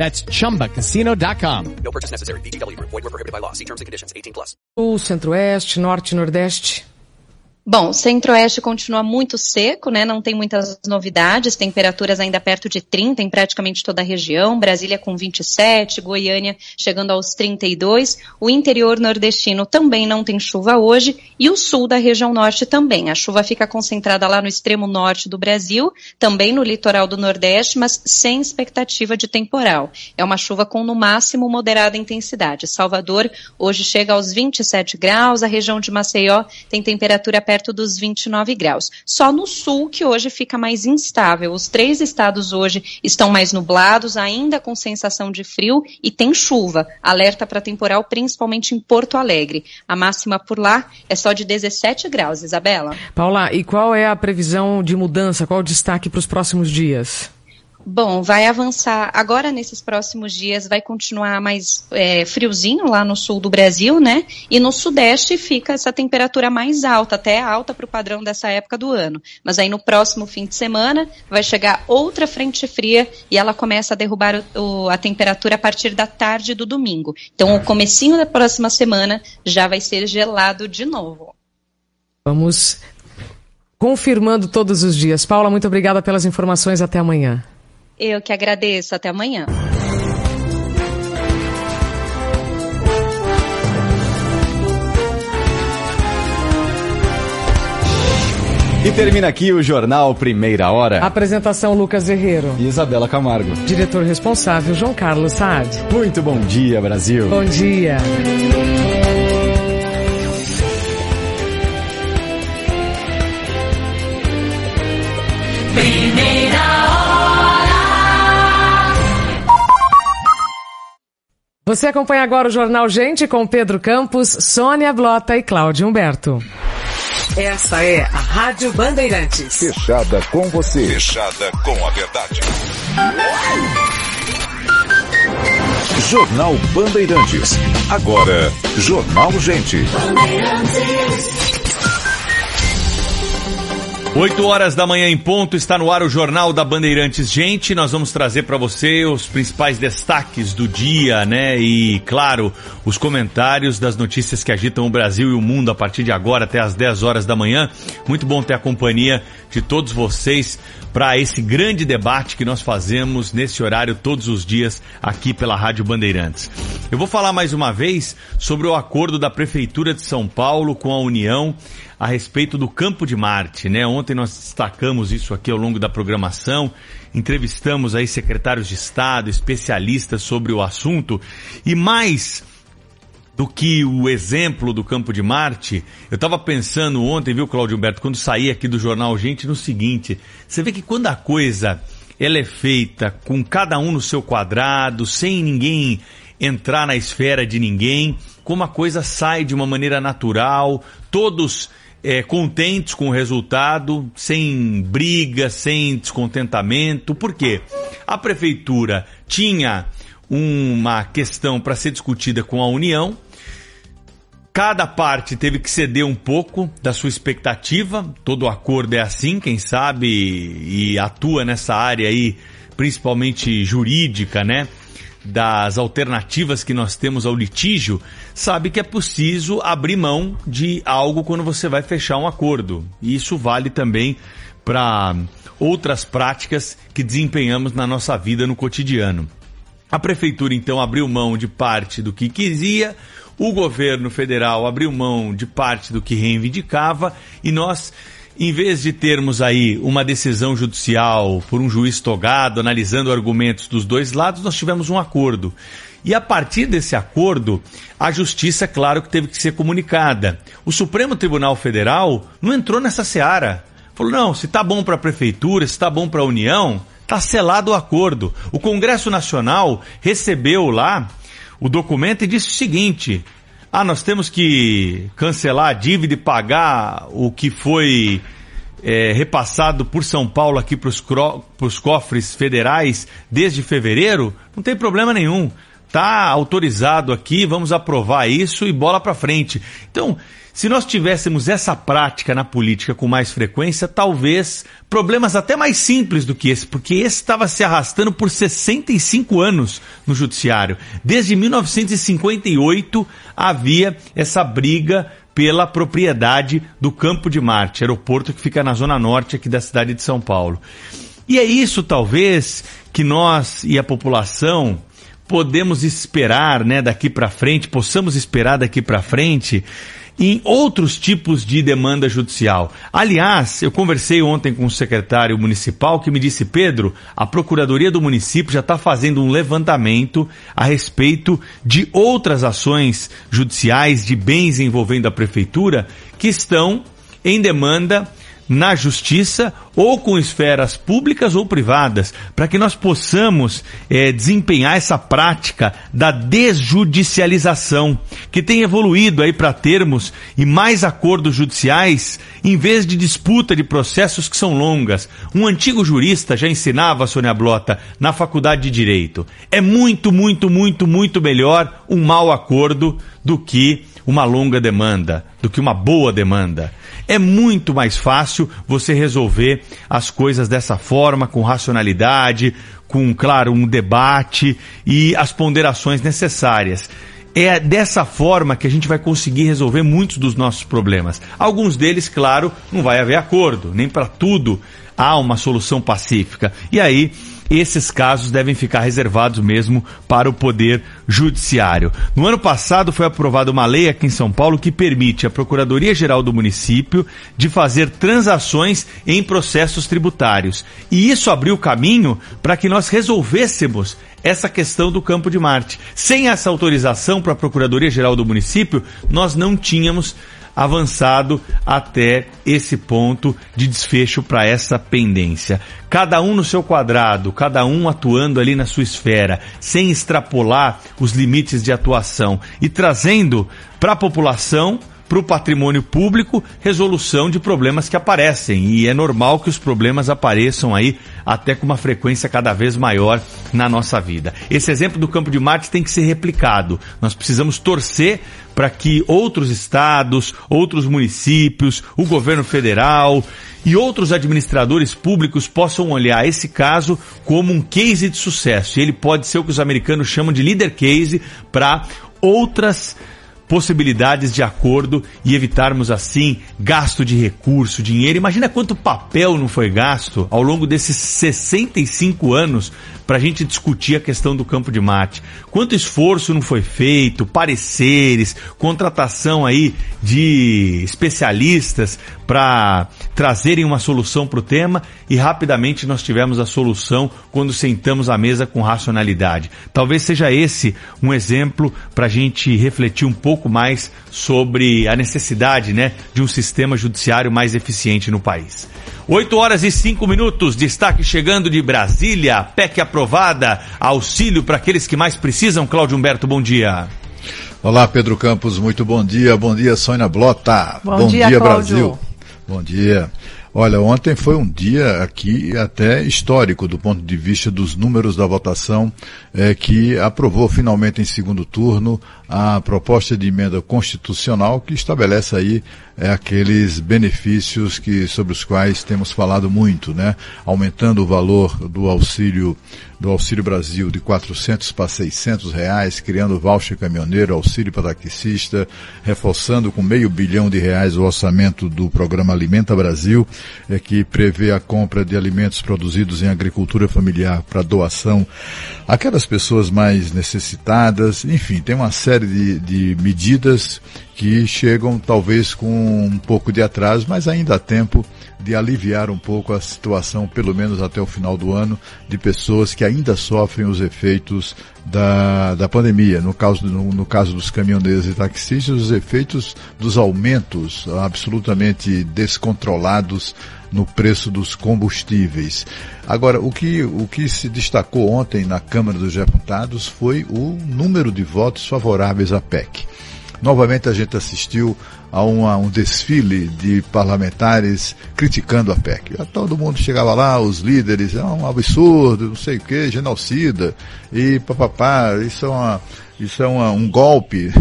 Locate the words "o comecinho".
77.56-78.16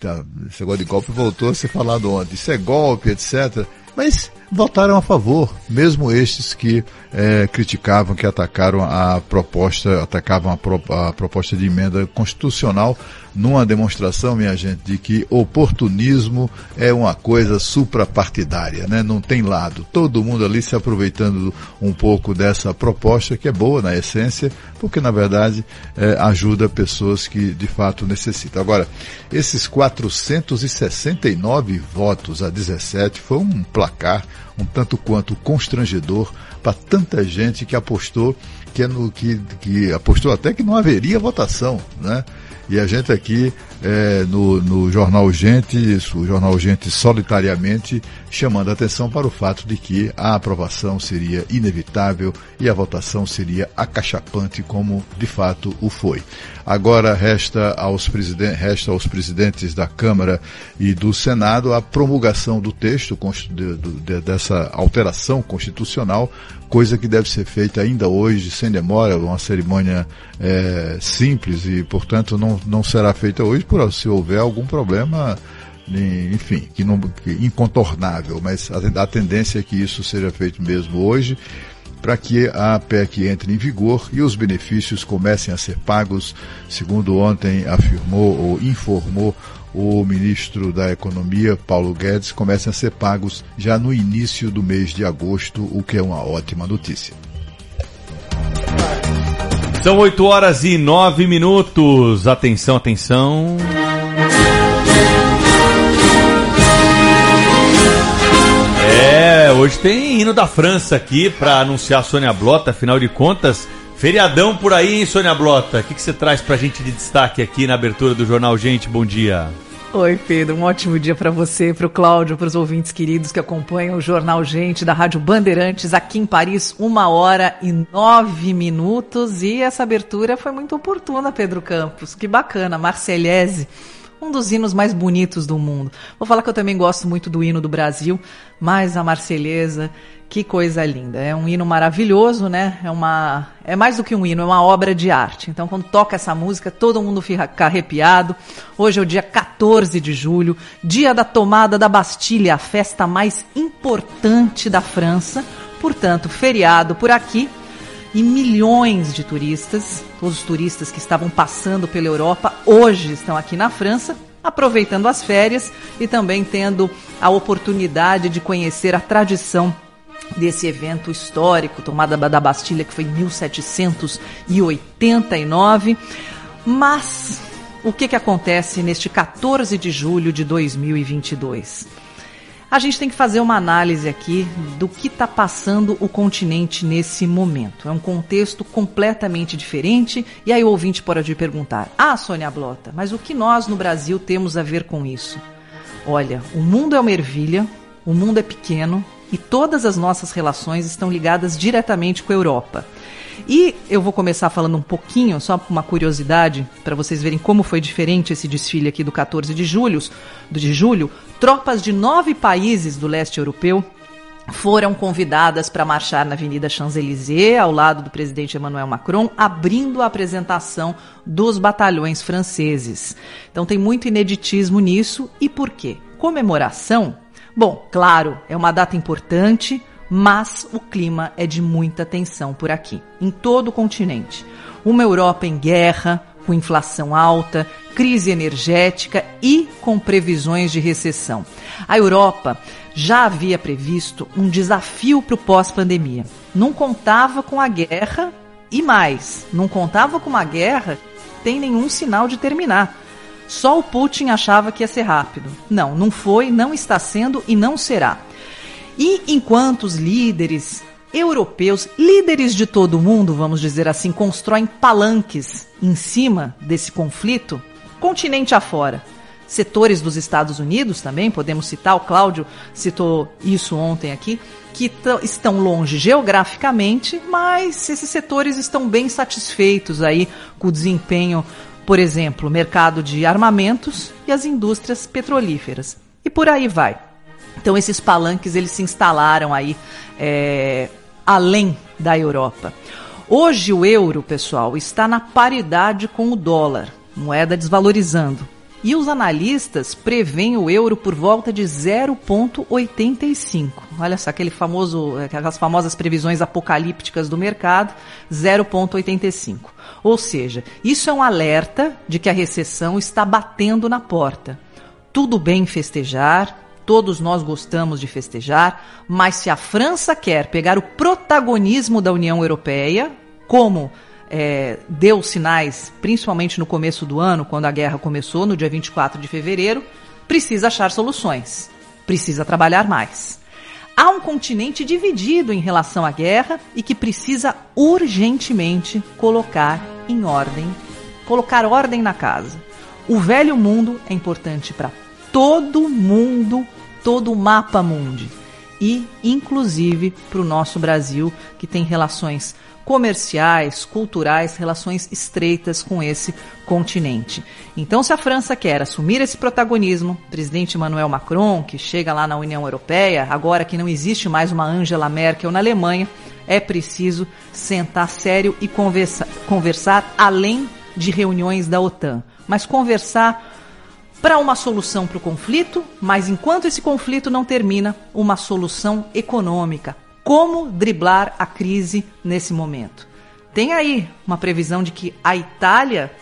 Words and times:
Tá, 0.00 0.24
esse 0.48 0.62
negócio 0.62 0.82
de 0.82 0.90
golpe 0.90 1.12
voltou 1.12 1.50
a 1.50 1.54
ser 1.54 1.68
falado 1.68 2.10
ontem. 2.10 2.32
Isso 2.32 2.50
é 2.50 2.56
golpe, 2.56 3.10
etc. 3.10 3.66
Mas 4.02 4.32
votaram 4.50 4.96
a 4.96 5.02
favor, 5.02 5.54
mesmo 5.68 6.10
estes 6.10 6.54
que 6.54 6.82
é, 7.12 7.46
criticavam, 7.46 8.16
que 8.16 8.26
atacaram 8.26 8.82
a 8.82 9.20
proposta, 9.20 10.02
atacavam 10.02 10.50
a, 10.50 10.56
pro, 10.56 10.82
a 10.88 11.12
proposta 11.12 11.54
de 11.54 11.66
emenda 11.66 12.06
constitucional 12.06 12.96
numa 13.32 13.64
demonstração, 13.64 14.34
minha 14.34 14.56
gente, 14.56 14.80
de 14.84 14.98
que 14.98 15.24
oportunismo 15.30 16.50
é 16.76 16.92
uma 16.92 17.14
coisa 17.14 17.60
suprapartidária, 17.60 18.88
né? 18.88 19.04
Não 19.04 19.20
tem 19.20 19.42
lado. 19.42 19.86
Todo 19.92 20.24
mundo 20.24 20.44
ali 20.44 20.60
se 20.60 20.74
aproveitando 20.74 21.54
um 21.80 21.92
pouco 21.92 22.34
dessa 22.34 22.74
proposta, 22.74 23.36
que 23.36 23.46
é 23.46 23.52
boa 23.52 23.80
na 23.80 23.94
essência, 23.94 24.50
porque 24.80 25.00
na 25.00 25.12
verdade 25.12 25.64
é, 25.96 26.16
ajuda 26.18 26.68
pessoas 26.68 27.28
que 27.28 27.54
de 27.54 27.68
fato 27.68 28.04
necessitam. 28.04 28.60
Agora, 28.60 28.88
esses 29.32 29.68
469 29.68 31.80
votos 31.94 32.42
a 32.42 32.50
17 32.50 33.20
foi 33.20 33.38
um 33.38 33.62
placar 33.62 33.89
um 34.58 34.64
tanto 34.64 34.96
quanto 34.96 35.34
constrangedor 35.36 36.32
para 36.62 36.72
tanta 36.72 37.24
gente 37.24 37.64
que 37.64 37.74
apostou 37.74 38.36
que, 38.72 38.82
é 38.82 38.88
no, 38.88 39.10
que, 39.10 39.40
que 39.60 39.92
apostou 39.92 40.32
até 40.32 40.52
que 40.52 40.62
não 40.62 40.76
haveria 40.76 41.18
votação, 41.18 41.80
né? 42.00 42.24
E 42.70 42.78
a 42.78 42.86
gente 42.86 43.10
aqui 43.10 43.52
é, 43.82 44.24
no, 44.28 44.62
no 44.62 44.92
Jornal 44.92 45.32
Gente, 45.32 45.76
o 46.14 46.24
Jornal 46.24 46.56
Gente 46.56 46.88
solitariamente 46.88 48.00
chamando 48.30 48.70
a 48.70 48.74
atenção 48.74 49.10
para 49.10 49.26
o 49.26 49.30
fato 49.30 49.66
de 49.66 49.76
que 49.76 50.12
a 50.16 50.36
aprovação 50.36 51.00
seria 51.00 51.44
inevitável 51.50 52.32
e 52.60 52.68
a 52.68 52.72
votação 52.72 53.26
seria 53.26 53.68
acachapante 53.76 54.62
como 54.62 55.04
de 55.18 55.26
fato 55.26 55.74
o 55.80 55.90
foi. 55.90 56.22
Agora 56.64 57.12
resta 57.12 57.72
aos, 57.72 58.08
presiden 58.08 58.54
resta 58.54 58.92
aos 58.92 59.04
presidentes 59.04 59.74
da 59.74 59.88
Câmara 59.88 60.40
e 60.78 60.94
do 60.94 61.12
Senado 61.12 61.74
a 61.74 61.82
promulgação 61.82 62.60
do 62.60 62.70
texto 62.70 63.18
de, 63.50 63.76
de, 63.78 64.20
dessa 64.20 64.70
alteração 64.72 65.42
constitucional 65.42 66.30
coisa 66.70 66.96
que 66.96 67.08
deve 67.08 67.28
ser 67.28 67.44
feita 67.44 67.80
ainda 67.80 68.06
hoje, 68.06 68.48
sem 68.48 68.70
demora, 68.70 69.18
uma 69.18 69.38
cerimônia 69.38 70.06
é, 70.40 70.96
simples 71.00 71.66
e, 71.66 71.84
portanto, 71.84 72.38
não, 72.38 72.58
não 72.66 72.82
será 72.82 73.12
feita 73.12 73.44
hoje 73.44 73.64
por 73.64 73.92
se 73.92 74.08
houver 74.08 74.38
algum 74.38 74.64
problema, 74.64 75.38
enfim, 76.32 76.68
que 76.74 76.82
não, 76.82 76.98
que 76.98 77.32
incontornável, 77.44 78.40
mas 78.42 78.70
a, 78.70 79.02
a 79.02 79.06
tendência 79.06 79.58
é 79.58 79.62
que 79.62 79.76
isso 79.76 80.02
seja 80.02 80.30
feito 80.30 80.62
mesmo 80.62 81.04
hoje 81.04 81.36
para 82.00 82.16
que 82.16 82.48
a 82.48 82.78
PEC 82.78 83.26
entre 83.26 83.52
em 83.52 83.58
vigor 83.58 84.08
e 84.10 84.22
os 84.22 84.34
benefícios 84.34 85.04
comecem 85.04 85.52
a 85.52 85.56
ser 85.58 85.76
pagos, 85.78 86.34
segundo 86.68 87.18
ontem 87.18 87.66
afirmou 87.66 88.38
ou 88.38 88.62
informou 88.62 89.36
o 89.74 90.04
ministro 90.04 90.72
da 90.72 90.90
Economia, 90.90 91.56
Paulo 91.56 91.94
Guedes, 91.94 92.32
comecem 92.32 92.70
a 92.70 92.72
ser 92.72 92.90
pagos 92.92 93.44
já 93.56 93.78
no 93.78 93.92
início 93.92 94.50
do 94.50 94.62
mês 94.62 94.90
de 94.90 95.04
agosto, 95.04 95.62
o 95.62 95.82
que 95.82 95.98
é 95.98 96.02
uma 96.02 96.24
ótima 96.24 96.66
notícia. 96.66 97.14
São 99.82 99.96
8 99.96 100.24
horas 100.26 100.62
e 100.62 100.76
9 100.76 101.26
minutos. 101.26 102.28
Atenção, 102.28 102.76
atenção. 102.76 103.56
É, 109.02 109.50
hoje 109.52 109.78
tem 109.78 110.20
hino 110.20 110.34
da 110.34 110.46
França 110.46 110.96
aqui 110.96 111.30
para 111.30 111.60
anunciar 111.60 112.00
a 112.00 112.02
Sônia 112.02 112.32
Blota, 112.32 112.72
afinal 112.72 113.00
de 113.00 113.08
contas. 113.08 113.66
Feriadão 113.96 114.54
por 114.54 114.74
aí, 114.74 115.00
hein, 115.00 115.06
Sônia 115.06 115.34
Blota? 115.34 115.80
O 115.80 115.82
que, 115.82 115.94
que 115.94 116.02
você 116.02 116.12
traz 116.12 116.42
pra 116.42 116.58
gente 116.58 116.82
de 116.82 116.90
destaque 116.92 117.40
aqui 117.40 117.66
na 117.66 117.74
abertura 117.74 118.14
do 118.14 118.26
Jornal 118.26 118.58
Gente? 118.58 118.86
Bom 118.86 119.04
dia. 119.04 119.48
Oi, 119.92 120.16
Pedro. 120.16 120.54
Um 120.54 120.62
ótimo 120.62 121.00
dia 121.00 121.16
para 121.16 121.32
você, 121.32 121.74
para 121.74 121.84
o 121.84 121.90
Cláudio, 121.90 122.36
para 122.36 122.46
os 122.46 122.54
ouvintes 122.54 122.92
queridos 122.92 123.32
que 123.32 123.40
acompanham 123.40 123.96
o 123.96 124.00
Jornal 124.00 124.44
Gente 124.44 124.84
da 124.84 124.92
Rádio 124.92 125.18
Bandeirantes 125.18 125.92
aqui 125.92 126.16
em 126.16 126.24
Paris, 126.24 126.72
uma 126.78 127.08
hora 127.08 127.56
e 127.60 127.72
nove 127.72 128.54
minutos. 128.54 129.42
E 129.42 129.60
essa 129.60 129.82
abertura 129.82 130.36
foi 130.36 130.52
muito 130.52 130.76
oportuna, 130.76 131.32
Pedro 131.32 131.60
Campos. 131.60 132.14
Que 132.14 132.28
bacana, 132.28 132.78
Marselhese 132.78 133.66
um 134.20 134.30
dos 134.30 134.52
hinos 134.52 134.74
mais 134.74 134.92
bonitos 134.92 135.46
do 135.46 135.58
mundo. 135.58 135.90
Vou 136.18 136.26
falar 136.26 136.42
que 136.42 136.48
eu 136.48 136.54
também 136.54 136.76
gosto 136.76 137.08
muito 137.08 137.30
do 137.30 137.42
hino 137.42 137.60
do 137.60 137.68
Brasil, 137.68 138.20
mas 138.60 138.96
a 138.96 139.02
Marselhesa, 139.02 139.90
que 140.28 140.44
coisa 140.44 140.84
linda. 140.84 141.18
É 141.18 141.34
um 141.34 141.48
hino 141.48 141.64
maravilhoso, 141.64 142.48
né? 142.48 142.78
É 142.84 142.90
uma 142.90 143.48
é 143.64 143.74
mais 143.74 143.96
do 143.96 144.04
que 144.04 144.14
um 144.14 144.26
hino, 144.26 144.42
é 144.42 144.44
uma 144.44 144.62
obra 144.62 144.94
de 144.94 145.10
arte. 145.10 145.50
Então 145.50 145.66
quando 145.66 145.84
toca 145.84 146.16
essa 146.16 146.34
música, 146.34 146.70
todo 146.70 147.02
mundo 147.02 147.22
fica 147.22 147.50
arrepiado. 147.64 148.36
Hoje 148.76 149.00
é 149.00 149.02
o 149.02 149.06
dia 149.06 149.22
14 149.22 150.00
de 150.00 150.12
julho, 150.12 150.56
dia 150.84 151.14
da 151.14 151.24
tomada 151.24 151.78
da 151.78 151.88
Bastilha, 151.88 152.54
a 152.54 152.58
festa 152.58 153.06
mais 153.06 153.44
importante 153.56 154.68
da 154.68 154.80
França. 154.80 155.44
Portanto, 155.80 156.28
feriado 156.28 156.94
por 156.94 157.10
aqui, 157.10 157.48
e 158.14 158.22
milhões 158.22 159.12
de 159.14 159.24
turistas, 159.24 160.04
todos 160.18 160.38
os 160.38 160.44
turistas 160.44 160.90
que 160.90 160.98
estavam 160.98 161.30
passando 161.30 161.86
pela 161.86 162.06
Europa, 162.06 162.54
hoje 162.66 163.12
estão 163.12 163.36
aqui 163.36 163.56
na 163.56 163.70
França, 163.70 164.16
aproveitando 164.42 165.06
as 165.06 165.22
férias 165.22 165.70
e 165.98 166.08
também 166.08 166.42
tendo 166.42 166.90
a 167.20 167.28
oportunidade 167.28 168.28
de 168.28 168.40
conhecer 168.40 168.94
a 168.94 169.00
tradição 169.00 169.74
desse 170.36 170.66
evento 170.66 171.10
histórico, 171.10 171.82
tomada 171.82 172.16
da 172.16 172.40
Bastilha, 172.40 172.84
que 172.84 172.94
foi 172.94 173.04
em 173.04 173.08
1789. 173.08 175.98
Mas 176.64 177.40
o 177.82 177.92
que, 177.92 178.08
que 178.08 178.16
acontece 178.16 178.82
neste 178.82 179.08
14 179.08 179.78
de 179.78 179.90
julho 179.90 180.32
de 180.32 180.44
2022? 180.44 181.86
A 182.70 182.78
gente 182.78 182.98
tem 182.98 183.08
que 183.08 183.14
fazer 183.14 183.40
uma 183.40 183.56
análise 183.56 184.08
aqui 184.08 184.46
do 184.78 184.86
que 184.86 185.08
está 185.08 185.26
passando 185.26 185.96
o 186.00 186.08
continente 186.08 186.86
nesse 186.86 187.26
momento. 187.26 187.88
É 187.88 187.90
um 187.90 187.98
contexto 187.98 188.64
completamente 188.64 189.56
diferente 189.56 190.24
e 190.46 190.52
aí 190.52 190.62
o 190.62 190.68
ouvinte 190.68 191.02
pode 191.02 191.34
perguntar: 191.34 191.88
Ah, 191.98 192.16
Sônia 192.16 192.50
Blota, 192.50 192.92
mas 192.94 193.12
o 193.12 193.18
que 193.18 193.34
nós 193.34 193.66
no 193.66 193.74
Brasil 193.74 194.18
temos 194.18 194.56
a 194.56 194.62
ver 194.62 194.84
com 194.84 195.04
isso? 195.04 195.40
Olha, 196.06 196.40
o 196.54 196.60
mundo 196.60 196.94
é 196.94 197.00
uma 197.00 197.10
ervilha, 197.10 197.66
o 198.06 198.14
mundo 198.14 198.38
é 198.38 198.42
pequeno 198.42 199.04
e 199.32 199.36
todas 199.36 199.84
as 199.84 199.96
nossas 199.96 200.32
relações 200.32 200.86
estão 200.86 201.10
ligadas 201.10 201.58
diretamente 201.58 202.22
com 202.22 202.32
a 202.32 202.36
Europa. 202.36 202.86
E 203.48 203.74
eu 203.88 204.00
vou 204.00 204.12
começar 204.12 204.50
falando 204.50 204.76
um 204.76 204.82
pouquinho, 204.82 205.40
só 205.40 205.60
uma 205.68 205.82
curiosidade, 205.82 206.66
para 206.84 206.94
vocês 206.94 207.22
verem 207.22 207.38
como 207.38 207.62
foi 207.62 207.80
diferente 207.80 208.32
esse 208.32 208.46
desfile 208.46 208.88
aqui 208.88 209.02
do 209.02 209.12
14 209.12 209.54
de 209.54 209.64
julho, 209.64 210.00
de 210.50 210.72
julho. 210.72 211.10
Tropas 211.38 211.82
de 211.82 211.92
nove 211.92 212.34
países 212.34 212.96
do 212.96 213.06
leste 213.06 213.38
europeu 213.38 213.84
foram 214.52 214.94
convidadas 214.94 215.68
para 215.68 215.84
marchar 215.84 216.24
na 216.24 216.34
Avenida 216.34 216.68
Champs-Élysées, 216.68 217.60
ao 217.60 217.70
lado 217.70 218.02
do 218.02 218.10
presidente 218.10 218.56
Emmanuel 218.56 218.86
Macron, 218.86 219.30
abrindo 219.36 220.02
a 220.02 220.06
apresentação 220.06 220.94
dos 221.24 221.58
batalhões 221.58 222.20
franceses. 222.22 223.16
Então 223.50 223.66
tem 223.66 223.78
muito 223.78 224.08
ineditismo 224.08 224.80
nisso. 224.80 225.30
E 225.40 225.48
por 225.48 225.70
quê? 225.70 225.96
Comemoração? 226.18 227.16
Bom, 227.56 227.86
claro, 227.90 228.38
é 228.48 228.56
uma 228.56 228.72
data 228.72 228.96
importante, 228.96 229.82
mas 230.10 230.66
o 230.72 230.80
clima 230.80 231.32
é 231.36 231.46
de 231.46 231.62
muita 231.62 232.04
tensão 232.04 232.52
por 232.52 232.70
aqui, 232.70 233.00
em 233.20 233.30
todo 233.30 233.68
o 233.68 233.72
continente. 233.72 234.44
Uma 234.84 235.02
Europa 235.02 235.46
em 235.46 235.56
guerra, 235.56 236.22
com 236.44 236.52
inflação 236.52 237.14
alta, 237.14 237.66
crise 237.94 238.30
energética 238.30 239.24
e 239.40 239.68
com 239.80 239.98
previsões 239.98 240.72
de 240.72 240.80
recessão. 240.80 241.46
A 241.86 241.96
Europa 241.96 242.58
já 242.92 243.24
havia 243.24 243.58
previsto 243.58 244.26
um 244.36 244.48
desafio 244.48 245.22
para 245.22 245.34
o 245.34 245.38
pós-pandemia. 245.38 246.24
Não 246.54 246.72
contava 246.72 247.42
com 247.42 247.60
a 247.60 247.68
guerra 247.68 248.32
e 248.70 248.82
mais, 248.82 249.46
não 249.52 249.68
contava 249.68 250.18
com 250.18 250.28
uma 250.28 250.44
guerra 250.44 250.98
tem 251.42 251.58
nenhum 251.60 251.88
sinal 251.88 252.28
de 252.28 252.36
terminar. 252.36 252.96
Só 253.48 253.78
o 253.78 253.82
Putin 253.82 254.30
achava 254.30 254.70
que 254.70 254.82
ia 254.82 254.88
ser 254.88 255.02
rápido. 255.02 255.50
Não, 255.68 255.94
não 255.94 256.10
foi, 256.10 256.50
não 256.50 256.72
está 256.72 256.98
sendo 256.98 257.42
e 257.48 257.56
não 257.56 257.76
será. 257.76 258.18
E 259.00 259.22
enquanto 259.28 259.84
os 259.84 259.94
líderes 259.94 260.82
europeus, 261.12 261.88
líderes 261.98 262.54
de 262.54 262.66
todo 262.66 262.98
o 262.98 263.00
mundo, 263.00 263.32
vamos 263.32 263.58
dizer 263.58 263.88
assim, 263.88 264.12
constroem 264.12 264.66
palanques 264.66 265.66
em 265.82 265.94
cima 265.94 266.54
desse 266.60 266.92
conflito, 266.92 267.62
continente 267.98 268.54
afora, 268.54 269.02
setores 269.46 270.02
dos 270.02 270.16
Estados 270.16 270.58
Unidos 270.58 271.00
também, 271.00 271.30
podemos 271.30 271.66
citar, 271.66 271.96
o 271.96 272.00
Cláudio 272.00 272.46
citou 272.74 273.32
isso 273.42 273.74
ontem 273.74 274.12
aqui, 274.12 274.38
que 274.74 274.92
estão 275.22 275.60
longe 275.60 275.96
geograficamente, 275.96 277.18
mas 277.30 277.88
esses 277.88 278.10
setores 278.10 278.58
estão 278.58 278.86
bem 278.86 279.08
satisfeitos 279.08 280.02
aí 280.02 280.28
com 280.58 280.68
o 280.68 280.72
desempenho, 280.72 281.42
por 281.86 281.98
exemplo, 281.98 282.50
mercado 282.50 283.02
de 283.02 283.24
armamentos 283.24 284.12
e 284.28 284.30
as 284.30 284.44
indústrias 284.44 285.06
petrolíferas. 285.06 285.96
E 286.22 286.28
por 286.28 286.50
aí 286.50 286.68
vai. 286.68 287.09
Então 287.56 287.76
esses 287.76 288.00
palanques 288.00 288.54
eles 288.54 288.70
se 288.70 288.82
instalaram 288.82 289.52
aí 289.52 289.76
é, 290.18 290.88
além 291.26 291.76
da 291.98 292.18
Europa. 292.18 292.72
Hoje 293.28 293.72
o 293.72 293.84
euro, 293.84 294.22
pessoal, 294.22 294.76
está 294.76 295.06
na 295.06 295.20
paridade 295.20 296.08
com 296.08 296.32
o 296.32 296.36
dólar, 296.36 296.88
moeda 297.16 297.56
desvalorizando. 297.56 298.46
E 298.82 298.96
os 298.96 299.08
analistas 299.08 299.94
preveem 299.94 300.56
o 300.56 300.70
euro 300.70 300.96
por 300.96 301.14
volta 301.14 301.52
de 301.52 301.62
0,85. 301.62 303.70
Olha 303.98 304.16
só, 304.16 304.30
aquele 304.30 304.48
famoso, 304.48 305.18
aquelas 305.18 305.58
famosas 305.58 305.94
previsões 305.94 306.40
apocalípticas 306.40 307.28
do 307.28 307.36
mercado, 307.36 307.94
0,85. 308.32 309.58
Ou 310.02 310.16
seja, 310.16 310.64
isso 310.82 311.10
é 311.10 311.12
um 311.12 311.22
alerta 311.22 311.94
de 312.08 312.18
que 312.18 312.30
a 312.30 312.32
recessão 312.32 312.98
está 312.98 313.22
batendo 313.22 313.86
na 313.86 314.00
porta. 314.00 314.58
Tudo 315.12 315.38
bem 315.38 315.66
festejar, 315.66 316.58
todos 316.86 317.20
nós 317.20 317.42
gostamos 317.42 318.00
de 318.00 318.06
festejar, 318.06 319.04
mas 319.08 319.36
se 319.36 319.50
a 319.50 319.56
França 319.56 320.14
quer 320.14 320.46
pegar 320.46 320.78
o 320.78 320.82
protagonismo 320.82 322.00
da 322.00 322.12
União 322.12 322.42
Europeia, 322.42 323.12
como 323.46 323.90
é, 324.30 324.78
deu 324.88 325.22
sinais, 325.22 325.92
principalmente 326.00 326.58
no 326.58 326.66
começo 326.66 327.04
do 327.04 327.18
ano, 327.18 327.44
quando 327.44 327.64
a 327.64 327.70
guerra 327.70 327.98
começou, 327.98 328.46
no 328.46 328.56
dia 328.56 328.68
24 328.68 329.20
de 329.20 329.26
fevereiro, 329.26 329.82
precisa 330.28 330.68
achar 330.68 330.90
soluções, 330.90 331.68
precisa 332.06 332.44
trabalhar 332.44 332.88
mais. 332.88 333.40
Há 333.96 334.08
um 334.08 334.20
continente 334.20 334.84
dividido 334.84 335.52
em 335.52 335.60
relação 335.60 336.06
à 336.06 336.10
guerra 336.10 336.60
e 336.74 336.82
que 336.82 336.94
precisa 336.94 337.54
urgentemente 337.74 339.02
colocar 339.18 339.80
em 340.08 340.24
ordem, 340.24 340.74
colocar 341.26 341.66
ordem 341.66 342.00
na 342.00 342.14
casa. 342.14 342.58
O 343.08 343.18
velho 343.18 343.56
mundo 343.56 344.00
é 344.08 344.14
importante 344.14 344.72
para 344.72 344.90
todo 345.32 345.88
mundo, 345.88 346.66
todo 347.02 347.32
o 347.32 347.36
mapa 347.36 347.82
mundi 347.82 348.40
e 348.80 349.06
inclusive 349.22 350.14
para 350.30 350.40
o 350.40 350.44
nosso 350.44 350.78
Brasil, 350.78 351.32
que 351.58 351.66
tem 351.66 351.84
relações 351.84 352.54
comerciais, 352.84 353.84
culturais, 353.84 354.56
relações 354.56 355.08
estreitas 355.12 355.82
com 355.82 356.02
esse 356.02 356.34
continente. 356.64 357.44
Então, 357.76 358.02
se 358.02 358.12
a 358.12 358.16
França 358.16 358.56
quer 358.56 358.82
assumir 358.82 359.20
esse 359.20 359.36
protagonismo, 359.36 360.18
presidente 360.30 360.76
Emmanuel 360.76 361.08
Macron, 361.08 361.62
que 361.62 361.78
chega 361.78 362.12
lá 362.12 362.26
na 362.26 362.36
União 362.36 362.64
Europeia, 362.64 363.28
agora 363.30 363.64
que 363.64 363.78
não 363.78 363.88
existe 363.88 364.28
mais 364.28 364.50
uma 364.50 364.64
Angela 364.64 365.08
Merkel 365.08 365.52
na 365.52 365.58
Alemanha, 365.58 366.08
é 366.48 366.58
preciso 366.58 367.28
sentar 367.52 368.08
sério 368.08 368.56
e 368.60 368.66
conversa, 368.66 369.28
conversar 369.46 370.14
além 370.18 370.68
de 370.96 371.12
reuniões 371.12 371.68
da 371.68 371.80
OTAN, 371.80 372.24
mas 372.48 372.66
conversar 372.66 373.59
para 374.20 374.38
uma 374.38 374.54
solução 374.54 375.06
para 375.06 375.16
o 375.16 375.20
conflito, 375.20 375.84
mas 376.00 376.28
enquanto 376.28 376.66
esse 376.66 376.82
conflito 376.82 377.30
não 377.30 377.44
termina, 377.44 377.96
uma 378.12 378.36
solução 378.36 379.06
econômica, 379.14 379.96
como 380.22 380.70
driblar 380.70 381.34
a 381.38 381.46
crise 381.46 382.04
nesse 382.22 382.52
momento. 382.52 383.08
Tem 383.54 383.72
aí 383.72 384.08
uma 384.26 384.36
previsão 384.36 384.82
de 384.82 384.92
que 384.92 385.14
a 385.24 385.34
Itália 385.34 386.12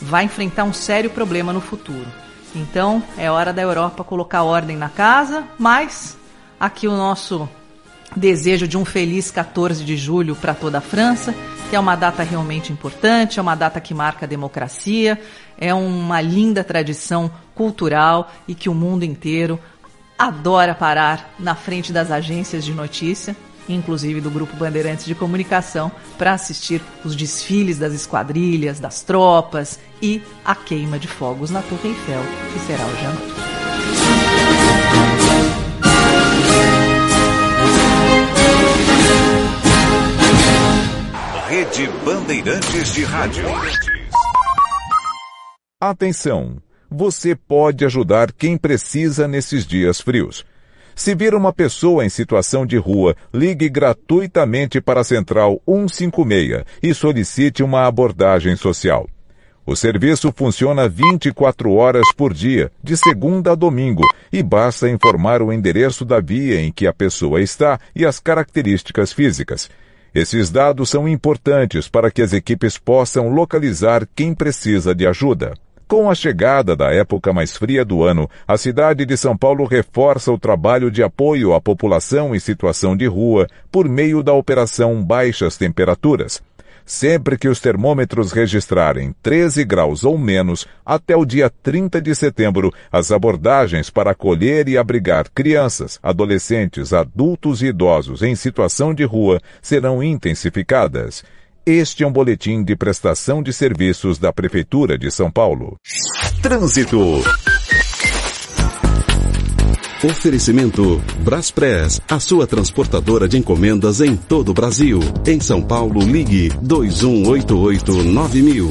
vai 0.00 0.24
enfrentar 0.24 0.64
um 0.64 0.72
sério 0.72 1.10
problema 1.10 1.52
no 1.52 1.60
futuro. 1.60 2.06
Então 2.54 3.02
é 3.16 3.30
hora 3.30 3.52
da 3.52 3.62
Europa 3.62 4.02
colocar 4.02 4.42
ordem 4.42 4.76
na 4.76 4.88
casa, 4.88 5.44
mas 5.58 6.16
aqui 6.58 6.88
o 6.88 6.96
nosso 6.96 7.48
desejo 8.14 8.68
de 8.68 8.76
um 8.76 8.84
feliz 8.84 9.30
14 9.30 9.84
de 9.84 9.96
julho 9.96 10.36
para 10.36 10.54
toda 10.54 10.78
a 10.78 10.80
França, 10.80 11.34
que 11.68 11.74
é 11.74 11.80
uma 11.80 11.96
data 11.96 12.22
realmente 12.22 12.72
importante, 12.72 13.38
é 13.38 13.42
uma 13.42 13.54
data 13.54 13.80
que 13.80 13.94
marca 13.94 14.26
a 14.26 14.28
democracia, 14.28 15.18
é 15.58 15.74
uma 15.74 16.20
linda 16.20 16.62
tradição 16.62 17.30
cultural 17.54 18.30
e 18.46 18.54
que 18.54 18.68
o 18.68 18.74
mundo 18.74 19.04
inteiro 19.04 19.58
adora 20.18 20.74
parar 20.74 21.34
na 21.38 21.54
frente 21.54 21.92
das 21.92 22.10
agências 22.10 22.64
de 22.64 22.72
notícia, 22.72 23.36
inclusive 23.68 24.20
do 24.20 24.30
Grupo 24.30 24.56
Bandeirantes 24.56 25.04
de 25.04 25.14
Comunicação, 25.14 25.90
para 26.16 26.32
assistir 26.32 26.80
os 27.04 27.16
desfiles 27.16 27.78
das 27.78 27.92
esquadrilhas, 27.92 28.78
das 28.78 29.02
tropas 29.02 29.78
e 30.00 30.22
a 30.44 30.54
queima 30.54 30.98
de 30.98 31.08
fogos 31.08 31.50
na 31.50 31.62
Torre 31.62 31.88
Eiffel, 31.88 32.22
que 32.52 32.58
será 32.60 32.84
hoje 32.86 33.06
à 33.06 33.10
noite. 33.10 33.55
Rede 41.48 41.88
Bandeirantes 42.04 42.92
de 42.92 43.04
Rádio. 43.04 43.44
Atenção! 45.80 46.56
você 46.90 47.36
pode 47.36 47.84
ajudar 47.84 48.32
quem 48.32 48.56
precisa 48.56 49.28
nesses 49.28 49.64
dias 49.64 50.00
frios. 50.00 50.44
Se 50.94 51.14
vir 51.14 51.36
uma 51.36 51.52
pessoa 51.52 52.04
em 52.04 52.08
situação 52.08 52.66
de 52.66 52.76
rua, 52.76 53.14
ligue 53.32 53.68
gratuitamente 53.68 54.80
para 54.80 55.02
a 55.02 55.04
Central 55.04 55.62
156 55.68 56.64
e 56.82 56.92
solicite 56.92 57.62
uma 57.62 57.86
abordagem 57.86 58.56
social. 58.56 59.08
O 59.64 59.76
serviço 59.76 60.32
funciona 60.34 60.88
24 60.88 61.72
horas 61.72 62.06
por 62.16 62.34
dia, 62.34 62.72
de 62.82 62.96
segunda 62.96 63.52
a 63.52 63.54
domingo, 63.54 64.02
e 64.32 64.42
basta 64.42 64.88
informar 64.88 65.42
o 65.42 65.52
endereço 65.52 66.04
da 66.04 66.18
via 66.18 66.60
em 66.60 66.72
que 66.72 66.88
a 66.88 66.92
pessoa 66.92 67.40
está 67.40 67.78
e 67.94 68.04
as 68.04 68.18
características 68.18 69.12
físicas. 69.12 69.68
Esses 70.16 70.48
dados 70.50 70.88
são 70.88 71.06
importantes 71.06 71.88
para 71.90 72.10
que 72.10 72.22
as 72.22 72.32
equipes 72.32 72.78
possam 72.78 73.28
localizar 73.28 74.08
quem 74.16 74.32
precisa 74.32 74.94
de 74.94 75.06
ajuda. 75.06 75.52
Com 75.86 76.10
a 76.10 76.14
chegada 76.14 76.74
da 76.74 76.90
época 76.90 77.34
mais 77.34 77.54
fria 77.54 77.84
do 77.84 78.02
ano, 78.02 78.26
a 78.48 78.56
cidade 78.56 79.04
de 79.04 79.14
São 79.14 79.36
Paulo 79.36 79.66
reforça 79.66 80.32
o 80.32 80.38
trabalho 80.38 80.90
de 80.90 81.02
apoio 81.02 81.52
à 81.52 81.60
população 81.60 82.34
em 82.34 82.38
situação 82.38 82.96
de 82.96 83.04
rua 83.04 83.46
por 83.70 83.86
meio 83.90 84.22
da 84.22 84.32
operação 84.32 85.04
Baixas 85.04 85.58
Temperaturas. 85.58 86.42
Sempre 86.88 87.36
que 87.36 87.48
os 87.48 87.58
termômetros 87.58 88.30
registrarem 88.30 89.12
13 89.20 89.64
graus 89.64 90.04
ou 90.04 90.16
menos, 90.16 90.68
até 90.84 91.16
o 91.16 91.24
dia 91.24 91.50
30 91.50 92.00
de 92.00 92.14
setembro, 92.14 92.72
as 92.92 93.10
abordagens 93.10 93.90
para 93.90 94.12
acolher 94.12 94.68
e 94.68 94.78
abrigar 94.78 95.26
crianças, 95.34 95.98
adolescentes, 96.00 96.92
adultos 96.92 97.60
e 97.60 97.66
idosos 97.66 98.22
em 98.22 98.36
situação 98.36 98.94
de 98.94 99.02
rua 99.02 99.40
serão 99.60 100.00
intensificadas. 100.00 101.24
Este 101.66 102.04
é 102.04 102.06
um 102.06 102.12
boletim 102.12 102.62
de 102.62 102.76
prestação 102.76 103.42
de 103.42 103.52
serviços 103.52 104.16
da 104.16 104.32
Prefeitura 104.32 104.96
de 104.96 105.10
São 105.10 105.28
Paulo. 105.28 105.76
Trânsito. 106.40 106.96
Oferecimento 110.04 111.00
Braspress, 111.20 112.02
a 112.06 112.20
sua 112.20 112.46
transportadora 112.46 113.26
de 113.26 113.38
encomendas 113.38 114.02
em 114.02 114.14
todo 114.14 114.50
o 114.50 114.54
Brasil. 114.54 115.00
Em 115.26 115.40
São 115.40 115.62
Paulo, 115.62 116.02
ligue 116.02 116.50
2188-9000. 116.62 118.68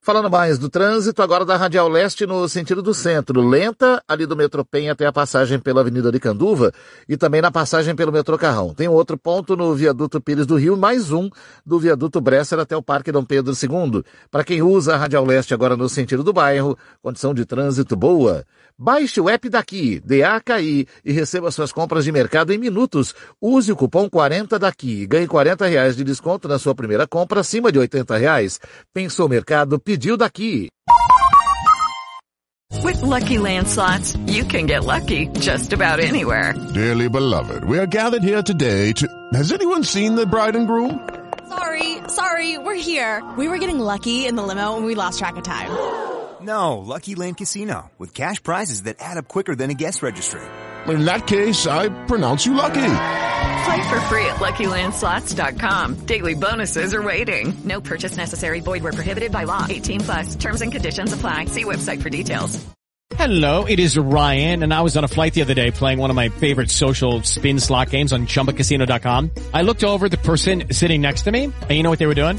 Falando 0.00 0.30
mais 0.30 0.58
do 0.58 0.68
trânsito, 0.68 1.22
agora 1.22 1.44
da 1.44 1.56
Radial 1.56 1.88
Leste 1.88 2.24
no 2.24 2.48
sentido 2.48 2.82
do 2.82 2.94
centro. 2.94 3.44
Lenta 3.46 4.00
ali 4.08 4.26
do 4.26 4.36
metrô 4.36 4.64
Penha 4.64 4.92
até 4.92 5.06
a 5.06 5.12
passagem 5.12 5.58
pela 5.58 5.80
Avenida 5.80 6.12
de 6.12 6.20
Canduva 6.20 6.72
e 7.08 7.16
também 7.16 7.42
na 7.42 7.50
passagem 7.50 7.96
pelo 7.96 8.12
metrô 8.12 8.38
Carrão. 8.38 8.72
Tem 8.72 8.86
outro 8.88 9.18
ponto 9.18 9.56
no 9.56 9.74
viaduto 9.74 10.20
Pires 10.20 10.46
do 10.46 10.54
Rio, 10.56 10.76
mais 10.76 11.10
um 11.10 11.28
do 11.66 11.80
viaduto 11.80 12.20
Bresser 12.20 12.60
até 12.60 12.76
o 12.76 12.82
Parque 12.82 13.10
Dom 13.12 13.24
Pedro 13.24 13.52
II. 13.52 14.04
Para 14.30 14.44
quem 14.44 14.62
usa 14.62 14.94
a 14.94 14.96
Radial 14.96 15.24
Leste 15.24 15.52
agora 15.52 15.76
no 15.76 15.88
sentido 15.88 16.22
do 16.22 16.32
bairro, 16.32 16.78
condição 17.02 17.34
de 17.34 17.44
trânsito 17.44 17.96
boa. 17.96 18.44
Baixe 18.82 19.20
o 19.20 19.28
app 19.28 19.46
daqui, 19.50 20.00
DAKI, 20.00 20.88
e 21.04 21.12
receba 21.12 21.50
suas 21.50 21.70
compras 21.70 22.02
de 22.02 22.10
mercado 22.10 22.50
em 22.50 22.56
minutos. 22.56 23.14
Use 23.38 23.70
o 23.70 23.76
cupom 23.76 24.08
40 24.08 24.58
daqui 24.58 25.02
e 25.02 25.06
ganhe 25.06 25.26
40 25.26 25.66
reais 25.66 25.96
de 25.96 26.02
desconto 26.02 26.48
na 26.48 26.58
sua 26.58 26.74
primeira 26.74 27.06
compra 27.06 27.40
acima 27.40 27.70
de 27.70 27.78
80 27.78 28.16
reais. 28.16 28.58
Pensou 28.94 29.28
mercado, 29.28 29.78
pediu 29.78 30.16
daqui. 30.16 30.68
With 32.82 33.02
lucky 33.02 33.36
landslots, 33.36 34.16
you 34.26 34.46
can 34.46 34.64
get 34.64 34.86
lucky 34.86 35.26
just 35.38 35.74
about 35.74 36.00
anywhere. 36.00 36.54
Dearly 36.72 37.10
beloved, 37.10 37.64
we 37.64 37.78
are 37.78 37.86
gathered 37.86 38.22
here 38.22 38.42
today 38.42 38.94
to. 38.94 39.06
Has 39.34 39.52
anyone 39.52 39.84
seen 39.84 40.14
the 40.14 40.24
bride 40.24 40.56
and 40.56 40.66
groom? 40.66 41.06
Sorry, 41.50 41.98
sorry, 42.08 42.56
we're 42.56 42.80
here. 42.80 43.22
We 43.36 43.46
were 43.46 43.58
getting 43.58 43.78
lucky 43.78 44.26
in 44.26 44.36
the 44.36 44.42
limo 44.42 44.78
and 44.78 44.86
we 44.86 44.94
lost 44.94 45.18
track 45.18 45.36
of 45.36 45.42
time. 45.42 45.68
No, 46.42 46.78
Lucky 46.78 47.14
Land 47.14 47.36
Casino, 47.36 47.90
with 47.98 48.14
cash 48.14 48.42
prizes 48.42 48.84
that 48.84 48.96
add 48.98 49.18
up 49.18 49.28
quicker 49.28 49.54
than 49.54 49.70
a 49.70 49.74
guest 49.74 50.02
registry. 50.02 50.40
In 50.88 51.04
that 51.04 51.26
case, 51.26 51.66
I 51.66 51.88
pronounce 52.06 52.46
you 52.46 52.54
lucky. 52.54 52.92
Play 53.64 53.88
for 53.88 54.00
free 54.08 54.24
at 54.24 54.36
LuckyLandSlots.com. 54.36 56.06
Daily 56.06 56.34
bonuses 56.34 56.94
are 56.94 57.02
waiting. 57.02 57.54
No 57.64 57.80
purchase 57.80 58.16
necessary. 58.16 58.60
Void 58.60 58.82
where 58.82 58.92
prohibited 58.92 59.32
by 59.32 59.44
law. 59.44 59.66
18 59.68 60.00
plus. 60.00 60.36
Terms 60.36 60.62
and 60.62 60.72
conditions 60.72 61.12
apply. 61.12 61.44
See 61.46 61.64
website 61.64 62.00
for 62.00 62.08
details. 62.08 62.64
Hello, 63.16 63.64
it 63.66 63.80
is 63.80 63.98
Ryan, 63.98 64.62
and 64.62 64.72
I 64.72 64.80
was 64.82 64.96
on 64.96 65.02
a 65.04 65.08
flight 65.08 65.34
the 65.34 65.42
other 65.42 65.52
day 65.52 65.72
playing 65.72 65.98
one 65.98 66.10
of 66.10 66.16
my 66.16 66.28
favorite 66.28 66.70
social 66.70 67.22
spin 67.22 67.58
slot 67.58 67.90
games 67.90 68.12
on 68.12 68.26
ChumbaCasino.com. 68.26 69.32
I 69.52 69.62
looked 69.62 69.84
over 69.84 70.06
at 70.06 70.12
the 70.12 70.16
person 70.16 70.72
sitting 70.72 71.02
next 71.02 71.22
to 71.22 71.32
me, 71.32 71.44
and 71.44 71.70
you 71.70 71.82
know 71.82 71.90
what 71.90 71.98
they 71.98 72.06
were 72.06 72.14
doing? 72.14 72.38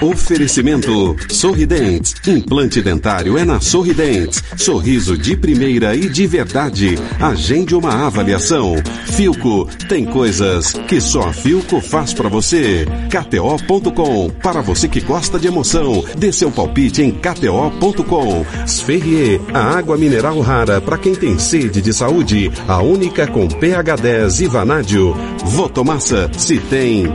Oferecimento 0.00 1.14
Sorridentes. 1.28 2.14
Implante 2.26 2.80
dentário 2.80 3.36
é 3.36 3.44
na 3.44 3.60
Sorridentes. 3.60 4.42
Sorriso 4.56 5.16
de 5.16 5.36
primeira 5.36 5.94
e 5.94 6.08
de 6.08 6.26
verdade. 6.26 6.96
Agende 7.20 7.74
uma 7.74 8.06
avaliação. 8.06 8.76
Filco. 9.12 9.68
Tem 9.90 10.06
coisas 10.06 10.72
que 10.88 11.02
só 11.02 11.28
a 11.28 11.32
Filco 11.34 11.82
faz 11.82 12.14
para 12.14 12.30
você. 12.30 12.86
KTO.com. 13.10 14.30
Para 14.42 14.62
você 14.62 14.88
que 14.88 15.00
gosta 15.00 15.38
de 15.38 15.48
emoção, 15.48 16.02
dê 16.16 16.32
seu 16.32 16.50
palpite 16.50 17.02
em 17.02 17.10
KTO.com. 17.10 18.46
Sferrier. 18.66 19.38
A 19.52 19.76
água 19.76 19.98
mineral 19.98 20.40
rara 20.40 20.80
para 20.80 20.96
quem 20.96 21.14
tem 21.14 21.38
sede 21.38 21.82
de 21.82 21.92
saúde. 21.92 22.50
A 22.66 22.80
única 22.80 23.26
com 23.26 23.46
pH 23.46 23.96
10 23.96 24.40
e 24.40 24.46
vanádio. 24.46 25.14
Votomassa. 25.44 26.30
Se 26.38 26.58
tem 26.58 27.14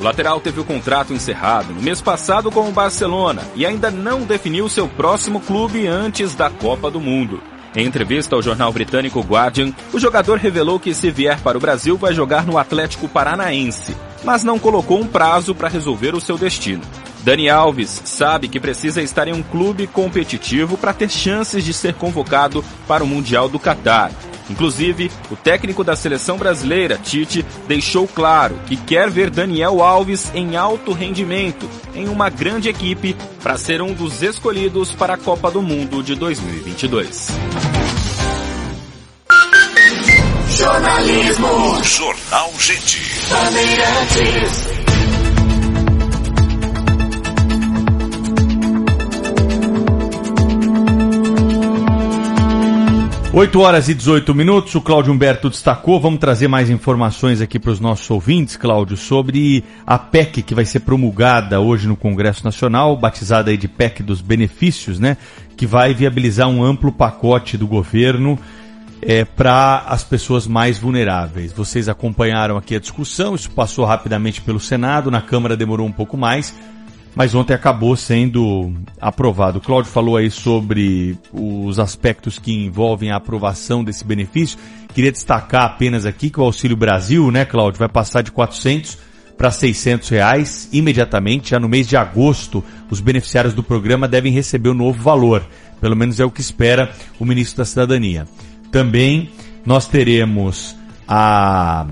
O 0.00 0.04
lateral 0.04 0.40
teve 0.40 0.60
o 0.60 0.64
contrato 0.64 1.12
encerrado 1.12 1.72
no 1.72 1.82
mês 1.82 2.00
passado 2.00 2.50
com 2.52 2.68
o 2.68 2.72
Barcelona 2.72 3.42
e 3.56 3.66
ainda 3.66 3.90
não 3.90 4.22
definiu 4.22 4.68
seu 4.68 4.86
próximo 4.86 5.40
clube 5.40 5.86
antes 5.88 6.36
da 6.36 6.48
Copa 6.48 6.88
do 6.90 7.00
Mundo. 7.00 7.42
Em 7.74 7.84
entrevista 7.84 8.36
ao 8.36 8.42
jornal 8.42 8.72
britânico 8.72 9.20
Guardian, 9.20 9.72
o 9.92 9.98
jogador 9.98 10.38
revelou 10.38 10.78
que 10.78 10.94
se 10.94 11.10
vier 11.10 11.40
para 11.40 11.58
o 11.58 11.60
Brasil 11.60 11.96
vai 11.96 12.14
jogar 12.14 12.46
no 12.46 12.56
Atlético 12.56 13.08
Paranaense, 13.08 13.96
mas 14.24 14.44
não 14.44 14.58
colocou 14.58 15.00
um 15.00 15.06
prazo 15.06 15.54
para 15.54 15.68
resolver 15.68 16.14
o 16.14 16.20
seu 16.20 16.38
destino. 16.38 16.82
Dani 17.24 17.50
Alves 17.50 18.02
sabe 18.04 18.48
que 18.48 18.60
precisa 18.60 19.02
estar 19.02 19.28
em 19.28 19.32
um 19.32 19.42
clube 19.42 19.86
competitivo 19.86 20.78
para 20.78 20.94
ter 20.94 21.10
chances 21.10 21.64
de 21.64 21.72
ser 21.72 21.94
convocado 21.94 22.64
para 22.86 23.04
o 23.04 23.06
Mundial 23.06 23.48
do 23.48 23.58
Catar. 23.58 24.12
Inclusive, 24.50 25.10
o 25.30 25.36
técnico 25.36 25.84
da 25.84 25.94
seleção 25.94 26.36
brasileira, 26.36 26.98
Tite, 26.98 27.44
deixou 27.66 28.08
claro 28.08 28.58
que 28.66 28.76
quer 28.76 29.10
ver 29.10 29.30
Daniel 29.30 29.82
Alves 29.82 30.30
em 30.34 30.56
alto 30.56 30.92
rendimento, 30.92 31.68
em 31.94 32.08
uma 32.08 32.28
grande 32.28 32.68
equipe, 32.68 33.16
para 33.42 33.56
ser 33.56 33.82
um 33.82 33.92
dos 33.92 34.22
escolhidos 34.22 34.92
para 34.92 35.14
a 35.14 35.18
Copa 35.18 35.50
do 35.50 35.62
Mundo 35.62 36.02
de 36.02 36.14
2022. 36.14 37.28
Jornalismo. 40.58 41.84
Jornal 41.84 42.52
Gente. 42.58 43.00
Bandeirantes. 43.30 44.87
8 53.30 53.60
horas 53.60 53.90
e 53.90 53.94
18 53.94 54.34
minutos, 54.34 54.74
o 54.74 54.80
Cláudio 54.80 55.12
Humberto 55.12 55.50
destacou. 55.50 56.00
Vamos 56.00 56.18
trazer 56.18 56.48
mais 56.48 56.70
informações 56.70 57.42
aqui 57.42 57.58
para 57.58 57.70
os 57.70 57.78
nossos 57.78 58.10
ouvintes, 58.10 58.56
Cláudio, 58.56 58.96
sobre 58.96 59.62
a 59.86 59.98
PEC 59.98 60.42
que 60.42 60.54
vai 60.54 60.64
ser 60.64 60.80
promulgada 60.80 61.60
hoje 61.60 61.86
no 61.86 61.94
Congresso 61.94 62.42
Nacional, 62.42 62.96
batizada 62.96 63.50
aí 63.50 63.58
de 63.58 63.68
PEC 63.68 64.02
dos 64.02 64.22
benefícios, 64.22 64.98
né? 64.98 65.18
Que 65.58 65.66
vai 65.66 65.92
viabilizar 65.92 66.48
um 66.48 66.64
amplo 66.64 66.90
pacote 66.90 67.58
do 67.58 67.66
governo 67.66 68.38
é, 69.02 69.26
para 69.26 69.84
as 69.86 70.02
pessoas 70.02 70.46
mais 70.46 70.78
vulneráveis. 70.78 71.52
Vocês 71.52 71.86
acompanharam 71.86 72.56
aqui 72.56 72.74
a 72.74 72.80
discussão, 72.80 73.34
isso 73.34 73.50
passou 73.50 73.84
rapidamente 73.84 74.40
pelo 74.40 74.58
Senado, 74.58 75.10
na 75.10 75.20
Câmara 75.20 75.54
demorou 75.54 75.86
um 75.86 75.92
pouco 75.92 76.16
mais 76.16 76.54
mas 77.18 77.34
ontem 77.34 77.52
acabou 77.52 77.96
sendo 77.96 78.72
aprovado. 79.00 79.58
O 79.58 79.60
Cláudio 79.60 79.90
falou 79.90 80.16
aí 80.16 80.30
sobre 80.30 81.18
os 81.32 81.80
aspectos 81.80 82.38
que 82.38 82.52
envolvem 82.52 83.10
a 83.10 83.16
aprovação 83.16 83.82
desse 83.82 84.04
benefício. 84.04 84.56
Queria 84.94 85.10
destacar 85.10 85.64
apenas 85.64 86.06
aqui 86.06 86.30
que 86.30 86.38
o 86.38 86.44
Auxílio 86.44 86.76
Brasil, 86.76 87.28
né, 87.32 87.44
Cláudio, 87.44 87.80
vai 87.80 87.88
passar 87.88 88.22
de 88.22 88.30
400 88.30 88.96
para 89.36 89.50
600 89.50 90.08
reais 90.10 90.68
imediatamente. 90.72 91.50
Já 91.50 91.58
no 91.58 91.68
mês 91.68 91.88
de 91.88 91.96
agosto, 91.96 92.62
os 92.88 93.00
beneficiários 93.00 93.52
do 93.52 93.64
programa 93.64 94.06
devem 94.06 94.32
receber 94.32 94.68
o 94.68 94.74
novo 94.74 95.02
valor. 95.02 95.44
Pelo 95.80 95.96
menos 95.96 96.20
é 96.20 96.24
o 96.24 96.30
que 96.30 96.40
espera 96.40 96.92
o 97.18 97.24
ministro 97.24 97.56
da 97.56 97.64
Cidadania. 97.64 98.28
Também 98.70 99.32
nós 99.66 99.88
teremos 99.88 100.76
a 101.08 101.84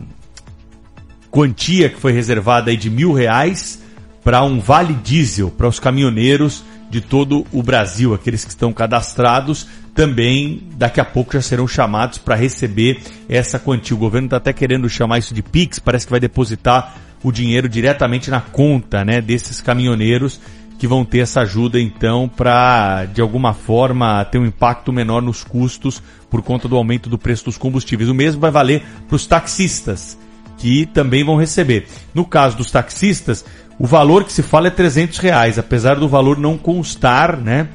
quantia 1.33 1.89
que 1.89 1.99
foi 1.99 2.13
reservada 2.13 2.71
aí 2.71 2.77
de 2.77 2.89
mil 2.89 3.13
reais 3.13 3.85
para 4.27 4.43
um 4.43 4.59
vale 4.59 4.93
diesel 4.93 5.53
para 5.53 5.69
os 5.69 5.79
caminhoneiros 5.79 6.65
de 6.91 7.01
todo 7.01 7.47
o 7.53 7.63
Brasil, 7.63 8.13
aqueles 8.13 8.45
que 8.45 8.51
estão 8.51 8.73
cadastrados, 8.73 9.69
também 9.95 10.65
daqui 10.73 11.01
a 11.01 11.05
pouco 11.05 11.35
já 11.35 11.41
serão 11.41 11.69
chamados 11.69 12.19
para 12.19 12.35
receber 12.35 13.01
essa 13.29 13.57
quantia. 13.57 13.95
O 13.95 14.01
governo 14.01 14.27
está 14.27 14.39
até 14.39 14.53
querendo 14.53 14.89
chamar 14.89 15.19
isso 15.19 15.33
de 15.33 15.45
Pix, 15.45 15.79
parece 15.79 16.07
que 16.07 16.11
vai 16.11 16.19
depositar 16.19 16.97
o 17.23 17.31
dinheiro 17.31 17.69
diretamente 17.69 18.29
na 18.29 18.41
conta 18.41 19.05
né, 19.05 19.21
desses 19.21 19.61
caminhoneiros 19.61 20.41
que 20.77 20.89
vão 20.89 21.05
ter 21.05 21.21
essa 21.21 21.43
ajuda 21.43 21.81
então 21.81 22.29
para 22.29 23.05
de 23.05 23.21
alguma 23.21 23.55
forma 23.55 24.25
ter 24.25 24.39
um 24.39 24.47
impacto 24.47 24.93
menor 24.93 25.23
nos 25.23 25.45
custos 25.45 26.03
por 26.29 26.43
conta 26.43 26.67
do 26.67 26.77
aumento 26.77 27.09
do 27.09 27.17
preço 27.17 27.45
dos 27.45 27.57
combustíveis. 27.57 28.11
O 28.11 28.15
mesmo 28.15 28.41
vai 28.41 28.51
valer 28.51 28.83
para 29.07 29.15
os 29.15 29.25
taxistas 29.25 30.19
que 30.59 30.87
também 30.87 31.25
vão 31.25 31.37
receber. 31.37 31.87
No 32.15 32.25
caso 32.25 32.57
dos 32.57 32.71
taxistas, 32.71 33.45
o 33.79 33.87
valor 33.87 34.25
que 34.25 34.33
se 34.33 34.43
fala 34.43 34.69
é 34.69 34.71
300 34.71 35.19
reais, 35.19 35.59
apesar 35.59 35.97
do 35.97 36.09
valor 36.09 36.39
não 36.39 36.57
constar, 36.57 37.37
né, 37.37 37.69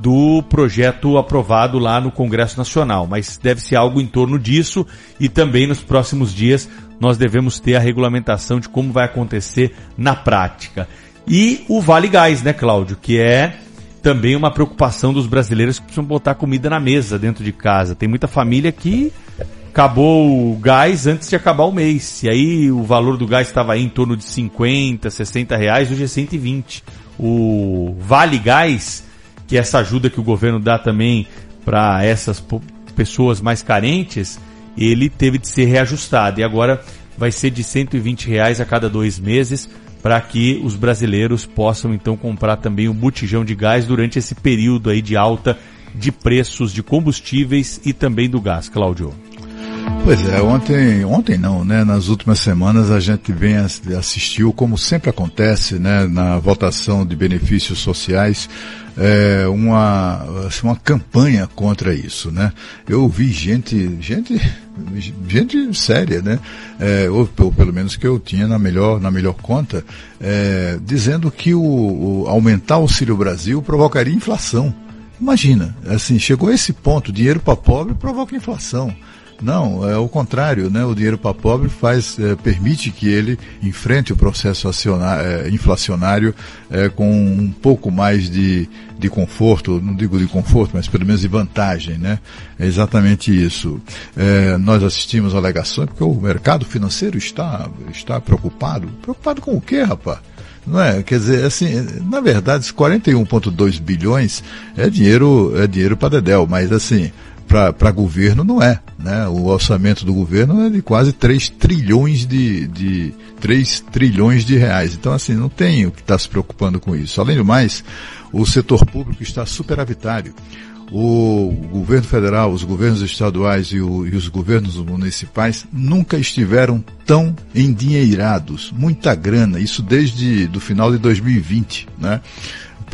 do 0.00 0.42
projeto 0.44 1.18
aprovado 1.18 1.78
lá 1.78 2.00
no 2.00 2.12
Congresso 2.12 2.56
Nacional, 2.56 3.06
mas 3.06 3.36
deve 3.36 3.60
ser 3.60 3.76
algo 3.76 4.00
em 4.00 4.06
torno 4.06 4.38
disso 4.38 4.86
e 5.18 5.28
também 5.28 5.66
nos 5.66 5.80
próximos 5.80 6.32
dias 6.32 6.68
nós 7.00 7.16
devemos 7.16 7.58
ter 7.58 7.74
a 7.74 7.80
regulamentação 7.80 8.60
de 8.60 8.68
como 8.68 8.92
vai 8.92 9.04
acontecer 9.04 9.74
na 9.96 10.14
prática. 10.14 10.88
E 11.26 11.64
o 11.68 11.80
Vale 11.80 12.08
Gás, 12.08 12.42
né, 12.42 12.52
Cláudio, 12.52 12.96
que 13.00 13.20
é 13.20 13.56
também 14.02 14.36
uma 14.36 14.52
preocupação 14.52 15.12
dos 15.12 15.26
brasileiros 15.26 15.78
que 15.78 15.84
precisam 15.84 16.04
botar 16.04 16.34
comida 16.34 16.70
na 16.70 16.80
mesa 16.80 17.18
dentro 17.18 17.44
de 17.44 17.52
casa. 17.52 17.94
Tem 17.94 18.08
muita 18.08 18.28
família 18.28 18.70
que 18.70 19.12
acabou 19.78 20.50
o 20.50 20.56
gás 20.56 21.06
antes 21.06 21.28
de 21.28 21.36
acabar 21.36 21.62
o 21.62 21.70
mês. 21.70 22.24
E 22.24 22.28
aí 22.28 22.68
o 22.68 22.82
valor 22.82 23.16
do 23.16 23.28
gás 23.28 23.46
estava 23.46 23.78
em 23.78 23.88
torno 23.88 24.16
de 24.16 24.24
50, 24.24 25.08
60 25.08 25.56
reais, 25.56 25.88
hoje 25.88 26.02
é 26.02 26.06
120. 26.08 26.82
O 27.16 27.94
Vale 28.00 28.38
Gás, 28.38 29.04
que 29.46 29.56
é 29.56 29.60
essa 29.60 29.78
ajuda 29.78 30.10
que 30.10 30.18
o 30.18 30.24
governo 30.24 30.58
dá 30.58 30.80
também 30.80 31.28
para 31.64 32.04
essas 32.04 32.44
pessoas 32.96 33.40
mais 33.40 33.62
carentes, 33.62 34.40
ele 34.76 35.08
teve 35.08 35.38
de 35.38 35.46
ser 35.46 35.66
reajustado. 35.66 36.40
E 36.40 36.42
agora 36.42 36.82
vai 37.16 37.30
ser 37.30 37.50
de 37.50 37.62
120 37.62 38.26
reais 38.26 38.60
a 38.60 38.64
cada 38.64 38.90
dois 38.90 39.16
meses 39.16 39.70
para 40.02 40.20
que 40.20 40.60
os 40.64 40.74
brasileiros 40.74 41.46
possam 41.46 41.94
então 41.94 42.16
comprar 42.16 42.56
também 42.56 42.88
um 42.88 42.94
botijão 42.94 43.44
de 43.44 43.54
gás 43.54 43.86
durante 43.86 44.18
esse 44.18 44.34
período 44.34 44.90
aí 44.90 45.00
de 45.00 45.16
alta 45.16 45.56
de 45.94 46.10
preços 46.10 46.72
de 46.72 46.82
combustíveis 46.82 47.80
e 47.84 47.92
também 47.92 48.28
do 48.28 48.40
gás, 48.40 48.68
Cláudio. 48.68 49.14
Pois 50.04 50.26
é, 50.26 50.40
ontem, 50.40 51.04
ontem 51.04 51.38
não, 51.38 51.64
né? 51.64 51.84
Nas 51.84 52.08
últimas 52.08 52.40
semanas 52.40 52.90
a 52.90 52.98
gente 52.98 53.32
vem 53.32 53.56
assistiu, 53.56 54.52
como 54.52 54.76
sempre 54.76 55.10
acontece, 55.10 55.78
né? 55.78 56.06
Na 56.06 56.38
votação 56.38 57.04
de 57.04 57.14
benefícios 57.14 57.78
sociais, 57.78 58.48
é, 58.96 59.46
uma, 59.48 60.46
assim, 60.46 60.66
uma 60.66 60.76
campanha 60.76 61.46
contra 61.46 61.94
isso, 61.94 62.30
né? 62.30 62.52
Eu 62.88 63.08
vi 63.08 63.30
gente, 63.30 63.98
gente, 64.00 64.40
gente 65.28 65.78
séria, 65.78 66.20
né? 66.20 66.38
É, 66.80 67.08
ou, 67.10 67.28
ou, 67.38 67.52
pelo 67.52 67.72
menos 67.72 67.96
que 67.96 68.06
eu 68.06 68.18
tinha 68.18 68.46
na 68.46 68.58
melhor, 68.58 69.00
na 69.00 69.10
melhor 69.10 69.34
conta, 69.34 69.84
é, 70.20 70.78
dizendo 70.82 71.30
que 71.30 71.54
o, 71.54 71.62
o 71.62 72.24
aumentar 72.28 72.78
o 72.78 72.82
Auxílio 72.82 73.16
Brasil 73.16 73.62
provocaria 73.62 74.14
inflação. 74.14 74.74
Imagina, 75.20 75.76
assim, 75.86 76.18
chegou 76.18 76.48
a 76.48 76.54
esse 76.54 76.72
ponto, 76.72 77.12
dinheiro 77.12 77.40
para 77.40 77.56
pobre 77.56 77.94
provoca 77.94 78.36
inflação. 78.36 78.94
Não, 79.40 79.88
é 79.88 79.96
o 79.96 80.08
contrário, 80.08 80.68
né? 80.68 80.84
O 80.84 80.94
dinheiro 80.94 81.16
para 81.16 81.32
pobre 81.32 81.68
faz, 81.68 82.18
é, 82.18 82.34
permite 82.34 82.90
que 82.90 83.08
ele 83.08 83.38
enfrente 83.62 84.12
o 84.12 84.16
processo 84.16 84.68
é, 84.68 85.48
inflacionário 85.48 86.34
é, 86.68 86.88
com 86.88 87.08
um 87.08 87.50
pouco 87.50 87.90
mais 87.90 88.28
de, 88.28 88.68
de 88.98 89.08
conforto, 89.08 89.80
não 89.80 89.94
digo 89.94 90.18
de 90.18 90.26
conforto, 90.26 90.72
mas 90.74 90.88
pelo 90.88 91.06
menos 91.06 91.20
de 91.20 91.28
vantagem, 91.28 91.96
né? 91.98 92.18
É 92.58 92.66
exatamente 92.66 93.30
isso. 93.30 93.80
É, 94.16 94.56
nós 94.56 94.82
assistimos 94.82 95.34
alegações 95.34 95.86
porque 95.86 96.02
o 96.02 96.14
mercado 96.14 96.66
financeiro 96.66 97.16
está, 97.16 97.68
está 97.92 98.20
preocupado. 98.20 98.88
Preocupado 99.00 99.40
com 99.40 99.56
o 99.56 99.60
quê, 99.60 99.82
rapaz? 99.82 100.18
Não 100.66 100.82
é? 100.82 101.02
Quer 101.02 101.18
dizer, 101.18 101.44
assim, 101.44 101.86
na 102.10 102.20
verdade, 102.20 102.70
41,2 102.72 103.80
bilhões 103.80 104.42
é 104.76 104.90
dinheiro, 104.90 105.52
é 105.56 105.66
dinheiro 105.66 105.96
para 105.96 106.20
Dedel, 106.20 106.46
mas 106.46 106.70
assim, 106.72 107.10
para 107.48 107.90
governo 107.90 108.44
não 108.44 108.62
é. 108.62 108.78
Né? 108.98 109.26
O 109.26 109.46
orçamento 109.46 110.04
do 110.04 110.12
governo 110.12 110.66
é 110.66 110.70
de 110.70 110.82
quase 110.82 111.12
3 111.12 111.48
trilhões 111.48 112.26
de, 112.26 112.68
de 112.68 113.14
3 113.40 113.80
trilhões 113.90 114.44
de 114.44 114.56
reais. 114.56 114.94
Então, 114.94 115.12
assim, 115.12 115.34
não 115.34 115.48
tem 115.48 115.86
o 115.86 115.90
que 115.90 116.00
estar 116.00 116.14
tá 116.14 116.18
se 116.18 116.28
preocupando 116.28 116.78
com 116.78 116.94
isso. 116.94 117.20
Além 117.20 117.36
do 117.36 117.44
mais, 117.44 117.82
o 118.32 118.44
setor 118.44 118.84
público 118.84 119.22
está 119.22 119.46
superavitário. 119.46 120.34
O 120.90 121.52
governo 121.70 122.04
federal, 122.04 122.50
os 122.50 122.64
governos 122.64 123.02
estaduais 123.02 123.66
e, 123.68 123.80
o, 123.80 124.06
e, 124.06 124.16
os 124.16 124.26
governos 124.28 124.76
municipais 124.76 125.66
nunca 125.70 126.16
estiveram 126.16 126.82
tão 127.04 127.36
endinheirados. 127.54 128.72
Muita 128.74 129.14
grana, 129.14 129.60
isso 129.60 129.82
desde 129.82 130.46
do 130.46 130.60
final 130.60 130.90
de 130.90 130.96
2020, 130.96 131.88
né? 131.98 132.22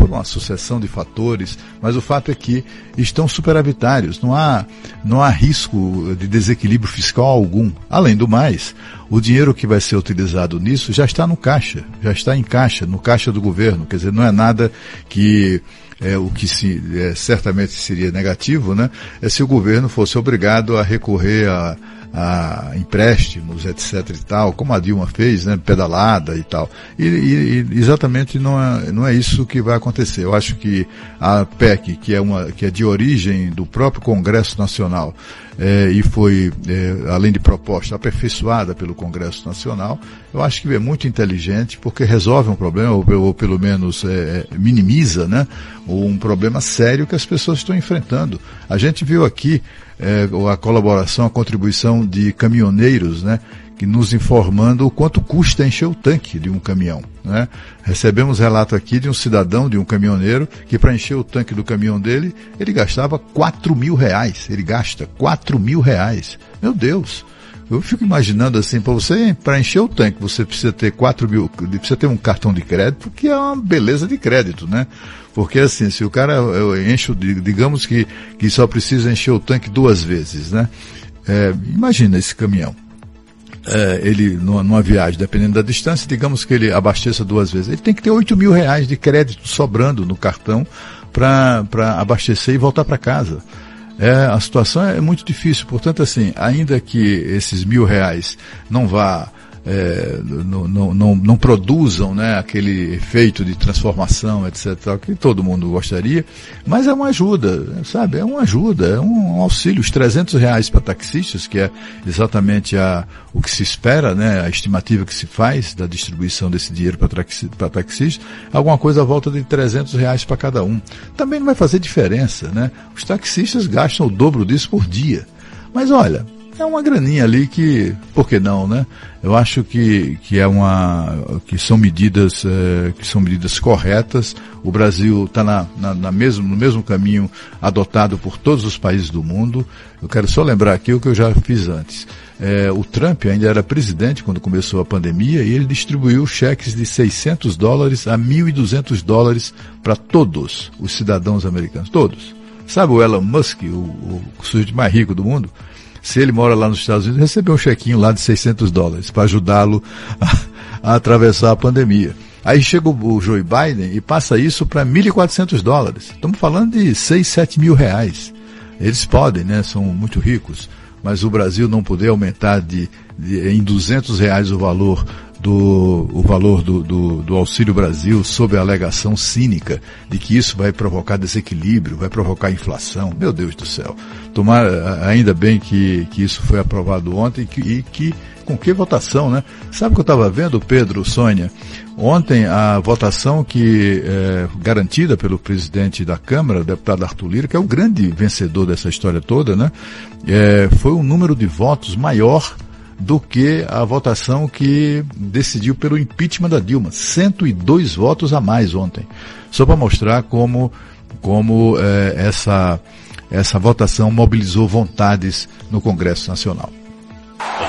Por 0.04 0.10
uma 0.10 0.24
sucessão 0.24 0.78
de 0.78 0.86
fatores, 0.86 1.56
mas 1.80 1.96
o 1.96 2.00
fato 2.02 2.30
é 2.30 2.34
que 2.34 2.62
estão 2.96 3.26
superavitários, 3.26 4.20
não 4.20 4.34
há, 4.34 4.66
não 5.02 5.22
há 5.22 5.30
risco 5.30 6.14
de 6.18 6.28
desequilíbrio 6.28 6.92
fiscal 6.92 7.24
algum. 7.24 7.72
Além 7.88 8.14
do 8.14 8.28
mais, 8.28 8.74
o 9.08 9.18
dinheiro 9.18 9.54
que 9.54 9.66
vai 9.66 9.80
ser 9.80 9.96
utilizado 9.96 10.60
nisso 10.60 10.92
já 10.92 11.06
está 11.06 11.26
no 11.26 11.38
caixa, 11.38 11.84
já 12.02 12.12
está 12.12 12.36
em 12.36 12.42
caixa, 12.42 12.84
no 12.84 12.98
caixa 12.98 13.32
do 13.32 13.40
governo, 13.40 13.86
quer 13.86 13.96
dizer, 13.96 14.12
não 14.12 14.22
é 14.22 14.30
nada 14.30 14.70
que 15.08 15.62
é, 16.02 16.18
o 16.18 16.28
que 16.28 16.46
se, 16.46 16.82
é, 16.96 17.14
certamente 17.14 17.72
seria 17.72 18.10
negativo, 18.10 18.74
né? 18.74 18.90
É 19.22 19.30
se 19.30 19.42
o 19.42 19.46
governo 19.46 19.88
fosse 19.88 20.18
obrigado 20.18 20.76
a 20.76 20.82
recorrer 20.82 21.48
a, 21.48 21.78
a 22.16 22.70
empréstimos, 22.76 23.66
etc 23.66 24.08
e 24.10 24.24
tal, 24.24 24.52
como 24.52 24.72
a 24.72 24.78
Dilma 24.78 25.08
fez, 25.08 25.46
né, 25.46 25.58
pedalada 25.62 26.36
e 26.36 26.44
tal. 26.44 26.70
E, 26.96 27.04
e, 27.04 27.66
exatamente 27.72 28.38
não 28.38 28.62
é, 28.62 28.92
não 28.92 29.04
é 29.04 29.12
isso 29.12 29.44
que 29.44 29.60
vai 29.60 29.76
acontecer. 29.76 30.22
Eu 30.22 30.32
acho 30.32 30.54
que 30.54 30.86
a 31.20 31.44
PEC, 31.44 31.96
que 31.96 32.14
é 32.14 32.20
uma, 32.20 32.52
que 32.52 32.66
é 32.66 32.70
de 32.70 32.84
origem 32.84 33.50
do 33.50 33.66
próprio 33.66 34.00
Congresso 34.00 34.56
Nacional, 34.60 35.12
é, 35.58 35.90
e 35.90 36.02
foi, 36.02 36.52
é, 36.68 37.10
além 37.10 37.32
de 37.32 37.40
proposta, 37.40 37.96
aperfeiçoada 37.96 38.74
pelo 38.76 38.94
Congresso 38.94 39.46
Nacional, 39.46 39.98
eu 40.32 40.40
acho 40.40 40.62
que 40.62 40.72
é 40.72 40.78
muito 40.78 41.08
inteligente 41.08 41.78
porque 41.78 42.04
resolve 42.04 42.48
um 42.48 42.56
problema, 42.56 42.92
ou, 42.92 43.04
ou 43.20 43.34
pelo 43.34 43.58
menos 43.58 44.04
é, 44.04 44.46
é 44.52 44.58
minimiza, 44.58 45.26
né, 45.26 45.48
um 45.86 46.16
problema 46.16 46.60
sério 46.60 47.06
que 47.06 47.14
as 47.14 47.26
pessoas 47.26 47.58
estão 47.58 47.74
enfrentando. 47.74 48.40
A 48.68 48.78
gente 48.78 49.04
viu 49.04 49.24
aqui 49.24 49.60
é, 49.98 50.28
a 50.50 50.56
colaboração, 50.56 51.26
a 51.26 51.30
contribuição 51.30 52.04
de 52.04 52.32
caminhoneiros, 52.32 53.22
né, 53.22 53.40
que 53.76 53.86
nos 53.86 54.12
informando 54.12 54.86
o 54.86 54.90
quanto 54.90 55.20
custa 55.20 55.66
encher 55.66 55.86
o 55.86 55.94
tanque 55.94 56.38
de 56.38 56.48
um 56.48 56.58
caminhão. 56.58 57.02
Né? 57.24 57.48
Recebemos 57.82 58.38
relato 58.38 58.74
aqui 58.74 59.00
de 59.00 59.08
um 59.08 59.14
cidadão, 59.14 59.68
de 59.68 59.76
um 59.76 59.84
caminhoneiro, 59.84 60.48
que 60.66 60.78
para 60.78 60.94
encher 60.94 61.16
o 61.16 61.24
tanque 61.24 61.54
do 61.54 61.64
caminhão 61.64 62.00
dele, 62.00 62.34
ele 62.58 62.72
gastava 62.72 63.18
4 63.18 63.74
mil 63.74 63.94
reais. 63.94 64.46
Ele 64.48 64.62
gasta 64.62 65.06
4 65.18 65.58
mil 65.58 65.80
reais. 65.80 66.38
Meu 66.62 66.72
Deus! 66.72 67.24
Eu 67.70 67.80
fico 67.80 68.04
imaginando 68.04 68.58
assim, 68.58 68.80
para 68.80 68.92
você, 68.92 69.34
para 69.42 69.58
encher 69.58 69.80
o 69.80 69.88
tanque, 69.88 70.20
você 70.20 70.44
precisa 70.44 70.72
ter 70.72 70.92
4 70.92 71.28
mil, 71.28 71.48
precisa 71.48 71.96
ter 71.96 72.06
um 72.06 72.16
cartão 72.16 72.52
de 72.52 72.60
crédito, 72.60 73.10
que 73.10 73.28
é 73.28 73.36
uma 73.36 73.56
beleza 73.56 74.06
de 74.06 74.18
crédito, 74.18 74.66
né? 74.66 74.86
Porque 75.34 75.58
assim, 75.58 75.90
se 75.90 76.04
o 76.04 76.10
cara 76.10 76.36
enche, 76.86 77.14
digamos 77.14 77.86
que, 77.86 78.06
que 78.38 78.50
só 78.50 78.66
precisa 78.66 79.10
encher 79.10 79.32
o 79.32 79.40
tanque 79.40 79.70
duas 79.70 80.02
vezes, 80.02 80.52
né? 80.52 80.68
É, 81.26 81.54
imagina 81.74 82.18
esse 82.18 82.34
caminhão. 82.34 82.76
É, 83.66 84.00
ele, 84.04 84.36
numa, 84.36 84.62
numa, 84.62 84.82
viagem, 84.82 85.18
dependendo 85.18 85.54
da 85.54 85.62
distância, 85.62 86.06
digamos 86.06 86.44
que 86.44 86.52
ele 86.52 86.70
abasteça 86.70 87.24
duas 87.24 87.50
vezes. 87.50 87.68
Ele 87.68 87.78
tem 87.78 87.94
que 87.94 88.02
ter 88.02 88.10
8 88.10 88.36
mil 88.36 88.52
reais 88.52 88.86
de 88.86 88.94
crédito 88.94 89.48
sobrando 89.48 90.04
no 90.04 90.14
cartão 90.14 90.66
para 91.10 91.64
abastecer 91.98 92.54
e 92.54 92.58
voltar 92.58 92.84
para 92.84 92.98
casa. 92.98 93.42
É, 93.98 94.10
a 94.26 94.38
situação 94.40 94.82
é 94.84 95.00
muito 95.00 95.24
difícil, 95.24 95.66
portanto, 95.66 96.02
assim, 96.02 96.32
ainda 96.36 96.80
que 96.80 96.98
esses 96.98 97.64
mil 97.64 97.84
reais 97.84 98.36
não 98.68 98.88
vá 98.88 99.30
é, 99.66 100.20
não, 100.22 100.68
não, 100.68 100.94
não, 100.94 101.16
não, 101.16 101.36
produzam 101.36 102.14
né, 102.14 102.38
aquele 102.38 102.94
efeito 102.94 103.44
de 103.44 103.54
transformação, 103.54 104.46
etc., 104.46 104.98
que 105.00 105.14
todo 105.14 105.42
mundo 105.42 105.70
gostaria, 105.70 106.24
mas 106.66 106.86
é 106.86 106.92
uma 106.92 107.06
ajuda, 107.06 107.82
sabe? 107.84 108.18
É 108.18 108.24
uma 108.24 108.42
ajuda, 108.42 108.88
é 108.88 109.00
um 109.00 109.40
auxílio. 109.40 109.80
Os 109.80 109.90
300 109.90 110.34
reais 110.34 110.68
para 110.68 110.82
taxistas, 110.82 111.46
que 111.46 111.58
é 111.58 111.70
exatamente 112.06 112.76
a, 112.76 113.06
o 113.32 113.40
que 113.40 113.50
se 113.50 113.62
espera, 113.62 114.14
né, 114.14 114.42
a 114.42 114.48
estimativa 114.50 115.04
que 115.06 115.14
se 115.14 115.26
faz 115.26 115.72
da 115.72 115.86
distribuição 115.86 116.50
desse 116.50 116.70
dinheiro 116.70 116.98
para 116.98 117.70
taxistas, 117.70 118.24
alguma 118.52 118.76
coisa 118.76 119.00
à 119.00 119.04
volta 119.04 119.30
de 119.30 119.42
300 119.42 119.94
reais 119.94 120.24
para 120.24 120.36
cada 120.36 120.62
um. 120.62 120.80
Também 121.16 121.38
não 121.38 121.46
vai 121.46 121.54
fazer 121.54 121.78
diferença, 121.78 122.48
né? 122.48 122.70
Os 122.94 123.02
taxistas 123.02 123.66
gastam 123.66 124.06
o 124.06 124.10
dobro 124.10 124.44
disso 124.44 124.68
por 124.68 124.86
dia. 124.86 125.26
Mas 125.72 125.90
olha, 125.90 126.24
é 126.58 126.64
uma 126.64 126.82
graninha 126.82 127.24
ali 127.24 127.46
que, 127.46 127.94
por 128.14 128.28
que 128.28 128.38
não, 128.38 128.66
né? 128.66 128.86
Eu 129.22 129.34
acho 129.34 129.64
que, 129.64 130.18
que 130.22 130.38
é 130.38 130.46
uma, 130.46 131.40
que 131.46 131.58
são 131.58 131.76
medidas, 131.76 132.44
é, 132.44 132.92
que 132.92 133.06
são 133.06 133.20
medidas 133.20 133.58
corretas. 133.58 134.36
O 134.62 134.70
Brasil 134.70 135.24
está 135.24 135.42
na, 135.42 135.66
na, 135.76 135.94
na, 135.94 136.12
mesmo, 136.12 136.46
no 136.46 136.56
mesmo 136.56 136.82
caminho 136.82 137.30
adotado 137.60 138.18
por 138.18 138.36
todos 138.36 138.64
os 138.64 138.76
países 138.76 139.10
do 139.10 139.22
mundo. 139.22 139.66
Eu 140.02 140.08
quero 140.08 140.28
só 140.28 140.42
lembrar 140.42 140.74
aqui 140.74 140.92
o 140.92 141.00
que 141.00 141.08
eu 141.08 141.14
já 141.14 141.34
fiz 141.34 141.68
antes. 141.68 142.06
É, 142.38 142.70
o 142.70 142.84
Trump 142.84 143.24
ainda 143.24 143.48
era 143.48 143.62
presidente 143.62 144.22
quando 144.22 144.40
começou 144.40 144.80
a 144.80 144.84
pandemia 144.84 145.42
e 145.42 145.52
ele 145.52 145.64
distribuiu 145.64 146.26
cheques 146.26 146.74
de 146.74 146.84
600 146.84 147.56
dólares 147.56 148.06
a 148.06 148.18
1.200 148.18 149.02
dólares 149.02 149.54
para 149.82 149.96
todos 149.96 150.70
os 150.78 150.92
cidadãos 150.92 151.46
americanos, 151.46 151.88
todos. 151.88 152.34
Sabe 152.66 152.92
o 152.92 153.02
Elon 153.02 153.20
Musk, 153.20 153.62
o, 153.62 154.20
o 154.38 154.44
sujeito 154.44 154.74
mais 154.74 154.92
rico 154.92 155.14
do 155.14 155.24
mundo? 155.24 155.50
Se 156.04 156.20
ele 156.20 156.32
mora 156.32 156.54
lá 156.54 156.68
nos 156.68 156.80
Estados 156.80 157.06
Unidos, 157.06 157.22
recebeu 157.22 157.54
um 157.54 157.58
chequinho 157.58 157.98
lá 157.98 158.12
de 158.12 158.20
600 158.20 158.70
dólares 158.70 159.10
para 159.10 159.22
ajudá-lo 159.22 159.82
a, 160.20 160.90
a, 160.90 160.94
atravessar 160.96 161.50
a 161.50 161.56
pandemia. 161.56 162.14
Aí 162.44 162.62
chega 162.62 162.90
o, 162.90 163.20
Joe 163.22 163.42
Biden 163.42 163.90
e 163.94 164.02
passa 164.02 164.36
isso 164.36 164.66
para 164.66 164.84
1.400 164.84 165.62
dólares. 165.62 166.10
Estamos 166.10 166.38
falando 166.38 166.72
de 166.72 166.94
6, 166.94 167.26
7 167.26 167.58
mil 167.58 167.72
reais. 167.72 168.34
Eles 168.78 169.06
podem, 169.06 169.44
né? 169.44 169.62
São 169.62 169.82
muito 169.82 170.20
ricos. 170.20 170.68
Mas 171.02 171.24
o 171.24 171.30
Brasil 171.30 171.68
não 171.68 171.82
poder 171.82 172.08
aumentar 172.08 172.60
de, 172.60 172.86
de 173.18 173.48
em 173.48 173.62
200 173.62 174.20
reais 174.20 174.52
o 174.52 174.58
valor 174.58 175.06
do 175.44 176.08
o 176.10 176.22
valor 176.22 176.62
do, 176.62 176.82
do, 176.82 177.22
do, 177.22 177.36
Auxílio 177.36 177.74
Brasil 177.74 178.24
sob 178.24 178.56
a 178.56 178.60
alegação 178.60 179.14
cínica 179.14 179.78
de 180.08 180.16
que 180.18 180.34
isso 180.34 180.56
vai 180.56 180.72
provocar 180.72 181.18
desequilíbrio, 181.18 181.98
vai 181.98 182.08
provocar 182.08 182.50
inflação. 182.50 183.12
Meu 183.18 183.30
Deus 183.30 183.54
do 183.54 183.66
céu. 183.66 183.94
Tomar, 184.32 184.66
ainda 185.06 185.34
bem 185.34 185.60
que, 185.60 186.08
que 186.10 186.22
isso 186.22 186.40
foi 186.42 186.58
aprovado 186.58 187.14
ontem 187.14 187.42
e 187.42 187.46
que, 187.46 187.60
e 187.60 187.82
que 187.82 188.14
com 188.46 188.56
que 188.56 188.72
votação, 188.72 189.30
né? 189.30 189.42
Sabe 189.70 189.92
o 189.92 189.94
que 189.94 190.00
eu 190.00 190.02
estava 190.02 190.30
vendo, 190.30 190.60
Pedro, 190.60 191.04
Sônia? 191.04 191.50
Ontem 191.96 192.46
a 192.46 192.78
votação 192.78 193.44
que 193.44 194.02
é, 194.04 194.46
garantida 194.60 195.16
pelo 195.16 195.38
presidente 195.38 196.04
da 196.04 196.16
Câmara, 196.16 196.60
o 196.60 196.64
deputado 196.64 197.04
Arthur 197.04 197.28
Lira, 197.28 197.48
que 197.48 197.56
é 197.56 197.58
o 197.58 197.64
grande 197.64 198.06
vencedor 198.08 198.66
dessa 198.66 198.88
história 198.88 199.20
toda, 199.20 199.54
né? 199.54 199.70
É, 200.26 200.68
foi 200.78 200.92
um 200.92 201.02
número 201.02 201.34
de 201.34 201.46
votos 201.46 201.96
maior 201.96 202.54
do 202.98 203.18
que 203.18 203.64
a 203.68 203.84
votação 203.84 204.48
que 204.48 205.04
decidiu 205.16 205.74
pelo 205.74 205.98
impeachment 205.98 206.48
da 206.48 206.60
Dilma. 206.60 206.90
102 206.90 207.94
votos 207.94 208.32
a 208.32 208.40
mais 208.40 208.74
ontem. 208.74 209.06
Só 209.50 209.66
para 209.66 209.76
mostrar 209.76 210.22
como, 210.22 210.72
como 211.20 211.76
é, 211.78 212.14
essa, 212.16 212.80
essa 213.30 213.58
votação 213.58 214.10
mobilizou 214.10 214.66
vontades 214.66 215.48
no 215.70 215.80
Congresso 215.80 216.30
Nacional. 216.30 216.70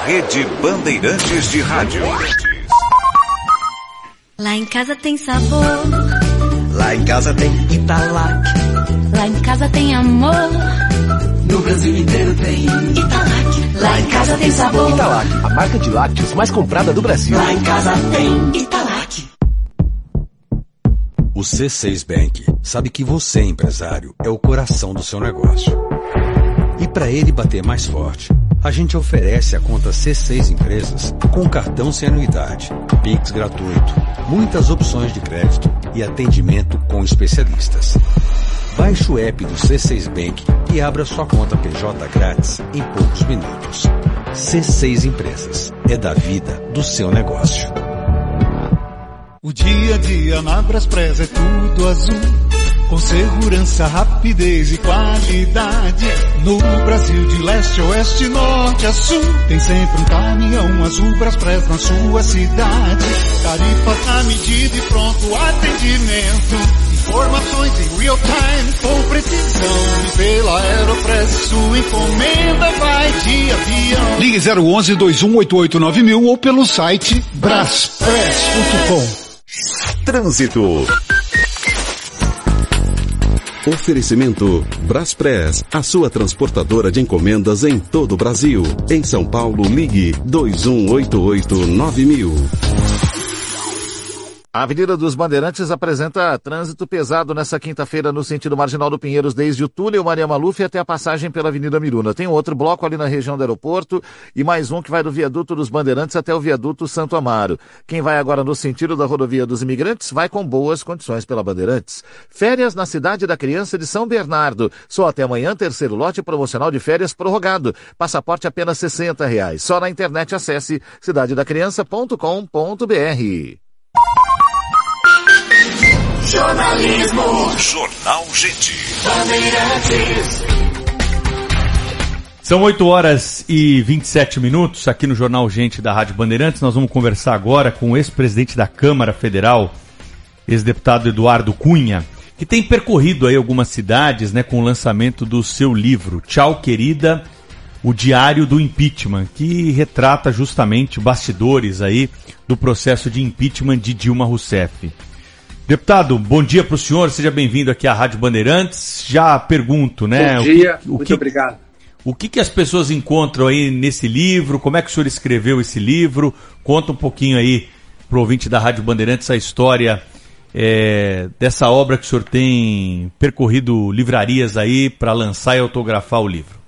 Rede 0.05 0.45
Bandeirantes 0.61 1.51
de 1.51 1.61
Rádio. 1.61 2.01
Lá 4.37 4.55
em 4.55 4.65
casa 4.65 4.95
tem 4.95 5.17
sabor. 5.17 5.61
Lá 6.73 6.95
em 6.95 7.05
casa 7.05 7.33
tem 7.33 7.51
Italac. 7.71 8.43
Lá 9.15 9.27
em 9.27 9.41
casa 9.41 9.69
tem 9.69 9.95
amor. 9.95 10.49
No 11.45 11.61
Brasil 11.61 11.97
inteiro 11.97 12.35
tem 12.35 12.63
Italac. 12.63 13.79
Lá 13.79 13.99
em 13.99 14.05
casa 14.05 14.37
tem 14.37 14.51
sabor. 14.51 14.91
Italac, 14.91 15.27
a 15.31 15.49
marca 15.49 15.79
de 15.79 15.89
lácteos 15.89 16.33
mais 16.33 16.51
comprada 16.51 16.93
do 16.93 17.01
Brasil. 17.01 17.37
Lá 17.37 17.53
em 17.53 17.61
casa 17.61 17.93
tem 18.11 18.61
Italac. 18.61 19.29
O 21.33 21.41
C6 21.41 22.05
Bank 22.07 22.45
sabe 22.63 22.89
que 22.89 23.03
você, 23.03 23.41
empresário, 23.41 24.15
é 24.23 24.29
o 24.29 24.39
coração 24.39 24.93
do 24.93 25.03
seu 25.03 25.19
negócio. 25.19 25.73
E 26.79 26.87
para 26.87 27.09
ele 27.09 27.31
bater 27.31 27.63
mais 27.63 27.85
forte, 27.85 28.31
a 28.63 28.71
gente 28.71 28.97
oferece 28.97 29.55
a 29.55 29.59
conta 29.59 29.89
C6 29.89 30.51
Empresas 30.51 31.13
com 31.31 31.47
cartão 31.47 31.91
sem 31.91 32.09
anuidade, 32.09 32.69
Pix 33.03 33.31
gratuito, 33.31 33.93
muitas 34.27 34.69
opções 34.69 35.13
de 35.13 35.19
crédito 35.19 35.69
e 35.93 36.01
atendimento 36.01 36.77
com 36.89 37.03
especialistas. 37.03 37.95
Baixe 38.77 39.09
o 39.09 39.17
app 39.17 39.45
do 39.45 39.53
C6 39.53 40.09
Bank 40.09 40.43
e 40.73 40.81
abra 40.81 41.05
sua 41.05 41.25
conta 41.25 41.55
PJ 41.55 42.07
grátis 42.09 42.59
em 42.73 42.81
poucos 42.81 43.21
minutos. 43.23 43.83
C6 44.33 45.05
Empresas 45.05 45.73
é 45.89 45.95
da 45.95 46.13
vida 46.13 46.61
do 46.73 46.83
seu 46.83 47.09
negócio. 47.09 47.69
O 49.41 49.53
dia 49.53 49.95
a 49.95 49.97
dia 49.97 50.41
na 50.41 50.61
Braspress 50.61 51.21
é 51.21 51.27
tudo 51.27 51.87
azul. 51.87 52.19
Com 52.89 52.97
segurança, 52.97 53.87
rapidez 53.87 54.73
e 54.73 54.77
qualidade. 54.77 56.05
No 56.43 56.57
Brasil, 56.85 57.27
de 57.27 57.41
leste 57.43 57.79
a 57.79 57.83
oeste, 57.85 58.27
norte 58.27 58.85
a 58.85 58.93
sul. 58.93 59.21
Tem 59.47 59.59
sempre 59.59 60.01
um 60.01 60.05
caminhão 60.05 60.83
azul 60.83 61.17
Braspress 61.17 61.67
na 61.67 61.77
sua 61.77 62.23
cidade. 62.23 63.05
Tarifas 63.41 64.05
na 64.05 64.23
medida 64.23 64.77
e 64.77 64.81
pronto 64.81 65.35
atendimento. 65.35 66.84
Informações 67.07 67.79
em 67.79 67.97
real 67.99 68.17
time 68.17 68.73
com 68.81 69.03
precisão. 69.09 70.05
E 70.05 70.09
pela 70.17 70.59
Aeropress, 70.61 71.31
sua 71.47 71.77
encomenda 71.77 72.71
vai 72.79 73.11
de 73.11 73.51
avião. 73.51 74.19
Ligue 74.19 74.37
011 74.37 74.95
2188 74.95 75.79
ou 76.25 76.37
pelo 76.37 76.65
site 76.65 77.23
braspress.com. 77.33 79.07
Trânsito. 80.03 80.87
Oferecimento 83.67 84.63
Braspress, 84.81 85.63
a 85.73 85.81
sua 85.81 86.07
transportadora 86.07 86.91
de 86.91 87.01
encomendas 87.01 87.63
em 87.63 87.79
todo 87.79 88.11
o 88.11 88.17
Brasil. 88.17 88.61
Em 88.89 89.01
São 89.01 89.25
Paulo, 89.25 89.63
ligue 89.63 90.11
2188-9000. 90.27 93.14
A 94.55 94.63
Avenida 94.63 94.95
dos 94.95 95.15
Bandeirantes 95.15 95.69
apresenta 95.69 96.39
trânsito 96.39 96.87
pesado 96.87 97.33
nessa 97.33 97.59
quinta-feira 97.59 98.13
no 98.13 98.23
sentido 98.23 98.55
Marginal 98.55 98.89
do 98.89 98.97
Pinheiros, 98.97 99.33
desde 99.33 99.65
o 99.65 99.67
túnel 99.67 100.01
Maria 100.01 100.25
Maluf 100.25 100.63
até 100.63 100.79
a 100.79 100.85
passagem 100.85 101.29
pela 101.29 101.49
Avenida 101.49 101.77
Miruna. 101.77 102.13
Tem 102.13 102.25
outro 102.25 102.55
bloco 102.55 102.85
ali 102.85 102.95
na 102.95 103.05
região 103.05 103.35
do 103.35 103.43
aeroporto 103.43 104.01
e 104.33 104.45
mais 104.45 104.71
um 104.71 104.81
que 104.81 104.89
vai 104.89 105.03
do 105.03 105.11
viaduto 105.11 105.57
dos 105.57 105.67
Bandeirantes 105.67 106.15
até 106.15 106.33
o 106.33 106.39
viaduto 106.39 106.87
Santo 106.87 107.17
Amaro. 107.17 107.59
Quem 107.85 108.01
vai 108.01 108.17
agora 108.17 108.45
no 108.45 108.55
sentido 108.55 108.95
da 108.95 109.05
rodovia 109.05 109.45
dos 109.45 109.61
imigrantes 109.61 110.09
vai 110.09 110.29
com 110.29 110.47
boas 110.47 110.83
condições 110.83 111.25
pela 111.25 111.43
Bandeirantes. 111.43 112.01
Férias 112.29 112.73
na 112.73 112.85
cidade 112.85 113.27
da 113.27 113.35
criança 113.35 113.77
de 113.77 113.85
São 113.85 114.07
Bernardo. 114.07 114.71
Só 114.87 115.09
até 115.09 115.23
amanhã, 115.23 115.53
terceiro 115.53 115.95
lote 115.95 116.23
promocional 116.23 116.71
de 116.71 116.79
férias 116.79 117.13
prorrogado. 117.13 117.75
Passaporte 117.97 118.47
apenas 118.47 118.79
60 118.79 119.25
reais. 119.25 119.61
Só 119.61 119.81
na 119.81 119.89
internet 119.89 120.33
acesse 120.33 120.81
cidadedacriança.com.br. 121.01 123.64
Jornalismo. 126.35 127.57
Jornal 127.57 128.25
Gente. 128.33 128.73
Bandeirantes. 129.05 130.43
São 132.43 132.61
8 132.61 132.85
horas 132.85 133.45
e 133.47 133.81
27 133.81 134.41
minutos 134.41 134.85
aqui 134.89 135.07
no 135.07 135.15
Jornal 135.15 135.49
Gente 135.49 135.81
da 135.81 135.93
Rádio 135.93 136.13
Bandeirantes. 136.13 136.59
Nós 136.59 136.75
vamos 136.75 136.91
conversar 136.91 137.35
agora 137.35 137.71
com 137.71 137.91
o 137.91 137.97
ex-presidente 137.97 138.57
da 138.57 138.67
Câmara 138.67 139.13
Federal, 139.13 139.73
ex-deputado 140.45 141.07
Eduardo 141.07 141.53
Cunha, 141.53 142.05
que 142.37 142.45
tem 142.45 142.61
percorrido 142.61 143.27
aí 143.27 143.35
algumas 143.37 143.69
cidades, 143.69 144.33
né, 144.33 144.43
com 144.43 144.59
o 144.59 144.63
lançamento 144.63 145.25
do 145.25 145.41
seu 145.41 145.73
livro 145.73 146.21
Tchau 146.27 146.59
Querida, 146.59 147.23
o 147.81 147.93
Diário 147.93 148.45
do 148.45 148.59
Impeachment, 148.59 149.27
que 149.33 149.71
retrata 149.71 150.33
justamente 150.33 150.99
bastidores 150.99 151.81
aí 151.81 152.09
do 152.45 152.57
processo 152.57 153.09
de 153.09 153.23
impeachment 153.23 153.77
de 153.77 153.93
Dilma 153.93 154.25
Rousseff. 154.25 154.91
Deputado, 155.67 156.19
bom 156.19 156.43
dia 156.43 156.63
para 156.63 156.75
o 156.75 156.77
senhor, 156.77 157.09
seja 157.09 157.31
bem-vindo 157.31 157.71
aqui 157.71 157.87
à 157.87 157.93
Rádio 157.93 158.19
Bandeirantes. 158.19 159.03
Já 159.07 159.39
pergunto, 159.39 160.07
né? 160.07 160.35
Bom 160.35 160.43
dia, 160.43 160.75
o 160.75 160.77
que, 160.77 160.87
o 160.87 160.91
muito 160.91 161.07
que, 161.07 161.13
obrigado. 161.15 161.57
O 162.03 162.13
que, 162.13 162.29
que 162.29 162.39
as 162.39 162.47
pessoas 162.47 162.91
encontram 162.91 163.47
aí 163.47 163.71
nesse 163.71 164.07
livro? 164.07 164.59
Como 164.59 164.77
é 164.77 164.81
que 164.83 164.91
o 164.91 164.93
senhor 164.93 165.07
escreveu 165.07 165.59
esse 165.59 165.79
livro? 165.79 166.31
Conta 166.63 166.91
um 166.91 166.95
pouquinho 166.95 167.35
aí 167.35 167.67
para 168.07 168.15
o 168.15 168.21
ouvinte 168.21 168.47
da 168.47 168.59
Rádio 168.59 168.83
Bandeirantes 168.83 169.27
a 169.31 169.35
história 169.35 170.03
é, 170.53 171.29
dessa 171.39 171.67
obra 171.67 171.97
que 171.97 172.05
o 172.05 172.07
senhor 172.07 172.23
tem 172.23 173.11
percorrido 173.17 173.91
livrarias 173.91 174.57
aí 174.57 174.87
para 174.87 175.13
lançar 175.13 175.55
e 175.55 175.59
autografar 175.59 176.21
o 176.21 176.27
livro. 176.27 176.59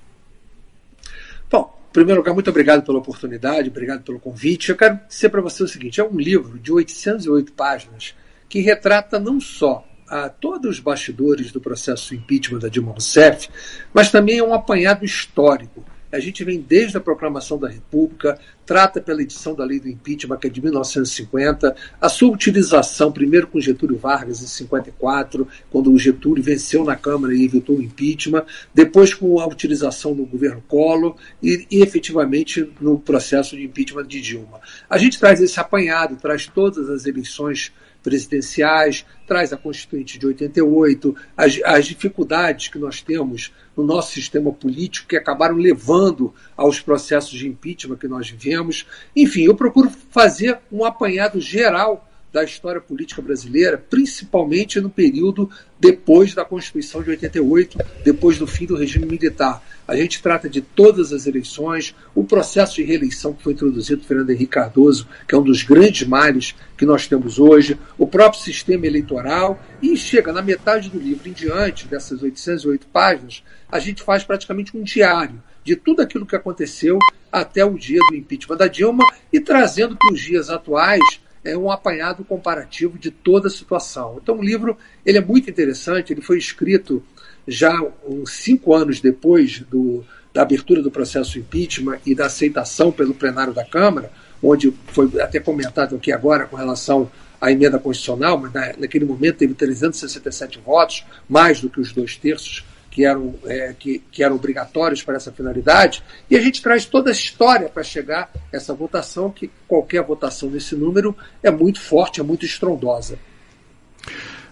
Bom, 1.51 1.71
em 1.91 1.93
primeiro 1.93 2.21
lugar, 2.21 2.33
muito 2.33 2.49
obrigado 2.49 2.83
pela 2.83 2.97
oportunidade, 2.97 3.69
obrigado 3.69 4.01
pelo 4.01 4.19
convite. 4.19 4.69
Eu 4.69 4.75
quero 4.75 4.99
dizer 5.07 5.29
para 5.29 5.41
você 5.41 5.61
o 5.61 5.67
seguinte: 5.67 6.01
é 6.01 6.03
um 6.03 6.17
livro 6.17 6.57
de 6.57 6.71
808 6.71 7.53
páginas 7.53 8.15
que 8.49 8.59
retrata 8.59 9.19
não 9.19 9.39
só 9.39 9.85
a 10.07 10.29
todos 10.29 10.77
os 10.77 10.79
bastidores 10.79 11.51
do 11.51 11.59
processo 11.59 12.15
impeachment 12.15 12.59
da 12.59 12.69
Dilma 12.69 12.91
Rousseff, 12.91 13.49
mas 13.93 14.09
também 14.09 14.37
é 14.37 14.43
um 14.43 14.53
apanhado 14.53 15.03
histórico. 15.03 15.83
A 16.09 16.19
gente 16.21 16.41
vem 16.45 16.61
desde 16.61 16.95
a 16.95 17.01
proclamação 17.01 17.59
da 17.59 17.67
República, 17.67 18.39
trata 18.65 19.01
pela 19.01 19.21
edição 19.21 19.53
da 19.53 19.65
lei 19.65 19.77
do 19.77 19.89
impeachment, 19.89 20.37
que 20.37 20.47
é 20.47 20.49
de 20.49 20.61
1950, 20.61 21.75
a 21.99 22.09
sua 22.09 22.29
utilização, 22.29 23.11
primeiro 23.11 23.47
com 23.47 23.59
Getúlio 23.59 23.97
Vargas, 23.97 24.41
em 24.41 24.47
54, 24.47 25.45
quando 25.69 25.91
o 25.91 25.99
Getúlio 25.99 26.41
venceu 26.41 26.85
na 26.85 26.95
Câmara 26.95 27.35
e 27.35 27.43
evitou 27.43 27.77
o 27.77 27.81
impeachment, 27.81 28.45
depois 28.73 29.13
com 29.13 29.37
a 29.41 29.47
utilização 29.47 30.15
no 30.15 30.25
governo 30.25 30.63
Collor 30.65 31.17
e, 31.43 31.67
e 31.69 31.81
efetivamente 31.81 32.71
no 32.79 32.97
processo 32.97 33.57
de 33.57 33.63
impeachment 33.65 34.07
de 34.07 34.21
Dilma. 34.21 34.61
A 34.89 34.97
gente 34.97 35.19
traz 35.19 35.41
esse 35.41 35.59
apanhado, 35.59 36.15
traz 36.15 36.47
todas 36.47 36.89
as 36.89 37.05
eleições 37.05 37.73
presidenciais, 38.03 39.05
traz 39.25 39.51
a 39.51 39.57
Constituinte 39.57 40.17
de 40.17 40.25
88, 40.25 41.15
as, 41.35 41.59
as, 41.65 41.85
dificuldades 41.85 42.69
que 42.69 42.79
nós 42.79 43.01
temos 43.01 43.53
no 43.75 43.83
nosso 43.83 44.13
sistema 44.13 44.51
político 44.51 45.07
que 45.07 45.17
acabaram 45.17 45.55
levando 45.55 46.33
aos 46.55 46.79
processos 46.79 47.37
de 47.37 47.47
impeachment 47.47 47.97
que 47.97 48.07
nós 48.07 48.29
vivemos. 48.29 48.87
Enfim, 49.15 49.43
eu 49.43 49.55
procuro 49.55 49.89
fazer 50.09 50.59
um 50.71 50.85
apanhado 50.85 51.41
geral 51.41 52.06
da 52.31 52.43
história 52.43 52.81
política 52.81 53.21
brasileira, 53.21 53.77
principalmente 53.77 54.79
no 54.79 54.89
período 54.89 55.49
depois 55.79 56.33
da 56.33 56.43
Constituição 56.43 57.01
de 57.01 57.09
88, 57.11 57.77
depois 58.03 58.37
do 58.37 58.45
fim 58.45 58.65
do 58.65 58.75
regime 58.75 59.05
militar. 59.05 59.63
A 59.87 59.95
gente 59.95 60.21
trata 60.21 60.49
de 60.49 60.61
todas 60.61 61.13
as 61.13 61.25
eleições, 61.25 61.95
o 62.13 62.23
processo 62.23 62.75
de 62.75 62.83
reeleição 62.83 63.33
que 63.33 63.43
foi 63.43 63.53
introduzido 63.53 64.01
por 64.01 64.07
Fernando 64.07 64.29
Henrique 64.31 64.51
Cardoso, 64.51 65.07
que 65.27 65.33
é 65.33 65.37
um 65.37 65.43
dos 65.43 65.63
grandes 65.63 66.05
males 66.07 66.55
que 66.77 66.85
nós 66.85 67.07
temos 67.07 67.39
hoje, 67.39 67.77
o 67.97 68.05
próprio 68.05 68.41
sistema 68.41 68.85
eleitoral, 68.85 69.63
e 69.81 69.95
chega 69.95 70.33
na 70.33 70.41
metade 70.41 70.89
do 70.89 70.99
livro 70.99 71.29
em 71.29 71.33
diante, 71.33 71.87
dessas 71.87 72.21
808 72.21 72.87
páginas, 72.87 73.43
a 73.71 73.79
gente 73.79 74.03
faz 74.03 74.23
praticamente 74.23 74.75
um 74.75 74.83
diário 74.83 75.41
de 75.63 75.75
tudo 75.75 76.01
aquilo 76.01 76.25
que 76.25 76.35
aconteceu 76.35 76.97
até 77.31 77.63
o 77.63 77.77
dia 77.77 77.99
do 78.09 78.15
impeachment 78.15 78.57
da 78.57 78.67
Dilma 78.67 79.03
e 79.31 79.39
trazendo 79.39 79.97
para 79.97 80.13
os 80.13 80.19
dias 80.19 80.49
atuais 80.49 81.01
é 81.47 81.57
um 81.57 81.71
apanhado 81.71 82.23
comparativo 82.23 82.97
de 82.97 83.09
toda 83.11 83.47
a 83.47 83.51
situação. 83.51 84.19
Então 84.21 84.37
o 84.37 84.43
livro 84.43 84.77
ele 85.05 85.17
é 85.17 85.21
muito 85.21 85.49
interessante, 85.49 86.13
ele 86.13 86.21
foi 86.21 86.37
escrito 86.37 87.03
já 87.47 87.73
uns 88.05 88.33
cinco 88.33 88.73
anos 88.73 88.99
depois 88.99 89.61
do, 89.61 90.03
da 90.33 90.41
abertura 90.41 90.81
do 90.81 90.91
processo 90.91 91.39
impeachment 91.39 91.99
e 92.05 92.13
da 92.13 92.25
aceitação 92.25 92.91
pelo 92.91 93.13
plenário 93.13 93.53
da 93.53 93.63
Câmara, 93.63 94.11
onde 94.43 94.73
foi 94.87 95.09
até 95.21 95.39
comentado 95.39 95.95
aqui 95.95 96.11
agora 96.11 96.45
com 96.45 96.55
relação 96.55 97.09
à 97.39 97.51
emenda 97.51 97.79
constitucional, 97.79 98.37
mas 98.37 98.51
na, 98.51 98.73
naquele 98.77 99.05
momento 99.05 99.37
teve 99.37 99.53
367 99.53 100.59
votos, 100.59 101.05
mais 101.29 101.61
do 101.61 101.69
que 101.69 101.79
os 101.79 101.91
dois 101.91 102.15
terços 102.17 102.65
que 102.97 103.05
eram, 103.05 103.35
é, 103.45 103.75
que, 103.77 104.01
que 104.11 104.23
eram 104.23 104.37
obrigatórios 104.37 105.03
para 105.03 105.17
essa 105.17 105.31
finalidade, 105.31 106.03
e 106.31 106.35
a 106.35 106.41
gente 106.41 106.63
traz 106.63 106.83
toda 106.83 107.11
a 107.11 107.13
história 107.13 107.69
para 107.69 107.83
chegar 107.83 108.31
a 108.51 108.57
essa 108.57 108.73
votação, 108.73 109.29
que 109.29 109.51
qualquer 109.67 110.01
votação 110.01 110.49
nesse 110.49 110.75
número 110.75 111.15
é 111.43 111.51
muito 111.51 111.79
forte, 111.79 112.19
é 112.19 112.23
muito 112.23 112.43
estrondosa. 112.43 113.19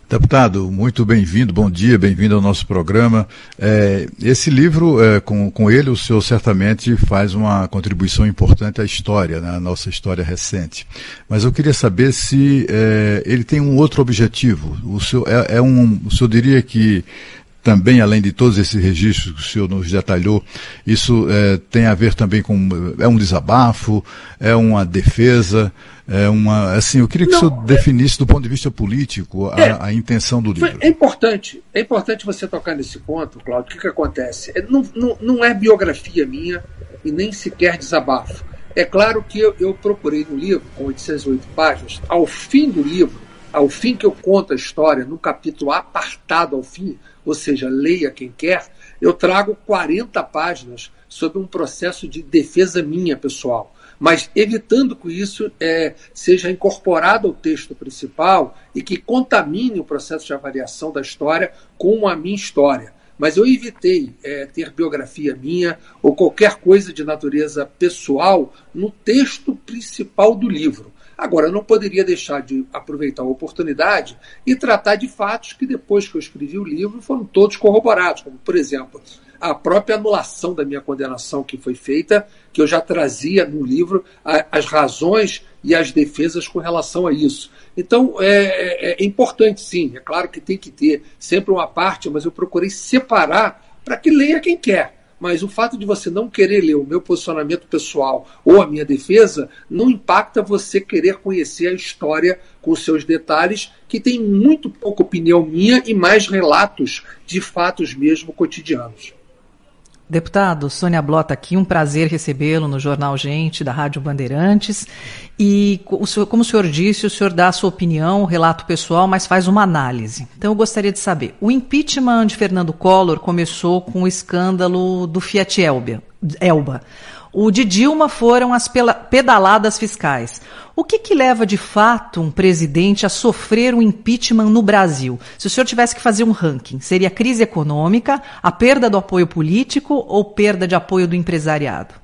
Deputado, 0.08 0.70
muito 0.70 1.04
bem-vindo, 1.04 1.52
bom 1.52 1.72
dia, 1.72 1.98
bem-vindo 1.98 2.36
ao 2.36 2.42
nosso 2.42 2.68
programa. 2.68 3.28
É, 3.58 4.08
esse 4.22 4.52
livro, 4.52 5.04
é, 5.04 5.20
com, 5.20 5.50
com 5.50 5.72
ele, 5.72 5.90
o 5.90 5.98
senhor 5.98 6.22
certamente 6.22 6.96
faz 6.96 7.34
uma 7.34 7.68
contribuição 7.68 8.28
importante 8.28 8.80
à 8.80 8.84
história, 8.84 9.42
né, 9.42 9.56
à 9.56 9.60
nossa 9.60 9.90
história 9.90 10.24
recente. 10.24 10.86
Mas 11.28 11.44
eu 11.44 11.52
queria 11.52 11.74
saber 11.74 12.14
se 12.14 12.68
é, 12.70 13.24
ele 13.26 13.44
tem 13.44 13.60
um 13.60 13.76
outro 13.78 14.04
objetivo. 14.04 14.78
O 14.86 15.02
senhor, 15.02 15.28
é, 15.28 15.56
é 15.56 15.62
um, 15.64 16.00
o 16.06 16.12
senhor 16.12 16.30
diria 16.30 16.62
que 16.62 17.04
também, 17.66 18.00
além 18.00 18.22
de 18.22 18.32
todos 18.32 18.60
esses 18.60 18.80
registros 18.80 19.34
que 19.34 19.40
o 19.40 19.44
senhor 19.44 19.68
nos 19.68 19.90
detalhou, 19.90 20.44
isso 20.86 21.26
é, 21.28 21.58
tem 21.58 21.88
a 21.88 21.96
ver 21.96 22.14
também 22.14 22.40
com. 22.40 22.70
É 23.00 23.08
um 23.08 23.18
desabafo, 23.18 24.06
é 24.40 24.56
uma 24.56 24.86
defesa, 24.86 25.74
é 26.08 26.30
uma. 26.30 26.74
Assim, 26.74 27.00
eu 27.00 27.08
queria 27.08 27.26
que 27.26 27.34
não, 27.34 27.40
o 27.40 27.50
senhor 27.50 27.64
é, 27.64 27.66
definisse 27.66 28.20
do 28.20 28.28
ponto 28.28 28.44
de 28.44 28.50
vista 28.50 28.70
político 28.70 29.50
a, 29.50 29.60
é, 29.60 29.78
a, 29.82 29.92
intenção 29.92 30.44
do 30.44 30.54
livro. 30.54 30.78
É 30.80 30.88
importante, 30.88 31.64
é 31.74 31.80
importante 31.80 32.24
você 32.24 32.48
tocar 32.48 32.76
nesse 32.76 33.00
ponto, 33.00 33.40
Claudio. 33.40 33.72
O 33.72 33.74
que, 33.74 33.82
que 33.82 33.88
acontece? 33.88 34.52
É, 34.56 34.62
não, 34.62 34.86
não, 34.96 35.18
não 35.20 35.44
é 35.44 35.52
biografia 35.52 36.24
minha 36.24 36.64
e 37.04 37.12
nem 37.12 37.32
sequer 37.32 37.80
desabafo. 37.80 38.46
É 38.76 38.86
claro 38.86 39.26
que 39.28 39.40
eu, 39.40 39.56
eu 39.60 39.74
procurei 39.74 40.24
no 40.30 40.38
livro, 40.38 40.62
com 40.76 40.86
808 40.86 41.48
páginas, 41.56 42.00
ao 42.08 42.28
fim 42.28 42.70
do 42.70 42.84
livro, 42.84 43.25
ao 43.56 43.70
fim 43.70 43.96
que 43.96 44.06
eu 44.06 44.12
conto 44.12 44.52
a 44.52 44.56
história, 44.56 45.06
no 45.06 45.18
capítulo 45.18 45.72
apartado 45.72 46.58
ao 46.58 46.62
fim, 46.62 47.00
ou 47.26 47.34
seja, 47.34 47.70
leia 47.70 48.12
quem 48.12 48.30
quer, 48.30 48.68
eu 49.00 49.14
trago 49.14 49.58
40 49.66 50.22
páginas 50.24 50.92
sobre 51.08 51.40
um 51.40 51.48
processo 51.48 52.06
de 52.06 52.22
defesa 52.22 52.84
minha 52.84 53.16
pessoal, 53.16 53.74
mas 53.98 54.30
evitando 54.36 54.94
que 54.94 55.08
isso 55.08 55.50
é, 55.58 55.96
seja 56.14 56.52
incorporado 56.52 57.30
ao 57.30 57.34
texto 57.34 57.74
principal 57.74 58.58
e 58.76 58.82
que 58.82 58.98
contamine 58.98 59.80
o 59.80 59.86
processo 59.86 60.26
de 60.26 60.34
avaliação 60.34 60.92
da 60.92 61.00
história 61.00 61.54
com 61.78 62.10
a 62.10 62.16
minha 62.16 62.36
história. 62.36 62.94
Mas 63.18 63.38
eu 63.38 63.48
evitei 63.48 64.14
é, 64.22 64.46
ter 64.46 64.70
biografia 64.72 65.34
minha 65.34 65.80
ou 66.04 66.14
qualquer 66.14 66.56
coisa 66.56 66.92
de 66.92 67.06
natureza 67.06 67.66
pessoal 67.66 68.54
no 68.74 68.92
texto 68.92 69.56
principal 69.66 70.36
do 70.36 70.50
livro. 70.50 70.92
Agora, 71.18 71.48
eu 71.48 71.52
não 71.52 71.64
poderia 71.64 72.04
deixar 72.04 72.42
de 72.42 72.66
aproveitar 72.74 73.24
a 73.24 73.26
oportunidade 73.26 74.18
e 74.46 74.56
tratar 74.56 74.96
de 74.96 75.08
fatos 75.08 75.54
que, 75.54 75.66
depois 75.66 76.08
que 76.08 76.16
eu 76.16 76.20
escrevi 76.20 76.58
o 76.58 76.64
livro, 76.64 77.02
foram 77.02 77.24
todos 77.24 77.56
corroborados, 77.56 78.24
como, 78.24 78.38
por 78.38 78.56
exemplo, 78.56 79.02
a 79.40 79.54
própria 79.54 79.96
anulação 79.96 80.54
da 80.54 80.66
minha 80.66 80.82
condenação 80.82 81.44
que 81.44 81.58
foi 81.58 81.76
feita, 81.76 82.28
que 82.52 82.62
eu 82.62 82.68
já 82.68 82.82
trazia 82.82 83.46
no 83.46 83.66
livro 83.66 84.04
a, 84.24 84.46
as 84.52 84.66
razões 84.66 85.46
e 85.64 85.74
as 85.74 85.92
defesas 85.92 86.48
com 86.48 86.60
relação 86.60 87.08
a 87.08 87.14
isso. 87.14 87.52
Então, 87.76 88.16
é, 88.20 88.94
é, 88.94 89.04
é 89.04 89.06
importante, 89.06 89.62
sim. 89.62 89.94
É 89.96 90.00
claro 90.00 90.30
que 90.30 90.42
tem 90.42 90.58
que 90.58 90.72
ter 90.72 91.04
sempre 91.20 91.52
uma 91.52 91.68
parte, 91.68 92.10
mas 92.10 92.26
eu 92.26 92.32
procurei 92.32 92.70
separar 92.70 93.80
para 93.84 93.98
que 93.98 94.10
leia 94.10 94.40
quem 94.40 94.58
quer 94.58 94.95
mas 95.26 95.42
o 95.42 95.48
fato 95.48 95.76
de 95.76 95.88
você 95.88 96.12
não 96.12 96.30
querer 96.30 96.62
ler 96.62 96.76
o 96.76 96.86
meu 96.86 97.02
posicionamento 97.02 97.66
pessoal 97.66 98.30
ou 98.46 98.62
a 98.62 98.68
minha 98.68 98.86
defesa 98.86 99.50
não 99.68 99.90
impacta 99.90 100.40
você 100.40 100.80
querer 100.80 101.16
conhecer 101.16 101.66
a 101.66 101.74
história 101.74 102.40
com 102.62 102.76
seus 102.76 103.04
detalhes, 103.04 103.72
que 103.88 104.00
tem 104.00 104.20
muito 104.20 104.70
pouca 104.70 105.02
opinião 105.02 105.44
minha 105.44 105.82
e 105.84 105.96
mais 105.96 106.28
relatos 106.28 107.04
de 107.26 107.42
fatos 107.42 107.96
mesmo 107.96 108.32
cotidianos. 108.34 109.16
Deputado, 110.08 110.70
Sônia 110.70 111.02
Blota 111.02 111.34
aqui, 111.34 111.58
um 111.58 111.66
prazer 111.66 112.08
recebê-lo 112.08 112.68
no 112.68 112.80
Jornal 112.80 113.18
Gente, 113.18 113.64
da 113.64 113.72
Rádio 113.72 114.00
Bandeirantes. 114.00 114.88
E, 115.40 115.82
o 115.86 116.26
como 116.28 116.44
o 116.44 116.46
senhor 116.46 116.68
disse, 116.68 117.08
o 117.08 117.10
senhor 117.10 117.34
dá 117.34 117.48
a 117.48 117.52
sua 117.52 117.70
opinião, 117.70 118.22
um 118.22 118.26
relato 118.26 118.66
pessoal, 118.66 119.08
mas 119.08 119.26
faz 119.26 119.48
uma 119.48 119.64
análise. 119.64 120.28
Então, 120.38 120.52
eu 120.52 120.56
gostaria 120.56 120.92
de 120.92 121.00
saber: 121.00 121.34
o 121.42 121.50
impeachment 121.50 122.28
de 122.28 122.36
Fernando 122.36 122.72
Collor 122.72 123.20
começou 123.20 123.82
com 123.82 124.04
o 124.04 124.08
escândalo 124.08 125.08
do 125.08 125.20
Fiat 125.20 125.60
Elba. 125.62 126.04
Elba. 126.40 126.82
O 127.38 127.52
de 127.52 127.66
Dilma 127.66 128.08
foram 128.08 128.54
as 128.54 128.72
pedaladas 129.10 129.78
fiscais. 129.78 130.42
O 130.74 130.86
que, 130.86 130.98
que 130.98 131.14
leva 131.14 131.46
de 131.46 131.58
fato 131.58 132.22
um 132.22 132.32
presidente 132.32 133.06
a 133.06 133.10
sofrer 133.10 133.76
um 133.76 133.82
impeachment 133.82 134.46
no 134.46 134.62
Brasil? 134.62 135.20
Se 135.38 135.46
o 135.46 135.50
senhor 135.50 135.66
tivesse 135.66 135.94
que 135.94 136.02
fazer 136.02 136.24
um 136.24 136.32
ranking, 136.32 136.80
seria 136.80 137.10
crise 137.10 137.44
econômica, 137.44 138.22
a 138.42 138.54
perda 138.54 138.90
do 138.90 138.96
apoio 138.96 139.28
político 139.28 139.96
ou 140.08 140.24
perda 140.24 140.66
de 140.66 140.76
apoio 140.76 141.10
do 141.10 141.14
empresariado? 141.14 141.96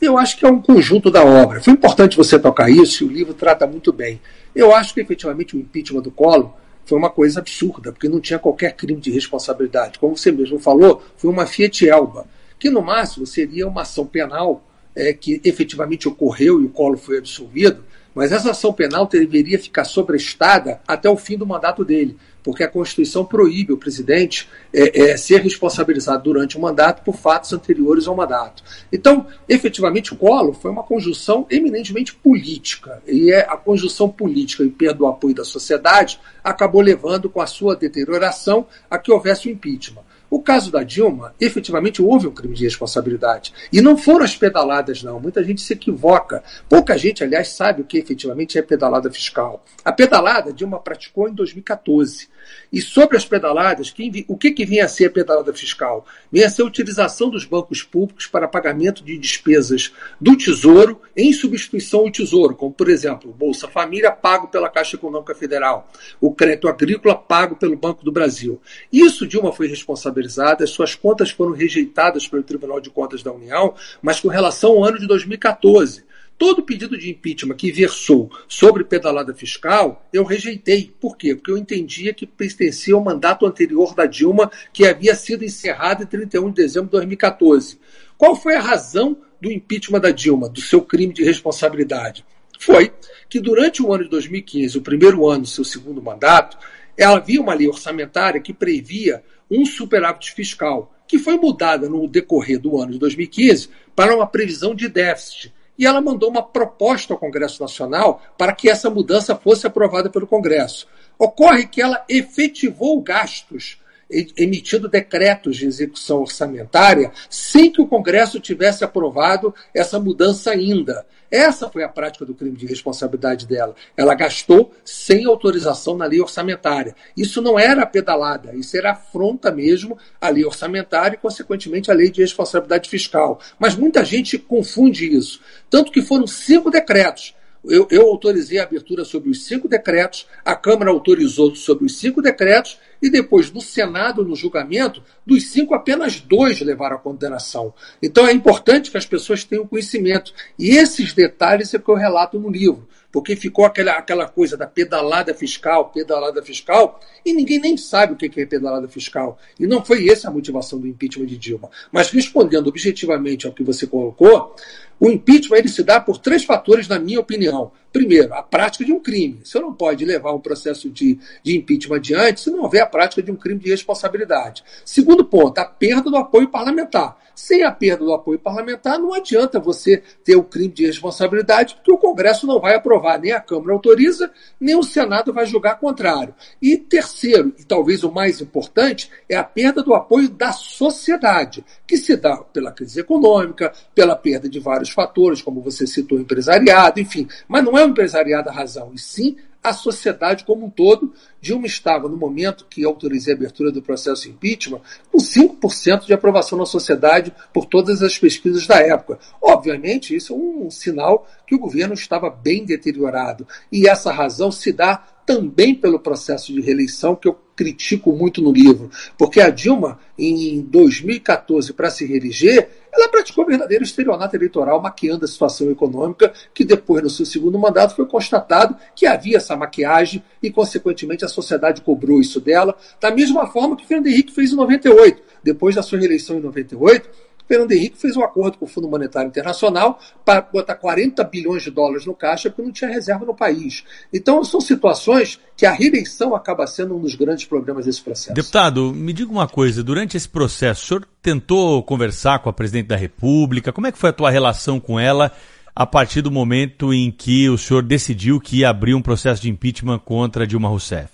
Eu 0.00 0.16
acho 0.16 0.38
que 0.38 0.46
é 0.46 0.48
um 0.48 0.62
conjunto 0.62 1.10
da 1.10 1.24
obra. 1.24 1.60
Foi 1.60 1.72
importante 1.72 2.16
você 2.16 2.38
tocar 2.38 2.70
isso 2.70 3.02
e 3.02 3.08
o 3.08 3.10
livro 3.10 3.34
trata 3.34 3.66
muito 3.66 3.92
bem. 3.92 4.20
Eu 4.54 4.72
acho 4.72 4.94
que 4.94 5.00
efetivamente 5.00 5.56
o 5.56 5.58
impeachment 5.58 6.02
do 6.02 6.12
Collor 6.12 6.52
foi 6.86 6.96
uma 6.96 7.10
coisa 7.10 7.40
absurda, 7.40 7.90
porque 7.90 8.08
não 8.08 8.20
tinha 8.20 8.38
qualquer 8.38 8.76
crime 8.76 9.00
de 9.00 9.10
responsabilidade. 9.10 9.98
Como 9.98 10.16
você 10.16 10.30
mesmo 10.30 10.60
falou, 10.60 11.02
foi 11.16 11.28
uma 11.32 11.46
Fiat 11.46 11.88
Elba 11.88 12.32
que 12.64 12.70
no 12.70 12.80
máximo 12.80 13.26
seria 13.26 13.68
uma 13.68 13.82
ação 13.82 14.06
penal 14.06 14.64
é, 14.96 15.12
que 15.12 15.38
efetivamente 15.44 16.08
ocorreu 16.08 16.62
e 16.62 16.64
o 16.64 16.70
Collor 16.70 16.96
foi 16.96 17.18
absolvido, 17.18 17.84
mas 18.14 18.32
essa 18.32 18.52
ação 18.52 18.72
penal 18.72 19.06
deveria 19.06 19.58
ficar 19.58 19.84
sobrestada 19.84 20.80
até 20.88 21.06
o 21.10 21.14
fim 21.14 21.36
do 21.36 21.46
mandato 21.46 21.84
dele, 21.84 22.16
porque 22.42 22.62
a 22.62 22.68
Constituição 22.68 23.22
proíbe 23.22 23.74
o 23.74 23.76
presidente 23.76 24.48
é, 24.72 25.10
é, 25.10 25.16
ser 25.18 25.42
responsabilizado 25.42 26.22
durante 26.22 26.56
o 26.56 26.60
mandato 26.60 27.04
por 27.04 27.16
fatos 27.16 27.52
anteriores 27.52 28.08
ao 28.08 28.16
mandato. 28.16 28.64
Então, 28.90 29.26
efetivamente, 29.46 30.14
o 30.14 30.16
Collor 30.16 30.54
foi 30.54 30.70
uma 30.70 30.84
conjunção 30.84 31.46
eminentemente 31.50 32.14
política, 32.14 33.02
e 33.06 33.30
é 33.30 33.40
a 33.40 33.58
conjunção 33.58 34.08
política 34.08 34.64
e 34.64 34.70
perda 34.70 34.94
do 34.94 35.06
apoio 35.06 35.34
da 35.34 35.44
sociedade 35.44 36.18
acabou 36.42 36.80
levando, 36.80 37.28
com 37.28 37.42
a 37.42 37.46
sua 37.46 37.76
deterioração, 37.76 38.66
a 38.90 38.96
que 38.96 39.12
houvesse 39.12 39.48
o 39.48 39.52
impeachment. 39.52 40.13
O 40.30 40.40
caso 40.40 40.70
da 40.70 40.82
Dilma, 40.82 41.34
efetivamente 41.40 42.02
houve 42.02 42.26
um 42.26 42.32
crime 42.32 42.54
de 42.54 42.64
responsabilidade. 42.64 43.52
E 43.72 43.80
não 43.80 43.96
foram 43.96 44.24
as 44.24 44.36
pedaladas, 44.36 45.02
não. 45.02 45.20
Muita 45.20 45.44
gente 45.44 45.60
se 45.60 45.72
equivoca. 45.72 46.42
Pouca 46.68 46.96
gente, 46.98 47.22
aliás, 47.22 47.48
sabe 47.48 47.82
o 47.82 47.84
que 47.84 47.98
efetivamente 47.98 48.58
é 48.58 48.62
pedalada 48.62 49.10
fiscal. 49.10 49.64
A 49.84 49.92
pedalada, 49.92 50.52
Dilma 50.52 50.80
praticou 50.80 51.28
em 51.28 51.34
2014. 51.34 52.28
E 52.72 52.80
sobre 52.80 53.16
as 53.16 53.24
pedaladas, 53.24 53.90
quem, 53.90 54.24
o 54.28 54.36
que, 54.36 54.50
que 54.50 54.64
vinha 54.64 54.84
a 54.84 54.88
ser 54.88 55.06
a 55.06 55.10
pedalada 55.10 55.52
fiscal? 55.52 56.06
Vinha 56.30 56.46
a 56.46 56.50
ser 56.50 56.62
a 56.62 56.66
utilização 56.66 57.30
dos 57.30 57.44
bancos 57.44 57.82
públicos 57.82 58.26
para 58.26 58.48
pagamento 58.48 59.04
de 59.04 59.16
despesas 59.18 59.92
do 60.20 60.36
Tesouro 60.36 61.00
em 61.16 61.32
substituição 61.32 62.00
ao 62.00 62.10
Tesouro, 62.10 62.54
como, 62.54 62.72
por 62.72 62.88
exemplo, 62.88 63.32
Bolsa 63.32 63.68
Família 63.68 64.10
pago 64.10 64.48
pela 64.48 64.68
Caixa 64.68 64.96
Econômica 64.96 65.34
Federal, 65.34 65.90
o 66.20 66.34
crédito 66.34 66.68
agrícola 66.68 67.14
pago 67.14 67.56
pelo 67.56 67.76
Banco 67.76 68.04
do 68.04 68.12
Brasil. 68.12 68.60
Isso 68.92 69.26
Dilma 69.26 69.52
foi 69.52 69.68
responsabilizada, 69.68 70.66
suas 70.66 70.94
contas 70.94 71.30
foram 71.30 71.52
rejeitadas 71.52 72.26
pelo 72.28 72.42
Tribunal 72.42 72.80
de 72.80 72.90
Contas 72.90 73.22
da 73.22 73.32
União, 73.32 73.74
mas 74.02 74.20
com 74.20 74.28
relação 74.28 74.72
ao 74.72 74.84
ano 74.84 74.98
de 74.98 75.06
2014. 75.06 76.03
Todo 76.36 76.64
pedido 76.64 76.98
de 76.98 77.10
impeachment 77.10 77.54
que 77.54 77.70
versou 77.70 78.30
sobre 78.48 78.82
pedalada 78.82 79.32
fiscal, 79.32 80.04
eu 80.12 80.24
rejeitei. 80.24 80.92
Por 81.00 81.16
quê? 81.16 81.34
Porque 81.34 81.50
eu 81.50 81.56
entendia 81.56 82.12
que 82.12 82.26
pertencia 82.26 82.94
ao 82.94 83.04
mandato 83.04 83.46
anterior 83.46 83.94
da 83.94 84.04
Dilma, 84.04 84.50
que 84.72 84.84
havia 84.84 85.14
sido 85.14 85.44
encerrado 85.44 86.02
em 86.02 86.06
31 86.06 86.48
de 86.48 86.56
dezembro 86.56 86.88
de 86.88 86.92
2014. 86.92 87.78
Qual 88.18 88.34
foi 88.34 88.56
a 88.56 88.60
razão 88.60 89.16
do 89.40 89.50
impeachment 89.50 90.00
da 90.00 90.10
Dilma, 90.10 90.48
do 90.48 90.60
seu 90.60 90.82
crime 90.82 91.12
de 91.12 91.22
responsabilidade? 91.22 92.24
Foi 92.58 92.92
que 93.28 93.38
durante 93.38 93.82
o 93.82 93.92
ano 93.92 94.04
de 94.04 94.10
2015, 94.10 94.78
o 94.78 94.82
primeiro 94.82 95.28
ano 95.28 95.42
do 95.42 95.48
seu 95.48 95.64
segundo 95.64 96.02
mandato, 96.02 96.58
ela 96.96 97.16
havia 97.16 97.40
uma 97.40 97.54
lei 97.54 97.68
orçamentária 97.68 98.40
que 98.40 98.52
previa 98.52 99.22
um 99.50 99.64
superávit 99.64 100.32
fiscal, 100.32 100.92
que 101.06 101.18
foi 101.18 101.36
mudada 101.36 101.88
no 101.88 102.08
decorrer 102.08 102.58
do 102.58 102.80
ano 102.80 102.92
de 102.92 102.98
2015 102.98 103.68
para 103.94 104.16
uma 104.16 104.26
previsão 104.26 104.74
de 104.74 104.88
déficit 104.88 105.52
e 105.78 105.86
ela 105.86 106.00
mandou 106.00 106.30
uma 106.30 106.42
proposta 106.42 107.12
ao 107.12 107.18
Congresso 107.18 107.60
Nacional 107.60 108.22
para 108.38 108.52
que 108.52 108.68
essa 108.68 108.90
mudança 108.90 109.34
fosse 109.34 109.66
aprovada 109.66 110.08
pelo 110.08 110.26
Congresso. 110.26 110.86
Ocorre 111.18 111.66
que 111.66 111.80
ela 111.80 112.04
efetivou 112.08 113.00
gastos 113.00 113.78
emitindo 114.10 114.88
decretos 114.88 115.56
de 115.56 115.66
execução 115.66 116.20
orçamentária 116.20 117.12
sem 117.28 117.70
que 117.70 117.80
o 117.80 117.86
Congresso 117.86 118.40
tivesse 118.40 118.84
aprovado 118.84 119.54
essa 119.74 119.98
mudança 119.98 120.50
ainda. 120.50 121.06
Essa 121.30 121.68
foi 121.68 121.82
a 121.82 121.88
prática 121.88 122.24
do 122.24 122.32
crime 122.32 122.56
de 122.56 122.64
responsabilidade 122.64 123.44
dela. 123.44 123.74
Ela 123.96 124.14
gastou 124.14 124.72
sem 124.84 125.24
autorização 125.24 125.96
na 125.96 126.04
lei 126.04 126.20
orçamentária. 126.20 126.94
Isso 127.16 127.42
não 127.42 127.58
era 127.58 127.84
pedalada, 127.84 128.54
isso 128.54 128.76
era 128.76 128.92
afronta 128.92 129.50
mesmo 129.50 129.98
à 130.20 130.28
lei 130.28 130.44
orçamentária 130.44 131.16
e, 131.16 131.18
consequentemente, 131.18 131.90
à 131.90 131.94
lei 131.94 132.08
de 132.08 132.20
responsabilidade 132.20 132.88
fiscal. 132.88 133.40
Mas 133.58 133.74
muita 133.74 134.04
gente 134.04 134.38
confunde 134.38 135.12
isso. 135.12 135.40
Tanto 135.68 135.90
que 135.90 136.02
foram 136.02 136.26
cinco 136.26 136.70
decretos 136.70 137.34
eu, 137.66 137.88
eu, 137.90 138.06
autorizei 138.08 138.58
a 138.58 138.64
abertura 138.64 139.04
sobre 139.04 139.30
os 139.30 139.46
cinco 139.46 139.66
decretos, 139.66 140.26
a 140.44 140.54
Câmara 140.54 140.90
autorizou 140.90 141.54
sobre 141.54 141.86
os 141.86 141.98
cinco 141.98 142.20
decretos 142.20 142.78
e 143.04 143.10
depois 143.10 143.52
no 143.52 143.60
Senado, 143.60 144.24
no 144.24 144.34
julgamento, 144.34 145.02
dos 145.26 145.50
cinco, 145.50 145.74
apenas 145.74 146.22
dois 146.22 146.58
levaram 146.62 146.96
a 146.96 146.98
condenação. 146.98 147.74
Então 148.02 148.26
é 148.26 148.32
importante 148.32 148.90
que 148.90 148.96
as 148.96 149.04
pessoas 149.04 149.44
tenham 149.44 149.66
conhecimento. 149.66 150.32
E 150.58 150.70
esses 150.70 151.12
detalhes 151.12 151.74
é 151.74 151.78
que 151.78 151.86
eu 151.86 151.96
relato 151.96 152.40
no 152.40 152.50
livro 152.50 152.88
porque 153.12 153.36
ficou 153.36 153.64
aquela, 153.64 153.92
aquela 153.92 154.26
coisa 154.26 154.56
da 154.56 154.66
pedalada 154.66 155.32
fiscal, 155.32 155.90
pedalada 155.90 156.42
fiscal, 156.42 156.98
e 157.24 157.32
ninguém 157.32 157.60
nem 157.60 157.76
sabe 157.76 158.12
o 158.12 158.16
que 158.16 158.40
é 158.40 158.44
pedalada 158.44 158.88
fiscal. 158.88 159.38
E 159.56 159.68
não 159.68 159.84
foi 159.84 160.08
essa 160.08 160.26
a 160.26 160.32
motivação 160.32 160.80
do 160.80 160.88
impeachment 160.88 161.26
de 161.26 161.36
Dilma. 161.36 161.70
Mas 161.92 162.10
respondendo 162.10 162.66
objetivamente 162.66 163.46
ao 163.46 163.52
que 163.52 163.62
você 163.62 163.86
colocou, 163.86 164.56
o 164.98 165.08
impeachment 165.08 165.58
ele 165.58 165.68
se 165.68 165.84
dá 165.84 166.00
por 166.00 166.18
três 166.18 166.42
fatores, 166.42 166.88
na 166.88 166.98
minha 166.98 167.20
opinião. 167.20 167.70
Primeiro, 167.94 168.34
a 168.34 168.42
prática 168.42 168.84
de 168.84 168.92
um 168.92 168.98
crime. 168.98 169.38
Você 169.44 169.60
não 169.60 169.72
pode 169.72 170.04
levar 170.04 170.32
um 170.32 170.40
processo 170.40 170.90
de, 170.90 171.16
de 171.44 171.56
impeachment 171.56 171.98
adiante 171.98 172.40
se 172.40 172.50
não 172.50 172.64
houver 172.64 172.80
a 172.80 172.86
prática 172.86 173.22
de 173.22 173.30
um 173.30 173.36
crime 173.36 173.60
de 173.60 173.70
responsabilidade. 173.70 174.64
Segundo 174.84 175.24
ponto, 175.24 175.56
a 175.60 175.64
perda 175.64 176.10
do 176.10 176.16
apoio 176.16 176.48
parlamentar. 176.48 177.16
Sem 177.34 177.64
a 177.64 177.70
perda 177.72 178.04
do 178.04 178.12
apoio 178.12 178.38
parlamentar, 178.38 178.98
não 178.98 179.12
adianta 179.12 179.58
você 179.58 180.02
ter 180.24 180.36
o 180.36 180.44
crime 180.44 180.72
de 180.72 180.86
responsabilidade, 180.86 181.74
porque 181.74 181.90
o 181.90 181.98
Congresso 181.98 182.46
não 182.46 182.60
vai 182.60 182.76
aprovar, 182.76 183.18
nem 183.18 183.32
a 183.32 183.40
Câmara 183.40 183.72
autoriza, 183.72 184.30
nem 184.60 184.76
o 184.76 184.84
Senado 184.84 185.32
vai 185.32 185.44
julgar 185.44 185.80
contrário. 185.80 186.34
E 186.62 186.76
terceiro, 186.76 187.52
e 187.58 187.64
talvez 187.64 188.04
o 188.04 188.12
mais 188.12 188.40
importante, 188.40 189.10
é 189.28 189.36
a 189.36 189.42
perda 189.42 189.82
do 189.82 189.94
apoio 189.94 190.28
da 190.28 190.52
sociedade, 190.52 191.64
que 191.86 191.96
se 191.96 192.16
dá 192.16 192.36
pela 192.36 192.70
crise 192.70 193.00
econômica, 193.00 193.72
pela 193.94 194.14
perda 194.14 194.48
de 194.48 194.60
vários 194.60 194.90
fatores, 194.90 195.42
como 195.42 195.60
você 195.60 195.88
citou, 195.88 196.20
empresariado, 196.20 197.00
enfim. 197.00 197.26
Mas 197.48 197.64
não 197.64 197.76
é 197.76 197.83
o 197.84 197.90
empresariado 197.90 198.50
razão, 198.50 198.92
e 198.94 198.98
sim 198.98 199.36
a 199.64 199.72
sociedade 199.72 200.44
como 200.44 200.66
um 200.66 200.70
todo. 200.70 201.14
Dilma 201.40 201.66
estava, 201.66 202.06
no 202.06 202.18
momento 202.18 202.66
que 202.68 202.84
autorizei 202.84 203.32
a 203.32 203.36
abertura 203.36 203.72
do 203.72 203.80
processo 203.80 204.28
impeachment, 204.28 204.82
com 205.10 205.18
5% 205.18 206.04
de 206.04 206.12
aprovação 206.12 206.58
na 206.58 206.66
sociedade 206.66 207.32
por 207.52 207.64
todas 207.64 208.02
as 208.02 208.18
pesquisas 208.18 208.66
da 208.66 208.78
época. 208.78 209.18
Obviamente, 209.40 210.14
isso 210.14 210.34
é 210.34 210.36
um 210.36 210.70
sinal 210.70 211.26
que 211.46 211.54
o 211.54 211.58
governo 211.58 211.94
estava 211.94 212.28
bem 212.28 212.64
deteriorado. 212.64 213.48
E 213.72 213.88
essa 213.88 214.12
razão 214.12 214.52
se 214.52 214.70
dá 214.70 214.96
também 215.24 215.74
pelo 215.74 215.98
processo 215.98 216.52
de 216.52 216.60
reeleição, 216.60 217.16
que 217.16 217.26
eu 217.26 217.43
critico 217.54 218.12
muito 218.12 218.42
no 218.42 218.52
livro, 218.52 218.90
porque 219.16 219.40
a 219.40 219.50
Dilma, 219.50 219.98
em 220.18 220.60
2014, 220.62 221.72
para 221.72 221.90
se 221.90 222.04
reeleger, 222.04 222.68
ela 222.92 223.08
praticou 223.08 223.44
verdadeiro 223.44 223.82
estelionato 223.82 224.36
eleitoral, 224.36 224.80
maquiando 224.80 225.24
a 225.24 225.28
situação 225.28 225.70
econômica, 225.70 226.32
que 226.52 226.64
depois, 226.64 227.02
no 227.02 227.10
seu 227.10 227.26
segundo 227.26 227.58
mandato, 227.58 227.96
foi 227.96 228.06
constatado 228.06 228.76
que 228.94 229.06
havia 229.06 229.38
essa 229.38 229.56
maquiagem 229.56 230.22
e, 230.40 230.50
consequentemente, 230.50 231.24
a 231.24 231.28
sociedade 231.28 231.80
cobrou 231.80 232.20
isso 232.20 232.40
dela, 232.40 232.76
da 233.00 233.10
mesma 233.10 233.46
forma 233.48 233.76
que 233.76 233.86
Fernando 233.86 234.06
Henrique 234.06 234.32
fez 234.32 234.52
em 234.52 234.56
98. 234.56 235.22
Depois 235.42 235.74
da 235.74 235.82
sua 235.82 235.98
reeleição 235.98 236.38
em 236.38 236.40
98, 236.40 237.08
Fernando 237.46 237.72
Henrique 237.72 237.98
fez 237.98 238.16
um 238.16 238.22
acordo 238.22 238.58
com 238.58 238.64
o 238.64 238.68
Fundo 238.68 238.88
Monetário 238.88 239.28
Internacional 239.28 239.98
para 240.24 240.40
botar 240.40 240.74
40 240.74 241.22
bilhões 241.24 241.62
de 241.62 241.70
dólares 241.70 242.06
no 242.06 242.14
caixa 242.14 242.48
porque 242.48 242.62
não 242.62 242.72
tinha 242.72 242.90
reserva 242.90 243.24
no 243.24 243.34
país. 243.34 243.84
Então, 244.12 244.42
são 244.42 244.60
situações 244.60 245.38
que 245.56 245.66
a 245.66 245.72
reeleição 245.72 246.34
acaba 246.34 246.66
sendo 246.66 246.96
um 246.96 247.00
dos 247.00 247.14
grandes 247.14 247.44
problemas 247.44 247.84
desse 247.86 248.02
processo. 248.02 248.34
Deputado, 248.34 248.92
me 248.94 249.12
diga 249.12 249.30
uma 249.30 249.46
coisa: 249.46 249.82
durante 249.82 250.16
esse 250.16 250.28
processo, 250.28 250.84
o 250.84 250.86
senhor 250.86 251.08
tentou 251.22 251.82
conversar 251.82 252.38
com 252.38 252.48
a 252.48 252.52
presidente 252.52 252.88
da 252.88 252.96
República? 252.96 253.72
Como 253.72 253.86
é 253.86 253.92
que 253.92 253.98
foi 253.98 254.10
a 254.10 254.14
tua 254.14 254.30
relação 254.30 254.80
com 254.80 254.98
ela 254.98 255.30
a 255.76 255.84
partir 255.84 256.22
do 256.22 256.30
momento 256.30 256.94
em 256.94 257.10
que 257.10 257.48
o 257.48 257.58
senhor 257.58 257.82
decidiu 257.82 258.40
que 258.40 258.58
ia 258.58 258.70
abrir 258.70 258.94
um 258.94 259.02
processo 259.02 259.42
de 259.42 259.50
impeachment 259.50 259.98
contra 259.98 260.46
Dilma 260.46 260.68
Rousseff? 260.68 261.13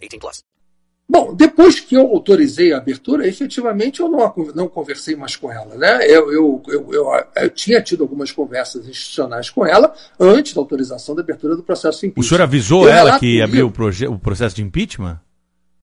18 0.00 0.18
plus. 0.18 0.42
Bom, 1.08 1.34
depois 1.34 1.80
que 1.80 1.96
eu 1.96 2.02
autorizei 2.02 2.72
a 2.72 2.76
abertura, 2.76 3.26
efetivamente 3.26 3.98
eu 3.98 4.08
não, 4.08 4.32
não 4.54 4.68
conversei 4.68 5.16
mais 5.16 5.34
com 5.34 5.50
ela. 5.50 5.74
Né? 5.74 6.06
Eu, 6.06 6.32
eu, 6.32 6.62
eu, 6.68 6.88
eu, 6.92 7.24
eu 7.34 7.50
tinha 7.50 7.82
tido 7.82 8.04
algumas 8.04 8.30
conversas 8.30 8.86
institucionais 8.86 9.50
com 9.50 9.66
ela 9.66 9.92
antes 10.20 10.54
da 10.54 10.60
autorização 10.60 11.16
da 11.16 11.22
abertura 11.22 11.56
do 11.56 11.64
processo 11.64 12.00
de 12.00 12.06
impeachment. 12.06 12.24
O 12.24 12.28
senhor 12.28 12.42
avisou 12.42 12.88
ela 12.88 13.00
relato 13.00 13.20
que 13.20 13.42
abriu 13.42 13.66
o, 13.66 14.12
o 14.14 14.18
processo 14.20 14.54
de 14.54 14.62
impeachment? 14.62 15.18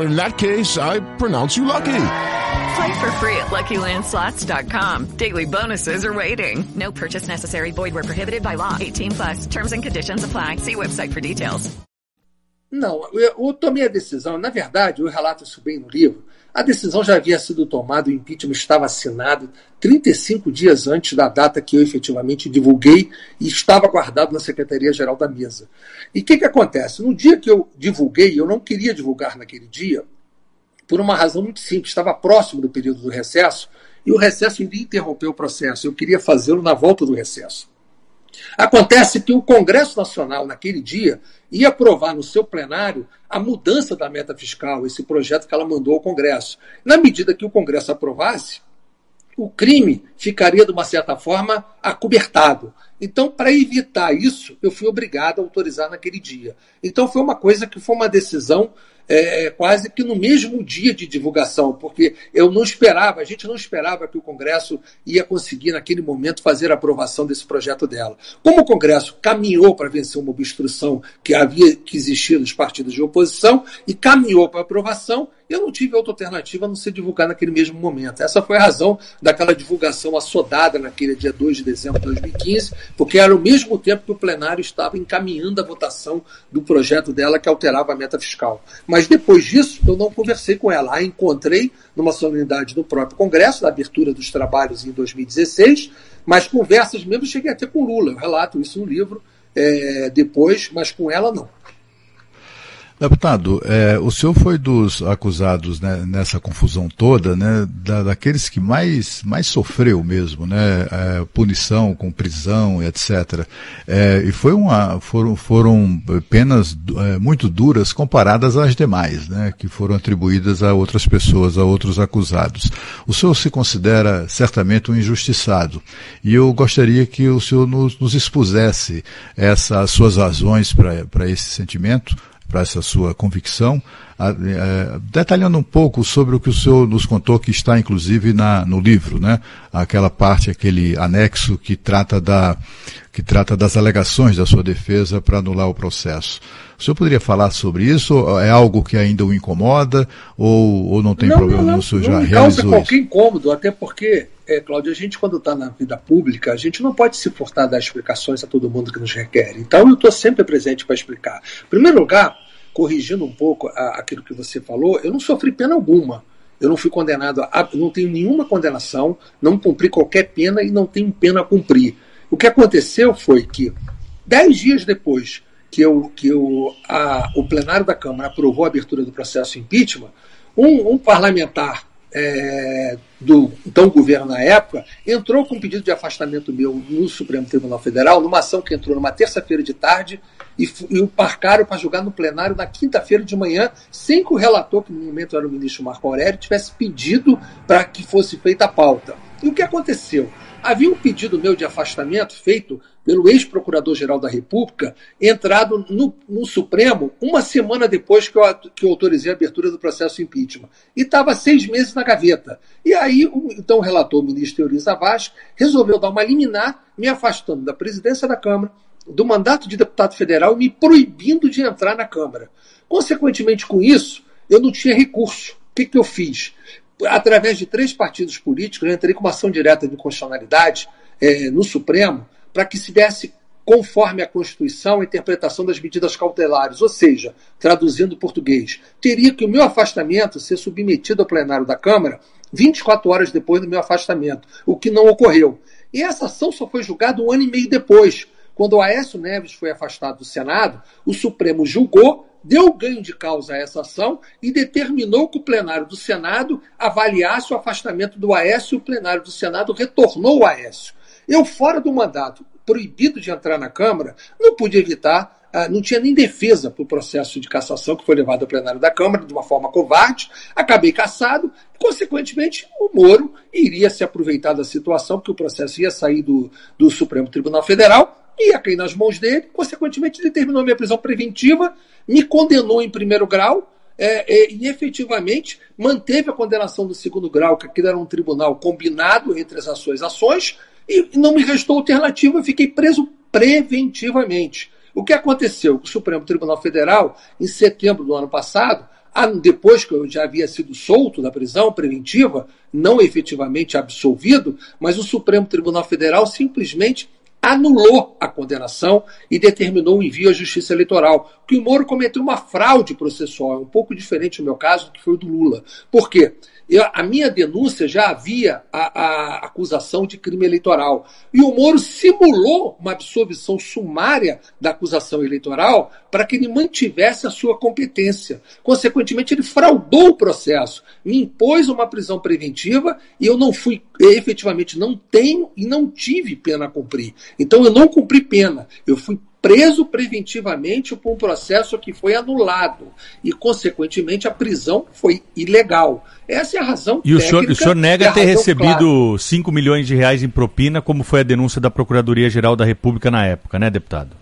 In 0.00 0.16
that 0.16 0.38
case, 0.38 0.78
I 0.78 1.00
pronounce 1.16 1.56
you 1.56 1.64
lucky. 1.64 2.04
Play 2.76 3.00
for 3.00 3.10
free 3.20 3.36
at 3.36 3.48
LuckyLandSlots.com. 3.48 5.16
Daily 5.16 5.44
bonuses 5.44 6.04
are 6.04 6.12
waiting. 6.14 6.64
No 6.74 6.92
purchase 6.92 7.28
necessary. 7.28 7.72
Void 7.72 7.94
where 7.94 8.04
prohibited 8.04 8.42
by 8.42 8.54
law. 8.54 8.76
18 8.80 9.10
plus. 9.12 9.46
Terms 9.46 9.72
and 9.72 9.82
conditions 9.82 10.24
apply. 10.24 10.56
See 10.56 10.76
website 10.76 11.12
for 11.12 11.20
details. 11.20 11.70
Não, 12.70 13.02
eu, 13.12 13.34
eu 13.36 13.52
tomei 13.52 13.84
a 13.84 13.88
decisão. 13.88 14.38
Na 14.38 14.48
verdade, 14.48 15.02
eu 15.02 15.08
relato 15.08 15.42
isso 15.42 15.60
bem 15.60 15.80
no 15.80 15.88
livro. 15.88 16.24
A 16.52 16.62
decisão 16.62 17.04
já 17.04 17.16
havia 17.16 17.38
sido 17.38 17.64
tomada, 17.64 18.10
o 18.10 18.12
impeachment 18.12 18.52
estava 18.52 18.84
assinado 18.84 19.48
35 19.78 20.50
dias 20.50 20.88
antes 20.88 21.16
da 21.16 21.28
data 21.28 21.60
que 21.60 21.76
eu 21.76 21.82
efetivamente 21.82 22.48
divulguei 22.48 23.08
e 23.40 23.46
estava 23.46 23.86
guardado 23.86 24.32
na 24.32 24.40
Secretaria-Geral 24.40 25.16
da 25.16 25.28
Mesa. 25.28 25.68
E 26.12 26.20
o 26.20 26.24
que, 26.24 26.38
que 26.38 26.44
acontece? 26.44 27.02
No 27.02 27.14
dia 27.14 27.36
que 27.36 27.48
eu 27.48 27.68
divulguei, 27.78 28.38
eu 28.38 28.46
não 28.46 28.58
queria 28.58 28.92
divulgar 28.92 29.38
naquele 29.38 29.68
dia, 29.68 30.04
por 30.90 31.00
uma 31.00 31.14
razão 31.14 31.40
muito 31.40 31.60
simples. 31.60 31.92
Estava 31.92 32.12
próximo 32.12 32.60
do 32.60 32.68
período 32.68 33.02
do 33.02 33.08
recesso 33.08 33.70
e 34.04 34.10
o 34.10 34.16
recesso 34.16 34.60
iria 34.60 34.82
interromper 34.82 35.28
o 35.28 35.34
processo. 35.34 35.86
Eu 35.86 35.92
queria 35.92 36.18
fazê-lo 36.18 36.60
na 36.60 36.74
volta 36.74 37.06
do 37.06 37.14
recesso. 37.14 37.69
Acontece 38.56 39.20
que 39.20 39.32
o 39.32 39.42
Congresso 39.42 39.98
Nacional, 39.98 40.46
naquele 40.46 40.80
dia, 40.80 41.20
ia 41.50 41.68
aprovar 41.68 42.14
no 42.14 42.22
seu 42.22 42.44
plenário 42.44 43.06
a 43.28 43.38
mudança 43.38 43.96
da 43.96 44.08
meta 44.08 44.36
fiscal, 44.36 44.86
esse 44.86 45.02
projeto 45.02 45.46
que 45.46 45.54
ela 45.54 45.66
mandou 45.66 45.94
ao 45.94 46.00
Congresso. 46.00 46.58
Na 46.84 46.96
medida 46.96 47.34
que 47.34 47.44
o 47.44 47.50
Congresso 47.50 47.92
aprovasse, 47.92 48.60
o 49.36 49.48
crime 49.48 50.04
ficaria, 50.16 50.66
de 50.66 50.72
uma 50.72 50.84
certa 50.84 51.16
forma, 51.16 51.64
acobertado. 51.82 52.74
Então, 53.00 53.30
para 53.30 53.50
evitar 53.52 54.12
isso, 54.12 54.58
eu 54.60 54.70
fui 54.70 54.86
obrigado 54.86 55.40
a 55.40 55.42
autorizar 55.42 55.90
naquele 55.90 56.20
dia. 56.20 56.54
Então, 56.82 57.08
foi 57.08 57.22
uma 57.22 57.34
coisa 57.34 57.66
que 57.66 57.80
foi 57.80 57.96
uma 57.96 58.08
decisão 58.08 58.72
é, 59.10 59.50
quase 59.50 59.90
que 59.90 60.04
no 60.04 60.14
mesmo 60.14 60.62
dia 60.62 60.94
de 60.94 61.06
divulgação, 61.06 61.72
porque 61.72 62.14
eu 62.32 62.50
não 62.50 62.62
esperava, 62.62 63.20
a 63.20 63.24
gente 63.24 63.46
não 63.46 63.56
esperava 63.56 64.06
que 64.06 64.16
o 64.16 64.22
Congresso 64.22 64.78
ia 65.04 65.24
conseguir, 65.24 65.72
naquele 65.72 66.00
momento, 66.00 66.42
fazer 66.42 66.70
a 66.70 66.74
aprovação 66.74 67.26
desse 67.26 67.44
projeto 67.44 67.86
dela. 67.88 68.16
Como 68.42 68.60
o 68.60 68.64
Congresso 68.64 69.18
caminhou 69.20 69.74
para 69.74 69.88
vencer 69.88 70.22
uma 70.22 70.30
obstrução 70.30 71.02
que 71.24 71.34
havia 71.34 71.74
que 71.74 71.96
existir 71.96 72.38
nos 72.38 72.52
partidos 72.52 72.94
de 72.94 73.02
oposição 73.02 73.64
e 73.86 73.94
caminhou 73.94 74.48
para 74.48 74.60
aprovação, 74.60 75.28
eu 75.50 75.60
não 75.60 75.72
tive 75.72 75.96
outra 75.96 76.12
alternativa 76.12 76.64
a 76.64 76.68
não 76.68 76.76
ser 76.76 76.92
divulgar 76.92 77.26
naquele 77.26 77.50
mesmo 77.50 77.78
momento. 77.78 78.22
Essa 78.22 78.40
foi 78.40 78.56
a 78.56 78.60
razão 78.60 78.98
daquela 79.20 79.54
divulgação 79.54 80.16
assodada 80.16 80.78
naquele 80.78 81.16
dia 81.16 81.32
2 81.32 81.58
de 81.58 81.64
dezembro 81.64 81.98
de 81.98 82.06
2015, 82.06 82.72
porque 82.96 83.18
era 83.18 83.34
o 83.34 83.38
mesmo 83.38 83.76
tempo 83.76 84.04
que 84.04 84.12
o 84.12 84.14
plenário 84.14 84.60
estava 84.60 84.96
encaminhando 84.96 85.60
a 85.60 85.64
votação 85.64 86.22
do 86.52 86.62
projeto 86.62 87.12
dela 87.12 87.38
que 87.38 87.48
alterava 87.48 87.92
a 87.92 87.96
meta 87.96 88.18
fiscal. 88.18 88.64
Mas 88.86 89.08
depois 89.08 89.44
disso, 89.44 89.80
eu 89.86 89.96
não 89.96 90.10
conversei 90.10 90.56
com 90.56 90.70
ela. 90.70 90.94
A 90.94 91.02
encontrei 91.02 91.72
numa 91.96 92.12
solenidade 92.12 92.74
do 92.74 92.84
próprio 92.84 93.18
Congresso, 93.18 93.64
na 93.64 93.68
abertura 93.68 94.14
dos 94.14 94.30
trabalhos 94.30 94.84
em 94.84 94.92
2016, 94.92 95.90
mas 96.24 96.46
conversas 96.46 97.04
mesmo 97.04 97.26
cheguei 97.26 97.50
até 97.50 97.66
com 97.66 97.84
Lula. 97.84 98.12
Eu 98.12 98.18
relato 98.18 98.60
isso 98.60 98.78
no 98.78 98.86
livro 98.86 99.20
é, 99.54 100.10
depois, 100.10 100.70
mas 100.72 100.92
com 100.92 101.10
ela 101.10 101.32
não. 101.32 101.48
Deputado, 103.00 103.62
é, 103.64 103.98
o 103.98 104.10
senhor 104.10 104.34
foi 104.34 104.58
dos 104.58 105.00
acusados 105.00 105.80
né, 105.80 106.04
nessa 106.06 106.38
confusão 106.38 106.86
toda, 106.86 107.34
né, 107.34 107.66
da, 107.66 108.02
daqueles 108.02 108.50
que 108.50 108.60
mais, 108.60 109.22
mais 109.24 109.46
sofreu 109.46 110.04
mesmo, 110.04 110.46
né, 110.46 110.86
é, 110.90 111.24
punição 111.32 111.94
com 111.94 112.12
prisão, 112.12 112.82
etc. 112.82 113.46
É, 113.88 114.22
e 114.26 114.30
foi 114.32 114.52
uma, 114.52 115.00
foram, 115.00 115.34
foram 115.34 115.98
penas 116.28 116.76
é, 116.98 117.18
muito 117.18 117.48
duras 117.48 117.90
comparadas 117.90 118.58
às 118.58 118.76
demais, 118.76 119.30
né, 119.30 119.50
que 119.56 119.66
foram 119.66 119.94
atribuídas 119.94 120.62
a 120.62 120.74
outras 120.74 121.06
pessoas, 121.06 121.56
a 121.56 121.64
outros 121.64 121.98
acusados. 121.98 122.70
O 123.06 123.14
senhor 123.14 123.34
se 123.34 123.48
considera 123.48 124.28
certamente 124.28 124.90
um 124.90 124.94
injustiçado 124.94 125.82
e 126.22 126.34
eu 126.34 126.52
gostaria 126.52 127.06
que 127.06 127.30
o 127.30 127.40
senhor 127.40 127.66
nos, 127.66 127.98
nos 127.98 128.12
expusesse 128.12 129.02
essas 129.34 129.90
suas 129.90 130.18
razões 130.18 130.74
para 130.74 131.30
esse 131.30 131.48
sentimento 131.48 132.14
para 132.50 132.60
essa 132.60 132.82
sua 132.82 133.14
convicção, 133.14 133.80
detalhando 135.10 135.56
um 135.56 135.62
pouco 135.62 136.04
sobre 136.04 136.36
o 136.36 136.40
que 136.40 136.50
o 136.50 136.52
senhor 136.52 136.86
nos 136.86 137.06
contou, 137.06 137.38
que 137.38 137.50
está 137.50 137.78
inclusive 137.78 138.32
na, 138.32 138.66
no 138.66 138.78
livro, 138.78 139.18
né? 139.18 139.40
Aquela 139.72 140.10
parte, 140.10 140.50
aquele 140.50 140.96
anexo 140.98 141.56
que 141.56 141.74
trata, 141.76 142.20
da, 142.20 142.56
que 143.12 143.22
trata 143.22 143.56
das 143.56 143.76
alegações 143.76 144.36
da 144.36 144.44
sua 144.44 144.62
defesa 144.62 145.20
para 145.20 145.38
anular 145.38 145.68
o 145.68 145.74
processo. 145.74 146.40
O 146.78 146.82
senhor 146.82 146.94
poderia 146.94 147.20
falar 147.20 147.50
sobre 147.50 147.84
isso? 147.84 148.26
É 148.40 148.50
algo 148.50 148.82
que 148.82 148.96
ainda 148.96 149.24
o 149.24 149.34
incomoda 149.34 150.08
ou, 150.36 150.86
ou 150.86 151.02
não 151.02 151.14
tem 151.14 151.28
não, 151.28 151.36
problema? 151.36 151.62
Não, 151.62 151.72
não, 151.72 151.78
o 151.78 151.82
senhor 151.82 152.02
não 152.02 152.12
já 152.12 152.20
me 152.20 152.26
realizou 152.26 152.62
causa 152.62 152.62
qualquer 152.62 152.94
isso? 152.94 153.04
incômodo, 153.04 153.52
até 153.52 153.70
porque, 153.70 154.28
é, 154.46 154.60
Cláudio, 154.60 154.90
a 154.90 154.94
gente 154.94 155.18
quando 155.18 155.36
está 155.36 155.54
na 155.54 155.68
vida 155.68 155.96
pública, 155.96 156.52
a 156.52 156.56
gente 156.56 156.82
não 156.82 156.94
pode 156.94 157.16
se 157.16 157.30
furtar 157.30 157.66
dar 157.66 157.78
explicações 157.78 158.42
a 158.44 158.46
todo 158.46 158.68
mundo 158.70 158.92
que 158.92 158.98
nos 158.98 159.12
requer. 159.12 159.54
Então 159.58 159.88
eu 159.88 159.94
estou 159.94 160.10
sempre 160.10 160.44
presente 160.44 160.84
para 160.84 160.94
explicar. 160.94 161.40
Em 161.66 161.70
primeiro 161.70 162.00
lugar, 162.00 162.34
corrigindo 162.72 163.24
um 163.24 163.32
pouco 163.32 163.68
a, 163.68 163.98
aquilo 163.98 164.22
que 164.22 164.34
você 164.34 164.60
falou, 164.60 164.98
eu 165.00 165.12
não 165.12 165.20
sofri 165.20 165.52
pena 165.52 165.74
alguma. 165.74 166.24
Eu 166.60 166.68
não 166.68 166.76
fui 166.76 166.90
condenado, 166.90 167.42
a, 167.42 167.68
não 167.72 167.90
tenho 167.90 168.10
nenhuma 168.10 168.44
condenação, 168.44 169.16
não 169.40 169.58
cumpri 169.58 169.88
qualquer 169.88 170.24
pena 170.24 170.62
e 170.62 170.70
não 170.70 170.86
tenho 170.86 171.10
pena 171.10 171.40
a 171.40 171.44
cumprir. 171.44 171.96
O 172.30 172.36
que 172.36 172.46
aconteceu 172.46 173.14
foi 173.14 173.44
que, 173.44 173.72
dez 174.26 174.58
dias 174.58 174.84
depois 174.84 175.42
que, 175.70 175.80
eu, 175.80 176.12
que 176.14 176.28
eu, 176.28 176.74
a, 176.86 177.30
o 177.34 177.48
plenário 177.48 177.86
da 177.86 177.94
Câmara 177.94 178.28
aprovou 178.28 178.64
a 178.64 178.68
abertura 178.68 179.04
do 179.04 179.12
processo 179.12 179.58
impeachment, 179.58 180.10
um, 180.56 180.90
um 180.90 180.98
parlamentar 180.98 181.88
é, 182.12 182.98
do 183.20 183.52
então 183.64 183.88
governo 183.88 184.26
na 184.26 184.42
época 184.42 184.84
entrou 185.06 185.46
com 185.46 185.54
um 185.54 185.60
pedido 185.60 185.84
de 185.84 185.92
afastamento 185.92 186.52
meu 186.52 186.74
no 186.74 187.08
Supremo 187.08 187.46
Tribunal 187.46 187.78
Federal, 187.78 188.20
numa 188.20 188.40
ação 188.40 188.60
que 188.60 188.74
entrou 188.74 188.96
numa 188.96 189.12
terça-feira 189.12 189.62
de 189.62 189.72
tarde 189.72 190.20
e, 190.60 190.70
e 190.90 191.00
o 191.00 191.10
marcaram 191.16 191.64
para 191.64 191.78
julgar 191.78 192.04
no 192.04 192.10
plenário 192.10 192.54
na 192.54 192.66
quinta-feira 192.66 193.24
de 193.24 193.34
manhã, 193.34 193.70
sem 193.90 194.22
que 194.22 194.32
o 194.32 194.36
relator, 194.36 194.82
que 194.82 194.92
no 194.92 195.04
momento 195.04 195.36
era 195.36 195.46
o 195.46 195.50
ministro 195.50 195.82
Marco 195.82 196.06
Aurélio, 196.06 196.38
tivesse 196.38 196.72
pedido 196.72 197.38
para 197.66 197.82
que 197.84 198.02
fosse 198.02 198.36
feita 198.36 198.66
a 198.66 198.68
pauta. 198.68 199.16
E 199.42 199.48
o 199.48 199.54
que 199.54 199.62
aconteceu? 199.62 200.30
Havia 200.62 200.90
um 200.90 200.94
pedido 200.94 201.38
meu 201.38 201.56
de 201.56 201.64
afastamento 201.64 202.34
feito 202.34 202.78
pelo 203.02 203.26
ex-procurador-geral 203.30 204.20
da 204.20 204.28
República, 204.28 204.94
entrado 205.18 205.86
no, 205.88 206.14
no, 206.28 206.44
Supremo 206.44 207.10
uma 207.18 207.40
semana 207.40 207.88
depois 207.88 208.28
que 208.28 208.36
eu, 208.36 208.42
que 208.74 208.84
eu 208.84 208.90
autorizei 208.90 209.32
a 209.32 209.34
abertura 209.34 209.70
do 209.70 209.78
processo 209.78 210.20
impeachment. 210.20 210.68
E 210.94 211.00
estava 211.00 211.34
seis 211.34 211.66
meses 211.66 211.94
na 211.94 212.02
gaveta. 212.02 212.60
E 212.84 212.92
aí, 212.92 213.24
o, 213.24 213.48
então, 213.52 213.78
o 213.78 213.80
relator, 213.80 214.20
o 214.20 214.26
ministro 214.26 214.62
Euriza 214.62 214.94
Vaz, 214.94 215.32
resolveu 215.56 215.98
dar 215.98 216.10
uma 216.10 216.22
liminar, 216.22 216.84
me 216.96 217.08
afastando 217.08 217.64
da 217.64 217.72
presidência 217.72 218.28
da 218.28 218.36
Câmara, 218.36 218.70
do 219.10 219.24
mandato 219.24 219.68
de 219.68 219.76
deputado 219.76 220.14
federal 220.14 220.56
me 220.56 220.70
proibindo 220.70 221.50
de 221.50 221.62
entrar 221.62 221.96
na 221.96 222.04
Câmara. 222.04 222.50
Consequentemente, 222.88 223.66
com 223.66 223.82
isso, 223.82 224.24
eu 224.48 224.60
não 224.60 224.72
tinha 224.72 224.94
recurso. 224.94 225.52
O 225.52 225.74
que, 225.74 225.86
que 225.86 225.98
eu 225.98 226.04
fiz? 226.04 226.54
Através 227.06 227.58
de 227.58 227.66
três 227.66 227.92
partidos 227.92 228.38
políticos, 228.38 228.88
eu 228.88 228.94
entrei 228.94 229.14
com 229.14 229.20
uma 229.20 229.30
ação 229.30 229.50
direta 229.50 229.86
de 229.86 229.96
constitucionalidade 229.96 230.88
eh, 231.20 231.50
no 231.50 231.62
Supremo 231.62 232.26
para 232.52 232.64
que 232.64 232.76
se 232.76 232.92
desse 232.92 233.32
conforme 233.64 234.22
a 234.22 234.26
Constituição 234.26 235.00
a 235.00 235.04
interpretação 235.04 235.64
das 235.64 235.78
medidas 235.78 236.16
cautelares, 236.16 236.82
ou 236.82 236.88
seja, 236.88 237.34
traduzindo 237.58 238.16
português, 238.16 238.80
teria 239.00 239.32
que 239.32 239.44
o 239.44 239.48
meu 239.48 239.62
afastamento 239.62 240.40
ser 240.40 240.56
submetido 240.56 241.22
ao 241.22 241.28
plenário 241.28 241.64
da 241.64 241.76
Câmara 241.76 242.18
24 242.52 243.08
horas 243.08 243.30
depois 243.30 243.60
do 243.60 243.68
meu 243.68 243.78
afastamento, 243.78 244.48
o 244.66 244.76
que 244.76 244.90
não 244.90 245.06
ocorreu. 245.06 245.58
E 245.92 246.02
essa 246.02 246.26
ação 246.26 246.50
só 246.50 246.68
foi 246.68 246.82
julgada 246.82 247.22
um 247.22 247.32
ano 247.32 247.42
e 247.42 247.50
meio 247.50 247.68
depois, 247.68 248.26
quando 248.60 248.74
o 248.74 248.82
Aécio 248.82 249.18
Neves 249.18 249.54
foi 249.54 249.70
afastado 249.70 250.18
do 250.18 250.24
Senado, 250.26 250.82
o 251.06 251.14
Supremo 251.14 251.64
julgou, 251.64 252.28
deu 252.44 252.70
ganho 252.74 253.00
de 253.00 253.16
causa 253.16 253.54
a 253.54 253.56
essa 253.56 253.80
ação 253.80 254.20
e 254.42 254.52
determinou 254.52 255.30
que 255.30 255.38
o 255.38 255.42
plenário 255.42 255.86
do 255.86 255.96
Senado 255.96 256.60
avaliasse 256.78 257.54
o 257.54 257.56
afastamento 257.56 258.18
do 258.18 258.34
Aécio 258.34 258.74
e 258.74 258.76
o 258.76 258.82
plenário 258.82 259.22
do 259.22 259.30
Senado 259.30 259.72
retornou 259.72 260.40
o 260.40 260.44
Aécio. 260.44 260.92
Eu, 261.26 261.42
fora 261.42 261.80
do 261.80 261.90
mandato, 261.90 262.44
proibido 262.66 263.18
de 263.18 263.30
entrar 263.30 263.56
na 263.56 263.70
Câmara, 263.70 264.14
não 264.38 264.54
pude 264.54 264.76
evitar 264.76 265.40
não 265.68 265.82
tinha 265.82 265.98
nem 265.98 266.14
defesa 266.14 266.70
para 266.70 266.82
o 266.82 266.86
processo 266.86 267.40
de 267.40 267.48
cassação 267.48 267.96
que 267.96 268.06
foi 268.06 268.14
levado 268.14 268.42
ao 268.42 268.46
plenário 268.46 268.78
da 268.78 268.88
Câmara 268.88 269.24
de 269.24 269.32
uma 269.32 269.42
forma 269.42 269.68
covarde. 269.68 270.30
Acabei 270.54 270.92
cassado, 270.92 271.50
consequentemente, 271.76 272.68
o 272.78 272.88
Moro 272.94 273.34
iria 273.52 273.90
se 273.90 274.04
aproveitar 274.04 274.52
da 274.52 274.62
situação, 274.62 275.18
porque 275.18 275.32
o 275.32 275.34
processo 275.34 275.80
ia 275.80 275.90
sair 275.90 276.22
do, 276.22 276.48
do 276.78 276.88
Supremo 276.88 277.28
Tribunal 277.28 277.64
Federal 277.64 278.19
ia 278.48 278.58
cair 278.58 278.76
nas 278.76 278.94
mãos 278.94 279.18
dele, 279.18 279.48
consequentemente 279.52 280.22
determinou 280.22 280.62
minha 280.62 280.76
prisão 280.76 280.98
preventiva, 280.98 281.74
me 282.06 282.22
condenou 282.22 282.80
em 282.80 282.88
primeiro 282.88 283.26
grau 283.26 283.72
é, 283.98 284.24
é, 284.32 284.52
e 284.52 284.66
efetivamente 284.66 285.60
manteve 285.76 286.30
a 286.30 286.32
condenação 286.32 286.86
do 286.86 286.94
segundo 286.94 287.28
grau, 287.28 287.56
que 287.56 287.66
aquilo 287.66 287.88
era 287.88 287.98
um 287.98 288.06
tribunal 288.06 288.56
combinado 288.56 289.36
entre 289.38 289.58
as 289.58 289.68
ações 289.68 290.02
ações, 290.02 290.58
e 290.88 291.10
não 291.14 291.34
me 291.34 291.42
restou 291.42 291.76
alternativa, 291.76 292.38
eu 292.38 292.44
fiquei 292.44 292.66
preso 292.66 293.08
preventivamente. 293.30 294.72
O 294.94 295.04
que 295.04 295.12
aconteceu? 295.12 295.80
O 295.82 295.86
Supremo 295.86 296.24
Tribunal 296.24 296.60
Federal, 296.60 297.16
em 297.38 297.46
setembro 297.46 298.04
do 298.04 298.14
ano 298.14 298.28
passado, 298.28 298.88
depois 299.40 299.84
que 299.84 299.92
eu 299.92 300.08
já 300.08 300.24
havia 300.24 300.48
sido 300.48 300.74
solto 300.74 301.20
da 301.20 301.30
prisão 301.30 301.72
preventiva, 301.72 302.48
não 302.72 303.00
efetivamente 303.00 303.76
absolvido, 303.76 304.58
mas 304.78 304.98
o 304.98 305.02
Supremo 305.02 305.46
Tribunal 305.46 305.84
Federal 305.84 306.26
simplesmente 306.26 307.08
anulou 307.42 308.16
a 308.20 308.28
condenação 308.28 309.02
e 309.30 309.38
determinou 309.38 309.98
o 309.98 310.02
envio 310.02 310.30
à 310.30 310.32
Justiça 310.32 310.74
Eleitoral. 310.74 311.30
Que 311.46 311.56
o 311.56 311.62
Moro 311.62 311.86
cometeu 311.86 312.22
uma 312.22 312.36
fraude 312.36 312.94
processual, 312.94 313.62
um 313.62 313.66
pouco 313.66 313.94
diferente 313.94 314.40
no 314.40 314.44
meu 314.44 314.56
caso 314.56 314.86
do 314.86 314.92
que 314.92 315.02
foi 315.02 315.14
o 315.14 315.16
do 315.16 315.28
Lula. 315.28 315.64
Por 315.90 316.08
quê? 316.08 316.34
Eu, 316.70 316.84
a 316.94 317.02
minha 317.02 317.28
denúncia 317.28 317.88
já 317.88 318.10
havia 318.10 318.62
a, 318.72 319.02
a, 319.02 319.36
acusação 319.46 320.06
de 320.06 320.16
crime 320.16 320.46
eleitoral. 320.46 321.04
E 321.34 321.42
o 321.42 321.52
Moro 321.52 321.80
simulou 321.80 322.76
uma 322.78 322.92
absolvição 322.92 323.58
sumária 323.58 324.40
da 324.60 324.70
acusação 324.70 325.24
eleitoral 325.24 325.90
para 326.12 326.24
que 326.24 326.36
ele 326.36 326.46
mantivesse 326.46 327.26
a 327.26 327.30
sua 327.30 327.58
competência. 327.58 328.40
Consequentemente, 328.62 329.34
ele 329.34 329.42
fraudou 329.42 330.10
o 330.10 330.16
processo, 330.16 330.84
me 331.04 331.20
impôs 331.20 331.68
uma 331.68 331.88
prisão 331.88 332.20
preventiva 332.20 332.96
e 333.18 333.26
eu 333.26 333.36
não 333.36 333.52
fui, 333.52 333.82
efetivamente, 334.06 334.78
não 334.78 334.96
tenho 334.96 335.50
e 335.56 335.66
não 335.66 335.88
tive 335.90 336.36
pena 336.36 336.66
a 336.66 336.68
cumprir. 336.68 337.14
Então, 337.38 337.64
eu 337.64 337.70
não 337.70 337.86
cumpri 337.88 338.20
pena. 338.20 338.66
Eu 338.86 338.96
fui 338.96 339.18
preso 339.42 339.86
preventivamente 339.86 340.94
por 340.94 341.12
um 341.14 341.16
processo 341.16 341.78
que 341.78 341.92
foi 341.92 342.14
anulado 342.14 342.88
e, 343.24 343.32
consequentemente, 343.32 344.28
a 344.28 344.30
prisão 344.30 344.84
foi 344.92 345.22
ilegal. 345.34 346.04
Essa 346.28 346.58
é 346.58 346.60
a 346.60 346.64
razão 346.64 347.00
E 347.04 347.14
o 347.14 347.18
técnica 347.18 347.40
senhor, 347.40 347.50
o 347.52 347.56
senhor 347.56 347.74
nega 347.76 348.12
ter 348.12 348.24
recebido 348.24 349.06
clara. 349.06 349.18
5 349.18 349.50
milhões 349.52 349.86
de 349.86 349.94
reais 349.94 350.22
em 350.22 350.28
propina, 350.28 350.82
como 350.82 351.02
foi 351.02 351.20
a 351.20 351.24
denúncia 351.24 351.60
da 351.60 351.70
Procuradoria-Geral 351.70 352.54
da 352.54 352.64
República 352.64 353.10
na 353.10 353.24
época, 353.26 353.58
né, 353.58 353.70
deputado? 353.70 354.14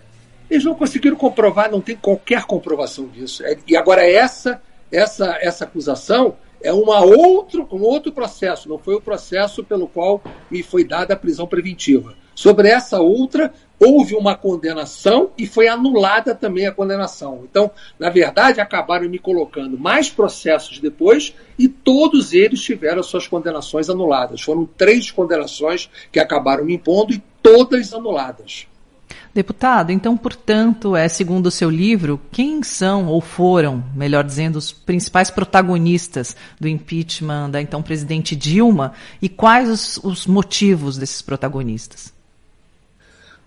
Eles 0.48 0.64
não 0.64 0.74
conseguiram 0.74 1.16
comprovar, 1.16 1.70
não 1.70 1.80
tem 1.80 1.96
qualquer 1.96 2.44
comprovação 2.44 3.08
disso. 3.08 3.44
É- 3.44 3.58
E 3.66 3.76
agora 3.76 4.08
essa, 4.08 4.62
essa, 4.90 5.36
essa 5.40 5.64
acusação 5.64 6.36
é 6.62 6.72
uma 6.72 7.04
outro, 7.04 7.66
um 7.72 7.82
outro 7.82 8.12
processo, 8.12 8.68
não 8.68 8.78
foi 8.78 8.94
o 8.94 9.00
processo 9.00 9.62
pelo 9.62 9.86
qual 9.86 10.22
me 10.50 10.62
foi 10.62 10.84
dada 10.84 11.14
a 11.14 11.16
prisão 11.16 11.46
preventiva. 11.46 12.14
Sobre 12.34 12.68
essa 12.68 13.00
outra, 13.00 13.52
houve 13.80 14.14
uma 14.14 14.36
condenação 14.36 15.30
e 15.36 15.44
foi 15.44 15.66
anulada 15.66 16.36
também 16.36 16.66
a 16.66 16.72
condenação. 16.72 17.44
Então, 17.50 17.68
na 17.98 18.10
verdade, 18.10 18.60
acabaram 18.60 19.08
me 19.08 19.18
colocando 19.18 19.76
mais 19.76 20.08
processos 20.08 20.78
depois 20.78 21.34
e 21.58 21.68
todos 21.68 22.32
eles 22.32 22.60
tiveram 22.60 23.02
suas 23.02 23.26
condenações 23.26 23.90
anuladas. 23.90 24.40
Foram 24.40 24.64
três 24.64 25.10
condenações 25.10 25.90
que 26.12 26.20
acabaram 26.20 26.64
me 26.64 26.74
impondo 26.74 27.12
e 27.12 27.22
todas 27.42 27.92
anuladas. 27.92 28.68
Deputado, 29.34 29.92
então, 29.92 30.16
portanto, 30.16 30.96
é 30.96 31.08
segundo 31.08 31.46
o 31.46 31.50
seu 31.50 31.70
livro, 31.70 32.20
quem 32.32 32.62
são 32.62 33.06
ou 33.06 33.20
foram, 33.20 33.84
melhor 33.94 34.24
dizendo, 34.24 34.56
os 34.56 34.72
principais 34.72 35.30
protagonistas 35.30 36.36
do 36.58 36.66
impeachment 36.66 37.50
da 37.50 37.60
então 37.60 37.82
presidente 37.82 38.34
Dilma 38.34 38.92
e 39.22 39.28
quais 39.28 39.68
os, 39.68 40.00
os 40.02 40.26
motivos 40.26 40.98
desses 40.98 41.22
protagonistas? 41.22 42.12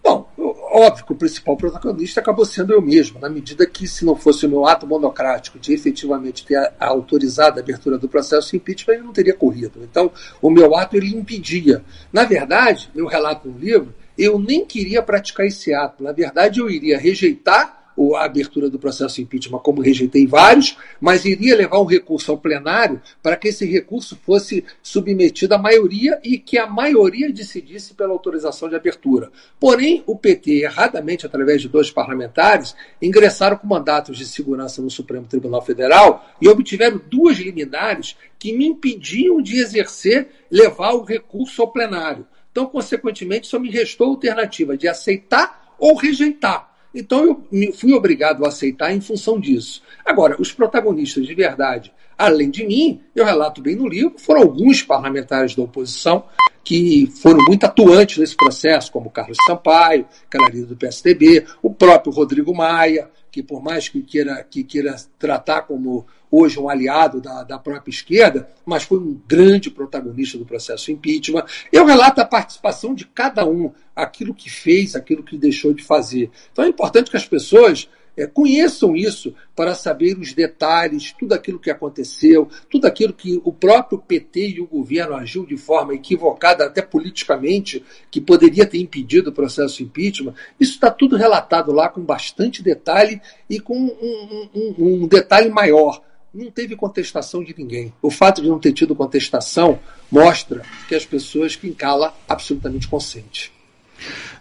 Bom, 0.04 0.28
óbvio 0.74 1.06
que 1.06 1.12
o 1.12 1.16
principal 1.16 1.56
protagonista 1.56 2.22
acabou 2.22 2.44
sendo 2.44 2.74
eu 2.74 2.82
mesmo, 2.82 3.20
na 3.20 3.30
medida 3.30 3.68
que, 3.68 3.88
se 3.88 4.04
não 4.04 4.16
fosse 4.16 4.46
o 4.46 4.50
meu 4.50 4.66
ato 4.66 4.88
monocrático 4.88 5.60
de 5.60 5.74
efetivamente 5.74 6.44
ter 6.46 6.74
autorizado 6.80 7.60
a 7.60 7.62
abertura 7.62 8.00
do 8.00 8.10
processo 8.10 8.50
de 8.50 8.58
impeachment, 8.58 8.96
ele 8.96 9.04
não 9.04 9.14
teria 9.14 9.34
corrido. 9.34 9.80
Então, 9.84 10.12
o 10.42 10.50
meu 10.50 10.76
ato 10.76 10.98
ele 10.98 11.16
impedia. 11.16 11.84
Na 12.12 12.24
verdade, 12.24 12.90
eu 12.96 13.06
relato 13.06 13.48
no 13.48 13.60
livro, 13.60 13.94
eu 14.22 14.38
nem 14.38 14.64
queria 14.64 15.02
praticar 15.02 15.48
esse 15.48 15.74
ato. 15.74 16.04
Na 16.04 16.12
verdade, 16.12 16.60
eu 16.60 16.70
iria 16.70 17.00
rejeitar 17.00 17.82
a 18.16 18.26
abertura 18.26 18.70
do 18.70 18.80
processo 18.80 19.22
impeachment, 19.22 19.60
como 19.60 19.82
rejeitei 19.82 20.26
vários, 20.26 20.78
mas 21.00 21.26
iria 21.26 21.56
levar 21.56 21.80
um 21.80 21.86
recurso 21.86 22.32
ao 22.32 22.38
plenário 22.38 23.02
para 23.22 23.36
que 23.36 23.50
esse 23.50 23.66
recurso 23.66 24.18
fosse 24.26 24.64
submetido 24.82 25.54
à 25.54 25.58
maioria 25.58 26.20
e 26.24 26.38
que 26.38 26.58
a 26.58 26.66
maioria 26.66 27.32
decidisse 27.32 27.94
pela 27.94 28.12
autorização 28.12 28.70
de 28.70 28.76
abertura. 28.76 29.32
Porém, 29.60 30.04
o 30.08 30.16
PT, 30.16 30.64
erradamente, 30.64 31.26
através 31.26 31.62
de 31.62 31.68
dois 31.68 31.92
parlamentares, 31.92 32.76
ingressaram 33.02 33.58
com 33.58 33.68
mandatos 33.68 34.18
de 34.18 34.26
segurança 34.26 34.82
no 34.82 34.90
Supremo 34.90 35.28
Tribunal 35.28 35.62
Federal 35.62 36.28
e 36.42 36.48
obtiveram 36.48 37.00
duas 37.10 37.38
liminares 37.38 38.16
que 38.40 38.54
me 38.54 38.66
impediam 38.66 39.42
de 39.42 39.60
exercer, 39.60 40.30
levar 40.50 40.94
o 40.94 41.04
recurso 41.04 41.62
ao 41.62 41.72
plenário. 41.72 42.26
Então, 42.52 42.66
consequentemente, 42.66 43.48
só 43.48 43.58
me 43.58 43.70
restou 43.70 44.08
a 44.08 44.10
alternativa 44.12 44.78
de 44.78 44.88
aceitar 44.88 45.76
ou 45.80 45.96
rejeitar. 45.96 46.72
Então 46.94 47.46
eu 47.52 47.74
fui 47.74 47.94
obrigado 47.94 48.46
a 48.46 48.50
aceitar 48.50 48.94
em 48.94 49.00
função 49.00 49.40
disso. 49.40 49.82
Agora, 50.06 50.36
os 50.40 50.52
protagonistas 50.52 51.26
de 51.26 51.34
verdade, 51.34 51.94
além 52.18 52.50
de 52.50 52.66
mim, 52.66 53.02
eu 53.16 53.26
relato 53.26 53.62
bem 53.62 53.76
no 53.76 53.88
livro, 53.88 54.16
foram 54.18 54.42
alguns 54.42 54.84
parlamentares 54.84 55.56
da 55.56 55.64
oposição 55.64 56.26
que 56.64 57.08
foram 57.22 57.44
muito 57.46 57.66
atuantes 57.66 58.18
nesse 58.18 58.36
processo, 58.36 58.92
como 58.92 59.10
Carlos 59.10 59.38
Sampaio, 59.48 60.06
que 60.30 60.38
era 60.38 60.52
líder 60.52 60.68
do 60.68 60.76
PSDB, 60.76 61.46
o 61.62 61.74
próprio 61.74 62.14
Rodrigo 62.14 62.54
Maia, 62.54 63.10
que 63.32 63.42
por 63.42 63.64
mais 63.64 63.90
que 63.90 64.02
queira, 64.04 64.44
que 64.44 64.64
queira 64.64 64.96
tratar 65.18 65.64
como 65.64 66.06
hoje 66.32 66.58
um 66.58 66.70
aliado 66.70 67.20
da, 67.20 67.44
da 67.44 67.60
própria 67.60 67.92
esquerda, 67.92 68.50
mas 68.66 68.84
foi 68.84 68.98
um 68.98 69.20
grande 69.28 69.70
protagonista 69.70 70.38
do 70.38 70.46
processo 70.46 70.92
impeachment. 70.92 71.46
Eu 71.72 71.86
relato 71.86 72.22
a 72.22 72.26
participação 72.26 72.96
de 72.96 73.06
cada 73.06 73.46
um, 73.46 73.72
aquilo 73.96 74.34
que 74.34 74.50
fez, 74.50 74.96
aquilo 74.96 75.22
que 75.24 75.38
deixou 75.38 75.74
de 75.74 75.84
fazer. 75.84 76.32
Então 76.54 76.64
é 76.64 76.70
importante 76.70 77.12
que 77.12 77.18
as 77.18 77.26
pessoas 77.28 77.90
eh, 78.16 78.28
conheçam 78.28 78.96
isso 78.96 79.34
para 79.56 79.74
saber 79.76 80.18
os 80.18 80.34
detalhes, 80.34 81.14
tudo 81.18 81.34
aquilo 81.34 81.60
que 81.60 81.70
aconteceu, 81.70 82.48
tudo 82.70 82.86
aquilo 82.86 83.14
que 83.14 83.40
o 83.44 83.52
próprio 83.54 84.00
PT 84.00 84.50
e 84.50 84.62
o 84.62 84.68
governo 84.68 85.16
agiu 85.16 85.46
de 85.46 85.56
forma 85.58 85.94
equivocada, 85.94 86.66
até 86.66 86.82
politicamente, 86.82 87.84
que 88.10 88.20
poderia 88.22 88.66
ter 88.66 88.80
impedido 88.80 89.30
o 89.30 89.34
processo 89.34 89.84
impeachment. 89.84 90.34
Isso 90.60 90.74
está 90.74 90.90
tudo 90.92 91.16
relatado 91.16 91.72
lá 91.72 91.88
com 91.90 92.02
bastante 92.02 92.62
detalhe 92.64 93.22
e 93.50 93.60
com 93.60 93.78
um, 93.78 93.88
um- 94.02 94.50
um- 94.56 95.04
um 95.04 95.08
detalhe 95.08 95.50
maior. 95.50 96.02
Não 96.34 96.50
teve 96.50 96.76
contestação 96.76 97.44
de 97.44 97.54
ninguém. 97.58 97.94
O 98.02 98.10
fato 98.10 98.42
de 98.42 98.48
não 98.48 98.60
ter 98.60 98.72
tido 98.72 98.96
contestação 98.96 99.80
mostra 100.10 100.62
que 100.88 100.96
as 100.96 101.06
pessoas 101.06 101.56
que 101.56 101.68
encala 101.68 102.16
absolutamente 102.28 102.88
consente. 102.88 103.52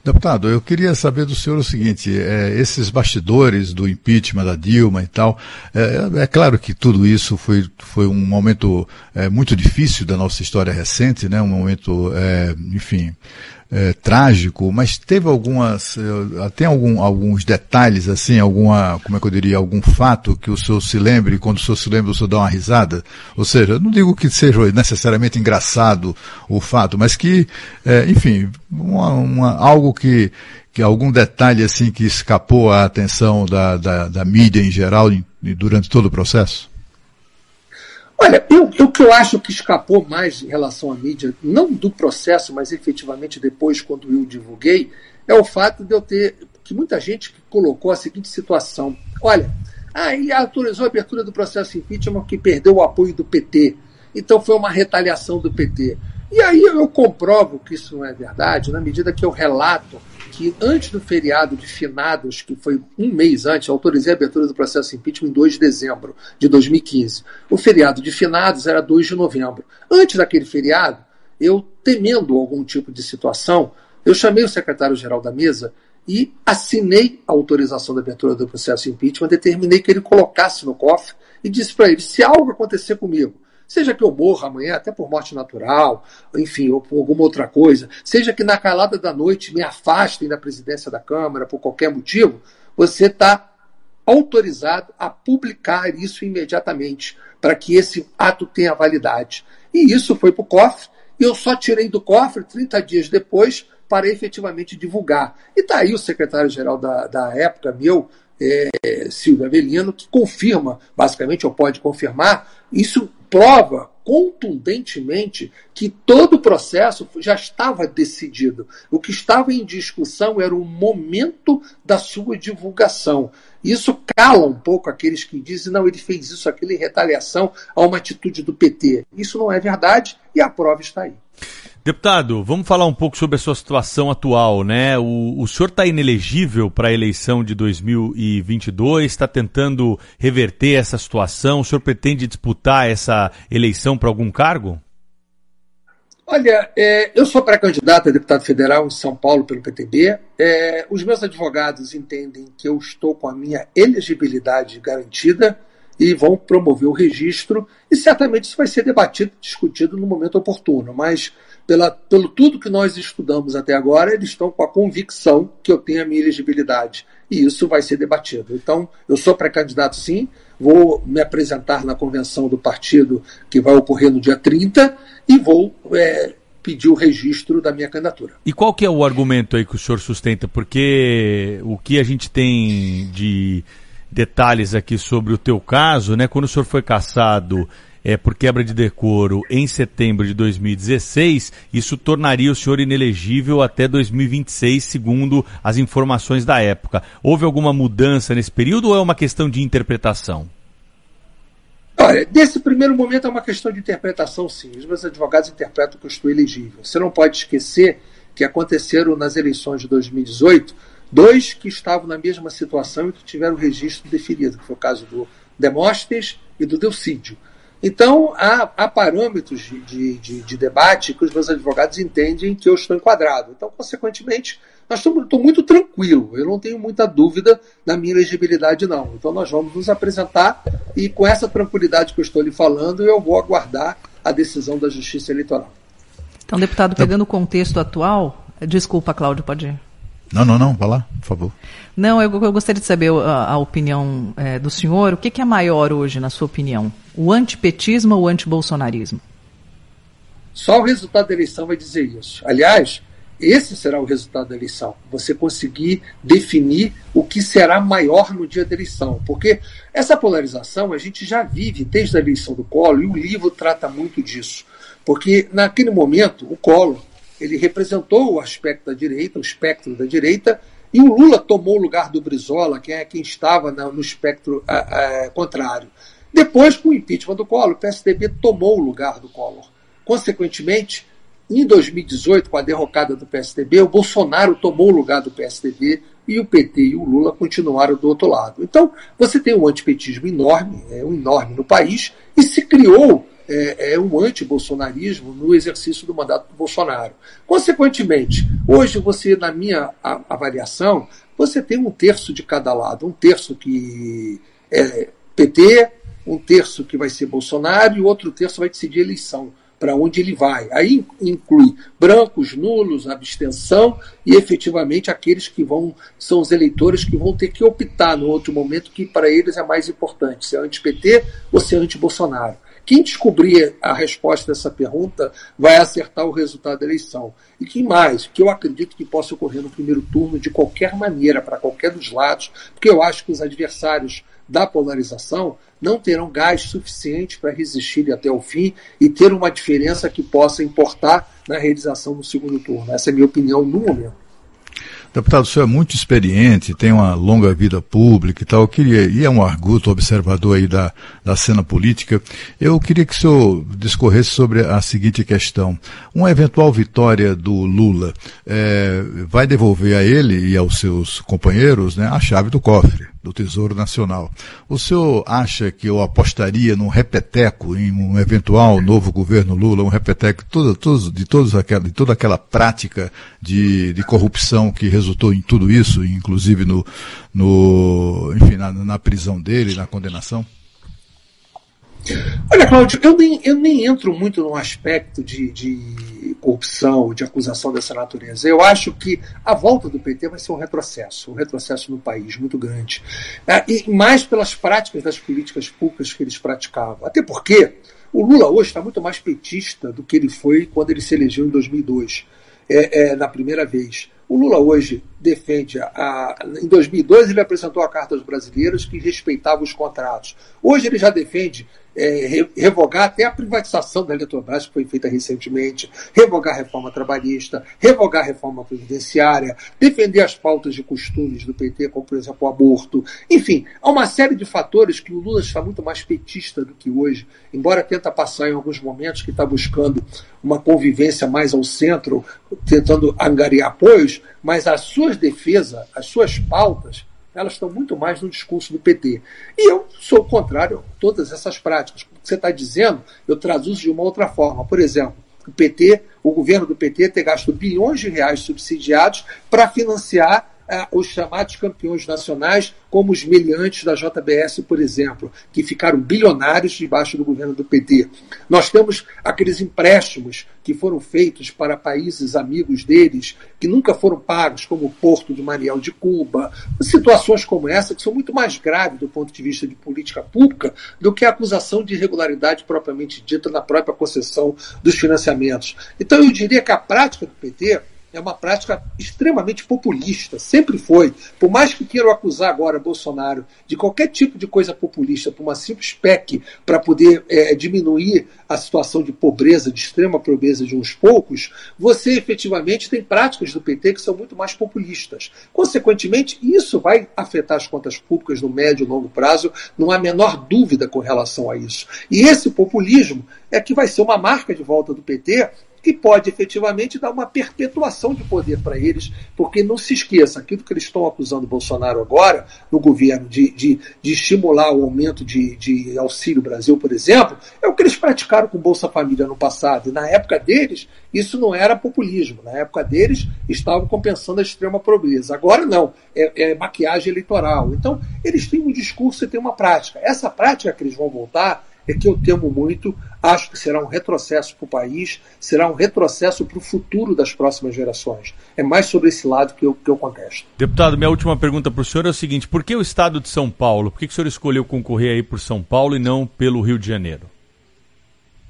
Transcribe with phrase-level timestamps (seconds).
[0.02, 5.02] Deputado, eu queria saber do senhor o seguinte: é, esses bastidores do impeachment da Dilma
[5.02, 5.36] e tal,
[5.74, 10.42] é, é claro que tudo isso foi, foi um momento é, muito difícil da nossa
[10.42, 11.42] história recente, né?
[11.42, 13.14] Um momento, é, enfim,
[13.72, 19.26] é, trágico, mas teve algumas, eh, tem algum, alguns detalhes assim, alguma, como é que
[19.26, 22.10] eu diria, algum fato que o senhor se lembre, e quando o senhor se lembra
[22.10, 23.04] o senhor dá uma risada?
[23.36, 26.16] Ou seja, não digo que seja necessariamente engraçado
[26.48, 27.46] o fato, mas que,
[27.84, 30.32] eh, enfim, uma, uma- algo que,
[30.72, 35.24] que algum detalhe assim que escapou à atenção da, da, da mídia em geral em-
[35.54, 36.69] durante todo o processo?
[38.22, 41.72] Olha, eu, eu- o que eu acho que escapou mais em relação à mídia, não
[41.72, 44.90] do processo, mas efetivamente depois, quando eu divulguei,
[45.26, 46.36] é o fato de eu ter.
[46.62, 49.50] que muita gente colocou a seguinte situação: olha,
[49.92, 53.76] ah, ele autorizou a abertura do processo impeachment que perdeu o apoio do PT.
[54.14, 55.96] Então foi uma retaliação do PT.
[56.30, 60.00] E aí eu comprovo que isso não é verdade, na medida que eu relato
[60.30, 64.46] que antes do feriado de finados, que foi um mês antes, eu autorizei a abertura
[64.46, 67.24] do processo de impeachment em 2 de dezembro de 2015.
[67.50, 69.64] O feriado de finados era 2 de novembro.
[69.90, 71.04] Antes daquele feriado,
[71.38, 73.72] eu, temendo algum tipo de situação,
[74.04, 75.74] eu chamei o secretário-geral da mesa
[76.08, 80.74] e assinei a autorização da abertura do processo de impeachment, determinei que ele colocasse no
[80.74, 81.14] cofre
[81.44, 83.34] e disse para ele: se algo acontecer comigo,
[83.70, 86.04] seja que eu morra amanhã, até por morte natural,
[86.34, 90.36] enfim, ou por alguma outra coisa, seja que na calada da noite me afastem da
[90.36, 92.42] presidência da Câmara por qualquer motivo,
[92.76, 93.48] você está
[94.04, 99.46] autorizado a publicar isso imediatamente, para que esse ato tenha validade.
[99.72, 100.88] E isso foi para o cofre,
[101.20, 105.36] e eu só tirei do cofre 30 dias depois para efetivamente divulgar.
[105.56, 108.10] E está aí o secretário-geral da, da época, meu,
[108.40, 116.40] é, Silvio Avelino, que confirma, basicamente, ou pode confirmar, isso prova contundentemente que todo o
[116.40, 118.66] processo já estava decidido.
[118.90, 123.30] O que estava em discussão era o momento da sua divulgação.
[123.62, 127.82] Isso cala um pouco aqueles que dizem, não, ele fez isso, aquilo em retaliação a
[127.82, 129.06] uma atitude do PT.
[129.16, 131.14] Isso não é verdade e a prova está aí.
[131.82, 134.98] Deputado, vamos falar um pouco sobre a sua situação atual, né?
[134.98, 141.60] O, o senhor está inelegível para a eleição de 2022, está tentando reverter essa situação.
[141.60, 144.78] O senhor pretende disputar essa eleição para algum cargo?
[146.26, 150.18] Olha, é, eu sou pré-candidato a deputado federal em São Paulo pelo PTB.
[150.38, 155.58] É, os meus advogados entendem que eu estou com a minha elegibilidade garantida
[156.00, 160.94] e vão promover o registro, e certamente isso vai ser debatido, discutido no momento oportuno.
[160.94, 161.30] Mas,
[161.66, 165.76] pela, pelo tudo que nós estudamos até agora, eles estão com a convicção que eu
[165.76, 167.06] tenho a minha elegibilidade.
[167.30, 168.56] E isso vai ser debatido.
[168.56, 170.26] Então, eu sou pré-candidato sim,
[170.58, 174.96] vou me apresentar na convenção do partido que vai ocorrer no dia 30
[175.28, 176.32] e vou é,
[176.62, 178.32] pedir o registro da minha candidatura.
[178.46, 180.48] E qual que é o argumento aí que o senhor sustenta?
[180.48, 183.62] Porque o que a gente tem de
[184.10, 186.26] detalhes aqui sobre o teu caso, né?
[186.26, 187.68] Quando o senhor foi caçado
[188.04, 193.86] é, por quebra de decoro em setembro de 2016, isso tornaria o senhor inelegível até
[193.86, 197.02] 2026, segundo as informações da época.
[197.22, 200.48] Houve alguma mudança nesse período ou é uma questão de interpretação?
[201.98, 204.72] Olha, nesse primeiro momento é uma questão de interpretação, sim.
[204.76, 206.80] Os meus advogados interpretam que eu estou elegível.
[206.82, 208.00] Você não pode esquecer
[208.34, 210.74] que aconteceram nas eleições de 2018
[211.10, 215.06] dois que estavam na mesma situação e que tiveram registro definido, que foi o caso
[215.06, 215.26] do
[215.58, 217.36] Demóstenes e do Delcídio.
[217.82, 222.68] Então, há, há parâmetros de, de, de, de, debate que os meus advogados entendem que
[222.68, 223.52] eu estou enquadrado.
[223.56, 226.30] Então, consequentemente, nós estamos, estou muito tranquilo.
[226.34, 229.12] Eu não tenho muita dúvida na minha elegibilidade, não.
[229.14, 230.62] Então, nós vamos nos apresentar
[230.94, 234.90] e, com essa tranquilidade que eu estou lhe falando, eu vou aguardar a decisão da
[234.90, 235.72] Justiça Eleitoral.
[236.44, 238.46] Então, deputado, pegando o contexto atual.
[238.60, 239.89] Desculpa, Cláudio, pode ir.
[240.32, 241.52] Não, não, não, vá lá, por favor.
[241.96, 245.12] Não, eu, eu gostaria de saber a, a opinião é, do senhor.
[245.12, 246.92] O que, que, é maior hoje, na sua opinião?
[247.14, 249.20] O antipetismo ou o antibolsonarismo?
[250.54, 252.42] Só o resultado da eleição vai dizer isso.
[252.46, 253.02] Aliás,
[253.40, 254.94] esse será o resultado da eleição.
[255.10, 259.20] Você conseguir definir o que será maior no dia da eleição.
[259.26, 259.60] Porque
[259.92, 263.88] essa polarização a gente já vive desde a eleição do Collor e o livro trata
[263.88, 264.64] muito disso.
[265.04, 267.00] Porque naquele momento, o Collor
[267.40, 270.60] ele representou o aspecto da direita, o espectro da direita,
[270.92, 274.64] e o Lula tomou o lugar do Brizola, que é quem estava no espectro
[275.34, 275.88] contrário.
[276.32, 279.68] Depois, com o impeachment do Collor, o PSDB tomou o lugar do Collor.
[280.04, 281.06] Consequentemente,
[281.48, 286.38] em 2018, com a derrocada do PSDB, o Bolsonaro tomou o lugar do PSDB e
[286.38, 288.62] o PT e o Lula continuaram do outro lado.
[288.62, 293.94] Então, você tem um antipetismo enorme, é um enorme no país, e se criou é,
[293.94, 297.12] é anti-bolsonarismo no exercício do mandato do Bolsonaro.
[297.46, 303.56] Consequentemente, hoje você, na minha avaliação, você tem um terço de cada lado, um terço
[303.56, 304.40] que
[304.70, 305.90] é PT,
[306.24, 310.34] um terço que vai ser Bolsonaro e outro terço vai decidir eleição para onde ele
[310.34, 310.68] vai.
[310.70, 317.34] Aí inclui brancos, nulos, abstenção e efetivamente aqueles que vão são os eleitores que vão
[317.34, 321.24] ter que optar no outro momento que para eles é mais importante, se é anti-PT
[321.50, 322.58] ou se é anti-Bolsonaro.
[322.90, 327.32] Quem descobrir a resposta dessa pergunta vai acertar o resultado da eleição.
[327.60, 328.26] E quem mais?
[328.26, 332.10] Que eu acredito que possa ocorrer no primeiro turno de qualquer maneira, para qualquer dos
[332.10, 338.12] lados, porque eu acho que os adversários da polarização não terão gás suficiente para resistir
[338.12, 342.92] até o fim e ter uma diferença que possa importar na realização do segundo turno.
[342.92, 344.29] Essa é a minha opinião no momento.
[345.12, 348.62] Deputado, o senhor é muito experiente, tem uma longa vida pública e tal.
[348.62, 350.92] Eu queria, e é um arguto observador aí da,
[351.24, 352.22] da cena política.
[352.60, 355.76] Eu queria que o senhor discorresse sobre a seguinte questão.
[356.14, 358.14] Uma eventual vitória do Lula
[358.46, 363.32] é, vai devolver a ele e aos seus companheiros né, a chave do cofre do
[363.32, 364.30] Tesouro Nacional.
[364.68, 369.88] O senhor acha que eu apostaria num repeteco em um eventual novo governo Lula, um
[369.88, 375.34] repeteco todo, todo, de, todos aquela, de toda aquela prática de, de corrupção que resultou
[375.34, 376.84] em tudo isso, inclusive no,
[377.34, 380.44] no enfim, na, na prisão dele, na condenação?
[382.50, 387.72] Olha, Cláudio, eu nem, eu nem entro muito no aspecto de, de corrupção, de acusação
[387.72, 388.48] dessa natureza.
[388.48, 392.36] Eu acho que a volta do PT vai ser um retrocesso, um retrocesso no país
[392.36, 393.02] muito grande.
[393.46, 397.06] É, e mais pelas práticas das políticas públicas que eles praticavam.
[397.06, 397.74] Até porque
[398.12, 401.46] o Lula hoje está muito mais petista do que ele foi quando ele se elegeu
[401.46, 402.26] em 2002,
[402.68, 404.10] é, é, na primeira vez.
[404.28, 408.96] O Lula hoje defende a, a, Em 2002 ele apresentou a Carta aos Brasileiros que
[408.96, 410.36] respeitava os contratos.
[410.62, 415.08] Hoje ele já defende é, re- revogar até a privatização da Eletrobras, que foi feita
[415.08, 421.54] recentemente, revogar a reforma trabalhista, revogar a reforma previdenciária, defender as pautas de costumes do
[421.54, 423.04] PT, como por exemplo o aborto.
[423.28, 426.90] Enfim, há uma série de fatores que o Lula está muito mais petista do que
[426.90, 430.04] hoje, embora tenta passar em alguns momentos que está buscando
[430.42, 432.24] uma convivência mais ao centro,
[432.66, 437.04] tentando angariar apoios, mas as suas defesas, as suas pautas,
[437.34, 439.22] elas estão muito mais no discurso do PT.
[439.56, 442.02] E eu sou contrário a todas essas práticas.
[442.02, 444.64] O que você está dizendo, eu traduzo de uma outra forma.
[444.64, 445.14] Por exemplo,
[445.46, 450.50] o PT, o governo do PT ter gasto bilhões de reais subsidiados para financiar
[450.92, 457.16] os chamados campeões nacionais, como os meliantes da JBS, por exemplo, que ficaram bilionários debaixo
[457.16, 458.08] do governo do PT.
[458.48, 464.66] Nós temos aqueles empréstimos que foram feitos para países amigos deles, que nunca foram pagos,
[464.66, 466.52] como o Porto de Mariel de Cuba.
[466.80, 470.74] Situações como essa, que são muito mais graves do ponto de vista de política pública
[471.00, 475.76] do que a acusação de irregularidade propriamente dita na própria concessão dos financiamentos.
[475.98, 477.80] Então, eu diria que a prática do PT
[478.12, 481.14] é uma prática extremamente populista, sempre foi.
[481.38, 485.54] Por mais que queiram acusar agora Bolsonaro de qualquer tipo de coisa populista, por uma
[485.54, 490.92] simples PEC para poder é, diminuir a situação de pobreza, de extrema pobreza de uns
[490.92, 495.30] poucos, você efetivamente tem práticas do PT que são muito mais populistas.
[495.52, 500.00] Consequentemente, isso vai afetar as contas públicas no médio e longo prazo, não há a
[500.00, 501.86] menor dúvida com relação a isso.
[502.10, 505.48] E esse populismo é que vai ser uma marca de volta do PT
[505.82, 510.62] que pode efetivamente dar uma perpetuação de poder para eles, porque não se esqueça, aquilo
[510.62, 515.24] que eles estão acusando o Bolsonaro agora, no governo, de, de, de estimular o aumento
[515.24, 519.36] de, de Auxílio Brasil, por exemplo, é o que eles praticaram com Bolsa Família no
[519.36, 519.88] passado.
[519.88, 522.42] E na época deles, isso não era populismo.
[522.42, 525.34] Na época deles, estavam compensando a extrema pobreza.
[525.34, 527.72] Agora não, é, é maquiagem eleitoral.
[527.74, 529.98] Então, eles têm um discurso e têm uma prática.
[530.02, 533.86] Essa prática que eles vão voltar é que eu temo muito, acho que será um
[533.86, 538.34] retrocesso para o país, será um retrocesso para o futuro das próximas gerações.
[538.56, 540.46] É mais sobre esse lado que eu, que eu contesto.
[540.56, 543.28] Deputado, minha última pergunta para o senhor é o seguinte: por que o estado de
[543.28, 543.90] São Paulo?
[543.90, 546.78] Por que, que o senhor escolheu concorrer aí por São Paulo e não pelo Rio
[546.78, 547.26] de Janeiro?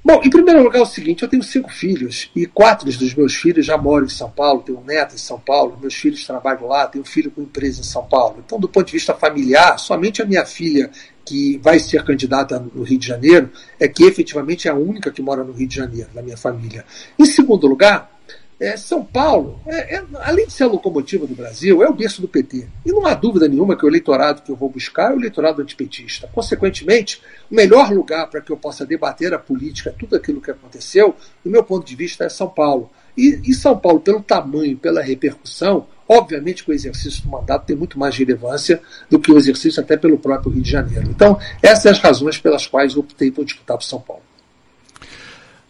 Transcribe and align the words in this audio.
Bom, 0.03 0.19
em 0.23 0.31
primeiro 0.31 0.63
lugar 0.63 0.79
é 0.79 0.81
o 0.81 0.85
seguinte, 0.85 1.21
eu 1.21 1.29
tenho 1.29 1.43
cinco 1.43 1.71
filhos 1.71 2.31
e 2.35 2.47
quatro 2.47 2.85
dos 2.85 3.13
meus 3.13 3.35
filhos 3.35 3.63
já 3.63 3.77
moram 3.77 4.07
em 4.07 4.09
São 4.09 4.31
Paulo, 4.31 4.63
tenho 4.63 4.79
um 4.79 4.83
neto 4.83 5.13
em 5.13 5.19
São 5.19 5.39
Paulo, 5.39 5.77
meus 5.79 5.93
filhos 5.93 6.25
trabalham 6.25 6.67
lá, 6.67 6.87
tenho 6.87 7.03
um 7.03 7.05
filho 7.07 7.29
com 7.29 7.43
empresa 7.43 7.81
em 7.81 7.83
São 7.83 8.03
Paulo. 8.05 8.43
Então, 8.43 8.59
do 8.59 8.67
ponto 8.67 8.87
de 8.87 8.93
vista 8.93 9.13
familiar, 9.13 9.77
somente 9.77 10.19
a 10.19 10.25
minha 10.25 10.43
filha 10.43 10.89
que 11.23 11.59
vai 11.59 11.77
ser 11.77 12.03
candidata 12.03 12.59
no 12.73 12.81
Rio 12.81 12.97
de 12.97 13.07
Janeiro 13.07 13.51
é 13.79 13.87
que 13.87 14.03
efetivamente 14.03 14.67
é 14.67 14.71
a 14.71 14.75
única 14.75 15.11
que 15.11 15.21
mora 15.21 15.43
no 15.43 15.53
Rio 15.53 15.67
de 15.67 15.75
Janeiro, 15.75 16.09
da 16.15 16.23
minha 16.23 16.37
família. 16.37 16.83
Em 17.19 17.25
segundo 17.25 17.67
lugar, 17.67 18.11
é, 18.61 18.77
São 18.77 19.03
Paulo, 19.03 19.59
é, 19.65 19.95
é, 19.95 20.03
além 20.19 20.45
de 20.45 20.53
ser 20.53 20.65
a 20.65 20.67
locomotiva 20.67 21.25
do 21.25 21.33
Brasil, 21.33 21.81
é 21.81 21.89
o 21.89 21.93
berço 21.93 22.21
do 22.21 22.27
PT. 22.27 22.67
E 22.85 22.91
não 22.91 23.07
há 23.07 23.15
dúvida 23.15 23.47
nenhuma 23.47 23.75
que 23.75 23.83
o 23.83 23.89
eleitorado 23.89 24.43
que 24.43 24.51
eu 24.51 24.55
vou 24.55 24.69
buscar 24.69 25.11
é 25.11 25.15
o 25.15 25.19
eleitorado 25.19 25.63
antipetista. 25.63 26.29
Consequentemente, 26.31 27.19
o 27.49 27.55
melhor 27.55 27.91
lugar 27.91 28.29
para 28.29 28.39
que 28.39 28.51
eu 28.51 28.57
possa 28.57 28.85
debater 28.85 29.33
a 29.33 29.39
política, 29.39 29.93
tudo 29.97 30.15
aquilo 30.15 30.39
que 30.39 30.51
aconteceu, 30.51 31.15
do 31.43 31.49
meu 31.49 31.63
ponto 31.63 31.87
de 31.87 31.95
vista, 31.95 32.23
é 32.23 32.29
São 32.29 32.47
Paulo. 32.47 32.91
E, 33.17 33.41
e 33.43 33.53
São 33.55 33.75
Paulo, 33.75 33.99
pelo 33.99 34.21
tamanho, 34.21 34.77
pela 34.77 35.01
repercussão, 35.01 35.87
obviamente 36.07 36.63
que 36.63 36.69
o 36.69 36.73
exercício 36.73 37.23
do 37.23 37.29
mandato 37.29 37.65
tem 37.65 37.75
muito 37.75 37.97
mais 37.97 38.15
relevância 38.15 38.79
do 39.09 39.19
que 39.19 39.31
o 39.31 39.37
exercício 39.39 39.81
até 39.81 39.97
pelo 39.97 40.19
próprio 40.19 40.51
Rio 40.51 40.61
de 40.61 40.69
Janeiro. 40.69 41.09
Então, 41.09 41.39
essas 41.63 41.81
são 41.81 41.91
as 41.93 41.99
razões 41.99 42.37
pelas 42.37 42.67
quais 42.67 42.93
eu 42.93 42.99
optei 42.99 43.31
por 43.31 43.43
disputar 43.43 43.75
por 43.75 43.83
São 43.83 43.99
Paulo. 43.99 44.21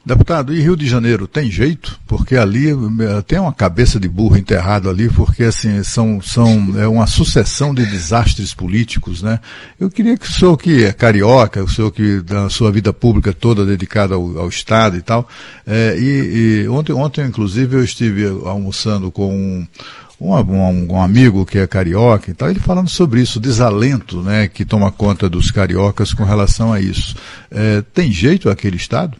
Deputado, 0.03 0.51
e 0.51 0.59
Rio 0.59 0.75
de 0.75 0.87
Janeiro 0.87 1.27
tem 1.27 1.51
jeito? 1.51 1.99
Porque 2.07 2.35
ali 2.35 2.71
eh, 2.71 3.21
tem 3.27 3.37
uma 3.37 3.53
cabeça 3.53 3.99
de 3.99 4.09
burro 4.09 4.35
enterrado 4.35 4.89
ali, 4.89 5.07
porque 5.07 5.43
assim, 5.43 5.83
são, 5.83 6.19
são 6.19 6.73
é 6.79 6.87
uma 6.87 7.05
sucessão 7.05 7.71
de 7.71 7.85
desastres 7.85 8.51
políticos, 8.51 9.21
né? 9.21 9.39
Eu 9.79 9.91
queria 9.91 10.17
que 10.17 10.25
o 10.25 10.31
senhor 10.31 10.57
que 10.57 10.85
é 10.85 10.91
carioca, 10.91 11.63
o 11.63 11.69
senhor 11.69 11.91
que 11.91 12.19
da 12.21 12.49
sua 12.49 12.71
vida 12.71 12.91
pública 12.91 13.31
toda 13.31 13.63
dedicada 13.63 14.15
ao, 14.15 14.39
ao 14.39 14.49
Estado 14.49 14.97
e 14.97 15.03
tal, 15.03 15.29
é, 15.67 15.95
e, 15.95 16.63
e 16.63 16.67
ontem, 16.67 16.93
ontem, 16.93 17.23
inclusive, 17.23 17.75
eu 17.75 17.83
estive 17.83 18.25
almoçando 18.43 19.11
com 19.11 19.31
um, 19.31 19.67
um, 20.19 20.33
um, 20.35 20.93
um, 20.93 21.01
amigo 21.01 21.45
que 21.45 21.59
é 21.59 21.67
carioca 21.67 22.31
e 22.31 22.33
tal, 22.33 22.49
ele 22.49 22.59
falando 22.59 22.89
sobre 22.89 23.21
isso, 23.21 23.37
o 23.37 23.41
desalento 23.41 24.23
né, 24.23 24.47
que 24.47 24.65
toma 24.65 24.91
conta 24.91 25.29
dos 25.29 25.51
cariocas 25.51 26.11
com 26.11 26.23
relação 26.23 26.73
a 26.73 26.81
isso. 26.81 27.15
É, 27.51 27.83
tem 27.93 28.11
jeito 28.11 28.49
aquele 28.49 28.77
Estado? 28.77 29.15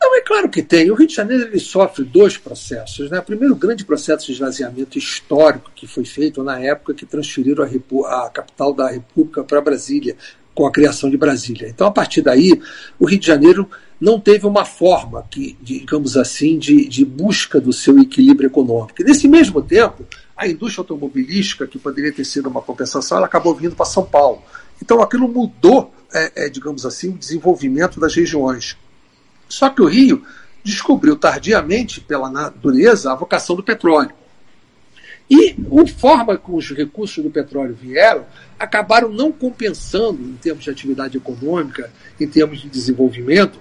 Não, 0.00 0.16
é 0.16 0.20
claro 0.20 0.48
que 0.48 0.62
tem. 0.62 0.90
O 0.90 0.94
Rio 0.94 1.08
de 1.08 1.14
Janeiro 1.14 1.48
ele 1.48 1.58
sofre 1.58 2.04
dois 2.04 2.36
processos. 2.36 3.10
Né? 3.10 3.20
Primeiro, 3.20 3.54
o 3.54 3.56
grande 3.56 3.84
processo 3.84 4.26
de 4.26 4.32
esvaziamento 4.32 4.96
histórico 4.96 5.70
que 5.74 5.86
foi 5.86 6.04
feito 6.04 6.42
na 6.42 6.60
época 6.60 6.94
que 6.94 7.04
transferiram 7.04 7.64
a, 7.64 8.26
a 8.26 8.30
capital 8.30 8.72
da 8.72 8.90
República 8.90 9.42
para 9.42 9.60
Brasília, 9.60 10.16
com 10.54 10.66
a 10.66 10.72
criação 10.72 11.08
de 11.08 11.16
Brasília. 11.16 11.68
Então, 11.68 11.86
a 11.86 11.90
partir 11.90 12.20
daí, 12.20 12.60
o 12.98 13.06
Rio 13.06 13.18
de 13.18 13.26
Janeiro 13.26 13.68
não 14.00 14.20
teve 14.20 14.46
uma 14.46 14.64
forma, 14.64 15.24
que, 15.30 15.56
digamos 15.60 16.16
assim, 16.16 16.58
de, 16.58 16.88
de 16.88 17.04
busca 17.04 17.60
do 17.60 17.72
seu 17.72 17.98
equilíbrio 17.98 18.48
econômico. 18.48 19.00
E 19.00 19.04
nesse 19.04 19.28
mesmo 19.28 19.60
tempo, 19.62 20.04
a 20.36 20.46
indústria 20.46 20.82
automobilística, 20.82 21.66
que 21.66 21.78
poderia 21.78 22.12
ter 22.12 22.24
sido 22.24 22.48
uma 22.48 22.62
compensação, 22.62 23.18
ela 23.18 23.26
acabou 23.26 23.54
vindo 23.54 23.74
para 23.74 23.86
São 23.86 24.04
Paulo. 24.04 24.42
Então, 24.82 25.02
aquilo 25.02 25.28
mudou, 25.28 25.92
é, 26.12 26.46
é, 26.46 26.48
digamos 26.48 26.86
assim, 26.86 27.10
o 27.10 27.18
desenvolvimento 27.18 27.98
das 27.98 28.14
regiões. 28.14 28.76
Só 29.48 29.70
que 29.70 29.82
o 29.82 29.86
Rio 29.86 30.22
descobriu 30.62 31.16
tardiamente, 31.16 32.00
pela 32.00 32.30
natureza, 32.30 33.12
a 33.12 33.14
vocação 33.14 33.56
do 33.56 33.62
petróleo. 33.62 34.12
E 35.30 35.56
a 35.56 35.86
forma 35.86 36.36
como 36.38 36.56
os 36.56 36.70
recursos 36.70 37.22
do 37.22 37.30
petróleo 37.30 37.76
vieram 37.78 38.24
acabaram 38.58 39.10
não 39.10 39.30
compensando, 39.30 40.22
em 40.22 40.34
termos 40.34 40.64
de 40.64 40.70
atividade 40.70 41.16
econômica, 41.16 41.90
em 42.18 42.26
termos 42.26 42.60
de 42.60 42.68
desenvolvimento, 42.68 43.60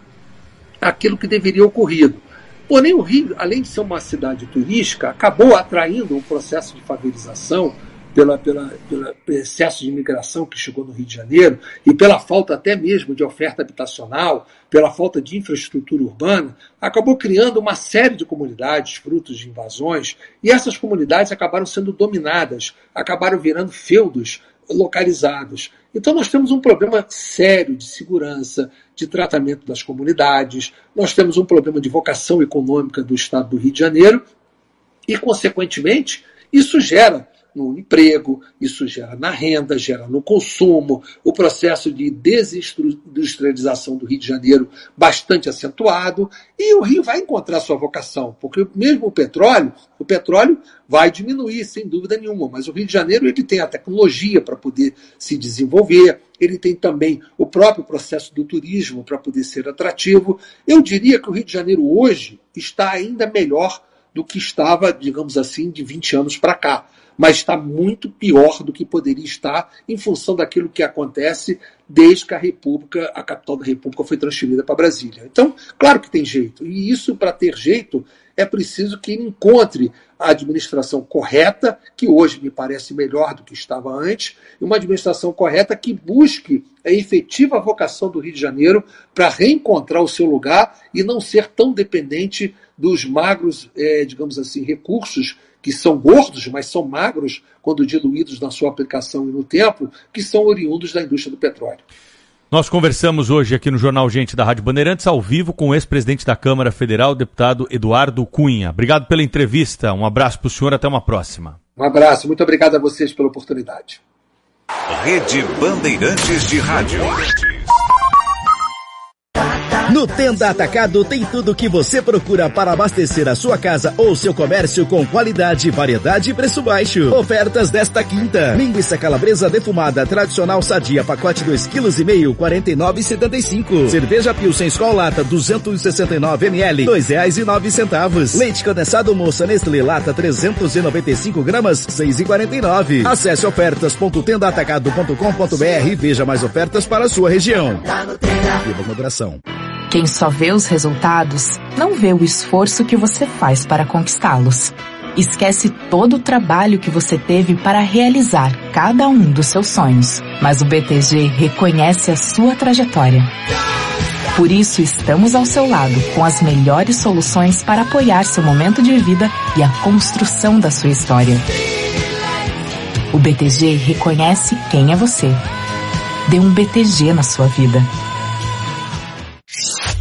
aquilo 0.82 1.18
que 1.18 1.28
deveria 1.28 1.66
ocorrido. 1.66 2.22
Porém, 2.68 2.94
o 2.94 3.02
Rio, 3.02 3.36
além 3.38 3.62
de 3.62 3.68
ser 3.68 3.82
uma 3.82 4.00
cidade 4.00 4.46
turística, 4.48 5.10
acabou 5.10 5.56
atraindo 5.56 6.16
um 6.16 6.22
processo 6.22 6.76
de 6.76 6.82
favelização 6.82 7.74
pela, 8.18 8.36
pela, 8.36 8.74
pelo 8.90 9.14
excesso 9.28 9.84
de 9.84 9.90
imigração 9.90 10.44
que 10.44 10.58
chegou 10.58 10.84
no 10.84 10.92
Rio 10.92 11.06
de 11.06 11.14
Janeiro 11.14 11.60
e 11.86 11.94
pela 11.94 12.18
falta 12.18 12.56
até 12.56 12.76
mesmo 12.76 13.14
de 13.14 13.24
oferta 13.24 13.62
habitacional, 13.62 14.48
pela 14.72 14.90
falta 14.90 15.22
de 15.22 15.38
infraestrutura 15.38 16.02
urbana, 16.02 16.58
acabou 16.82 17.16
criando 17.16 17.60
uma 17.60 17.76
série 17.76 18.16
de 18.16 18.26
comunidades 18.26 18.96
frutos 18.96 19.38
de 19.38 19.48
invasões 19.48 20.18
e 20.42 20.50
essas 20.50 20.76
comunidades 20.76 21.32
acabaram 21.32 21.68
sendo 21.68 21.94
dominadas, 21.94 22.74
acabaram 22.96 23.38
virando 23.38 23.72
feudos 23.72 24.42
localizados. 24.68 25.72
Então 25.94 26.12
nós 26.16 26.28
temos 26.28 26.50
um 26.50 26.60
problema 26.60 27.06
sério 27.10 27.76
de 27.76 27.86
segurança, 27.86 28.72
de 28.96 29.06
tratamento 29.06 29.64
das 29.64 29.84
comunidades, 29.84 30.74
nós 30.96 31.14
temos 31.14 31.38
um 31.38 31.46
problema 31.46 31.80
de 31.80 31.88
vocação 31.88 32.42
econômica 32.42 33.04
do 33.04 33.14
Estado 33.14 33.50
do 33.50 33.58
Rio 33.58 33.72
de 33.72 33.80
Janeiro 33.80 34.24
e, 35.08 35.16
consequentemente, 35.20 36.26
isso 36.52 36.80
gera 36.82 37.28
no 37.58 37.78
emprego, 37.78 38.42
isso 38.62 38.88
gera 38.88 39.16
na 39.16 39.32
renda, 39.32 39.78
gera 39.78 40.08
no 40.08 40.22
consumo, 40.22 41.02
o 41.24 41.34
processo 41.34 41.92
de 41.92 42.12
desindustrialização 42.12 43.98
do 43.98 44.06
Rio 44.06 44.20
de 44.20 44.28
Janeiro 44.28 44.70
bastante 44.96 45.50
acentuado, 45.50 46.30
e 46.58 46.76
o 46.76 46.82
Rio 46.82 47.02
vai 47.02 47.20
encontrar 47.20 47.60
sua 47.60 47.76
vocação, 47.76 48.38
porque 48.40 48.66
mesmo 48.76 49.08
o 49.08 49.12
petróleo, 49.12 49.74
o 49.98 50.06
petróleo 50.06 50.60
vai 50.88 51.10
diminuir, 51.10 51.66
sem 51.66 51.88
dúvida 51.88 52.18
nenhuma, 52.18 52.48
mas 52.48 52.68
o 52.68 52.72
Rio 52.72 52.86
de 52.86 52.94
Janeiro 52.94 53.28
ele 53.28 53.44
tem 53.44 53.60
a 53.60 53.68
tecnologia 53.68 54.40
para 54.40 54.56
poder 54.56 54.94
se 55.18 55.36
desenvolver, 55.36 56.22
ele 56.40 56.60
tem 56.60 56.76
também 56.76 57.20
o 57.38 57.46
próprio 57.48 57.84
processo 57.84 58.34
do 58.36 58.44
turismo 58.44 59.04
para 59.04 59.18
poder 59.18 59.44
ser 59.44 59.68
atrativo. 59.68 60.40
Eu 60.68 60.84
diria 60.84 61.20
que 61.20 61.28
o 61.28 61.34
Rio 61.34 61.44
de 61.44 61.52
Janeiro 61.52 61.84
hoje 62.00 62.40
está 62.56 62.92
ainda 62.92 63.26
melhor 63.26 63.84
do 64.14 64.24
que 64.24 64.38
estava, 64.38 64.94
digamos 64.94 65.38
assim, 65.38 65.72
de 65.72 65.84
20 65.84 66.16
anos 66.16 66.38
para 66.38 66.54
cá 66.54 66.88
mas 67.18 67.38
está 67.38 67.58
muito 67.58 68.10
pior 68.10 68.64
do 68.64 68.72
que 68.72 68.86
poderia 68.86 69.26
estar 69.26 69.72
em 69.90 69.98
função 69.98 70.36
daquilo 70.36 70.70
que 70.70 70.84
acontece 70.84 71.60
desde 71.90 72.26
que 72.26 72.34
a 72.34 72.38
República, 72.38 73.12
a 73.16 73.24
capital 73.24 73.58
da 73.58 73.66
República 73.66 74.04
foi 74.04 74.18
transferida 74.18 74.64
para 74.64 74.76
Brasília. 74.76 75.24
Então, 75.26 75.56
claro 75.80 76.00
que 76.00 76.12
tem 76.12 76.24
jeito, 76.24 76.66
e 76.66 76.90
isso 76.90 77.16
para 77.16 77.32
ter 77.32 77.56
jeito 77.56 78.06
é 78.36 78.46
preciso 78.46 79.00
que 79.00 79.14
encontre 79.14 79.92
a 80.20 80.30
administração 80.30 81.02
correta, 81.02 81.80
que 81.96 82.08
hoje 82.08 82.40
me 82.40 82.52
parece 82.52 82.94
melhor 82.94 83.34
do 83.34 83.44
que 83.44 83.54
estava 83.54 83.92
antes, 83.92 84.38
e 84.62 84.64
uma 84.64 84.76
administração 84.76 85.34
correta 85.34 85.76
que 85.76 85.92
busque 85.92 86.64
a 86.86 86.92
efetiva 86.92 87.60
vocação 87.60 88.12
do 88.12 88.20
Rio 88.20 88.34
de 88.34 88.40
Janeiro 88.40 88.84
para 89.14 89.30
reencontrar 89.30 90.04
o 90.04 90.08
seu 90.08 90.28
lugar 90.28 90.80
e 90.94 91.04
não 91.04 91.20
ser 91.20 91.48
tão 91.48 91.74
dependente 91.74 92.56
dos 92.78 93.06
magros, 93.06 93.72
é, 93.76 94.06
digamos 94.06 94.38
assim, 94.38 94.64
recursos 94.64 95.36
que 95.68 95.74
são 95.74 95.98
gordos, 95.98 96.48
mas 96.48 96.68
são 96.68 96.88
magros 96.88 97.44
quando 97.62 97.86
diluídos 97.86 98.40
na 98.40 98.50
sua 98.50 98.70
aplicação 98.70 99.28
e 99.28 99.34
no 99.34 99.44
tempo, 99.44 99.92
que 100.14 100.24
são 100.24 100.46
oriundos 100.46 100.94
da 100.94 101.02
indústria 101.02 101.30
do 101.30 101.38
petróleo. 101.38 101.82
Nós 102.50 102.70
conversamos 102.70 103.30
hoje 103.30 103.54
aqui 103.54 103.70
no 103.70 103.78
Jornal 103.78 104.10
Gente 104.10 104.34
da 104.34 104.46
Rádio 104.46 104.64
Bandeirantes, 104.64 105.06
ao 105.06 105.22
vivo, 105.22 105.52
com 105.52 105.68
o 105.68 105.76
ex-presidente 105.76 106.26
da 106.26 106.38
Câmara 106.38 106.72
Federal, 106.72 107.14
deputado 107.14 107.68
Eduardo 107.70 108.26
Cunha. 108.26 108.70
Obrigado 108.70 109.08
pela 109.08 109.22
entrevista, 109.22 109.92
um 109.92 110.06
abraço 110.06 110.40
para 110.40 110.48
o 110.48 110.50
senhor, 110.50 110.74
até 110.74 110.88
uma 110.88 111.02
próxima. 111.02 111.60
Um 111.76 111.84
abraço, 111.84 112.28
muito 112.28 112.42
obrigado 112.42 112.76
a 112.76 112.80
vocês 112.80 113.12
pela 113.12 113.28
oportunidade. 113.28 114.00
Rede 115.04 115.42
Bandeirantes 115.60 116.48
de 116.48 116.60
Rádio. 116.60 117.02
No 119.92 120.06
Tenda 120.06 120.50
Atacado 120.50 121.04
tem 121.06 121.24
tudo 121.24 121.52
o 121.52 121.56
que 121.56 121.70
você 121.70 122.02
procura 122.02 122.50
para 122.50 122.74
abastecer 122.74 123.28
a 123.28 123.36
sua 123.36 123.58
casa 123.58 123.94
ou 123.98 124.16
seu 124.16 124.34
comércio 124.34 124.86
com 124.86 125.06
qualidade, 125.06 125.70
variedade 125.72 126.32
e 126.32 126.34
preço 126.34 126.62
baixo. 126.62 127.14
Ofertas 127.16 127.70
desta 127.70 128.04
quinta. 128.04 128.54
Linguiça 128.56 128.98
calabresa 128.98 129.50
defumada 129.50 130.06
tradicional 130.06 130.62
sadia 130.62 131.04
pacote 131.06 131.44
2 131.44 131.68
kg 131.68 132.00
e 132.00 132.04
meio 132.04 132.34
49,75. 132.36 133.90
Cerveja 133.90 134.34
Pilsen 134.34 134.68
Skol 134.68 134.94
lata 134.94 135.24
269 135.24 136.48
ml 136.48 136.84
2 136.86 137.08
reais 137.08 137.38
e 137.38 137.44
9 137.46 137.72
centavos. 137.72 138.34
Leite 138.36 138.64
condensado 138.64 139.16
moça 139.16 139.48
Nestlé 139.48 139.82
lata 139.82 140.14
395 140.14 141.42
gramas 141.44 141.88
6,49. 141.88 143.06
Acesse 143.06 143.46
ofertas.tendaatacado.com.br 143.46 145.88
e 145.88 145.96
veja 145.96 146.26
mais 146.26 146.44
ofertas 146.44 146.86
para 146.86 147.06
a 147.06 147.10
sua 147.10 147.30
região. 147.30 147.80
Viva 148.66 148.84
moderação. 148.84 149.40
Quem 149.90 150.06
só 150.06 150.30
vê 150.30 150.52
os 150.52 150.68
resultados 150.68 151.60
não 151.78 151.96
vê 151.96 152.14
o 152.14 152.24
esforço 152.24 152.84
que 152.84 152.98
você 152.98 153.26
faz 153.26 153.66
para 153.66 153.86
conquistá-los. 153.86 154.74
Esquece 155.16 155.70
todo 155.90 156.18
o 156.18 156.20
trabalho 156.20 156.78
que 156.78 156.90
você 156.90 157.18
teve 157.18 157.56
para 157.56 157.80
realizar 157.80 158.52
cada 158.72 159.08
um 159.08 159.32
dos 159.32 159.48
seus 159.48 159.68
sonhos, 159.68 160.22
mas 160.42 160.62
o 160.62 160.66
BTG 160.66 161.28
reconhece 161.28 162.12
a 162.12 162.18
sua 162.18 162.56
trajetória. 162.56 163.24
Por 164.36 164.52
isso 164.52 164.82
estamos 164.82 165.34
ao 165.34 165.46
seu 165.46 165.68
lado 165.68 165.96
com 166.14 166.24
as 166.24 166.42
melhores 166.42 166.98
soluções 166.98 167.64
para 167.64 167.82
apoiar 167.82 168.24
seu 168.24 168.44
momento 168.44 168.84
de 168.84 168.96
vida 169.00 169.32
e 169.56 169.64
a 169.64 169.70
construção 169.84 170.60
da 170.60 170.70
sua 170.70 170.90
história. 170.90 171.36
O 173.14 173.18
BTG 173.18 173.78
reconhece 173.78 174.56
quem 174.70 174.92
é 174.92 174.96
você. 174.96 175.34
Dê 176.28 176.40
um 176.40 176.54
BTG 176.54 177.14
na 177.14 177.24
sua 177.24 177.48
vida. 177.48 177.82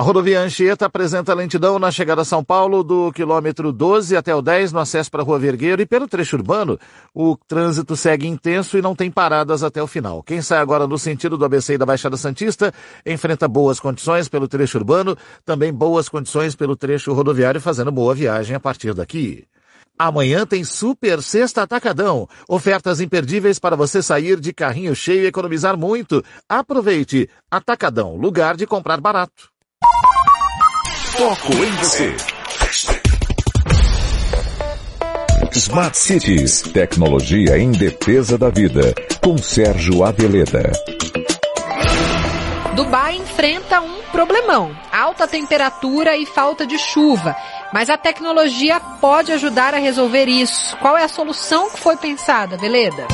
A 0.00 0.02
rodovia 0.02 0.40
Anchieta 0.40 0.86
apresenta 0.86 1.34
lentidão 1.34 1.78
na 1.78 1.90
chegada 1.90 2.22
a 2.22 2.24
São 2.24 2.42
Paulo 2.42 2.82
do 2.82 3.12
quilômetro 3.12 3.70
12 3.70 4.16
até 4.16 4.34
o 4.34 4.40
10 4.40 4.72
no 4.72 4.78
acesso 4.78 5.10
para 5.10 5.20
a 5.20 5.24
Rua 5.26 5.38
Vergueiro 5.38 5.82
e 5.82 5.84
pelo 5.84 6.08
trecho 6.08 6.36
urbano 6.36 6.78
o 7.14 7.36
trânsito 7.46 7.94
segue 7.94 8.26
intenso 8.26 8.78
e 8.78 8.80
não 8.80 8.96
tem 8.96 9.10
paradas 9.10 9.62
até 9.62 9.82
o 9.82 9.86
final. 9.86 10.22
Quem 10.22 10.40
sai 10.40 10.58
agora 10.58 10.86
no 10.86 10.98
sentido 10.98 11.36
do 11.36 11.44
ABC 11.44 11.74
e 11.74 11.76
da 11.76 11.84
Baixada 11.84 12.16
Santista 12.16 12.72
enfrenta 13.04 13.46
boas 13.46 13.78
condições 13.78 14.26
pelo 14.26 14.48
trecho 14.48 14.78
urbano, 14.78 15.14
também 15.44 15.70
boas 15.70 16.08
condições 16.08 16.56
pelo 16.56 16.76
trecho 16.76 17.12
rodoviário 17.12 17.60
fazendo 17.60 17.92
boa 17.92 18.14
viagem 18.14 18.56
a 18.56 18.60
partir 18.60 18.94
daqui. 18.94 19.44
Amanhã 19.98 20.46
tem 20.46 20.64
Super 20.64 21.20
Sexta 21.20 21.60
Atacadão. 21.60 22.26
Ofertas 22.48 23.02
imperdíveis 23.02 23.58
para 23.58 23.76
você 23.76 24.02
sair 24.02 24.40
de 24.40 24.50
carrinho 24.54 24.96
cheio 24.96 25.24
e 25.24 25.26
economizar 25.26 25.76
muito. 25.76 26.24
Aproveite. 26.48 27.28
Atacadão, 27.50 28.16
lugar 28.16 28.56
de 28.56 28.66
comprar 28.66 28.98
barato. 28.98 29.59
Foco 31.20 31.52
em 31.52 31.70
você. 31.72 32.16
Smart 35.52 35.98
Cities, 35.98 36.62
tecnologia 36.62 37.58
em 37.58 37.70
defesa 37.70 38.38
da 38.38 38.48
vida, 38.48 38.94
com 39.22 39.36
Sérgio 39.36 40.02
Aveleda. 40.02 40.72
Dubai 42.74 43.16
enfrenta 43.16 43.80
um 43.80 44.00
problemão: 44.10 44.74
alta 44.90 45.28
temperatura 45.28 46.16
e 46.16 46.24
falta 46.24 46.66
de 46.66 46.78
chuva. 46.78 47.36
Mas 47.72 47.90
a 47.90 47.98
tecnologia 47.98 48.80
pode 48.80 49.30
ajudar 49.32 49.74
a 49.74 49.78
resolver 49.78 50.24
isso. 50.24 50.76
Qual 50.78 50.96
é 50.96 51.04
a 51.04 51.08
solução 51.08 51.70
que 51.70 51.80
foi 51.80 51.96
pensada, 51.96 52.56
Veleda? 52.56 53.06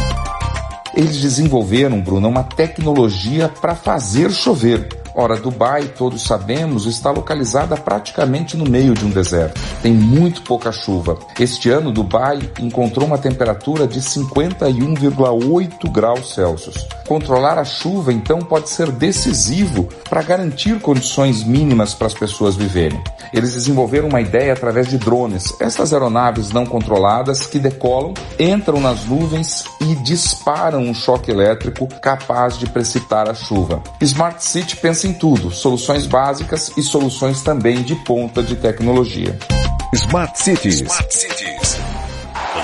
Eles 0.97 1.19
desenvolveram, 1.19 2.01
Bruno, 2.01 2.27
uma 2.27 2.43
tecnologia 2.43 3.51
para 3.61 3.75
fazer 3.75 4.31
chover. 4.33 4.89
Ora, 5.19 5.37
Dubai, 5.37 5.85
todos 5.97 6.23
sabemos, 6.23 6.85
está 6.85 7.11
localizada 7.11 7.75
praticamente 7.75 8.55
no 8.55 8.69
meio 8.69 8.93
de 8.93 9.05
um 9.05 9.09
deserto. 9.09 9.59
Tem 9.83 9.91
muito 9.91 10.43
pouca 10.43 10.71
chuva. 10.71 11.19
Este 11.41 11.71
ano, 11.71 11.91
Dubai 11.91 12.39
encontrou 12.61 13.07
uma 13.07 13.17
temperatura 13.17 13.87
de 13.87 13.99
51,8 14.01 15.91
graus 15.91 16.35
Celsius. 16.35 16.87
Controlar 17.07 17.59
a 17.59 17.65
chuva, 17.65 18.13
então, 18.13 18.41
pode 18.41 18.69
ser 18.69 18.91
decisivo 18.91 19.89
para 20.09 20.23
garantir 20.23 20.79
condições 20.81 21.43
mínimas 21.43 21.95
para 21.95 22.09
as 22.09 22.15
pessoas 22.15 22.55
viverem. 22.55 23.03
Eles 23.33 23.55
desenvolveram 23.55 24.09
uma 24.09 24.21
ideia 24.21 24.53
através 24.53 24.87
de 24.87 24.99
drones, 24.99 25.55
essas 25.61 25.95
aeronaves 25.95 26.53
não 26.53 26.67
controladas 26.67 27.47
que 27.47 27.59
decolam, 27.59 28.13
entram 28.39 28.81
nas 28.81 29.05
nuvens 29.07 29.65
e 29.81 29.95
disparam 29.97 30.86
um 30.89 30.95
choque 30.95 31.31
elétrico 31.31 31.87
capaz 32.01 32.59
de 32.59 32.67
precipitar 32.67 33.29
a 33.29 33.35
chuva. 33.35 33.83
Smart 34.01 34.43
City 34.43 34.77
pensa 34.77 35.07
em 35.07 35.13
tudo, 35.13 35.51
soluções 35.51 36.07
básicas 36.07 36.73
e 36.77 36.83
soluções 36.83 37.43
também 37.43 37.83
de 37.83 37.95
ponta 37.97 38.43
de 38.43 38.57
tecnologia. 38.57 39.39
Smart 39.93 40.39
Cities. 40.39 40.81
Smart 40.81 41.15
Cities. 41.15 41.79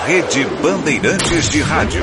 Rede 0.06 0.44
Bandeirantes 0.60 1.50
de 1.50 1.60
Rádio. 1.62 2.02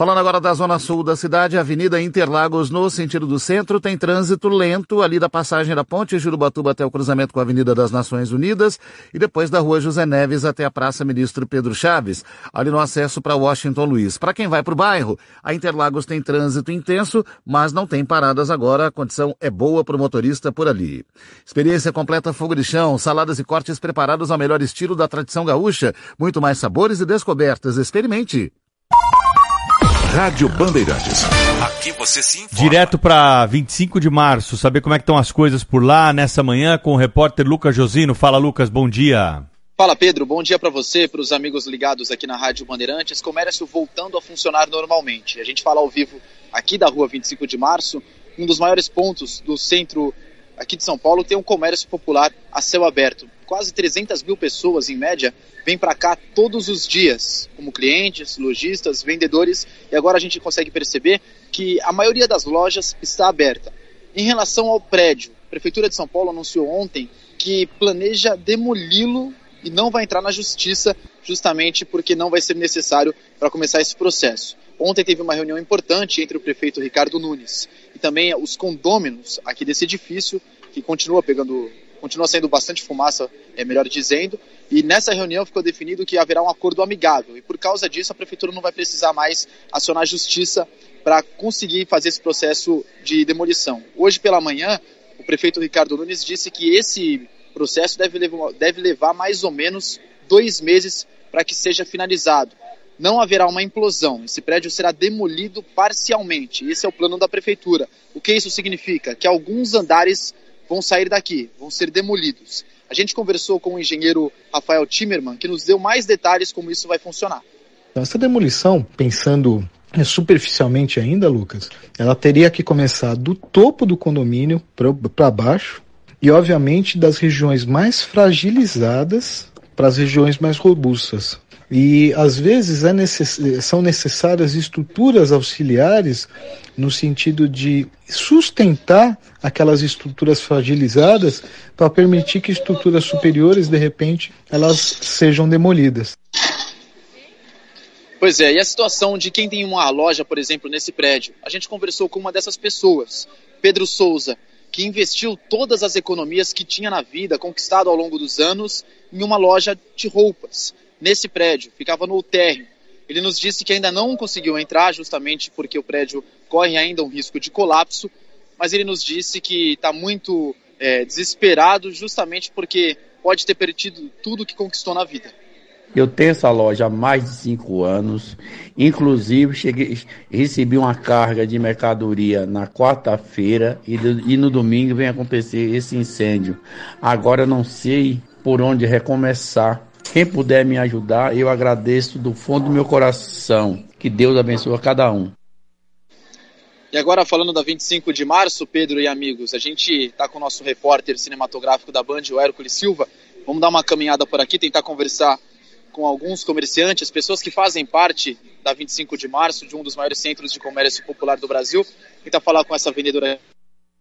Falando 0.00 0.16
agora 0.16 0.40
da 0.40 0.54
zona 0.54 0.78
sul 0.78 1.04
da 1.04 1.14
cidade, 1.14 1.58
Avenida 1.58 2.00
Interlagos, 2.00 2.70
no 2.70 2.88
sentido 2.88 3.26
do 3.26 3.38
centro, 3.38 3.78
tem 3.78 3.98
trânsito 3.98 4.48
lento 4.48 5.02
ali 5.02 5.18
da 5.18 5.28
passagem 5.28 5.74
da 5.74 5.84
Ponte 5.84 6.18
Jurubatuba 6.18 6.70
até 6.70 6.86
o 6.86 6.90
cruzamento 6.90 7.34
com 7.34 7.38
a 7.38 7.42
Avenida 7.42 7.74
das 7.74 7.90
Nações 7.90 8.32
Unidas 8.32 8.80
e 9.12 9.18
depois 9.18 9.50
da 9.50 9.58
Rua 9.58 9.78
José 9.78 10.06
Neves 10.06 10.46
até 10.46 10.64
a 10.64 10.70
Praça 10.70 11.04
Ministro 11.04 11.46
Pedro 11.46 11.74
Chaves, 11.74 12.24
ali 12.50 12.70
no 12.70 12.78
acesso 12.78 13.20
para 13.20 13.36
Washington 13.36 13.84
Luiz. 13.84 14.16
Para 14.16 14.32
quem 14.32 14.48
vai 14.48 14.62
para 14.62 14.72
o 14.72 14.74
bairro, 14.74 15.18
a 15.42 15.52
Interlagos 15.52 16.06
tem 16.06 16.22
trânsito 16.22 16.72
intenso, 16.72 17.22
mas 17.44 17.70
não 17.70 17.86
tem 17.86 18.02
paradas 18.02 18.50
agora, 18.50 18.86
a 18.86 18.90
condição 18.90 19.36
é 19.38 19.50
boa 19.50 19.84
para 19.84 19.96
o 19.96 19.98
motorista 19.98 20.50
por 20.50 20.66
ali. 20.66 21.04
Experiência 21.44 21.92
completa 21.92 22.32
fogo 22.32 22.54
de 22.54 22.64
chão, 22.64 22.96
saladas 22.96 23.38
e 23.38 23.44
cortes 23.44 23.78
preparados 23.78 24.30
ao 24.30 24.38
melhor 24.38 24.62
estilo 24.62 24.96
da 24.96 25.06
tradição 25.06 25.44
gaúcha, 25.44 25.92
muito 26.18 26.40
mais 26.40 26.56
sabores 26.56 27.00
e 27.00 27.04
descobertas. 27.04 27.76
Experimente! 27.76 28.50
Rádio 30.12 30.48
Bandeirantes. 30.48 31.22
Aqui 31.62 31.92
você 31.92 32.20
se 32.20 32.40
informa. 32.40 32.58
Direto 32.58 32.98
para 32.98 33.46
25 33.46 34.00
de 34.00 34.10
março, 34.10 34.56
saber 34.56 34.80
como 34.80 34.92
é 34.92 34.98
que 34.98 35.04
estão 35.04 35.16
as 35.16 35.30
coisas 35.30 35.62
por 35.62 35.84
lá 35.84 36.12
nessa 36.12 36.42
manhã 36.42 36.76
com 36.76 36.92
o 36.92 36.96
repórter 36.96 37.46
Lucas 37.46 37.76
Josino. 37.76 38.12
Fala, 38.12 38.36
Lucas, 38.36 38.68
bom 38.68 38.88
dia. 38.88 39.44
Fala, 39.78 39.94
Pedro. 39.94 40.26
Bom 40.26 40.42
dia 40.42 40.58
para 40.58 40.68
você, 40.68 41.06
para 41.06 41.20
os 41.20 41.30
amigos 41.30 41.68
ligados 41.68 42.10
aqui 42.10 42.26
na 42.26 42.36
Rádio 42.36 42.66
Bandeirantes. 42.66 43.22
Comércio 43.22 43.64
voltando 43.66 44.18
a 44.18 44.20
funcionar 44.20 44.68
normalmente. 44.68 45.40
A 45.40 45.44
gente 45.44 45.62
fala 45.62 45.80
ao 45.80 45.88
vivo 45.88 46.20
aqui 46.52 46.76
da 46.76 46.88
rua 46.88 47.06
25 47.06 47.46
de 47.46 47.56
março, 47.56 48.02
um 48.36 48.46
dos 48.46 48.58
maiores 48.58 48.88
pontos 48.88 49.38
do 49.38 49.56
centro 49.56 50.12
aqui 50.58 50.76
de 50.76 50.82
São 50.82 50.98
Paulo, 50.98 51.22
tem 51.22 51.38
um 51.38 51.42
comércio 51.42 51.88
popular 51.88 52.32
a 52.50 52.60
céu 52.60 52.84
aberto. 52.84 53.28
Quase 53.50 53.74
300 53.74 54.22
mil 54.22 54.36
pessoas, 54.36 54.88
em 54.90 54.96
média, 54.96 55.34
vêm 55.66 55.76
para 55.76 55.92
cá 55.92 56.16
todos 56.36 56.68
os 56.68 56.86
dias, 56.86 57.50
como 57.56 57.72
clientes, 57.72 58.38
lojistas, 58.38 59.02
vendedores, 59.02 59.66
e 59.90 59.96
agora 59.96 60.16
a 60.16 60.20
gente 60.20 60.38
consegue 60.38 60.70
perceber 60.70 61.20
que 61.50 61.80
a 61.80 61.90
maioria 61.90 62.28
das 62.28 62.44
lojas 62.44 62.96
está 63.02 63.26
aberta. 63.26 63.72
Em 64.14 64.22
relação 64.22 64.68
ao 64.68 64.80
prédio, 64.80 65.32
a 65.48 65.50
Prefeitura 65.50 65.88
de 65.88 65.96
São 65.96 66.06
Paulo 66.06 66.30
anunciou 66.30 66.70
ontem 66.70 67.10
que 67.36 67.66
planeja 67.66 68.36
demoli-lo 68.36 69.34
e 69.64 69.68
não 69.68 69.90
vai 69.90 70.04
entrar 70.04 70.22
na 70.22 70.30
justiça, 70.30 70.96
justamente 71.24 71.84
porque 71.84 72.14
não 72.14 72.30
vai 72.30 72.40
ser 72.40 72.54
necessário 72.54 73.12
para 73.36 73.50
começar 73.50 73.80
esse 73.80 73.96
processo. 73.96 74.56
Ontem 74.78 75.04
teve 75.04 75.22
uma 75.22 75.34
reunião 75.34 75.58
importante 75.58 76.22
entre 76.22 76.36
o 76.36 76.40
prefeito 76.40 76.80
Ricardo 76.80 77.18
Nunes 77.18 77.68
e 77.96 77.98
também 77.98 78.32
os 78.32 78.56
condôminos 78.56 79.40
aqui 79.44 79.64
desse 79.64 79.82
edifício, 79.82 80.40
que 80.72 80.80
continua 80.80 81.20
pegando, 81.20 81.68
continua 82.00 82.26
sendo 82.26 82.48
bastante 82.48 82.82
fumaça, 82.82 83.30
é 83.56 83.64
melhor 83.64 83.88
dizendo, 83.88 84.38
e 84.70 84.82
nessa 84.82 85.12
reunião 85.12 85.44
ficou 85.44 85.62
definido 85.62 86.06
que 86.06 86.18
haverá 86.18 86.42
um 86.42 86.48
acordo 86.48 86.82
amigável, 86.82 87.36
e 87.36 87.42
por 87.42 87.58
causa 87.58 87.88
disso 87.88 88.12
a 88.12 88.14
prefeitura 88.14 88.52
não 88.52 88.62
vai 88.62 88.72
precisar 88.72 89.12
mais 89.12 89.46
acionar 89.70 90.02
a 90.02 90.06
justiça 90.06 90.66
para 91.04 91.22
conseguir 91.22 91.86
fazer 91.86 92.08
esse 92.08 92.20
processo 92.20 92.84
de 93.04 93.24
demolição. 93.24 93.82
Hoje 93.96 94.18
pela 94.18 94.40
manhã, 94.40 94.80
o 95.18 95.24
prefeito 95.24 95.60
Ricardo 95.60 95.96
Nunes 95.96 96.24
disse 96.24 96.50
que 96.50 96.74
esse 96.76 97.28
processo 97.52 97.98
deve 97.98 98.18
levar, 98.18 98.52
deve 98.52 98.80
levar 98.80 99.12
mais 99.12 99.44
ou 99.44 99.50
menos 99.50 100.00
dois 100.28 100.60
meses 100.60 101.06
para 101.30 101.44
que 101.44 101.54
seja 101.54 101.84
finalizado 101.84 102.56
não 103.00 103.18
haverá 103.18 103.48
uma 103.48 103.62
implosão. 103.62 104.22
Esse 104.26 104.42
prédio 104.42 104.70
será 104.70 104.92
demolido 104.92 105.62
parcialmente. 105.62 106.66
Esse 106.66 106.84
é 106.84 106.88
o 106.88 106.92
plano 106.92 107.16
da 107.16 107.26
prefeitura. 107.26 107.88
O 108.14 108.20
que 108.20 108.34
isso 108.34 108.50
significa? 108.50 109.14
Que 109.14 109.26
alguns 109.26 109.72
andares 109.72 110.34
vão 110.70 110.80
sair 110.80 111.08
daqui, 111.08 111.50
vão 111.58 111.68
ser 111.68 111.90
demolidos. 111.90 112.64
A 112.88 112.94
gente 112.94 113.12
conversou 113.12 113.58
com 113.58 113.74
o 113.74 113.78
engenheiro 113.78 114.32
Rafael 114.54 114.86
Timmerman, 114.86 115.36
que 115.36 115.48
nos 115.48 115.64
deu 115.64 115.80
mais 115.80 116.06
detalhes 116.06 116.52
como 116.52 116.70
isso 116.70 116.86
vai 116.86 116.98
funcionar. 116.98 117.42
Então, 117.90 118.04
essa 118.04 118.16
demolição, 118.16 118.86
pensando 118.96 119.68
superficialmente 120.04 121.00
ainda, 121.00 121.28
Lucas, 121.28 121.68
ela 121.98 122.14
teria 122.14 122.48
que 122.48 122.62
começar 122.62 123.16
do 123.16 123.34
topo 123.34 123.84
do 123.84 123.96
condomínio 123.96 124.62
para 124.76 125.30
baixo 125.30 125.82
e, 126.22 126.30
obviamente, 126.30 126.96
das 126.96 127.18
regiões 127.18 127.64
mais 127.64 128.00
fragilizadas 128.00 129.48
para 129.74 129.88
as 129.88 129.96
regiões 129.96 130.38
mais 130.38 130.56
robustas. 130.56 131.36
E 131.70 132.12
às 132.14 132.36
vezes 132.36 132.82
é 132.82 132.92
necess... 132.92 133.38
são 133.62 133.80
necessárias 133.80 134.54
estruturas 134.54 135.30
auxiliares 135.30 136.26
no 136.76 136.90
sentido 136.90 137.48
de 137.48 137.86
sustentar 138.08 139.16
aquelas 139.40 139.80
estruturas 139.80 140.40
fragilizadas 140.40 141.42
para 141.76 141.88
permitir 141.88 142.40
que 142.40 142.50
estruturas 142.50 143.04
superiores, 143.04 143.68
de 143.68 143.78
repente, 143.78 144.32
elas 144.50 144.80
sejam 144.80 145.48
demolidas. 145.48 146.16
Pois 148.18 148.40
é, 148.40 148.52
e 148.52 148.58
a 148.58 148.64
situação 148.64 149.16
de 149.16 149.30
quem 149.30 149.48
tem 149.48 149.64
uma 149.64 149.88
loja, 149.90 150.24
por 150.24 150.38
exemplo, 150.38 150.68
nesse 150.68 150.90
prédio? 150.90 151.32
A 151.42 151.48
gente 151.48 151.68
conversou 151.68 152.08
com 152.08 152.18
uma 152.18 152.32
dessas 152.32 152.56
pessoas, 152.56 153.28
Pedro 153.62 153.86
Souza, 153.86 154.36
que 154.72 154.84
investiu 154.84 155.38
todas 155.48 155.82
as 155.82 155.96
economias 155.96 156.52
que 156.52 156.64
tinha 156.64 156.90
na 156.90 157.00
vida, 157.00 157.38
conquistado 157.38 157.88
ao 157.88 157.96
longo 157.96 158.18
dos 158.18 158.38
anos, 158.38 158.84
em 159.12 159.22
uma 159.22 159.36
loja 159.36 159.78
de 159.96 160.08
roupas 160.08 160.74
nesse 161.00 161.28
prédio, 161.28 161.72
ficava 161.76 162.06
no 162.06 162.22
térreo. 162.22 162.66
Ele 163.08 163.20
nos 163.20 163.38
disse 163.38 163.64
que 163.64 163.72
ainda 163.72 163.90
não 163.90 164.16
conseguiu 164.16 164.58
entrar, 164.58 164.94
justamente 164.94 165.50
porque 165.50 165.78
o 165.78 165.82
prédio 165.82 166.22
corre 166.48 166.76
ainda 166.76 167.02
um 167.02 167.08
risco 167.08 167.40
de 167.40 167.50
colapso, 167.50 168.10
mas 168.58 168.72
ele 168.72 168.84
nos 168.84 169.02
disse 169.02 169.40
que 169.40 169.72
está 169.72 169.92
muito 169.92 170.54
é, 170.78 171.04
desesperado, 171.04 171.90
justamente 171.92 172.52
porque 172.52 172.96
pode 173.22 173.44
ter 173.44 173.54
perdido 173.54 174.10
tudo 174.22 174.46
que 174.46 174.54
conquistou 174.54 174.94
na 174.94 175.04
vida. 175.04 175.32
Eu 175.94 176.06
tenho 176.06 176.30
essa 176.30 176.50
loja 176.50 176.86
há 176.86 176.90
mais 176.90 177.24
de 177.24 177.30
cinco 177.30 177.82
anos. 177.82 178.36
Inclusive, 178.78 179.54
cheguei, 179.54 179.98
recebi 180.30 180.78
uma 180.78 180.94
carga 180.94 181.44
de 181.44 181.58
mercadoria 181.58 182.46
na 182.46 182.68
quarta-feira 182.68 183.80
e, 183.86 183.94
e, 183.94 184.36
no 184.36 184.50
domingo 184.50 184.94
vem 184.94 185.08
acontecer 185.08 185.74
esse 185.74 185.96
incêndio. 185.96 186.56
Agora 187.02 187.42
eu 187.42 187.46
não 187.46 187.64
sei 187.64 188.20
por 188.44 188.62
onde 188.62 188.86
recomeçar. 188.86 189.89
Quem 190.12 190.26
puder 190.26 190.64
me 190.64 190.78
ajudar, 190.78 191.36
eu 191.36 191.48
agradeço 191.48 192.18
do 192.18 192.34
fundo 192.34 192.66
do 192.66 192.70
meu 192.70 192.84
coração. 192.84 193.84
Que 193.98 194.10
Deus 194.10 194.36
abençoe 194.36 194.74
a 194.74 194.78
cada 194.78 195.10
um. 195.12 195.32
E 196.92 196.98
agora 196.98 197.24
falando 197.24 197.52
da 197.52 197.62
25 197.62 198.12
de 198.12 198.24
março, 198.24 198.66
Pedro 198.66 199.00
e 199.00 199.06
amigos, 199.06 199.54
a 199.54 199.58
gente 199.58 199.92
está 200.06 200.28
com 200.28 200.38
o 200.38 200.40
nosso 200.40 200.64
repórter 200.64 201.16
cinematográfico 201.16 201.92
da 201.92 202.02
Band, 202.02 202.22
o 202.32 202.40
Hércules 202.40 202.72
Silva. 202.72 203.08
Vamos 203.46 203.60
dar 203.60 203.68
uma 203.68 203.84
caminhada 203.84 204.26
por 204.26 204.40
aqui, 204.40 204.58
tentar 204.58 204.82
conversar 204.82 205.38
com 205.92 206.04
alguns 206.04 206.42
comerciantes, 206.42 207.08
pessoas 207.08 207.40
que 207.40 207.50
fazem 207.50 207.86
parte 207.86 208.36
da 208.62 208.72
25 208.72 209.16
de 209.16 209.28
março, 209.28 209.66
de 209.66 209.76
um 209.76 209.84
dos 209.84 209.94
maiores 209.94 210.18
centros 210.18 210.52
de 210.52 210.58
comércio 210.58 211.04
popular 211.04 211.38
do 211.38 211.46
Brasil. 211.46 211.86
Tentar 212.24 212.40
falar 212.40 212.64
com 212.64 212.74
essa 212.74 212.90
vendedora 212.90 213.40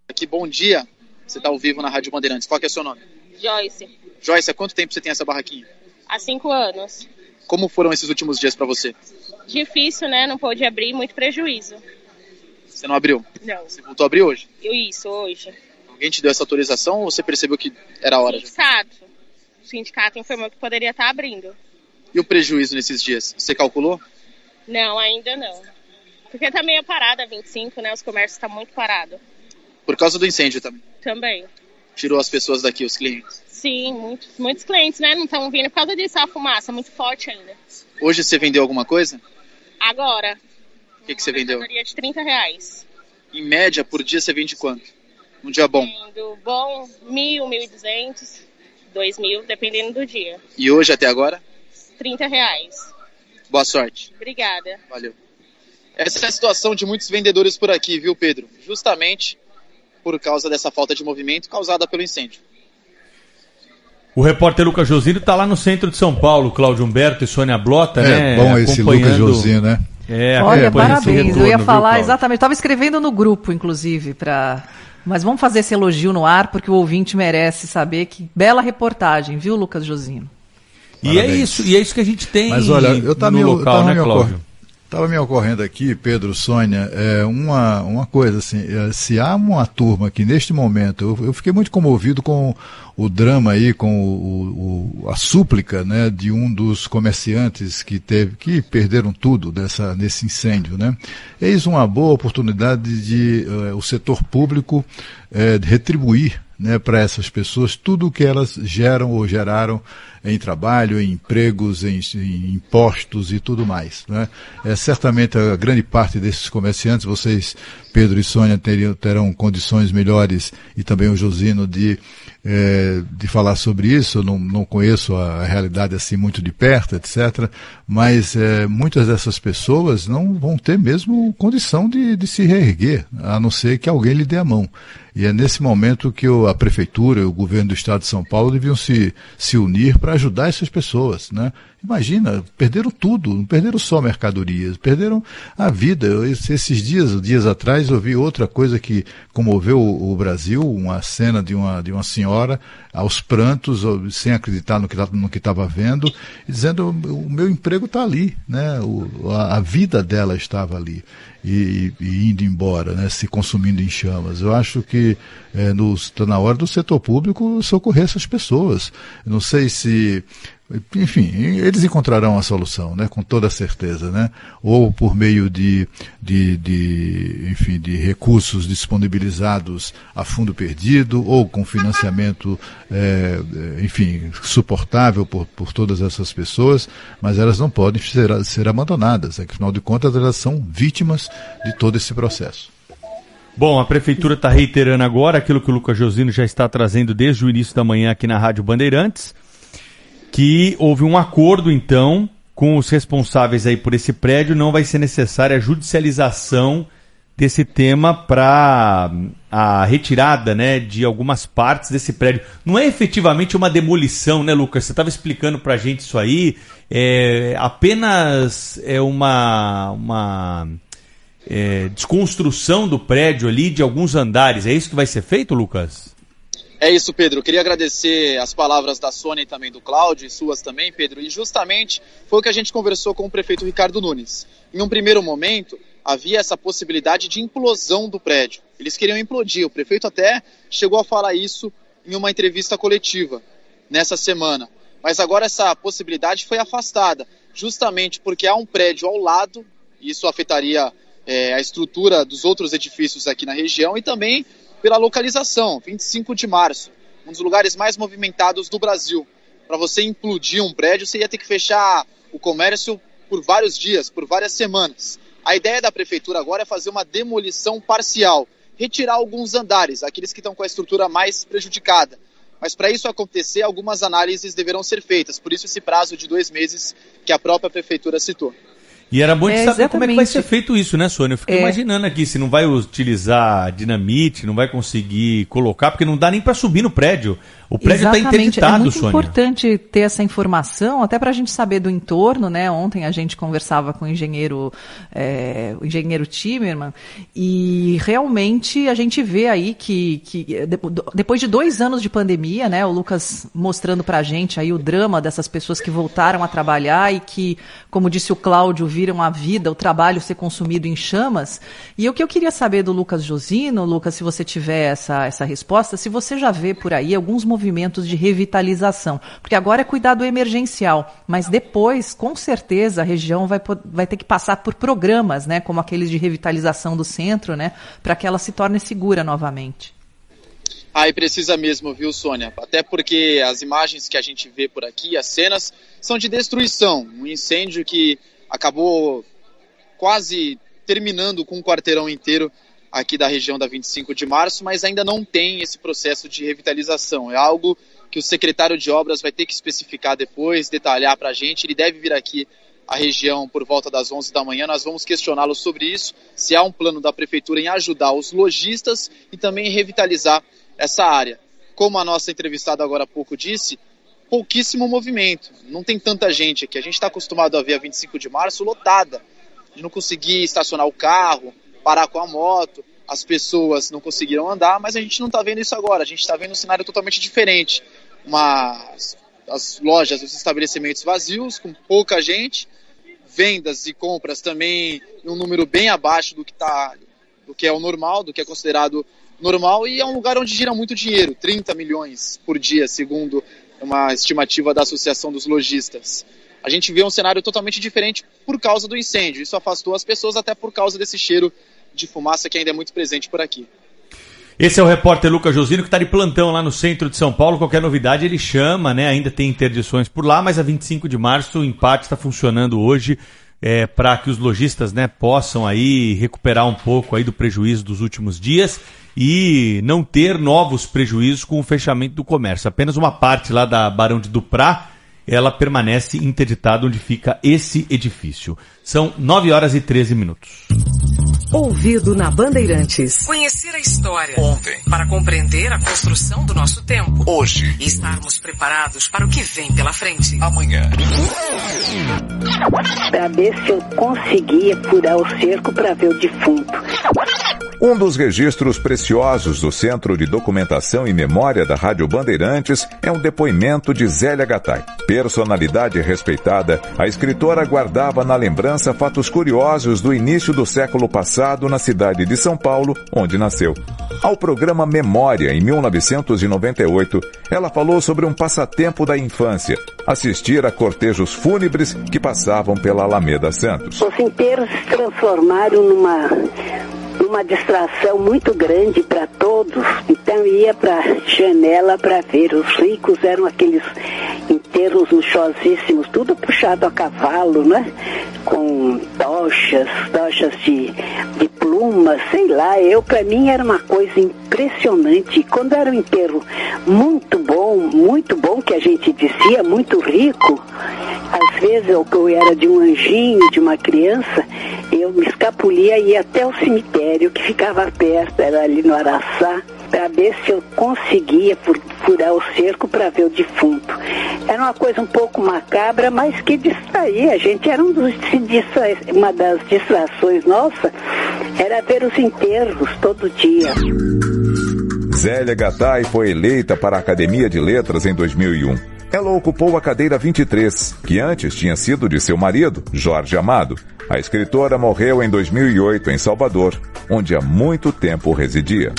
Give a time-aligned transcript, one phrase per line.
[0.08, 0.26] aqui.
[0.26, 0.88] Bom dia,
[1.28, 2.48] você está ao vivo na Rádio Bandeirantes.
[2.48, 3.02] Qual é o seu nome?
[3.40, 3.88] Joyce.
[4.20, 5.68] Joyce, há quanto tempo você tem essa barraquinha?
[6.10, 7.08] Há cinco anos.
[7.46, 8.96] Como foram esses últimos dias para você?
[9.48, 10.26] Difícil, né?
[10.26, 11.76] Não pôde abrir, muito prejuízo.
[12.68, 13.24] Você não abriu?
[13.44, 13.64] Não.
[13.64, 14.50] Você voltou a abrir hoje?
[14.64, 15.54] Eu isso, hoje.
[15.88, 17.72] Alguém te deu essa autorização ou você percebeu que
[18.02, 18.38] era a hora?
[18.38, 18.98] O sindicato.
[19.64, 21.56] O sindicato informou que poderia estar abrindo.
[22.14, 23.36] E o prejuízo nesses dias?
[23.38, 24.02] Você calculou?
[24.68, 25.62] Não, ainda não.
[26.32, 27.94] Porque tá meio parada a 25, né?
[27.94, 29.20] Os comércios estão tá muito parados.
[29.86, 30.82] Por causa do incêndio também?
[31.02, 31.46] Também.
[31.96, 33.44] Tirou as pessoas daqui, os clientes?
[33.60, 35.16] Sim, muitos, muitos clientes, né?
[35.16, 37.58] Não estão vindo por causa disso, a fumaça muito forte ainda.
[38.02, 39.20] Hoje você vendeu alguma coisa?
[39.78, 40.40] Agora.
[41.06, 41.60] que, que você vendeu?
[41.60, 42.88] De 30 reais.
[43.34, 44.94] Em média, por dia você vende quanto?
[45.44, 45.86] Um dia bom.
[46.16, 48.42] Do bom, mil, mil e duzentos,
[48.94, 50.40] dois mil, dependendo do dia.
[50.58, 51.44] E hoje até agora?
[51.98, 52.94] 30 reais.
[53.50, 54.14] Boa sorte.
[54.16, 54.80] Obrigada.
[54.90, 55.14] Valeu.
[55.98, 58.50] Essa é a situação de muitos vendedores por aqui, viu, Pedro?
[58.66, 59.38] Justamente
[60.02, 62.42] por causa dessa falta de movimento causada pelo incêndio.
[64.16, 67.58] O repórter Lucas Josino está lá no centro de São Paulo, Cláudio Humberto e Sônia
[67.58, 68.36] Blota, É né?
[68.36, 69.80] bom esse Lucas Josino, né?
[70.10, 71.06] É, Olha, parabéns.
[71.28, 72.02] retorno, eu ia viu, falar Cláudio?
[72.02, 72.38] exatamente.
[72.38, 74.64] Estava escrevendo no grupo, inclusive, para.
[75.06, 79.38] Mas vamos fazer esse elogio no ar, porque o ouvinte merece saber que bela reportagem,
[79.38, 80.28] viu, Lucas Josino?
[81.02, 83.38] E é isso, e é isso que a gente tem Mas olha, eu tava no
[83.38, 84.42] me, local, tava né, me Cláudio?
[84.90, 89.36] Ocor- tava me ocorrendo aqui, Pedro, Sônia, é, uma, uma coisa assim, é, se há
[89.36, 92.56] uma turma que neste momento, eu, eu fiquei muito comovido com
[92.98, 98.36] o drama aí, com o, o- a súplica né, de um dos comerciantes que teve,
[98.36, 100.78] que perderam tudo dessa, nesse incêndio.
[100.78, 100.96] Né?
[101.42, 104.84] Eis uma boa oportunidade de eh, o setor público
[105.32, 109.82] eh, retribuir né, para essas pessoas tudo o que elas geram ou geraram
[110.24, 114.04] em trabalho, em empregos, em, em impostos e tudo mais.
[114.10, 114.28] Né?
[114.66, 117.56] É, certamente a grande parte desses comerciantes, vocês,
[117.94, 121.98] Pedro e Sônia, teriam, terão condições melhores e também o Josino de,
[122.44, 124.20] eh, de falar sobre isso.
[124.20, 127.50] Eu não, não conheço a, realidade assim muito de perto, etc.
[127.88, 133.40] Mas eh, muitas dessas pessoas não vão ter mesmo condição de, de se reerguer, a
[133.40, 134.70] não ser que alguém lhe dê a mão.
[135.16, 138.52] E é nesse momento que a prefeitura e o governo do estado de São Paulo
[138.52, 141.52] deviam se, se unir para ajudar essas pessoas, né?
[141.82, 145.24] Imagina, perderam tudo, não perderam só mercadorias, perderam
[145.58, 146.08] a vida.
[146.28, 151.56] Esses dias, dias atrás, eu vi outra coisa que comoveu o, Brasil, uma cena de
[151.56, 152.60] uma, de uma senhora
[152.94, 153.84] aos prantos,
[154.14, 156.12] sem acreditar no que tá- estava vendo,
[156.48, 158.80] dizendo o meu emprego está ali, né?
[158.82, 161.04] O, a, a vida dela estava ali
[161.44, 163.08] e, e indo embora, né?
[163.10, 164.42] Se consumindo em chamas.
[164.42, 165.18] Eu acho que
[165.96, 168.92] está na hora do setor público socorrer essas pessoas.
[169.26, 170.24] Eu não sei se
[170.96, 174.30] enfim, eles encontrarão a solução, né, com toda certeza, né,
[174.62, 175.88] ou por meio de,
[176.22, 182.60] de, de, enfim, de recursos disponibilizados a fundo perdido, ou com financiamento,
[182.92, 186.88] eh, eh, enfim, suportável por, por todas essas pessoas,
[187.20, 191.30] mas elas não podem ser, ser abandonadas, afinal de contas elas são vítimas
[191.66, 192.70] de todo esse processo.
[193.58, 197.44] Bom, a prefeitura está reiterando agora aquilo que o Lucas Josino já está trazendo desde
[197.44, 199.34] o início da manhã aqui na Rádio Bandeirantes,
[200.32, 205.00] que houve um acordo então com os responsáveis aí por esse prédio, não vai ser
[205.00, 206.86] necessária a judicialização
[207.38, 209.10] desse tema para
[209.50, 212.42] a retirada, né, de algumas partes desse prédio.
[212.66, 214.84] Não é efetivamente uma demolição, né, Lucas?
[214.84, 216.58] Você estava explicando para a gente isso aí.
[216.92, 220.68] É apenas é uma uma
[221.50, 224.66] é, desconstrução do prédio ali de alguns andares.
[224.66, 226.14] É isso que vai ser feito, Lucas?
[226.82, 227.44] É isso, Pedro.
[227.44, 231.20] Queria agradecer as palavras da Sônia e também do Cláudio, e suas também, Pedro.
[231.20, 234.48] E justamente foi o que a gente conversou com o prefeito Ricardo Nunes.
[234.74, 238.62] Em um primeiro momento, havia essa possibilidade de implosão do prédio.
[238.80, 239.66] Eles queriam implodir.
[239.66, 241.70] O prefeito até chegou a falar isso
[242.08, 243.44] em uma entrevista coletiva
[243.90, 244.70] nessa semana.
[245.04, 249.66] Mas agora essa possibilidade foi afastada, justamente porque há um prédio ao lado,
[250.00, 250.94] e isso afetaria
[251.26, 254.46] é, a estrutura dos outros edifícios aqui na região e também
[254.82, 256.92] pela localização, 25 de março,
[257.26, 259.28] um dos lugares mais movimentados do Brasil.
[259.68, 263.00] Para você implodir um prédio, você ia ter que fechar o comércio
[263.30, 265.20] por vários dias, por várias semanas.
[265.46, 270.40] A ideia da prefeitura agora é fazer uma demolição parcial, retirar alguns andares, aqueles que
[270.40, 272.18] estão com a estrutura mais prejudicada.
[272.60, 276.50] Mas para isso acontecer, algumas análises deverão ser feitas, por isso esse prazo de dois
[276.50, 276.96] meses
[277.26, 278.54] que a própria prefeitura citou.
[279.12, 280.28] E era bom de É, saber como é que vai exatamente.
[280.32, 281.34] ser feito isso, né, Sônia?
[281.34, 281.60] Eu fiquei É.
[281.62, 286.40] imaginando aqui se não vai utilizar dinamite, não vai conseguir colocar, porque não dá nem
[286.42, 287.38] para subir no prédio.
[287.70, 288.36] O prédio está Exatamente.
[288.48, 289.10] interditado, é muito Sônia.
[289.10, 292.70] importante ter essa informação, até para a gente saber do entorno, né?
[292.72, 294.74] Ontem a gente conversava com o engenheiro,
[295.14, 296.92] é, o engenheiro Timerman,
[297.36, 300.80] e realmente a gente vê aí que, que é, de-
[301.14, 302.84] depois de dois anos de pandemia, né?
[302.86, 307.14] O Lucas mostrando para a gente aí o drama dessas pessoas que voltaram a trabalhar
[307.14, 307.58] e que,
[307.92, 311.62] como disse o Cláudio, viram a vida, o trabalho ser consumido em chamas.
[311.98, 315.46] E o que eu queria saber do Lucas Josino, Lucas, se você tiver essa, essa
[315.46, 319.22] resposta, se você já vê por aí alguns movimentos de revitalização.
[319.42, 324.26] Porque agora é cuidado emergencial, mas depois, com certeza, a região vai, vai ter que
[324.26, 327.72] passar por programas, né, como aqueles de revitalização do centro, né,
[328.04, 329.94] para que ela se torne segura novamente.
[330.94, 332.52] E precisa mesmo, viu, Sônia?
[332.58, 335.72] Até porque as imagens que a gente vê por aqui, as cenas,
[336.02, 337.08] são de destruição.
[337.18, 338.20] Um incêndio que
[338.50, 339.24] acabou
[339.98, 342.52] quase terminando com um quarteirão inteiro
[342.92, 347.32] aqui da região da 25 de março, mas ainda não tem esse processo de revitalização.
[347.32, 347.78] É algo
[348.10, 351.66] que o secretário de obras vai ter que especificar depois, detalhar para a gente.
[351.66, 352.48] Ele deve vir aqui
[352.88, 354.66] à região por volta das 11 da manhã.
[354.66, 359.12] Nós vamos questioná-lo sobre isso, se há um plano da prefeitura em ajudar os lojistas
[359.32, 360.44] e também revitalizar
[360.78, 361.40] essa área.
[361.76, 363.78] Como a nossa entrevistada agora há pouco disse,
[364.30, 365.52] pouquíssimo movimento.
[365.64, 366.78] Não tem tanta gente aqui.
[366.78, 369.22] A gente está acostumado a ver a 25 de março lotada.
[369.76, 371.54] De não conseguir estacionar o carro,
[371.84, 375.60] parar com a moto, as pessoas não conseguiram andar, mas a gente não está vendo
[375.60, 376.04] isso agora.
[376.04, 377.84] A gente está vendo um cenário totalmente diferente.
[378.26, 378.94] Uma,
[379.50, 382.68] as lojas, os estabelecimentos vazios, com pouca gente,
[383.28, 386.96] vendas e compras também em um número bem abaixo do que, tá,
[387.48, 389.06] do que é o normal, do que é considerado
[389.40, 393.44] normal, e é um lugar onde gira muito dinheiro, 30 milhões por dia, segundo
[393.82, 396.26] uma estimativa da Associação dos Lojistas.
[396.64, 399.42] A gente vê um cenário totalmente diferente por causa do incêndio.
[399.42, 401.52] Isso afastou as pessoas até por causa desse cheiro
[401.94, 403.66] de fumaça que ainda é muito presente por aqui.
[404.58, 407.32] Esse é o repórter Lucas Josino que está de plantão lá no centro de São
[407.32, 407.58] Paulo.
[407.58, 409.08] Qualquer novidade ele chama, né?
[409.08, 413.18] Ainda tem interdições por lá, mas a 25 de março o empate está funcionando hoje
[413.62, 418.02] é, para que os lojistas né, possam aí recuperar um pouco aí do prejuízo dos
[418.02, 418.82] últimos dias
[419.22, 422.70] e não ter novos prejuízos com o fechamento do comércio.
[422.70, 424.92] Apenas uma parte lá da Barão de Duprá
[425.28, 428.58] ela permanece interditada onde fica esse edifício.
[428.82, 430.66] São 9 horas e 13 minutos.
[431.52, 433.26] Ouvido na Bandeirantes.
[433.26, 434.36] Conhecer a história.
[434.38, 434.78] Ontem.
[434.88, 437.24] Para compreender a construção do nosso tempo.
[437.26, 437.76] Hoje.
[437.80, 440.38] E estarmos preparados para o que vem pela frente.
[440.40, 440.88] Amanhã.
[443.10, 446.72] Para ver se eu conseguia furar o cerco para ver o defunto.
[447.82, 453.18] Um dos registros preciosos do Centro de Documentação e Memória da Rádio Bandeirantes é um
[453.18, 454.84] depoimento de Zélia Gattai.
[455.08, 461.39] Personalidade respeitada, a escritora guardava na lembrança fatos curiosos do início do século passado
[461.70, 463.74] na cidade de São Paulo, onde nasceu.
[464.22, 471.34] Ao programa Memória, em 1998, ela falou sobre um passatempo da infância, assistir a cortejos
[471.34, 474.02] fúnebres que passavam pela Alameda Santos.
[474.02, 476.28] Os inteiros se transformaram numa
[477.26, 479.84] uma distração muito grande para todos.
[480.10, 482.54] Então ia para janela para ver.
[482.54, 483.84] Os ricos eram aqueles
[484.50, 487.92] inteiros luxuosíssimos, tudo puxado a cavalo, né?
[488.46, 490.92] Com tochas, tochas de,
[491.38, 492.80] de plumas, sei lá.
[492.82, 495.44] Eu para mim era uma coisa impressionante.
[495.44, 496.44] Quando era um enterro
[496.86, 500.62] muito bom, muito bom que a gente dizia, muito rico.
[501.32, 504.44] Às vezes eu, eu era de um anjinho, de uma criança,
[504.92, 509.62] eu me escapulia e ia até o cemitério que ficava perto, era ali no Araçá,
[509.90, 511.58] para ver se eu conseguia
[512.06, 513.88] furar o cerco para ver o defunto.
[514.48, 517.34] Era uma coisa um pouco macabra, mas que distraía.
[517.34, 518.14] A gente era um dos,
[519.14, 520.92] uma das distrações nossa,
[521.58, 523.74] era ver os enterros todo dia.
[525.16, 528.99] Zélia Gattai foi eleita para a Academia de Letras em 2001.
[529.12, 533.76] Ela ocupou a cadeira 23, que antes tinha sido de seu marido, Jorge Amado.
[534.10, 536.80] A escritora morreu em 2008 em Salvador,
[537.10, 538.94] onde há muito tempo residia.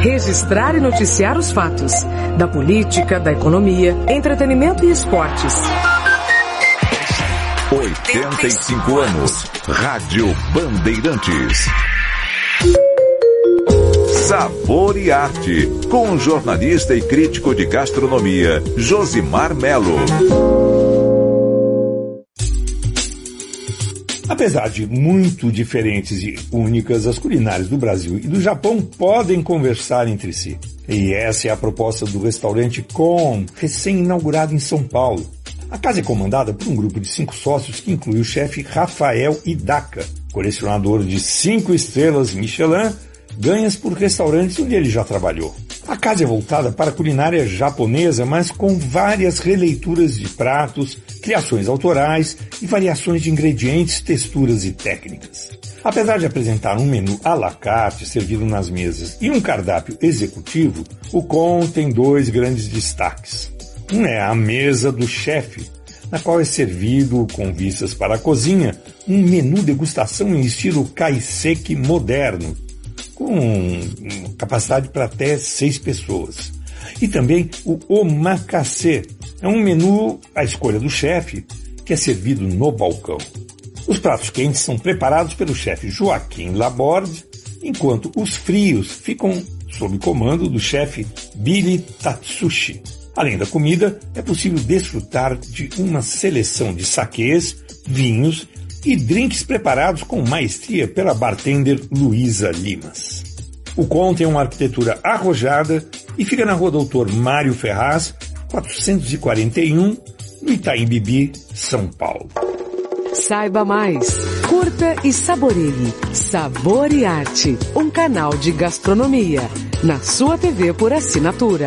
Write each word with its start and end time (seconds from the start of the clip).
Registrar 0.00 0.74
e 0.76 0.80
noticiar 0.80 1.36
os 1.36 1.50
fatos 1.50 1.92
da 2.38 2.48
política, 2.48 3.20
da 3.20 3.32
economia, 3.32 3.96
entretenimento 4.08 4.84
e 4.84 4.90
esportes. 4.90 5.54
85 7.70 8.98
anos. 8.98 9.44
Rádio 9.66 10.26
Bandeirantes. 10.52 11.66
Sabor 14.32 14.96
e 14.96 15.12
Arte, 15.12 15.68
com 15.90 16.12
o 16.12 16.18
jornalista 16.18 16.96
e 16.96 17.02
crítico 17.02 17.54
de 17.54 17.66
gastronomia, 17.66 18.62
Josimar 18.78 19.54
Melo. 19.54 19.96
Apesar 24.26 24.70
de 24.70 24.86
muito 24.86 25.52
diferentes 25.52 26.22
e 26.22 26.34
únicas, 26.50 27.06
as 27.06 27.18
culinárias 27.18 27.68
do 27.68 27.76
Brasil 27.76 28.16
e 28.16 28.26
do 28.26 28.40
Japão 28.40 28.80
podem 28.80 29.42
conversar 29.42 30.08
entre 30.08 30.32
si. 30.32 30.58
E 30.88 31.12
essa 31.12 31.48
é 31.48 31.50
a 31.50 31.56
proposta 31.56 32.06
do 32.06 32.18
restaurante 32.22 32.80
Com, 32.90 33.44
recém-inaugurado 33.56 34.54
em 34.54 34.58
São 34.58 34.82
Paulo. 34.82 35.30
A 35.70 35.76
casa 35.76 36.00
é 36.00 36.02
comandada 36.02 36.54
por 36.54 36.68
um 36.68 36.74
grupo 36.74 36.98
de 36.98 37.06
cinco 37.06 37.36
sócios 37.36 37.80
que 37.80 37.92
inclui 37.92 38.18
o 38.18 38.24
chefe 38.24 38.62
Rafael 38.62 39.38
Idaka, 39.44 40.06
colecionador 40.32 41.04
de 41.04 41.20
cinco 41.20 41.74
estrelas 41.74 42.32
Michelin, 42.32 42.90
ganhas 43.42 43.74
por 43.74 43.92
restaurantes 43.92 44.56
onde 44.60 44.76
ele 44.76 44.88
já 44.88 45.02
trabalhou. 45.02 45.52
A 45.88 45.96
casa 45.96 46.22
é 46.22 46.26
voltada 46.26 46.70
para 46.70 46.90
a 46.90 46.94
culinária 46.94 47.44
japonesa, 47.44 48.24
mas 48.24 48.52
com 48.52 48.78
várias 48.78 49.40
releituras 49.40 50.16
de 50.16 50.28
pratos, 50.28 50.96
criações 51.20 51.66
autorais 51.66 52.36
e 52.62 52.66
variações 52.66 53.20
de 53.20 53.32
ingredientes, 53.32 54.00
texturas 54.00 54.64
e 54.64 54.70
técnicas. 54.70 55.50
Apesar 55.82 56.20
de 56.20 56.26
apresentar 56.26 56.78
um 56.78 56.86
menu 56.86 57.18
à 57.24 57.34
la 57.34 57.50
carte 57.50 58.06
servido 58.06 58.46
nas 58.46 58.70
mesas 58.70 59.18
e 59.20 59.28
um 59.28 59.40
cardápio 59.40 59.98
executivo, 60.00 60.84
o 61.12 61.20
Com 61.24 61.66
tem 61.66 61.90
dois 61.90 62.28
grandes 62.28 62.68
destaques. 62.68 63.50
Um 63.92 64.06
é 64.06 64.20
a 64.22 64.32
mesa 64.36 64.92
do 64.92 65.08
chefe, 65.08 65.66
na 66.12 66.20
qual 66.20 66.40
é 66.40 66.44
servido, 66.44 67.26
com 67.32 67.52
vistas 67.52 67.92
para 67.92 68.14
a 68.14 68.18
cozinha, 68.18 68.76
um 69.08 69.18
menu 69.18 69.62
degustação 69.64 70.32
em 70.32 70.42
estilo 70.42 70.84
kaiseki 70.84 71.74
moderno, 71.74 72.56
com 73.14 73.80
capacidade 74.38 74.88
para 74.88 75.04
até 75.04 75.36
seis 75.38 75.78
pessoas. 75.78 76.52
E 77.00 77.08
também 77.08 77.50
o 77.64 77.78
omakase, 77.88 79.02
é 79.40 79.48
um 79.48 79.60
menu 79.60 80.20
à 80.34 80.44
escolha 80.44 80.78
do 80.78 80.90
chefe, 80.90 81.44
que 81.84 81.92
é 81.92 81.96
servido 81.96 82.42
no 82.42 82.72
balcão. 82.72 83.18
Os 83.86 83.98
pratos 83.98 84.30
quentes 84.30 84.60
são 84.60 84.78
preparados 84.78 85.34
pelo 85.34 85.54
chefe 85.54 85.90
Joaquim 85.90 86.50
Laborde, 86.50 87.24
enquanto 87.62 88.10
os 88.16 88.34
frios 88.34 88.90
ficam 88.90 89.42
sob 89.70 89.98
comando 89.98 90.48
do 90.48 90.58
chefe 90.58 91.06
Billy 91.34 91.78
Tatsushi. 91.78 92.82
Além 93.14 93.36
da 93.36 93.46
comida, 93.46 93.98
é 94.14 94.22
possível 94.22 94.58
desfrutar 94.58 95.36
de 95.36 95.68
uma 95.78 96.00
seleção 96.00 96.72
de 96.74 96.84
saquês, 96.84 97.56
vinhos 97.86 98.48
e 98.84 98.96
drinks 98.96 99.42
preparados 99.42 100.02
com 100.02 100.22
maestria 100.22 100.88
pela 100.88 101.14
bartender 101.14 101.80
Luísa 101.90 102.50
Limas. 102.50 103.22
O 103.76 103.86
Com 103.86 104.14
tem 104.14 104.26
uma 104.26 104.40
arquitetura 104.40 104.98
arrojada 105.02 105.84
e 106.18 106.24
fica 106.24 106.44
na 106.44 106.52
rua 106.52 106.70
Doutor 106.70 107.10
Mário 107.10 107.54
Ferraz, 107.54 108.14
441, 108.50 109.96
no 110.42 110.52
Itaim 110.52 110.86
Bibi, 110.86 111.32
São 111.54 111.88
Paulo. 111.88 112.28
Saiba 113.14 113.64
mais. 113.64 114.16
Curta 114.48 114.96
e 115.04 115.12
saboreie. 115.12 115.92
Sabor 116.12 116.92
e 116.92 117.04
Arte, 117.04 117.58
um 117.74 117.90
canal 117.90 118.36
de 118.36 118.52
gastronomia. 118.52 119.42
Na 119.82 120.00
sua 120.00 120.36
TV 120.38 120.72
por 120.72 120.92
assinatura. 120.92 121.66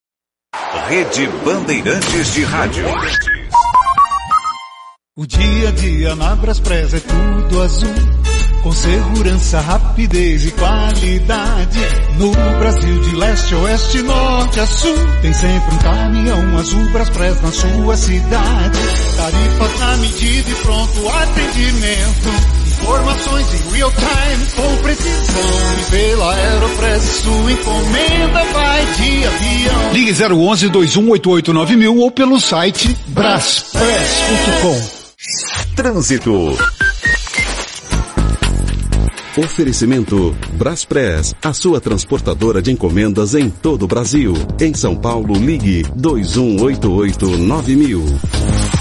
Rede 0.73 1.27
Bandeirantes 1.43 2.33
de 2.33 2.43
Rádio. 2.45 2.85
O 5.17 5.27
dia 5.27 5.67
a 5.67 5.71
dia 5.73 6.15
na 6.15 6.33
Braspress 6.37 6.93
é 6.93 6.99
tudo 7.01 7.61
azul. 7.61 7.93
Com 8.63 8.71
segurança, 8.71 9.59
rapidez 9.59 10.45
e 10.45 10.51
qualidade. 10.51 11.79
No 12.17 12.31
Brasil 12.59 13.01
de 13.01 13.15
leste 13.17 13.53
oeste, 13.53 14.01
norte 14.01 14.61
a 14.61 14.65
sul. 14.65 14.95
Tem 15.21 15.33
sempre 15.33 15.75
um 15.75 15.77
caminhão 15.79 16.57
azul 16.57 16.89
Braspress 16.91 17.41
na 17.41 17.51
sua 17.51 17.97
cidade. 17.97 18.79
Tarifas 19.17 19.79
na 19.79 19.97
medida 19.97 20.49
e 20.49 20.55
pronto 20.55 21.09
atendimento. 21.09 22.60
Informações 22.81 23.47
em 23.53 23.57
real 23.73 23.91
time 23.91 24.45
com 24.55 24.77
precisão. 24.81 25.77
E 25.79 25.83
pela 25.91 26.33
Aeropress 26.33 27.03
sua 27.03 27.51
encomenda 27.51 28.43
vai 28.53 28.85
de 28.85 29.25
avião. 29.25 29.91
Ligue 29.93 30.11
011 30.11 30.69
2188 30.69 31.77
mil 31.77 31.97
ou 31.97 32.09
pelo 32.11 32.39
site 32.39 32.95
braspress.com. 33.07 34.81
Trânsito. 35.75 36.57
Oferecimento 39.37 40.35
Braspress, 40.53 41.33
a 41.41 41.53
sua 41.53 41.79
transportadora 41.79 42.61
de 42.61 42.69
encomendas 42.71 43.33
em 43.33 43.49
todo 43.49 43.83
o 43.83 43.87
Brasil. 43.87 44.33
Em 44.59 44.73
São 44.73 44.93
Paulo, 44.93 45.35
ligue 45.35 45.83
2188-9000. 45.97 48.80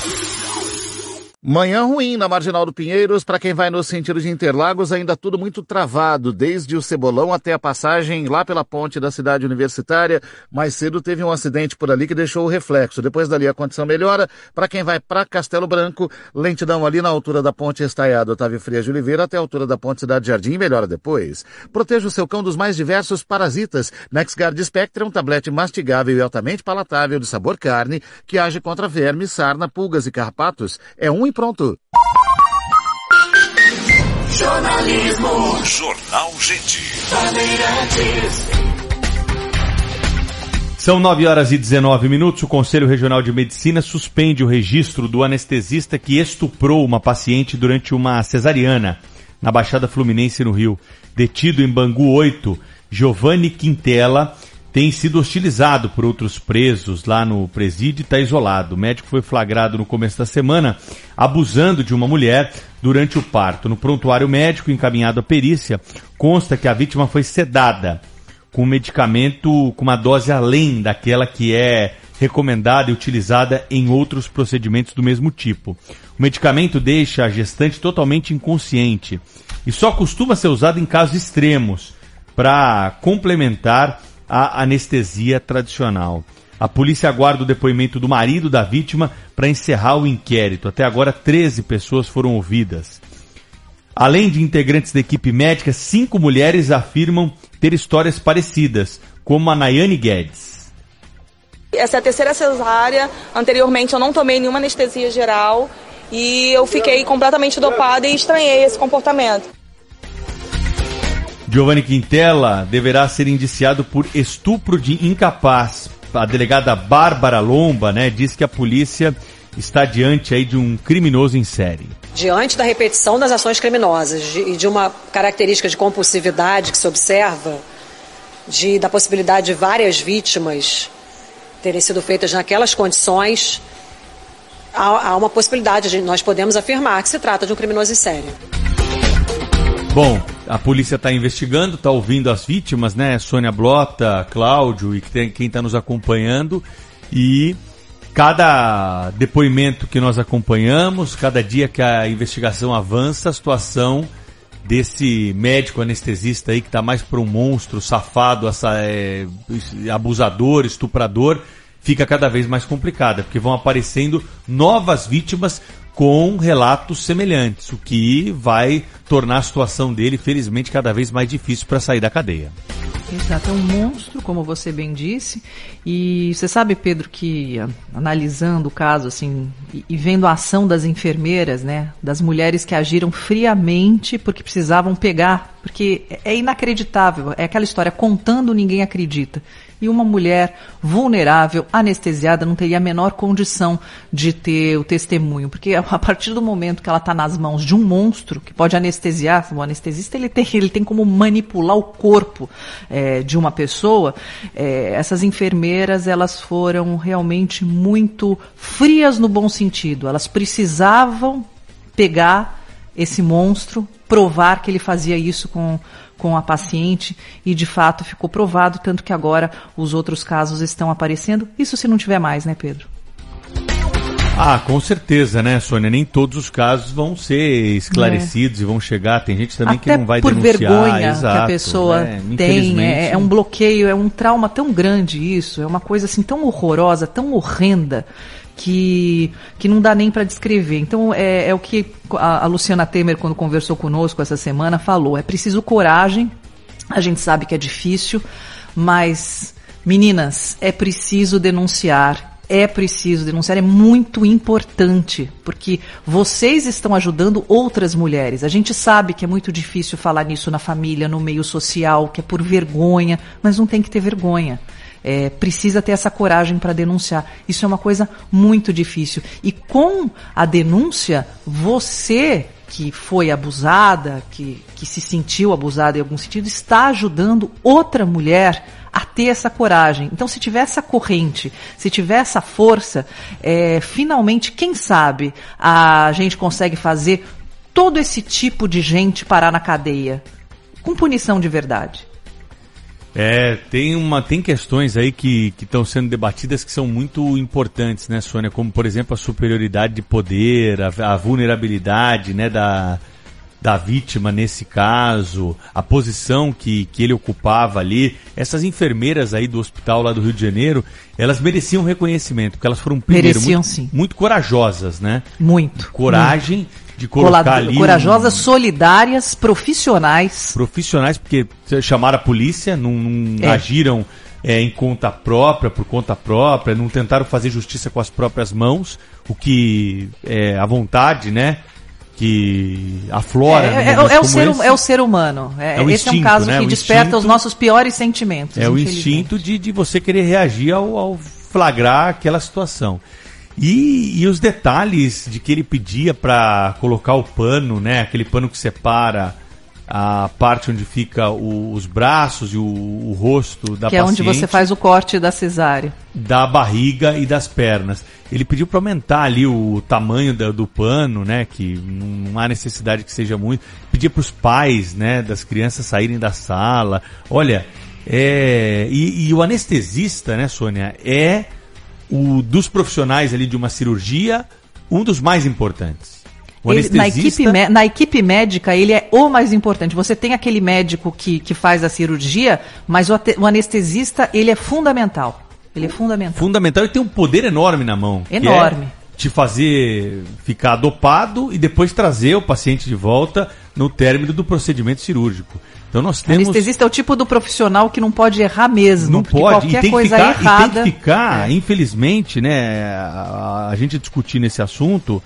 Manhã 1.42 1.84
ruim 1.84 2.18
na 2.18 2.28
Marginal 2.28 2.66
do 2.66 2.72
Pinheiros, 2.72 3.24
para 3.24 3.38
quem 3.38 3.54
vai 3.54 3.70
no 3.70 3.82
sentido 3.82 4.20
de 4.20 4.28
Interlagos, 4.28 4.92
ainda 4.92 5.16
tudo 5.16 5.38
muito 5.38 5.62
travado, 5.62 6.34
desde 6.34 6.76
o 6.76 6.82
Cebolão 6.82 7.32
até 7.32 7.54
a 7.54 7.58
passagem 7.58 8.28
lá 8.28 8.44
pela 8.44 8.62
ponte 8.62 9.00
da 9.00 9.10
cidade 9.10 9.46
universitária. 9.46 10.20
Mais 10.52 10.74
cedo 10.74 11.00
teve 11.00 11.24
um 11.24 11.32
acidente 11.32 11.74
por 11.78 11.90
ali 11.90 12.06
que 12.06 12.14
deixou 12.14 12.44
o 12.44 12.46
reflexo. 12.46 13.00
Depois 13.00 13.26
dali 13.26 13.48
a 13.48 13.54
condição 13.54 13.86
melhora. 13.86 14.28
Para 14.54 14.68
quem 14.68 14.82
vai 14.82 15.00
para 15.00 15.24
Castelo 15.24 15.66
Branco, 15.66 16.10
lentidão 16.34 16.84
ali 16.84 17.00
na 17.00 17.08
altura 17.08 17.42
da 17.42 17.54
ponte 17.54 17.82
Estaiado 17.82 18.32
Otávio 18.32 18.60
Frias 18.60 18.84
de 18.84 18.90
Oliveira 18.90 19.22
até 19.22 19.38
a 19.38 19.40
altura 19.40 19.66
da 19.66 19.78
ponte 19.78 20.00
Cidade 20.00 20.26
Jardim, 20.26 20.58
melhora 20.58 20.86
depois. 20.86 21.42
Proteja 21.72 22.06
o 22.06 22.10
seu 22.10 22.28
cão 22.28 22.42
dos 22.42 22.54
mais 22.54 22.76
diversos 22.76 23.24
parasitas. 23.24 23.90
NexGard 24.12 24.62
Spectra 24.62 25.04
é 25.04 25.06
um 25.06 25.10
tablete 25.10 25.50
mastigável 25.50 26.14
e 26.14 26.20
altamente 26.20 26.62
palatável 26.62 27.18
de 27.18 27.24
sabor 27.24 27.56
carne 27.56 28.02
que 28.26 28.36
age 28.36 28.60
contra 28.60 28.86
vermes, 28.86 29.32
sarna, 29.32 29.70
pulgas 29.70 30.06
e 30.06 30.10
carrapatos. 30.10 30.78
É 30.98 31.10
um 31.10 31.29
e 31.30 31.32
pronto. 31.32 31.78
Jornalismo. 34.36 35.64
Jornal 35.64 36.32
Gente. 36.38 36.82
Bandeirantes. 37.10 38.50
São 40.76 40.98
9 40.98 41.26
horas 41.26 41.52
e 41.52 41.58
19 41.58 42.08
minutos. 42.08 42.42
O 42.42 42.48
Conselho 42.48 42.86
Regional 42.86 43.22
de 43.22 43.32
Medicina 43.32 43.80
suspende 43.80 44.42
o 44.42 44.46
registro 44.46 45.06
do 45.06 45.22
anestesista 45.22 45.98
que 45.98 46.18
estuprou 46.18 46.84
uma 46.84 46.98
paciente 46.98 47.56
durante 47.56 47.94
uma 47.94 48.22
cesariana 48.22 48.98
na 49.40 49.52
Baixada 49.52 49.86
Fluminense, 49.86 50.42
no 50.42 50.52
Rio. 50.52 50.78
Detido 51.14 51.62
em 51.62 51.68
Bangu 51.68 52.12
8, 52.12 52.58
Giovanni 52.90 53.50
Quintela 53.50 54.36
tem 54.72 54.90
sido 54.92 55.18
hostilizado 55.18 55.90
por 55.90 56.04
outros 56.04 56.38
presos 56.38 57.04
lá 57.04 57.24
no 57.24 57.48
presídio 57.48 58.02
e 58.02 58.04
está 58.04 58.18
isolado. 58.18 58.74
O 58.74 58.78
médico 58.78 59.08
foi 59.08 59.20
flagrado 59.20 59.76
no 59.76 59.84
começo 59.84 60.18
da 60.18 60.26
semana 60.26 60.76
abusando 61.16 61.82
de 61.82 61.94
uma 61.94 62.06
mulher 62.06 62.52
durante 62.80 63.18
o 63.18 63.22
parto. 63.22 63.68
No 63.68 63.76
prontuário 63.76 64.28
médico 64.28 64.70
encaminhado 64.70 65.20
à 65.20 65.22
perícia, 65.22 65.80
consta 66.16 66.56
que 66.56 66.68
a 66.68 66.74
vítima 66.74 67.08
foi 67.08 67.22
sedada 67.22 68.00
com 68.52 68.62
um 68.62 68.66
medicamento 68.66 69.72
com 69.76 69.82
uma 69.82 69.96
dose 69.96 70.30
além 70.32 70.82
daquela 70.82 71.26
que 71.26 71.54
é 71.54 71.96
recomendada 72.20 72.90
e 72.90 72.92
utilizada 72.92 73.64
em 73.70 73.88
outros 73.88 74.28
procedimentos 74.28 74.92
do 74.92 75.02
mesmo 75.02 75.30
tipo. 75.30 75.76
O 76.18 76.22
medicamento 76.22 76.78
deixa 76.78 77.24
a 77.24 77.30
gestante 77.30 77.80
totalmente 77.80 78.34
inconsciente 78.34 79.20
e 79.66 79.72
só 79.72 79.90
costuma 79.90 80.36
ser 80.36 80.48
usado 80.48 80.78
em 80.78 80.84
casos 80.84 81.16
extremos 81.16 81.94
para 82.36 82.98
complementar 83.00 84.02
a 84.30 84.62
anestesia 84.62 85.40
tradicional. 85.40 86.24
A 86.58 86.68
polícia 86.68 87.08
aguarda 87.08 87.42
o 87.42 87.46
depoimento 87.46 87.98
do 87.98 88.08
marido 88.08 88.48
da 88.48 88.62
vítima 88.62 89.10
para 89.34 89.48
encerrar 89.48 89.96
o 89.96 90.06
inquérito. 90.06 90.68
Até 90.68 90.84
agora, 90.84 91.12
13 91.12 91.62
pessoas 91.62 92.06
foram 92.06 92.36
ouvidas. 92.36 93.00
Além 93.96 94.30
de 94.30 94.40
integrantes 94.40 94.92
da 94.92 95.00
equipe 95.00 95.32
médica, 95.32 95.72
cinco 95.72 96.18
mulheres 96.18 96.70
afirmam 96.70 97.32
ter 97.58 97.74
histórias 97.74 98.18
parecidas, 98.18 99.00
como 99.24 99.50
a 99.50 99.56
Nayane 99.56 99.96
Guedes. 99.96 100.70
Essa 101.72 101.96
é 101.96 101.98
a 101.98 102.02
terceira 102.02 102.32
cesárea. 102.32 103.10
Anteriormente 103.34 103.92
eu 103.94 103.98
não 103.98 104.12
tomei 104.12 104.38
nenhuma 104.38 104.58
anestesia 104.58 105.10
geral 105.10 105.68
e 106.12 106.52
eu 106.52 106.66
fiquei 106.66 107.04
completamente 107.04 107.58
dopada 107.58 108.06
e 108.06 108.14
estranhei 108.14 108.64
esse 108.64 108.78
comportamento. 108.78 109.59
Giovanni 111.50 111.82
Quintela 111.82 112.64
deverá 112.70 113.08
ser 113.08 113.26
indiciado 113.26 113.82
por 113.82 114.06
estupro 114.14 114.80
de 114.80 115.04
incapaz. 115.04 115.90
A 116.14 116.24
delegada 116.24 116.76
Bárbara 116.76 117.40
Lomba, 117.40 117.92
né, 117.92 118.08
diz 118.08 118.36
que 118.36 118.44
a 118.44 118.48
polícia 118.48 119.14
está 119.58 119.84
diante 119.84 120.32
aí 120.32 120.44
de 120.44 120.56
um 120.56 120.76
criminoso 120.76 121.36
em 121.36 121.42
série. 121.42 121.88
Diante 122.14 122.56
da 122.56 122.62
repetição 122.62 123.18
das 123.18 123.32
ações 123.32 123.58
criminosas 123.58 124.36
e 124.36 124.56
de, 124.56 124.68
uma 124.68 124.90
característica 125.12 125.68
de 125.68 125.76
compulsividade 125.76 126.70
que 126.70 126.78
se 126.78 126.86
observa, 126.86 127.58
de, 128.46 128.78
da 128.78 128.88
possibilidade 128.88 129.46
de 129.46 129.54
várias 129.54 130.00
vítimas 130.00 130.88
terem 131.62 131.80
sido 131.80 132.00
feitas 132.00 132.32
naquelas 132.32 132.74
condições, 132.74 133.60
há, 134.72 135.08
há 135.08 135.16
uma 135.16 135.28
possibilidade, 135.28 135.90
de, 135.90 136.00
nós 136.00 136.22
podemos 136.22 136.54
afirmar 136.54 137.02
que 137.02 137.08
se 137.08 137.18
trata 137.18 137.44
de 137.44 137.52
um 137.52 137.56
criminoso 137.56 137.90
em 137.90 137.96
série. 137.96 138.28
Bom, 139.92 140.22
a 140.46 140.56
polícia 140.56 140.94
está 140.94 141.10
investigando, 141.10 141.74
está 141.74 141.90
ouvindo 141.90 142.30
as 142.30 142.46
vítimas, 142.46 142.94
né? 142.94 143.18
Sônia 143.18 143.50
Blota, 143.50 144.24
Cláudio 144.30 144.94
e 144.94 145.00
quem 145.00 145.46
está 145.46 145.60
nos 145.60 145.74
acompanhando. 145.74 146.62
E 147.12 147.56
cada 148.14 149.10
depoimento 149.10 149.88
que 149.88 150.00
nós 150.00 150.16
acompanhamos, 150.16 151.16
cada 151.16 151.42
dia 151.42 151.66
que 151.66 151.82
a 151.82 152.08
investigação 152.08 152.72
avança, 152.72 153.30
a 153.30 153.32
situação 153.32 154.06
desse 154.64 155.34
médico 155.36 155.82
anestesista 155.82 156.52
aí 156.52 156.60
que 156.60 156.68
está 156.68 156.80
mais 156.80 157.02
para 157.02 157.18
um 157.18 157.26
monstro, 157.26 157.80
safado, 157.80 158.46
essa, 158.46 158.74
é, 158.76 159.26
abusador, 159.92 160.64
estuprador, 160.64 161.42
fica 161.80 162.06
cada 162.06 162.28
vez 162.28 162.46
mais 162.46 162.64
complicada, 162.64 163.24
porque 163.24 163.40
vão 163.40 163.54
aparecendo 163.54 164.22
novas 164.46 165.06
vítimas 165.06 165.60
com 166.00 166.38
relatos 166.38 167.04
semelhantes, 167.04 167.70
o 167.74 167.76
que 167.76 168.32
vai 168.32 168.82
tornar 169.06 169.36
a 169.36 169.42
situação 169.42 169.92
dele, 169.92 170.16
felizmente, 170.16 170.70
cada 170.70 170.94
vez 170.94 171.10
mais 171.10 171.28
difícil 171.28 171.66
para 171.66 171.78
sair 171.78 172.00
da 172.00 172.08
cadeia. 172.08 172.50
Exato, 173.12 173.50
é 173.50 173.52
um 173.52 173.58
monstro, 173.58 174.22
como 174.22 174.42
você 174.42 174.72
bem 174.72 174.94
disse. 174.94 175.42
E 175.84 176.32
você 176.34 176.48
sabe, 176.48 176.74
Pedro, 176.74 177.06
que 177.10 177.58
analisando 177.92 178.68
o 178.68 178.70
caso, 178.70 179.08
assim, 179.08 179.52
e, 179.74 179.84
e, 179.90 179.96
vendo 179.98 180.26
a 180.26 180.32
ação 180.32 180.66
das 180.66 180.86
enfermeiras, 180.86 181.62
né, 181.62 181.92
das 182.02 182.22
mulheres 182.22 182.64
que 182.64 182.74
agiram 182.74 183.10
friamente 183.10 184.16
porque 184.16 184.42
precisavam 184.42 184.94
pegar, 184.94 185.58
porque 185.60 186.06
é 186.24 186.34
inacreditável, 186.34 187.34
é 187.36 187.44
aquela 187.44 187.64
história, 187.64 187.92
contando 187.92 188.54
ninguém 188.54 188.80
acredita. 188.80 189.42
E 189.80 189.88
uma 189.88 190.04
mulher 190.04 190.58
vulnerável, 190.82 191.66
anestesiada, 191.72 192.44
não 192.44 192.54
teria 192.54 192.76
a 192.76 192.80
menor 192.80 193.12
condição 193.12 193.78
de 194.12 194.32
ter 194.32 194.76
o 194.76 194.84
testemunho, 194.84 195.48
porque 195.48 195.74
a 195.74 195.82
partir 195.82 196.34
do 196.34 196.42
momento 196.42 196.82
que 196.82 196.88
ela 196.88 196.98
está 196.98 197.14
nas 197.14 197.38
mãos 197.38 197.64
de 197.64 197.74
um 197.74 197.82
monstro 197.82 198.40
que 198.40 198.52
pode 198.52 198.76
anestesiar, 198.76 199.48
o 199.54 199.62
anestesista 199.62 200.16
ele 200.16 200.28
tem, 200.28 200.46
ele 200.54 200.68
tem 200.68 200.84
como 200.84 201.04
manipular 201.04 201.76
o 201.76 201.82
corpo 201.82 202.48
é, 202.88 203.22
de 203.22 203.38
uma 203.38 203.50
pessoa. 203.50 204.14
É, 204.54 204.92
essas 204.94 205.22
enfermeiras 205.22 206.06
elas 206.06 206.40
foram 206.40 206.96
realmente 206.96 207.64
muito 207.64 208.38
frias 208.54 209.18
no 209.18 209.28
bom 209.28 209.48
sentido. 209.48 210.08
Elas 210.08 210.26
precisavam 210.26 211.44
pegar 211.96 212.60
esse 212.96 213.22
monstro, 213.22 213.86
provar 214.08 214.62
que 214.62 214.70
ele 214.70 214.78
fazia 214.78 215.16
isso 215.16 215.48
com, 215.48 215.78
com 216.20 216.36
a 216.36 216.42
paciente 216.42 217.16
e 217.44 217.54
de 217.54 217.64
fato 217.64 218.04
ficou 218.04 218.28
provado, 218.28 218.78
tanto 218.78 219.02
que 219.02 219.12
agora 219.12 219.50
os 219.76 219.94
outros 219.94 220.22
casos 220.22 220.60
estão 220.60 220.90
aparecendo. 220.90 221.48
Isso 221.58 221.76
se 221.76 221.88
não 221.88 221.96
tiver 221.96 222.18
mais, 222.18 222.44
né, 222.44 222.54
Pedro? 222.54 222.86
Ah, 224.42 224.58
com 224.58 224.80
certeza, 224.80 225.42
né, 225.42 225.60
Sônia? 225.60 225.90
Nem 225.90 226.02
todos 226.04 226.38
os 226.38 226.48
casos 226.48 226.92
vão 226.92 227.14
ser 227.14 227.76
esclarecidos 227.76 228.60
é. 228.60 228.62
e 228.62 228.66
vão 228.66 228.80
chegar. 228.80 229.20
Tem 229.20 229.36
gente 229.36 229.56
também 229.56 229.76
Até 229.76 229.92
que 229.92 229.98
não 229.98 230.06
vai 230.06 230.20
por 230.22 230.34
denunciar. 230.34 230.72
vergonha 230.72 231.10
Exato, 231.10 231.36
que 231.36 231.42
a 231.42 231.46
pessoa 231.46 232.00
né? 232.00 232.22
tem. 232.36 232.80
É, 232.82 233.10
é 233.10 233.16
um 233.18 233.28
bloqueio, 233.28 233.86
é 233.86 233.94
um 233.94 234.08
trauma 234.08 234.48
tão 234.48 234.72
grande 234.72 235.18
isso. 235.18 235.60
É 235.60 235.66
uma 235.66 235.80
coisa 235.80 236.06
assim 236.06 236.22
tão 236.22 236.44
horrorosa, 236.44 237.06
tão 237.06 237.34
horrenda 237.34 238.06
que, 238.60 239.32
que 239.58 239.66
não 239.66 239.80
dá 239.80 239.94
nem 239.94 240.10
para 240.10 240.22
descrever. 240.22 240.78
Então, 240.78 241.14
é, 241.14 241.48
é 241.48 241.54
o 241.54 241.58
que 241.58 241.86
a, 242.10 242.44
a, 242.44 242.46
Luciana 242.46 242.84
Temer, 242.84 243.16
quando 243.16 243.34
conversou 243.34 243.74
conosco 243.74 244.20
essa 244.20 244.36
semana, 244.36 244.78
falou. 244.78 245.16
É 245.16 245.22
preciso 245.22 245.62
coragem. 245.62 246.30
A 246.90 247.00
gente 247.00 247.20
sabe 247.20 247.46
que 247.46 247.54
é 247.54 247.58
difícil, 247.58 248.22
mas, 248.76 249.54
meninas, 249.82 250.58
é 250.60 250.70
preciso 250.70 251.40
denunciar. 251.40 252.38
É 252.50 252.66
preciso 252.66 253.24
denunciar, 253.24 253.56
é 253.56 253.62
muito 253.62 254.26
importante, 254.26 255.30
porque 255.44 255.78
vocês 256.04 256.66
estão 256.66 256.96
ajudando 256.96 257.44
outras 257.46 257.94
mulheres. 257.94 258.42
A 258.42 258.48
gente 258.48 258.74
sabe 258.74 259.14
que 259.14 259.24
é 259.24 259.28
muito 259.28 259.52
difícil 259.52 259.96
falar 259.96 260.24
nisso 260.24 260.50
na 260.50 260.58
família, 260.58 261.06
no 261.06 261.20
meio 261.20 261.44
social, 261.44 262.08
que 262.08 262.20
é 262.20 262.24
por 262.24 262.42
vergonha, 262.42 263.20
mas 263.40 263.56
não 263.56 263.68
tem 263.68 263.80
que 263.80 263.88
ter 263.88 264.00
vergonha. 264.00 264.58
É, 265.02 265.30
precisa 265.30 265.80
ter 265.80 265.92
essa 265.92 266.10
coragem 266.10 266.58
para 266.58 266.72
denunciar. 266.72 267.30
Isso 267.48 267.64
é 267.64 267.68
uma 267.68 267.78
coisa 267.78 268.08
muito 268.30 268.72
difícil. 268.72 269.22
E 269.42 269.50
com 269.50 270.10
a 270.34 270.44
denúncia, 270.44 271.26
você 271.46 272.46
que 272.70 272.92
foi 272.92 273.32
abusada, 273.32 274.22
que, 274.30 274.64
que 274.76 274.86
se 274.86 275.00
sentiu 275.00 275.52
abusada 275.52 275.98
em 275.98 276.00
algum 276.00 276.16
sentido, 276.16 276.46
está 276.46 276.86
ajudando 276.86 277.50
outra 277.64 278.06
mulher 278.06 278.64
a 278.92 279.00
ter 279.00 279.26
essa 279.26 279.50
coragem. 279.50 280.08
Então, 280.12 280.28
se 280.28 280.38
tiver 280.38 280.60
essa 280.60 280.80
corrente, 280.80 281.52
se 281.76 281.90
tiver 281.90 282.18
essa 282.18 282.40
força, 282.40 283.06
é, 283.42 283.80
finalmente, 283.80 284.52
quem 284.52 284.74
sabe, 284.74 285.34
a 285.58 286.12
gente 286.12 286.36
consegue 286.36 286.76
fazer 286.76 287.26
todo 287.74 287.98
esse 287.98 288.22
tipo 288.22 288.68
de 288.68 288.80
gente 288.80 289.24
parar 289.24 289.50
na 289.50 289.60
cadeia 289.60 290.22
com 290.82 290.94
punição 290.94 291.40
de 291.40 291.48
verdade. 291.48 292.06
É, 293.14 293.56
tem 293.70 293.96
uma 293.96 294.22
tem 294.22 294.40
questões 294.40 294.96
aí 294.96 295.10
que 295.10 295.52
estão 295.60 295.84
sendo 295.84 296.08
debatidas 296.08 296.62
que 296.62 296.70
são 296.70 296.86
muito 296.86 297.36
importantes, 297.36 298.08
né, 298.08 298.20
Sônia? 298.20 298.50
Como, 298.50 298.70
por 298.70 298.86
exemplo, 298.86 299.14
a 299.14 299.16
superioridade 299.16 299.94
de 299.94 300.02
poder, 300.02 300.80
a, 300.80 301.12
a 301.12 301.16
vulnerabilidade, 301.16 302.32
né, 302.32 302.48
da, 302.48 303.00
da 303.60 303.76
vítima 303.76 304.30
nesse 304.30 304.64
caso, 304.64 305.56
a 305.74 305.82
posição 305.82 306.52
que, 306.52 306.86
que 306.86 307.02
ele 307.02 307.12
ocupava 307.12 307.80
ali. 307.80 308.16
Essas 308.36 308.62
enfermeiras 308.62 309.34
aí 309.34 309.46
do 309.46 309.58
hospital 309.58 310.02
lá 310.02 310.12
do 310.12 310.20
Rio 310.20 310.32
de 310.32 310.40
Janeiro, 310.40 310.84
elas 311.18 311.40
mereciam 311.40 311.82
reconhecimento, 311.82 312.52
porque 312.52 312.66
elas 312.66 312.78
foram 312.78 313.00
primeiro 313.00 313.28
mereciam, 313.28 313.60
muito, 313.60 313.66
sim. 313.66 313.90
muito 313.92 314.14
corajosas, 314.14 315.00
né? 315.00 315.22
Muito. 315.38 315.90
Coragem. 315.90 316.58
Muito 316.58 316.89
de 317.00 317.08
colocar 317.08 317.54
ali 317.54 317.74
corajosas, 317.74 318.34
um... 318.34 318.36
solidárias, 318.36 319.34
profissionais. 319.34 320.50
Profissionais, 320.52 321.16
porque 321.16 321.46
chamaram 321.80 322.16
a 322.16 322.20
polícia, 322.20 322.76
não, 322.76 322.92
não 322.92 323.48
é. 323.48 323.52
agiram 323.52 324.04
é, 324.44 324.60
em 324.60 324.68
conta 324.68 325.10
própria, 325.10 325.70
por 325.70 325.86
conta 325.86 326.14
própria, 326.14 326.74
não 326.74 326.90
tentaram 326.90 327.24
fazer 327.24 327.48
justiça 327.48 327.88
com 327.88 328.00
as 328.00 328.10
próprias 328.10 328.52
mãos, 328.52 328.98
o 329.26 329.34
que 329.34 330.10
é 330.22 330.58
a 330.58 330.66
vontade, 330.66 331.30
né? 331.30 331.60
Que 332.18 333.00
aflora. 333.10 333.66
É, 333.66 333.88
é, 333.88 333.92
é 333.92 334.20
o, 334.20 334.24
ser, 334.24 334.48
esse. 334.48 334.62
é 334.62 334.70
o 334.70 334.76
ser 334.76 335.00
humano. 335.00 335.54
É, 335.58 335.82
esse 335.84 335.92
instinto, 335.94 336.16
é 336.16 336.18
um 336.18 336.22
caso 336.22 336.46
né? 336.46 336.58
que 336.58 336.64
o 336.64 336.68
desperta 336.68 337.02
instinto, 337.04 337.16
os 337.16 337.24
nossos 337.24 337.54
piores 337.54 337.94
sentimentos. 337.94 338.58
É 338.58 338.68
o 338.68 338.78
instinto 338.78 339.38
de, 339.38 339.56
de 339.56 339.72
você 339.72 339.98
querer 340.02 340.24
reagir 340.24 340.70
ao, 340.74 340.98
ao 340.98 341.16
flagrar 341.16 342.08
aquela 342.08 342.38
situação. 342.38 343.00
E, 343.60 344.22
e 344.22 344.26
os 344.26 344.40
detalhes 344.40 345.26
de 345.28 345.38
que 345.38 345.52
ele 345.52 345.62
pedia 345.62 346.14
para 346.14 346.74
colocar 346.80 347.12
o 347.12 347.22
pano, 347.22 347.78
né? 347.78 348.00
Aquele 348.00 348.24
pano 348.24 348.48
que 348.48 348.56
separa 348.56 349.36
a 349.86 350.30
parte 350.38 350.70
onde 350.70 350.82
fica 350.82 351.28
o, 351.28 351.74
os 351.74 351.84
braços 351.84 352.54
e 352.54 352.56
o, 352.56 352.64
o 352.64 353.12
rosto 353.12 353.76
da 353.76 353.90
que 353.90 353.96
paciente. 353.96 353.96
Que 353.96 353.96
é 353.96 354.04
onde 354.04 354.22
você 354.22 354.46
faz 354.46 354.70
o 354.70 354.76
corte 354.76 355.18
da 355.18 355.30
cesárea. 355.30 355.92
Da 356.14 356.46
barriga 356.46 357.18
e 357.18 357.26
das 357.26 357.46
pernas. 357.46 358.02
Ele 358.32 358.46
pediu 358.46 358.66
para 358.66 358.78
aumentar 358.78 359.24
ali 359.24 359.46
o 359.46 359.82
tamanho 359.86 360.32
da, 360.32 360.50
do 360.50 360.66
pano, 360.66 361.22
né? 361.22 361.44
Que 361.44 361.76
não 361.76 362.38
há 362.38 362.48
necessidade 362.48 363.04
que 363.04 363.12
seja 363.12 363.36
muito. 363.36 363.62
Pedia 363.92 364.08
para 364.08 364.20
os 364.20 364.30
pais, 364.30 364.94
né? 364.94 365.20
Das 365.20 365.44
crianças 365.44 365.84
saírem 365.84 366.18
da 366.18 366.32
sala. 366.32 367.02
Olha, 367.28 367.66
é, 368.06 368.88
e, 368.90 369.28
e 369.28 369.34
o 369.34 369.42
anestesista, 369.42 370.34
né, 370.34 370.48
Sônia, 370.48 370.94
é 371.04 371.44
o 372.10 372.42
dos 372.42 372.68
profissionais 372.68 373.32
ali 373.32 373.46
de 373.46 373.56
uma 373.56 373.68
cirurgia, 373.68 374.44
um 374.90 375.04
dos 375.04 375.20
mais 375.20 375.46
importantes. 375.46 376.20
Ele, 376.62 376.90
na, 376.90 377.08
equipe, 377.08 377.46
na 377.70 377.86
equipe 377.86 378.20
médica, 378.20 378.76
ele 378.76 378.92
é 378.92 379.08
o 379.10 379.30
mais 379.30 379.52
importante. 379.52 379.94
Você 379.94 380.14
tem 380.14 380.34
aquele 380.34 380.60
médico 380.60 381.10
que, 381.10 381.40
que 381.40 381.54
faz 381.54 381.82
a 381.82 381.88
cirurgia, 381.88 382.60
mas 382.86 383.08
o, 383.08 383.18
o 383.38 383.46
anestesista, 383.46 384.28
ele 384.34 384.50
é 384.50 384.54
fundamental. 384.54 385.42
Ele 385.74 385.86
é 385.86 385.88
fundamental. 385.88 386.34
Fundamental 386.38 386.84
e 386.84 386.88
tem 386.88 387.00
um 387.00 387.08
poder 387.08 387.44
enorme 387.44 387.82
na 387.82 387.96
mão. 387.96 388.24
Enorme. 388.30 388.84
É 388.84 389.00
te 389.16 389.28
fazer 389.28 390.22
ficar 390.44 390.76
dopado 390.76 391.52
e 391.52 391.58
depois 391.58 391.92
trazer 391.92 392.34
o 392.36 392.40
paciente 392.42 392.88
de 392.88 392.94
volta 392.94 393.50
no 393.76 393.90
término 393.90 394.32
do 394.32 394.42
procedimento 394.42 395.02
cirúrgico. 395.02 395.60
Então 395.90 396.00
nós 396.00 396.22
temos. 396.22 396.46
O 396.46 396.50
anestesista 396.50 396.84
é 396.84 396.86
o 396.86 396.90
tipo 396.90 397.16
do 397.16 397.26
profissional 397.26 397.90
que 397.90 398.00
não 398.00 398.12
pode 398.12 398.40
errar 398.40 398.68
mesmo. 398.68 399.10
Não 399.10 399.22
pode. 399.24 399.66
Qualquer 399.66 399.78
e 399.78 399.80
tem 399.82 399.90
coisa 399.90 400.16
que 400.16 400.22
ficar, 400.22 400.40
errada. 400.40 400.80
E 400.80 400.84
tem 400.84 400.92
que 400.92 400.98
ficar, 400.98 401.50
é. 401.50 401.52
infelizmente, 401.52 402.40
né? 402.40 402.94
A, 402.94 403.68
a, 403.72 403.76
gente 403.76 403.98
discutir 403.98 404.38
nesse 404.38 404.62
assunto. 404.62 405.22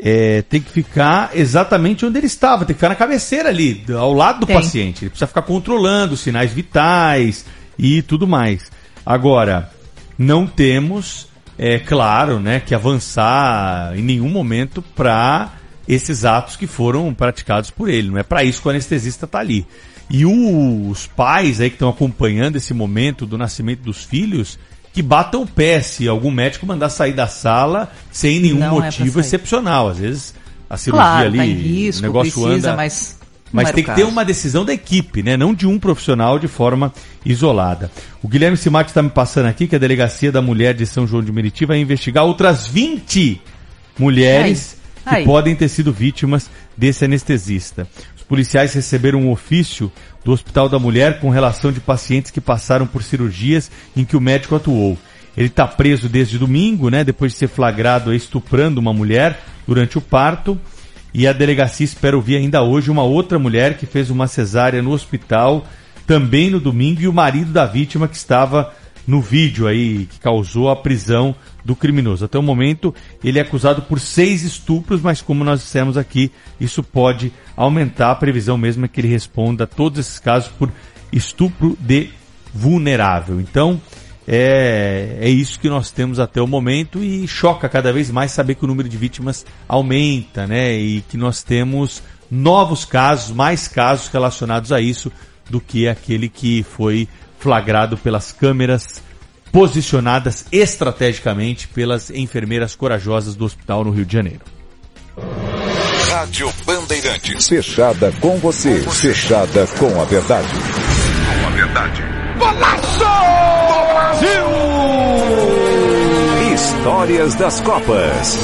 É, 0.00 0.42
tem 0.42 0.60
que 0.60 0.70
ficar 0.70 1.32
exatamente 1.34 2.06
onde 2.06 2.16
ele 2.16 2.28
estava, 2.28 2.64
tem 2.64 2.72
que 2.72 2.78
ficar 2.78 2.90
na 2.90 2.94
cabeceira 2.94 3.48
ali, 3.48 3.84
ao 3.98 4.14
lado 4.14 4.38
do 4.38 4.46
tem. 4.46 4.54
paciente. 4.54 5.02
Ele 5.02 5.10
precisa 5.10 5.26
ficar 5.26 5.42
controlando 5.42 6.14
os 6.14 6.20
sinais 6.20 6.52
vitais 6.52 7.44
e 7.76 8.00
tudo 8.02 8.24
mais. 8.24 8.70
Agora, 9.04 9.72
não 10.16 10.46
temos, 10.46 11.26
é 11.58 11.80
claro, 11.80 12.38
né, 12.38 12.60
que 12.60 12.76
avançar 12.76 13.98
em 13.98 14.02
nenhum 14.02 14.28
momento 14.28 14.80
para 14.94 15.57
esses 15.88 16.26
atos 16.26 16.54
que 16.54 16.66
foram 16.66 17.12
praticados 17.14 17.70
por 17.70 17.88
ele. 17.88 18.10
Não 18.10 18.18
é 18.18 18.22
para 18.22 18.44
isso 18.44 18.60
que 18.60 18.68
o 18.68 18.70
anestesista 18.70 19.24
está 19.24 19.38
ali. 19.38 19.66
E 20.10 20.24
os 20.26 21.06
pais 21.06 21.60
aí 21.60 21.70
que 21.70 21.76
estão 21.76 21.88
acompanhando 21.88 22.56
esse 22.56 22.74
momento 22.74 23.24
do 23.24 23.38
nascimento 23.38 23.80
dos 23.80 24.04
filhos, 24.04 24.58
que 24.92 25.00
batam 25.00 25.42
o 25.42 25.46
pé 25.46 25.80
se 25.80 26.06
algum 26.06 26.30
médico 26.30 26.66
mandar 26.66 26.90
sair 26.90 27.12
da 27.14 27.26
sala 27.26 27.90
sem 28.10 28.38
nenhum 28.38 28.58
não 28.58 28.82
é 28.82 28.84
motivo 28.86 29.18
é 29.18 29.22
excepcional. 29.22 29.88
Às 29.88 29.98
vezes 29.98 30.34
a 30.68 30.76
cirurgia 30.76 31.06
claro, 31.06 31.28
ali, 31.28 31.38
tá 31.38 31.44
risco, 31.44 32.02
o 32.02 32.06
negócio 32.06 32.32
precisa, 32.32 32.68
anda. 32.68 32.76
Mas, 32.76 33.18
mas 33.50 33.70
tem 33.72 33.84
que 33.84 33.94
ter 33.94 34.04
uma 34.04 34.24
decisão 34.24 34.64
da 34.64 34.74
equipe, 34.74 35.22
né? 35.22 35.36
Não 35.36 35.54
de 35.54 35.66
um 35.66 35.78
profissional 35.78 36.38
de 36.38 36.48
forma 36.48 36.92
isolada. 37.24 37.90
O 38.22 38.28
Guilherme 38.28 38.56
Simati 38.56 38.90
está 38.90 39.02
me 39.02 39.10
passando 39.10 39.46
aqui 39.46 39.66
que 39.66 39.76
a 39.76 39.78
Delegacia 39.78 40.30
da 40.30 40.42
Mulher 40.42 40.74
de 40.74 40.84
São 40.84 41.06
João 41.06 41.22
de 41.22 41.32
Meriti 41.32 41.64
vai 41.64 41.78
investigar 41.78 42.24
outras 42.24 42.66
20 42.66 43.40
mulheres 43.98 44.77
que 45.08 45.14
Aí. 45.14 45.24
podem 45.24 45.54
ter 45.56 45.68
sido 45.68 45.92
vítimas 45.92 46.50
desse 46.76 47.04
anestesista. 47.04 47.88
Os 48.16 48.22
policiais 48.22 48.74
receberam 48.74 49.20
um 49.20 49.30
ofício 49.30 49.90
do 50.24 50.32
Hospital 50.32 50.68
da 50.68 50.78
Mulher 50.78 51.20
com 51.20 51.30
relação 51.30 51.72
de 51.72 51.80
pacientes 51.80 52.30
que 52.30 52.40
passaram 52.40 52.86
por 52.86 53.02
cirurgias 53.02 53.70
em 53.96 54.04
que 54.04 54.16
o 54.16 54.20
médico 54.20 54.56
atuou. 54.56 54.98
Ele 55.36 55.46
está 55.46 55.66
preso 55.66 56.08
desde 56.08 56.36
domingo, 56.38 56.90
né, 56.90 57.04
depois 57.04 57.32
de 57.32 57.38
ser 57.38 57.48
flagrado 57.48 58.12
estuprando 58.12 58.80
uma 58.80 58.92
mulher 58.92 59.40
durante 59.66 59.96
o 59.96 60.00
parto. 60.00 60.58
E 61.14 61.26
a 61.26 61.32
delegacia 61.32 61.84
espera 61.84 62.16
ouvir 62.16 62.36
ainda 62.36 62.62
hoje 62.62 62.90
uma 62.90 63.02
outra 63.02 63.38
mulher 63.38 63.76
que 63.76 63.86
fez 63.86 64.10
uma 64.10 64.26
cesárea 64.26 64.82
no 64.82 64.90
hospital, 64.90 65.66
também 66.06 66.50
no 66.50 66.60
domingo, 66.60 67.00
e 67.00 67.08
o 67.08 67.12
marido 67.12 67.52
da 67.52 67.64
vítima 67.64 68.08
que 68.08 68.16
estava 68.16 68.74
no 69.06 69.22
vídeo 69.22 69.66
aí, 69.66 70.06
que 70.10 70.20
causou 70.20 70.68
a 70.68 70.76
prisão 70.76 71.34
do 71.64 71.76
criminoso. 71.76 72.24
Até 72.24 72.38
o 72.38 72.42
momento, 72.42 72.94
ele 73.22 73.38
é 73.38 73.42
acusado 73.42 73.82
por 73.82 74.00
seis 74.00 74.42
estupros, 74.42 75.00
mas 75.00 75.20
como 75.20 75.44
nós 75.44 75.60
dissemos 75.60 75.96
aqui, 75.96 76.30
isso 76.60 76.82
pode 76.82 77.32
aumentar. 77.56 78.10
A 78.10 78.14
previsão 78.14 78.56
mesmo 78.56 78.84
é 78.84 78.88
que 78.88 79.00
ele 79.00 79.08
responda 79.08 79.64
a 79.64 79.66
todos 79.66 79.98
esses 79.98 80.18
casos 80.18 80.50
por 80.58 80.70
estupro 81.12 81.76
de 81.80 82.10
vulnerável. 82.54 83.40
Então, 83.40 83.80
é, 84.26 85.18
é 85.20 85.28
isso 85.28 85.58
que 85.58 85.68
nós 85.68 85.90
temos 85.90 86.20
até 86.20 86.40
o 86.40 86.46
momento 86.46 87.02
e 87.02 87.26
choca 87.26 87.68
cada 87.68 87.92
vez 87.92 88.10
mais 88.10 88.30
saber 88.30 88.56
que 88.56 88.64
o 88.64 88.68
número 88.68 88.88
de 88.88 88.96
vítimas 88.96 89.44
aumenta, 89.66 90.46
né? 90.46 90.74
E 90.74 91.00
que 91.02 91.16
nós 91.16 91.42
temos 91.42 92.02
novos 92.30 92.84
casos, 92.84 93.34
mais 93.34 93.68
casos 93.68 94.08
relacionados 94.08 94.70
a 94.70 94.80
isso 94.80 95.10
do 95.48 95.60
que 95.60 95.88
aquele 95.88 96.28
que 96.28 96.62
foi 96.62 97.08
flagrado 97.38 97.96
pelas 97.96 98.32
câmeras 98.32 99.02
posicionadas 99.52 100.46
estrategicamente 100.52 101.68
pelas 101.68 102.10
enfermeiras 102.10 102.74
corajosas 102.74 103.34
do 103.34 103.44
hospital 103.44 103.84
no 103.84 103.90
Rio 103.90 104.04
de 104.04 104.12
Janeiro. 104.12 104.40
Rádio 106.10 106.52
Bandeirantes. 106.64 107.48
Fechada 107.48 108.12
com 108.20 108.38
você, 108.38 108.82
fechada 108.82 109.66
com 109.78 110.00
a 110.00 110.04
verdade. 110.04 110.48
Com 110.48 111.46
a 111.46 111.50
verdade. 111.50 112.02
Golaço! 112.38 112.98
Do 112.98 113.94
Brasil! 113.94 115.77
Histórias 116.78 117.34
das 117.34 117.60
Copas. 117.60 118.38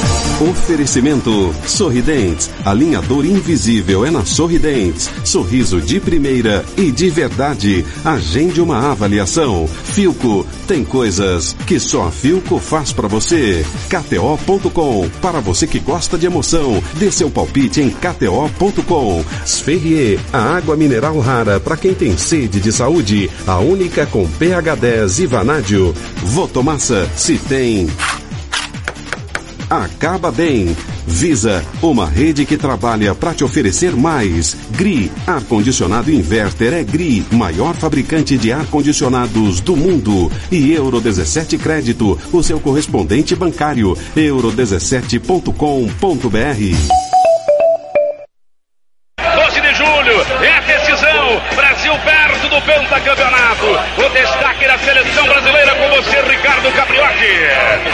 Oferecimento 0.50 1.54
Sorridentes. 1.66 2.50
Alinhador 2.64 3.24
invisível 3.24 4.04
é 4.04 4.10
na 4.10 4.24
Sorridentes. 4.24 5.08
Sorriso 5.24 5.80
de 5.80 6.00
primeira 6.00 6.64
e 6.76 6.90
de 6.90 7.08
verdade. 7.10 7.86
Agende 8.04 8.60
uma 8.60 8.90
avaliação. 8.90 9.68
Filco. 9.68 10.44
Tem 10.66 10.84
coisas 10.84 11.54
que 11.64 11.78
só 11.78 12.08
a 12.08 12.10
Filco 12.10 12.58
faz 12.58 12.92
para 12.92 13.06
você. 13.06 13.64
KTO.com. 13.88 15.08
Para 15.22 15.38
você 15.38 15.68
que 15.68 15.78
gosta 15.78 16.18
de 16.18 16.26
emoção. 16.26 16.82
Dê 16.94 17.12
seu 17.12 17.30
palpite 17.30 17.80
em 17.80 17.90
KTO.com. 17.90 19.24
Sferrier. 19.46 20.18
A 20.32 20.56
água 20.56 20.76
mineral 20.76 21.20
rara 21.20 21.60
para 21.60 21.76
quem 21.76 21.94
tem 21.94 22.18
sede 22.18 22.58
de 22.58 22.72
saúde. 22.72 23.30
A 23.46 23.60
única 23.60 24.04
com 24.06 24.28
pH 24.28 24.74
10 24.74 25.18
e 25.20 25.26
vanádio. 25.26 25.94
Votomassa. 26.24 27.08
Se 27.14 27.38
tem 27.38 27.88
acaba 29.82 30.30
bem. 30.30 30.76
Visa, 31.06 31.64
uma 31.82 32.06
rede 32.06 32.44
que 32.44 32.56
trabalha 32.56 33.14
para 33.14 33.34
te 33.34 33.44
oferecer 33.44 33.94
mais. 33.96 34.56
GRI, 34.70 35.10
ar-condicionado 35.26 36.10
inverter 36.10 36.72
é 36.72 36.82
GRI, 36.82 37.26
maior 37.32 37.74
fabricante 37.74 38.38
de 38.38 38.52
ar-condicionados 38.52 39.60
do 39.60 39.76
mundo. 39.76 40.30
E 40.50 40.72
Euro 40.72 41.00
17 41.00 41.58
Crédito, 41.58 42.18
o 42.32 42.42
seu 42.42 42.58
correspondente 42.60 43.34
bancário. 43.34 43.96
euro17.com.br. 44.16 47.14
12 49.34 49.60
de 49.60 49.74
julho, 49.74 50.22
é 50.42 50.56
a 50.56 50.60
decisão. 50.60 51.42
Brasil 51.54 51.92
perto 52.04 52.48
do 52.48 52.60
pentacampeonato. 52.62 53.66
O 53.98 54.08
destaque 54.10 54.66
da 54.66 54.78
seleção 54.78 55.24
brasileira 55.24 55.63
você, 55.94 56.20
Ricardo 56.22 56.72
Capriotti. 56.72 57.24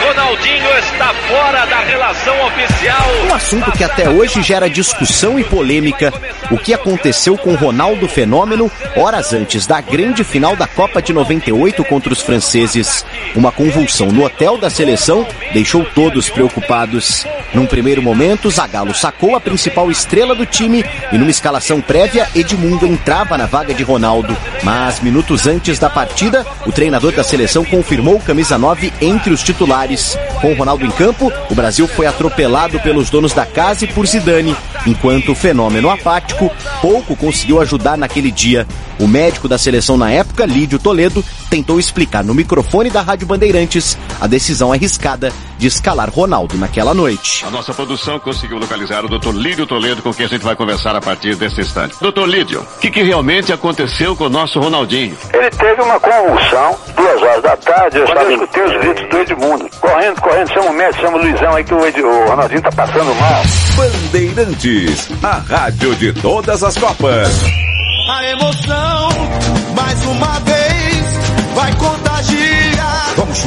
Ronaldinho 0.03 0.77
está 0.79 1.13
fora 1.27 1.65
da 1.65 1.79
relação 1.81 2.47
oficial. 2.47 3.07
Um 3.29 3.33
assunto 3.33 3.71
que 3.73 3.83
até 3.83 4.09
hoje 4.09 4.41
gera 4.41 4.69
discussão 4.69 5.39
e 5.39 5.43
polêmica. 5.43 6.11
O 6.49 6.57
que 6.57 6.73
aconteceu 6.73 7.37
com 7.37 7.53
Ronaldo 7.53 8.07
Fenômeno 8.07 8.71
horas 8.95 9.33
antes 9.33 9.67
da 9.67 9.79
grande 9.81 10.23
final 10.23 10.55
da 10.55 10.65
Copa 10.65 11.01
de 11.01 11.13
98 11.13 11.83
contra 11.85 12.11
os 12.11 12.21
franceses. 12.21 13.05
Uma 13.35 13.51
convulsão 13.51 14.07
no 14.07 14.25
hotel 14.25 14.57
da 14.57 14.69
seleção 14.69 15.27
deixou 15.53 15.85
todos 15.85 16.29
preocupados. 16.29 17.25
Num 17.53 17.65
primeiro 17.65 18.01
momento, 18.01 18.49
Zagallo 18.49 18.93
sacou 18.93 19.35
a 19.35 19.41
principal 19.41 19.91
estrela 19.91 20.33
do 20.33 20.45
time 20.45 20.83
e 21.11 21.17
numa 21.17 21.29
escalação 21.29 21.81
prévia, 21.81 22.27
Edmundo 22.33 22.87
entrava 22.87 23.37
na 23.37 23.45
vaga 23.45 23.73
de 23.73 23.83
Ronaldo. 23.83 24.35
Mas 24.63 24.99
minutos 25.01 25.45
antes 25.45 25.77
da 25.77 25.89
partida, 25.89 26.45
o 26.65 26.71
treinador 26.71 27.11
da 27.11 27.23
seleção 27.23 27.63
confirmou 27.91 28.15
o 28.15 28.21
camisa 28.21 28.57
9 28.57 28.93
entre 29.01 29.33
os 29.33 29.43
titulares. 29.43 30.17
Com 30.39 30.53
Ronaldo 30.53 30.85
em 30.85 30.91
campo, 30.91 31.29
o 31.49 31.53
Brasil 31.53 31.85
foi 31.89 32.05
atropelado 32.07 32.79
pelos 32.79 33.09
donos 33.09 33.33
da 33.33 33.45
casa 33.45 33.83
e 33.83 33.87
por 33.87 34.07
Zidane, 34.07 34.55
enquanto 34.87 35.33
o 35.33 35.35
fenômeno 35.35 35.89
apático 35.89 36.49
pouco 36.81 37.17
conseguiu 37.17 37.59
ajudar 37.59 37.97
naquele 37.97 38.31
dia. 38.31 38.65
O 38.97 39.09
médico 39.09 39.45
da 39.49 39.57
seleção 39.57 39.97
na 39.97 40.09
época, 40.09 40.45
Lídio 40.45 40.79
Toledo, 40.79 41.21
tentou 41.49 41.81
explicar 41.81 42.23
no 42.23 42.33
microfone 42.33 42.89
da 42.89 43.01
Rádio 43.01 43.27
Bandeirantes 43.27 43.97
a 44.21 44.25
decisão 44.25 44.71
arriscada 44.71 45.33
de 45.61 45.67
escalar 45.67 46.09
Ronaldo 46.09 46.57
naquela 46.57 46.91
noite. 46.91 47.45
A 47.45 47.51
nossa 47.51 47.71
produção 47.71 48.19
conseguiu 48.19 48.57
localizar 48.57 49.05
o 49.05 49.07
Dr. 49.07 49.31
Lídio 49.35 49.67
Toledo, 49.67 50.01
com 50.01 50.11
quem 50.11 50.25
a 50.25 50.29
gente 50.29 50.43
vai 50.43 50.55
conversar 50.55 50.95
a 50.95 50.99
partir 50.99 51.35
desse 51.35 51.61
instante. 51.61 51.95
Doutor 52.01 52.27
Lídio, 52.27 52.61
o 52.61 52.79
que, 52.79 52.89
que 52.89 53.03
realmente 53.03 53.53
aconteceu 53.53 54.15
com 54.15 54.23
o 54.23 54.29
nosso 54.29 54.59
Ronaldinho? 54.59 55.15
Ele 55.31 55.49
teve 55.51 55.79
uma 55.83 55.99
convulsão, 55.99 56.75
duas 56.95 57.21
horas 57.21 57.43
da 57.43 57.55
tarde, 57.57 57.99
eu 57.99 58.05
estava 58.05 58.33
escutei 58.33 58.63
os 58.63 58.81
gritos 58.81 59.09
do 59.09 59.17
Edmundo. 59.19 59.69
Correndo, 59.79 60.21
correndo, 60.21 60.51
chama 60.51 60.69
o 60.71 60.73
médico, 60.73 61.01
chama 61.03 61.17
o 61.17 61.21
Luizão 61.21 61.55
aí 61.55 61.63
que 61.63 61.73
o, 61.75 61.85
Ed, 61.85 62.01
o 62.01 62.25
Ronaldinho 62.25 62.61
tá 62.63 62.71
passando 62.71 63.13
mal. 63.13 63.43
Bandeirantes, 63.77 65.09
a 65.23 65.37
rádio 65.47 65.95
de 65.95 66.11
todas 66.13 66.63
as 66.63 66.75
Copas. 66.75 67.43
A 68.09 68.25
emoção, 68.25 69.09
mais 69.75 70.05
uma 70.07 70.39
vez, 70.39 71.53
vai 71.53 71.71
contagiar. 71.75 72.30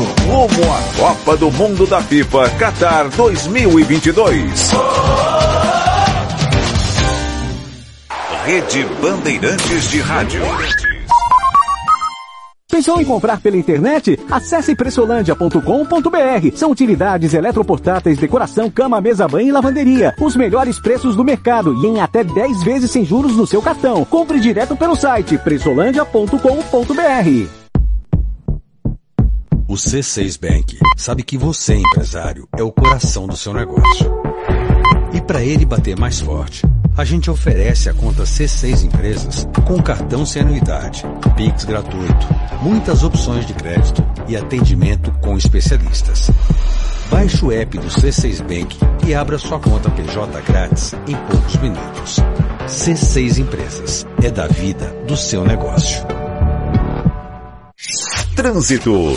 Rumo 0.04 0.72
à 0.72 0.98
Copa 0.98 1.36
do 1.36 1.50
Mundo 1.50 1.86
da 1.86 2.00
FIFA 2.00 2.50
Qatar 2.58 3.08
2022. 3.10 4.72
Rede 8.44 8.84
Bandeirantes 9.00 9.90
de 9.90 10.00
Rádio. 10.00 10.42
Pensou 12.70 13.00
em 13.00 13.04
comprar 13.04 13.40
pela 13.40 13.56
internet? 13.56 14.18
Acesse 14.30 14.74
pressolândia.com.br. 14.74 16.56
São 16.56 16.70
utilidades 16.70 17.32
eletroportáteis, 17.32 18.18
decoração, 18.18 18.68
cama, 18.68 19.00
mesa, 19.00 19.28
banho 19.28 19.48
e 19.48 19.52
lavanderia. 19.52 20.14
Os 20.20 20.36
melhores 20.36 20.80
preços 20.80 21.16
do 21.16 21.24
mercado 21.24 21.74
e 21.82 21.86
em 21.86 22.00
até 22.00 22.24
10 22.24 22.62
vezes 22.62 22.90
sem 22.90 23.04
juros 23.04 23.36
no 23.36 23.46
seu 23.46 23.62
cartão. 23.62 24.04
Compre 24.04 24.40
direto 24.40 24.76
pelo 24.76 24.96
site 24.96 25.38
pressolândia.com.br. 25.38 27.63
O 29.74 29.76
C6 29.76 30.38
Bank 30.40 30.78
sabe 30.96 31.24
que 31.24 31.36
você, 31.36 31.74
empresário, 31.74 32.48
é 32.56 32.62
o 32.62 32.70
coração 32.70 33.26
do 33.26 33.36
seu 33.36 33.52
negócio. 33.52 34.08
E 35.12 35.20
para 35.20 35.42
ele 35.42 35.64
bater 35.66 35.98
mais 35.98 36.20
forte, 36.20 36.64
a 36.96 37.04
gente 37.04 37.28
oferece 37.28 37.90
a 37.90 37.92
conta 37.92 38.22
C6 38.22 38.84
Empresas 38.84 39.48
com 39.66 39.82
cartão 39.82 40.24
sem 40.24 40.42
anuidade, 40.42 41.02
Pix 41.34 41.64
gratuito, 41.64 42.24
muitas 42.62 43.02
opções 43.02 43.46
de 43.46 43.52
crédito 43.52 44.06
e 44.28 44.36
atendimento 44.36 45.10
com 45.20 45.36
especialistas. 45.36 46.30
Baixe 47.10 47.44
o 47.44 47.50
app 47.50 47.76
do 47.76 47.88
C6 47.88 48.42
Bank 48.42 48.78
e 49.04 49.12
abra 49.12 49.38
sua 49.38 49.58
conta 49.58 49.90
PJ 49.90 50.40
grátis 50.42 50.94
em 51.08 51.16
poucos 51.16 51.56
minutos. 51.56 52.20
C6 52.68 53.38
Empresas 53.38 54.06
é 54.22 54.30
da 54.30 54.46
vida 54.46 54.86
do 55.08 55.16
seu 55.16 55.44
negócio. 55.44 56.06
Trânsito. 58.36 59.16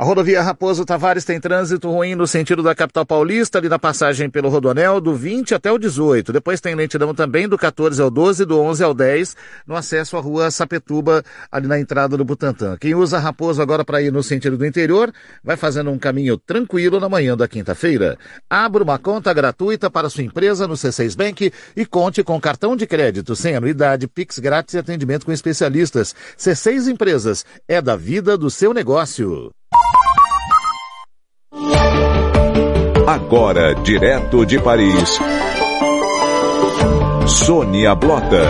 A 0.00 0.04
rodovia 0.04 0.40
Raposo 0.40 0.84
Tavares 0.84 1.24
tem 1.24 1.40
trânsito 1.40 1.90
ruim 1.90 2.14
no 2.14 2.24
sentido 2.24 2.62
da 2.62 2.72
capital 2.72 3.04
paulista, 3.04 3.58
ali 3.58 3.68
na 3.68 3.80
passagem 3.80 4.30
pelo 4.30 4.48
Rodonel, 4.48 5.00
do 5.00 5.12
20 5.12 5.56
até 5.56 5.72
o 5.72 5.76
18. 5.76 6.32
Depois 6.32 6.60
tem 6.60 6.76
lentidão 6.76 7.12
também 7.12 7.48
do 7.48 7.58
14 7.58 8.00
ao 8.00 8.08
12, 8.08 8.44
do 8.44 8.60
11 8.60 8.84
ao 8.84 8.94
10, 8.94 9.36
no 9.66 9.74
acesso 9.74 10.16
à 10.16 10.20
rua 10.20 10.52
Sapetuba, 10.52 11.24
ali 11.50 11.66
na 11.66 11.80
entrada 11.80 12.16
do 12.16 12.24
Butantã. 12.24 12.76
Quem 12.80 12.94
usa 12.94 13.18
Raposo 13.18 13.60
agora 13.60 13.84
para 13.84 14.00
ir 14.00 14.12
no 14.12 14.22
sentido 14.22 14.56
do 14.56 14.64
interior, 14.64 15.12
vai 15.42 15.56
fazendo 15.56 15.90
um 15.90 15.98
caminho 15.98 16.38
tranquilo 16.38 17.00
na 17.00 17.08
manhã 17.08 17.36
da 17.36 17.48
quinta-feira. 17.48 18.16
Abra 18.48 18.84
uma 18.84 19.00
conta 19.00 19.34
gratuita 19.34 19.90
para 19.90 20.08
sua 20.08 20.22
empresa 20.22 20.68
no 20.68 20.74
C6 20.74 21.16
Bank 21.16 21.52
e 21.76 21.84
conte 21.84 22.22
com 22.22 22.40
cartão 22.40 22.76
de 22.76 22.86
crédito 22.86 23.34
sem 23.34 23.56
anuidade, 23.56 24.06
Pix 24.06 24.38
grátis 24.38 24.74
e 24.74 24.78
atendimento 24.78 25.26
com 25.26 25.32
especialistas. 25.32 26.14
C6 26.38 26.86
Empresas, 26.86 27.44
é 27.66 27.82
da 27.82 27.96
vida 27.96 28.38
do 28.38 28.48
seu 28.48 28.72
negócio. 28.72 29.50
Agora, 33.08 33.74
direto 33.74 34.44
de 34.44 34.60
Paris, 34.60 35.18
Sônia 37.26 37.94
Blota. 37.94 38.42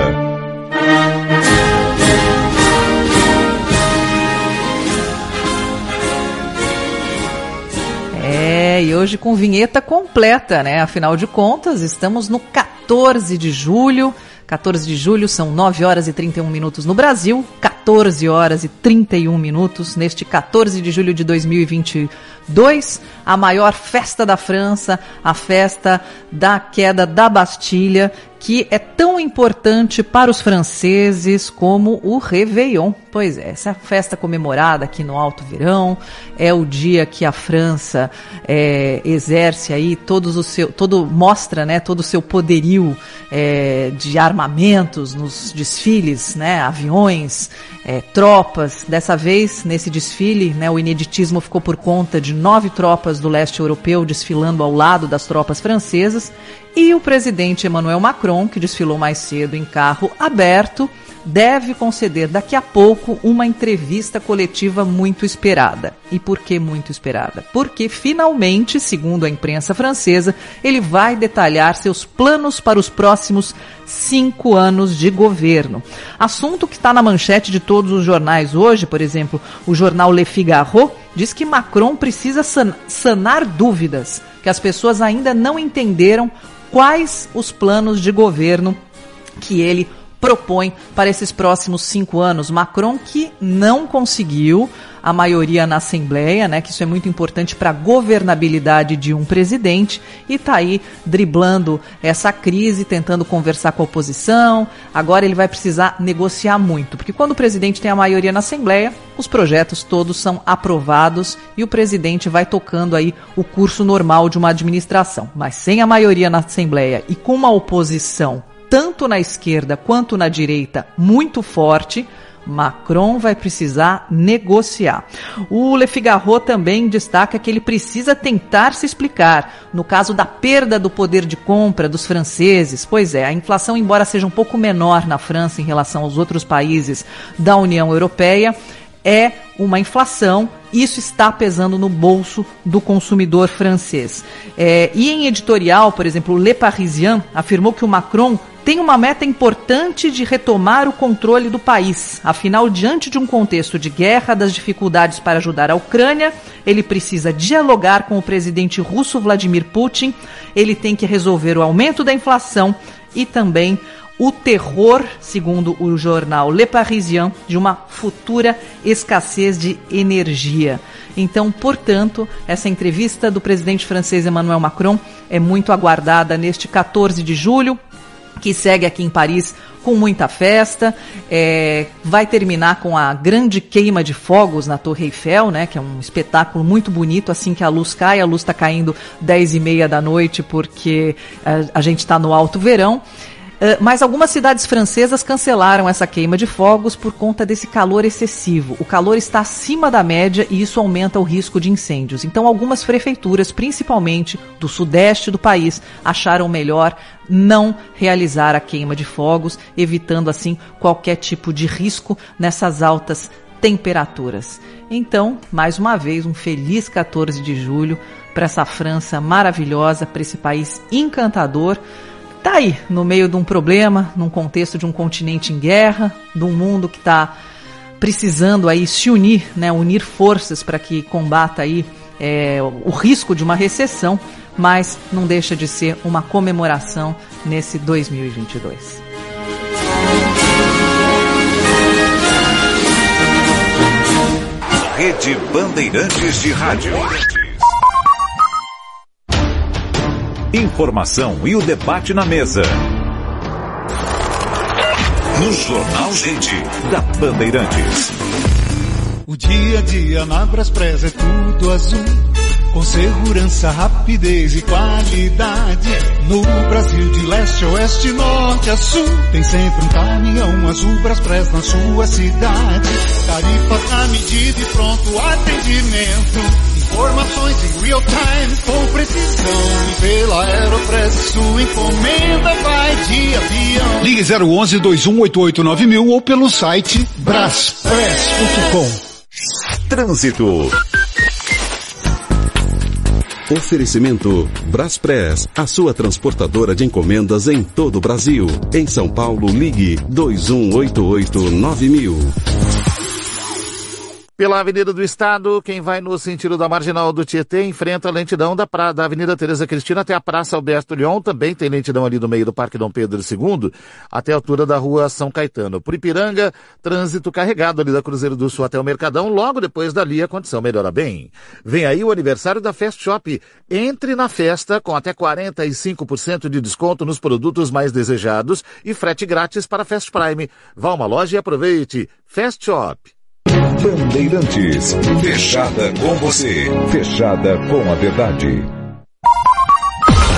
É, 8.24 8.82
e 8.82 8.96
hoje 8.96 9.16
com 9.16 9.36
vinheta 9.36 9.80
completa, 9.80 10.64
né? 10.64 10.80
Afinal 10.80 11.16
de 11.16 11.28
contas, 11.28 11.80
estamos 11.80 12.28
no 12.28 12.40
14 12.40 13.38
de 13.38 13.52
julho, 13.52 14.12
14 14.48 14.86
de 14.86 14.96
julho, 14.96 15.28
são 15.28 15.50
9 15.50 15.84
horas 15.84 16.08
e 16.08 16.12
31 16.12 16.48
minutos 16.48 16.86
no 16.86 16.94
Brasil, 16.94 17.44
14 17.60 18.26
horas 18.30 18.64
e 18.64 18.68
31 18.68 19.36
minutos 19.36 19.94
neste 19.94 20.24
14 20.24 20.80
de 20.80 20.90
julho 20.90 21.12
de 21.12 21.22
2022, 21.22 22.98
a 23.26 23.36
maior 23.36 23.74
festa 23.74 24.24
da 24.24 24.38
França, 24.38 24.98
a 25.22 25.34
festa 25.34 26.00
da 26.32 26.58
queda 26.58 27.04
da 27.06 27.28
Bastilha, 27.28 28.10
que 28.38 28.68
é 28.70 28.78
tão 28.78 29.18
importante 29.18 30.02
para 30.02 30.30
os 30.30 30.40
franceses 30.40 31.50
como 31.50 32.00
o 32.02 32.18
Réveillon. 32.18 32.92
Pois 33.10 33.36
é, 33.36 33.50
essa 33.50 33.74
festa 33.74 34.16
comemorada 34.16 34.84
aqui 34.84 35.02
no 35.02 35.16
Alto 35.16 35.42
Verão 35.42 35.96
é 36.38 36.52
o 36.52 36.64
dia 36.64 37.04
que 37.04 37.24
a 37.24 37.32
França 37.32 38.10
é, 38.46 39.00
exerce 39.04 39.72
aí 39.72 39.96
todos 39.96 40.36
o 40.36 40.42
seu, 40.42 40.70
todo 40.70 41.04
mostra, 41.04 41.66
né, 41.66 41.80
todo 41.80 42.00
o 42.00 42.02
seu 42.02 42.22
poderio 42.22 42.96
é, 43.30 43.90
de 43.98 44.18
armamentos 44.18 45.14
nos 45.14 45.52
desfiles, 45.52 46.36
né, 46.36 46.60
aviões, 46.60 47.50
é, 47.84 48.00
tropas. 48.00 48.84
Dessa 48.86 49.16
vez, 49.16 49.64
nesse 49.64 49.90
desfile, 49.90 50.54
né, 50.54 50.70
o 50.70 50.78
ineditismo 50.78 51.40
ficou 51.40 51.60
por 51.60 51.76
conta 51.76 52.20
de 52.20 52.32
nove 52.32 52.70
tropas 52.70 53.18
do 53.18 53.28
leste 53.28 53.60
europeu 53.60 54.04
desfilando 54.04 54.62
ao 54.62 54.72
lado 54.72 55.08
das 55.08 55.26
tropas 55.26 55.60
francesas 55.60 56.32
e 56.78 56.94
o 56.94 57.00
presidente 57.00 57.66
Emmanuel 57.66 57.98
Macron, 57.98 58.46
que 58.46 58.60
desfilou 58.60 58.96
mais 58.96 59.18
cedo 59.18 59.56
em 59.56 59.64
carro 59.64 60.12
aberto, 60.16 60.88
deve 61.24 61.74
conceder 61.74 62.28
daqui 62.28 62.54
a 62.54 62.62
pouco 62.62 63.18
uma 63.20 63.44
entrevista 63.44 64.20
coletiva 64.20 64.84
muito 64.84 65.26
esperada. 65.26 65.96
E 66.08 66.20
por 66.20 66.38
que 66.38 66.60
muito 66.60 66.92
esperada? 66.92 67.44
Porque 67.52 67.88
finalmente, 67.88 68.78
segundo 68.78 69.26
a 69.26 69.28
imprensa 69.28 69.74
francesa, 69.74 70.36
ele 70.62 70.80
vai 70.80 71.16
detalhar 71.16 71.74
seus 71.74 72.04
planos 72.04 72.60
para 72.60 72.78
os 72.78 72.88
próximos 72.88 73.56
cinco 73.84 74.54
anos 74.54 74.96
de 74.96 75.10
governo. 75.10 75.82
Assunto 76.16 76.68
que 76.68 76.76
está 76.76 76.92
na 76.92 77.02
manchete 77.02 77.50
de 77.50 77.58
todos 77.58 77.90
os 77.90 78.04
jornais 78.04 78.54
hoje, 78.54 78.86
por 78.86 79.00
exemplo, 79.00 79.40
o 79.66 79.74
jornal 79.74 80.12
Le 80.12 80.24
Figaro 80.24 80.92
diz 81.12 81.32
que 81.32 81.44
Macron 81.44 81.96
precisa 81.96 82.44
sanar 82.86 83.44
dúvidas, 83.44 84.22
que 84.44 84.48
as 84.48 84.60
pessoas 84.60 85.02
ainda 85.02 85.34
não 85.34 85.58
entenderam 85.58 86.30
quais 86.70 87.28
os 87.34 87.52
planos 87.52 88.00
de 88.00 88.10
governo 88.10 88.76
que 89.40 89.60
ele 89.60 89.88
propõe 90.20 90.72
para 90.94 91.08
esses 91.08 91.30
próximos 91.32 91.82
cinco 91.82 92.20
anos. 92.20 92.50
Macron 92.50 92.98
que 92.98 93.30
não 93.40 93.86
conseguiu 93.86 94.68
a 95.08 95.12
maioria 95.12 95.66
na 95.66 95.76
Assembleia, 95.76 96.46
né, 96.46 96.60
que 96.60 96.70
isso 96.70 96.82
é 96.82 96.86
muito 96.86 97.08
importante 97.08 97.56
para 97.56 97.70
a 97.70 97.72
governabilidade 97.72 98.94
de 98.94 99.14
um 99.14 99.24
presidente, 99.24 100.02
e 100.28 100.34
está 100.34 100.56
aí 100.56 100.82
driblando 101.06 101.80
essa 102.02 102.30
crise, 102.30 102.84
tentando 102.84 103.24
conversar 103.24 103.72
com 103.72 103.82
a 103.82 103.84
oposição. 103.84 104.68
Agora 104.92 105.24
ele 105.24 105.34
vai 105.34 105.48
precisar 105.48 105.96
negociar 105.98 106.58
muito, 106.58 106.98
porque 106.98 107.12
quando 107.12 107.30
o 107.30 107.34
presidente 107.34 107.80
tem 107.80 107.90
a 107.90 107.96
maioria 107.96 108.32
na 108.32 108.40
Assembleia, 108.40 108.92
os 109.16 109.26
projetos 109.26 109.82
todos 109.82 110.18
são 110.18 110.42
aprovados 110.44 111.38
e 111.56 111.64
o 111.64 111.66
presidente 111.66 112.28
vai 112.28 112.44
tocando 112.44 112.94
aí 112.94 113.14
o 113.34 113.42
curso 113.42 113.82
normal 113.84 114.28
de 114.28 114.36
uma 114.36 114.50
administração. 114.50 115.30
Mas 115.34 115.54
sem 115.54 115.80
a 115.80 115.86
maioria 115.86 116.28
na 116.28 116.38
Assembleia 116.38 117.02
e 117.08 117.14
com 117.14 117.34
uma 117.34 117.50
oposição 117.50 118.42
tanto 118.68 119.08
na 119.08 119.18
esquerda 119.18 119.74
quanto 119.74 120.18
na 120.18 120.28
direita 120.28 120.86
muito 120.98 121.40
forte, 121.40 122.06
Macron 122.48 123.18
vai 123.18 123.34
precisar 123.34 124.06
negociar. 124.10 125.04
O 125.50 125.76
Le 125.76 125.86
Figaro 125.86 126.40
também 126.40 126.88
destaca 126.88 127.38
que 127.38 127.50
ele 127.50 127.60
precisa 127.60 128.14
tentar 128.14 128.74
se 128.74 128.86
explicar 128.86 129.68
no 129.72 129.84
caso 129.84 130.14
da 130.14 130.24
perda 130.24 130.78
do 130.78 130.88
poder 130.88 131.26
de 131.26 131.36
compra 131.36 131.88
dos 131.88 132.06
franceses. 132.06 132.84
Pois 132.84 133.14
é, 133.14 133.24
a 133.24 133.32
inflação, 133.32 133.76
embora 133.76 134.04
seja 134.04 134.26
um 134.26 134.30
pouco 134.30 134.56
menor 134.56 135.06
na 135.06 135.18
França 135.18 135.60
em 135.60 135.64
relação 135.64 136.02
aos 136.02 136.16
outros 136.16 136.42
países 136.42 137.04
da 137.38 137.56
União 137.56 137.92
Europeia, 137.92 138.54
é 139.08 139.32
uma 139.58 139.80
inflação. 139.80 140.50
Isso 140.70 141.00
está 141.00 141.32
pesando 141.32 141.78
no 141.78 141.88
bolso 141.88 142.44
do 142.62 142.78
consumidor 142.78 143.48
francês. 143.48 144.22
É, 144.56 144.90
e 144.94 145.08
em 145.08 145.26
editorial, 145.26 145.90
por 145.92 146.04
exemplo, 146.04 146.36
Le 146.36 146.52
Parisien 146.52 147.24
afirmou 147.34 147.72
que 147.72 147.86
o 147.86 147.88
Macron 147.88 148.38
tem 148.66 148.78
uma 148.78 148.98
meta 148.98 149.24
importante 149.24 150.10
de 150.10 150.24
retomar 150.24 150.86
o 150.86 150.92
controle 150.92 151.48
do 151.48 151.58
país. 151.58 152.20
Afinal, 152.22 152.68
diante 152.68 153.08
de 153.08 153.16
um 153.16 153.26
contexto 153.26 153.78
de 153.78 153.88
guerra, 153.88 154.34
das 154.34 154.52
dificuldades 154.52 155.18
para 155.18 155.38
ajudar 155.38 155.70
a 155.70 155.74
Ucrânia, 155.74 156.34
ele 156.66 156.82
precisa 156.82 157.32
dialogar 157.32 158.02
com 158.02 158.18
o 158.18 158.22
presidente 158.22 158.78
russo 158.82 159.18
Vladimir 159.18 159.64
Putin, 159.64 160.12
ele 160.54 160.74
tem 160.74 160.94
que 160.94 161.06
resolver 161.06 161.56
o 161.56 161.62
aumento 161.62 162.04
da 162.04 162.12
inflação 162.12 162.74
e 163.14 163.24
também 163.24 163.78
o 164.18 164.32
terror, 164.32 165.04
segundo 165.20 165.76
o 165.80 165.96
jornal 165.96 166.50
Le 166.50 166.66
Parisien, 166.66 167.32
de 167.46 167.56
uma 167.56 167.76
futura 167.88 168.58
escassez 168.84 169.56
de 169.56 169.78
energia. 169.90 170.80
Então, 171.16 171.52
portanto, 171.52 172.28
essa 172.46 172.68
entrevista 172.68 173.30
do 173.30 173.40
presidente 173.40 173.86
francês 173.86 174.26
Emmanuel 174.26 174.60
Macron 174.60 174.98
é 175.30 175.38
muito 175.38 175.72
aguardada 175.72 176.36
neste 176.36 176.66
14 176.66 177.22
de 177.22 177.34
julho, 177.34 177.78
que 178.40 178.52
segue 178.54 178.86
aqui 178.86 179.02
em 179.02 179.10
Paris 179.10 179.54
com 179.82 179.94
muita 179.94 180.28
festa. 180.28 180.94
É, 181.30 181.86
vai 182.04 182.26
terminar 182.26 182.80
com 182.80 182.96
a 182.96 183.14
grande 183.14 183.60
queima 183.60 184.04
de 184.04 184.14
fogos 184.14 184.66
na 184.66 184.78
Torre 184.78 185.06
Eiffel, 185.06 185.50
né? 185.50 185.66
Que 185.66 185.78
é 185.78 185.80
um 185.80 185.98
espetáculo 185.98 186.64
muito 186.64 186.90
bonito. 186.90 187.32
Assim 187.32 187.54
que 187.54 187.64
a 187.64 187.68
luz 187.68 187.94
cai, 187.94 188.20
a 188.20 188.26
luz 188.26 188.42
está 188.42 188.52
caindo 188.52 188.94
10 189.20 189.54
e 189.54 189.60
meia 189.60 189.88
da 189.88 190.00
noite 190.00 190.42
porque 190.42 191.16
a, 191.44 191.78
a 191.78 191.80
gente 191.80 192.00
está 192.00 192.18
no 192.18 192.32
alto 192.32 192.58
verão. 192.58 193.02
Uh, 193.58 193.74
mas 193.80 194.02
algumas 194.02 194.30
cidades 194.30 194.64
francesas 194.64 195.24
cancelaram 195.24 195.88
essa 195.88 196.06
queima 196.06 196.36
de 196.36 196.46
fogos 196.46 196.94
por 196.94 197.12
conta 197.12 197.44
desse 197.44 197.66
calor 197.66 198.04
excessivo. 198.04 198.76
O 198.78 198.84
calor 198.84 199.16
está 199.16 199.40
acima 199.40 199.90
da 199.90 200.02
média 200.04 200.46
e 200.48 200.62
isso 200.62 200.78
aumenta 200.78 201.18
o 201.18 201.24
risco 201.24 201.60
de 201.60 201.68
incêndios. 201.68 202.24
Então, 202.24 202.46
algumas 202.46 202.84
prefeituras, 202.84 203.50
principalmente 203.50 204.38
do 204.60 204.68
sudeste 204.68 205.28
do 205.28 205.38
país, 205.38 205.82
acharam 206.04 206.48
melhor 206.48 206.96
não 207.28 207.74
realizar 207.94 208.54
a 208.54 208.60
queima 208.60 208.94
de 208.94 209.04
fogos, 209.04 209.58
evitando 209.76 210.30
assim 210.30 210.56
qualquer 210.78 211.16
tipo 211.16 211.52
de 211.52 211.66
risco 211.66 212.16
nessas 212.38 212.80
altas 212.80 213.28
temperaturas. 213.60 214.60
Então, 214.88 215.38
mais 215.50 215.80
uma 215.80 215.96
vez, 215.96 216.24
um 216.24 216.32
feliz 216.32 216.88
14 216.88 217.42
de 217.42 217.56
julho 217.56 217.98
para 218.32 218.44
essa 218.44 218.64
França 218.64 219.20
maravilhosa, 219.20 220.06
para 220.06 220.22
esse 220.22 220.36
país 220.36 220.80
encantador 220.92 221.76
tá 222.42 222.52
aí, 222.54 222.76
no 222.88 223.04
meio 223.04 223.28
de 223.28 223.36
um 223.36 223.44
problema, 223.44 224.12
num 224.16 224.30
contexto 224.30 224.78
de 224.78 224.86
um 224.86 224.92
continente 224.92 225.52
em 225.52 225.58
guerra, 225.58 226.14
de 226.34 226.44
um 226.44 226.52
mundo 226.52 226.88
que 226.88 226.98
está 226.98 227.36
precisando 227.98 228.68
aí 228.68 228.86
se 228.86 229.10
unir, 229.10 229.44
né, 229.56 229.72
unir 229.72 230.00
forças 230.00 230.62
para 230.62 230.78
que 230.78 231.02
combata 231.02 231.62
aí 231.62 231.84
é, 232.20 232.58
o 232.62 232.90
risco 232.90 233.34
de 233.34 233.42
uma 233.42 233.54
recessão, 233.54 234.18
mas 234.56 234.98
não 235.12 235.26
deixa 235.26 235.54
de 235.54 235.68
ser 235.68 235.96
uma 236.04 236.22
comemoração 236.22 237.14
nesse 237.44 237.78
2022. 237.78 239.02
Rede 244.96 245.36
Bandeirantes 245.52 246.42
de 246.42 246.50
Rádio. 246.50 246.92
Informação 250.52 251.46
e 251.46 251.54
o 251.54 251.60
debate 251.60 252.14
na 252.14 252.24
mesa. 252.24 252.62
No 255.40 255.52
Jornal 255.52 256.12
Gente, 256.14 256.56
da 256.90 257.02
Bandeirantes. 257.18 258.10
O 259.26 259.36
dia 259.36 259.78
a 259.78 259.82
dia 259.82 260.24
na 260.24 260.44
é 260.44 261.10
tudo 261.10 261.70
azul. 261.70 262.04
Com 262.72 262.82
segurança, 262.82 263.70
rapidez 263.70 264.56
e 264.56 264.62
qualidade. 264.62 265.90
No 266.28 266.40
Brasil 266.70 267.12
de 267.12 267.26
leste 267.26 267.64
oeste, 267.66 268.12
norte 268.12 268.70
a 268.70 268.76
sul. 268.78 269.04
Tem 269.32 269.42
sempre 269.42 269.84
um 269.84 269.88
caminhão 269.88 270.68
azul 270.68 270.98
Braspress 271.02 271.52
na 271.52 271.60
sua 271.60 272.06
cidade. 272.06 272.88
Tarifas 273.26 273.90
na 273.90 274.06
medida 274.08 274.60
e 274.60 274.64
pronto 274.64 275.18
atendimento. 275.18 276.77
Informações 276.92 277.56
em 277.64 277.84
real 277.84 278.02
time 278.02 278.56
com 278.64 278.92
precisão. 278.92 279.44
E 279.88 280.00
pela 280.00 280.44
Aeropress 280.44 281.14
sua 281.32 281.62
encomenda 281.62 282.54
vai 282.62 282.96
de 282.96 283.34
avião. 283.34 284.02
Ligue 284.02 284.22
011 284.22 284.78
2188 284.80 285.86
mil 285.86 286.08
ou 286.08 286.20
pelo 286.20 286.48
site 286.48 287.06
braspress.com. 287.18 289.08
Trânsito. 289.88 290.70
Oferecimento 293.50 294.46
Braspress, 294.66 295.48
a 295.56 295.66
sua 295.66 295.94
transportadora 295.94 296.74
de 296.74 296.84
encomendas 296.84 297.48
em 297.48 297.62
todo 297.62 297.96
o 297.96 298.00
Brasil. 298.00 298.46
Em 298.74 298.86
São 298.86 299.08
Paulo, 299.08 299.48
ligue 299.48 299.96
2188 300.06 301.50
9000. 301.50 302.18
Pela 304.38 304.60
Avenida 304.60 304.92
do 304.92 305.02
Estado, 305.02 305.60
quem 305.60 305.80
vai 305.80 306.00
no 306.00 306.16
sentido 306.16 306.56
da 306.56 306.68
Marginal 306.68 307.12
do 307.12 307.24
Tietê 307.24 307.64
enfrenta 307.64 308.08
a 308.08 308.12
lentidão 308.12 308.54
da, 308.54 308.68
pra, 308.68 308.92
da 308.92 309.04
Avenida 309.04 309.36
Teresa 309.36 309.66
Cristina 309.66 310.02
até 310.02 310.14
a 310.14 310.20
Praça 310.20 310.54
Alberto 310.54 310.94
Leon. 310.94 311.20
Também 311.20 311.56
tem 311.56 311.68
lentidão 311.68 312.06
ali 312.06 312.20
no 312.20 312.28
meio 312.28 312.44
do 312.44 312.52
Parque 312.52 312.78
Dom 312.78 312.88
Pedro 312.88 313.18
II, 313.18 313.72
até 314.08 314.30
a 314.30 314.36
altura 314.36 314.64
da 314.64 314.76
Rua 314.76 315.08
São 315.08 315.28
Caetano. 315.28 315.80
Por 315.80 315.92
Ipiranga, 315.92 316.52
trânsito 316.80 317.32
carregado 317.32 317.80
ali 317.80 317.90
da 317.90 318.00
Cruzeiro 318.00 318.36
do 318.36 318.48
Sul 318.48 318.64
até 318.64 318.78
o 318.78 318.84
Mercadão. 318.84 319.28
Logo 319.28 319.60
depois 319.60 319.92
dali 319.92 320.22
a 320.22 320.28
condição 320.28 320.62
melhora 320.62 320.92
bem. 320.92 321.32
Vem 321.64 321.84
aí 321.84 322.04
o 322.04 322.12
aniversário 322.12 322.60
da 322.60 322.72
Fast 322.72 323.02
Shop. 323.02 323.42
Entre 323.68 324.14
na 324.14 324.28
festa 324.28 324.80
com 324.80 324.94
até 324.94 325.12
45% 325.12 326.48
de 326.48 326.60
desconto 326.60 327.04
nos 327.04 327.18
produtos 327.18 327.72
mais 327.72 327.90
desejados 327.90 328.62
e 328.84 328.94
frete 328.94 329.26
grátis 329.26 329.66
para 329.66 329.84
Fast 329.84 330.12
Prime. 330.12 330.48
Vá 330.76 330.90
a 330.90 330.94
uma 330.94 331.06
loja 331.06 331.34
e 331.34 331.38
aproveite. 331.38 332.08
Fast 332.24 332.64
Shop. 332.64 333.17
Bandeirantes, 333.82 334.96
fechada 335.20 335.92
com 336.00 336.14
você, 336.16 336.66
fechada 336.90 337.56
com 337.68 337.90
a 337.90 337.94
verdade. 337.94 338.60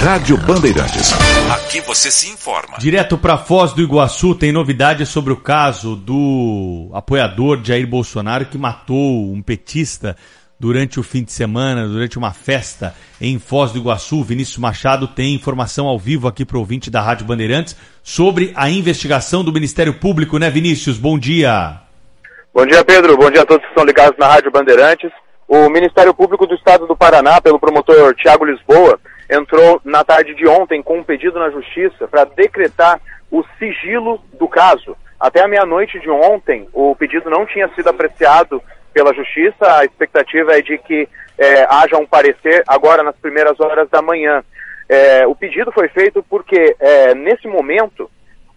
Rádio 0.02 0.36
Bandeirantes. 0.36 1.10
Aqui 1.50 1.80
você 1.80 2.10
se 2.10 2.28
informa. 2.28 2.76
Direto 2.78 3.16
para 3.16 3.38
Foz 3.38 3.72
do 3.72 3.80
Iguaçu 3.80 4.34
tem 4.34 4.52
novidades 4.52 5.08
sobre 5.08 5.32
o 5.32 5.38
caso 5.38 5.96
do 5.96 6.90
apoiador 6.92 7.62
de 7.62 7.68
Jair 7.68 7.86
Bolsonaro 7.86 8.44
que 8.44 8.58
matou 8.58 9.32
um 9.32 9.40
petista 9.40 10.16
durante 10.58 11.00
o 11.00 11.02
fim 11.02 11.24
de 11.24 11.32
semana, 11.32 11.88
durante 11.88 12.18
uma 12.18 12.34
festa 12.34 12.94
em 13.18 13.38
Foz 13.38 13.72
do 13.72 13.78
Iguaçu. 13.78 14.22
Vinícius 14.22 14.58
Machado 14.58 15.08
tem 15.08 15.34
informação 15.34 15.86
ao 15.86 15.98
vivo 15.98 16.28
aqui 16.28 16.44
para 16.44 16.58
o 16.58 16.60
ouvinte 16.60 16.90
da 16.90 17.00
Rádio 17.00 17.24
Bandeirantes 17.24 17.74
sobre 18.02 18.52
a 18.54 18.68
investigação 18.68 19.42
do 19.42 19.52
Ministério 19.52 19.94
Público, 19.94 20.36
né, 20.36 20.50
Vinícius? 20.50 20.98
Bom 20.98 21.18
dia. 21.18 21.80
Bom 22.52 22.66
dia, 22.66 22.84
Pedro. 22.84 23.16
Bom 23.16 23.30
dia 23.30 23.42
a 23.42 23.46
todos 23.46 23.62
que 23.62 23.70
estão 23.70 23.84
ligados 23.84 24.18
na 24.18 24.26
Rádio 24.26 24.50
Bandeirantes. 24.50 25.12
O 25.46 25.70
Ministério 25.70 26.12
Público 26.12 26.48
do 26.48 26.56
Estado 26.56 26.84
do 26.84 26.96
Paraná, 26.96 27.40
pelo 27.40 27.60
promotor 27.60 28.12
Tiago 28.16 28.44
Lisboa, 28.44 28.98
entrou 29.30 29.80
na 29.84 30.02
tarde 30.02 30.34
de 30.34 30.48
ontem 30.48 30.82
com 30.82 30.98
um 30.98 31.04
pedido 31.04 31.38
na 31.38 31.48
Justiça 31.50 32.08
para 32.08 32.24
decretar 32.24 33.00
o 33.30 33.44
sigilo 33.56 34.20
do 34.36 34.48
caso. 34.48 34.96
Até 35.18 35.44
a 35.44 35.48
meia-noite 35.48 36.00
de 36.00 36.10
ontem, 36.10 36.68
o 36.72 36.96
pedido 36.96 37.30
não 37.30 37.46
tinha 37.46 37.68
sido 37.68 37.88
apreciado 37.88 38.60
pela 38.92 39.14
Justiça. 39.14 39.76
A 39.76 39.84
expectativa 39.84 40.58
é 40.58 40.60
de 40.60 40.76
que 40.78 41.08
é, 41.38 41.64
haja 41.70 41.98
um 41.98 42.06
parecer 42.06 42.64
agora 42.66 43.04
nas 43.04 43.14
primeiras 43.14 43.60
horas 43.60 43.88
da 43.88 44.02
manhã. 44.02 44.42
É, 44.88 45.24
o 45.24 45.36
pedido 45.36 45.70
foi 45.70 45.88
feito 45.88 46.20
porque, 46.28 46.74
é, 46.80 47.14
nesse 47.14 47.46
momento, 47.46 48.10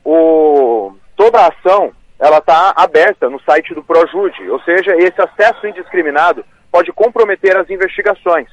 o, 0.04 0.94
toda 1.16 1.42
a 1.42 1.50
ação 1.50 1.94
ela 2.24 2.38
está 2.38 2.74
aberta 2.78 3.30
no 3.30 3.38
site 3.42 3.76
do 3.76 3.84
Projude, 3.84 4.50
ou 4.50 4.58
seja, 4.62 4.96
esse 4.96 5.22
acesso 5.22 5.68
indiscriminado 5.68 6.46
pode 6.72 6.90
comprometer 6.94 7.58
as 7.58 7.70
investigações. 7.70 8.48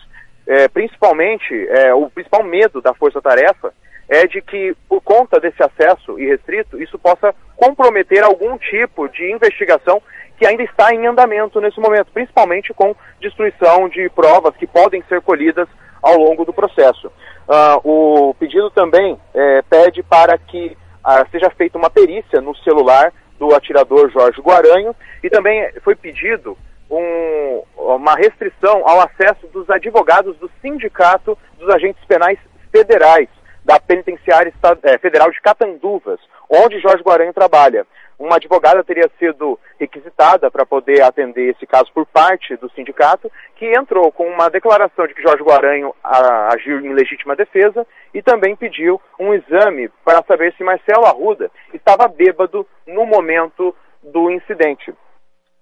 É, 0.45 0.67
principalmente, 0.67 1.55
é, 1.69 1.95
o 1.95 2.11
principal 2.11 2.43
medo 2.43 2.83
da 2.83 2.93
força-tarefa 2.93 3.73
é 4.09 4.27
de 4.27 4.43
que, 4.43 4.75
por 4.89 5.01
conta 5.01 5.39
desse 5.39 5.63
acesso 5.63 6.19
irrestrito, 6.19 6.83
isso 6.83 6.99
possa 6.99 7.33
comprometer 7.57 8.25
algum 8.25 8.59
tipo 8.59 9.09
de 9.09 9.33
investigação 9.33 10.03
que 10.37 10.45
ainda 10.45 10.65
está 10.65 10.93
em 10.93 11.07
andamento 11.07 11.61
nesse 11.61 11.79
momento, 11.79 12.11
principalmente 12.13 12.75
com 12.75 12.93
destruição 13.21 13.89
de 13.89 14.09
provas 14.11 14.57
que 14.57 14.67
podem 14.67 15.01
ser 15.09 15.21
colhidas 15.21 15.69
ao 16.03 16.17
longo 16.17 16.45
do 16.45 16.53
processo. 16.53 17.07
Uh, 17.47 18.31
o 18.31 18.35
pedido 18.35 18.69
também 18.71 19.17
é, 19.33 19.63
pede 19.63 20.03
para 20.03 20.37
que 20.37 20.77
uh, 21.07 21.31
seja 21.31 21.49
feita 21.51 21.79
uma 21.79 21.91
perícia 21.91 22.41
no 22.41 22.57
celular 22.57 23.13
do 23.41 23.55
atirador 23.55 24.11
Jorge 24.11 24.41
Guaranho 24.43 24.95
e 25.25 25.31
também 25.31 25.73
foi 25.83 25.97
pedido 25.97 26.57
um, 26.91 27.63
uma 27.77 28.15
restrição 28.15 28.87
ao 28.87 29.01
acesso 29.01 29.47
dos 29.49 29.69
advogados 29.71 30.37
do 30.37 30.51
Sindicato 30.61 31.37
dos 31.59 31.69
Agentes 31.71 32.05
Penais 32.05 32.39
Federais 32.71 33.29
da 33.71 33.79
Penitenciária 33.79 34.53
é, 34.83 34.99
Federal 34.99 35.31
de 35.31 35.41
Catanduvas, 35.41 36.19
onde 36.49 36.81
Jorge 36.81 37.05
Guaranho 37.05 37.33
trabalha. 37.33 37.87
Uma 38.19 38.35
advogada 38.35 38.83
teria 38.83 39.09
sido 39.17 39.57
requisitada 39.79 40.51
para 40.51 40.67
poder 40.67 41.03
atender 41.03 41.51
esse 41.51 41.65
caso 41.69 41.89
por 41.95 42.05
parte 42.05 42.57
do 42.57 42.69
sindicato, 42.73 43.31
que 43.55 43.67
entrou 43.67 44.11
com 44.11 44.27
uma 44.27 44.51
declaração 44.51 45.07
de 45.07 45.15
que 45.15 45.23
Jorge 45.23 45.45
Guaranho 45.45 45.95
a, 46.03 46.53
agiu 46.53 46.81
em 46.81 46.93
legítima 46.93 47.37
defesa 47.37 47.87
e 48.13 48.21
também 48.21 48.57
pediu 48.57 49.01
um 49.21 49.33
exame 49.33 49.89
para 50.05 50.25
saber 50.27 50.53
se 50.55 50.65
Marcelo 50.65 51.07
Arruda 51.07 51.49
estava 51.73 52.09
bêbado 52.09 52.67
no 52.89 53.07
momento 53.07 53.73
do 54.03 54.33
incidente. 54.33 54.93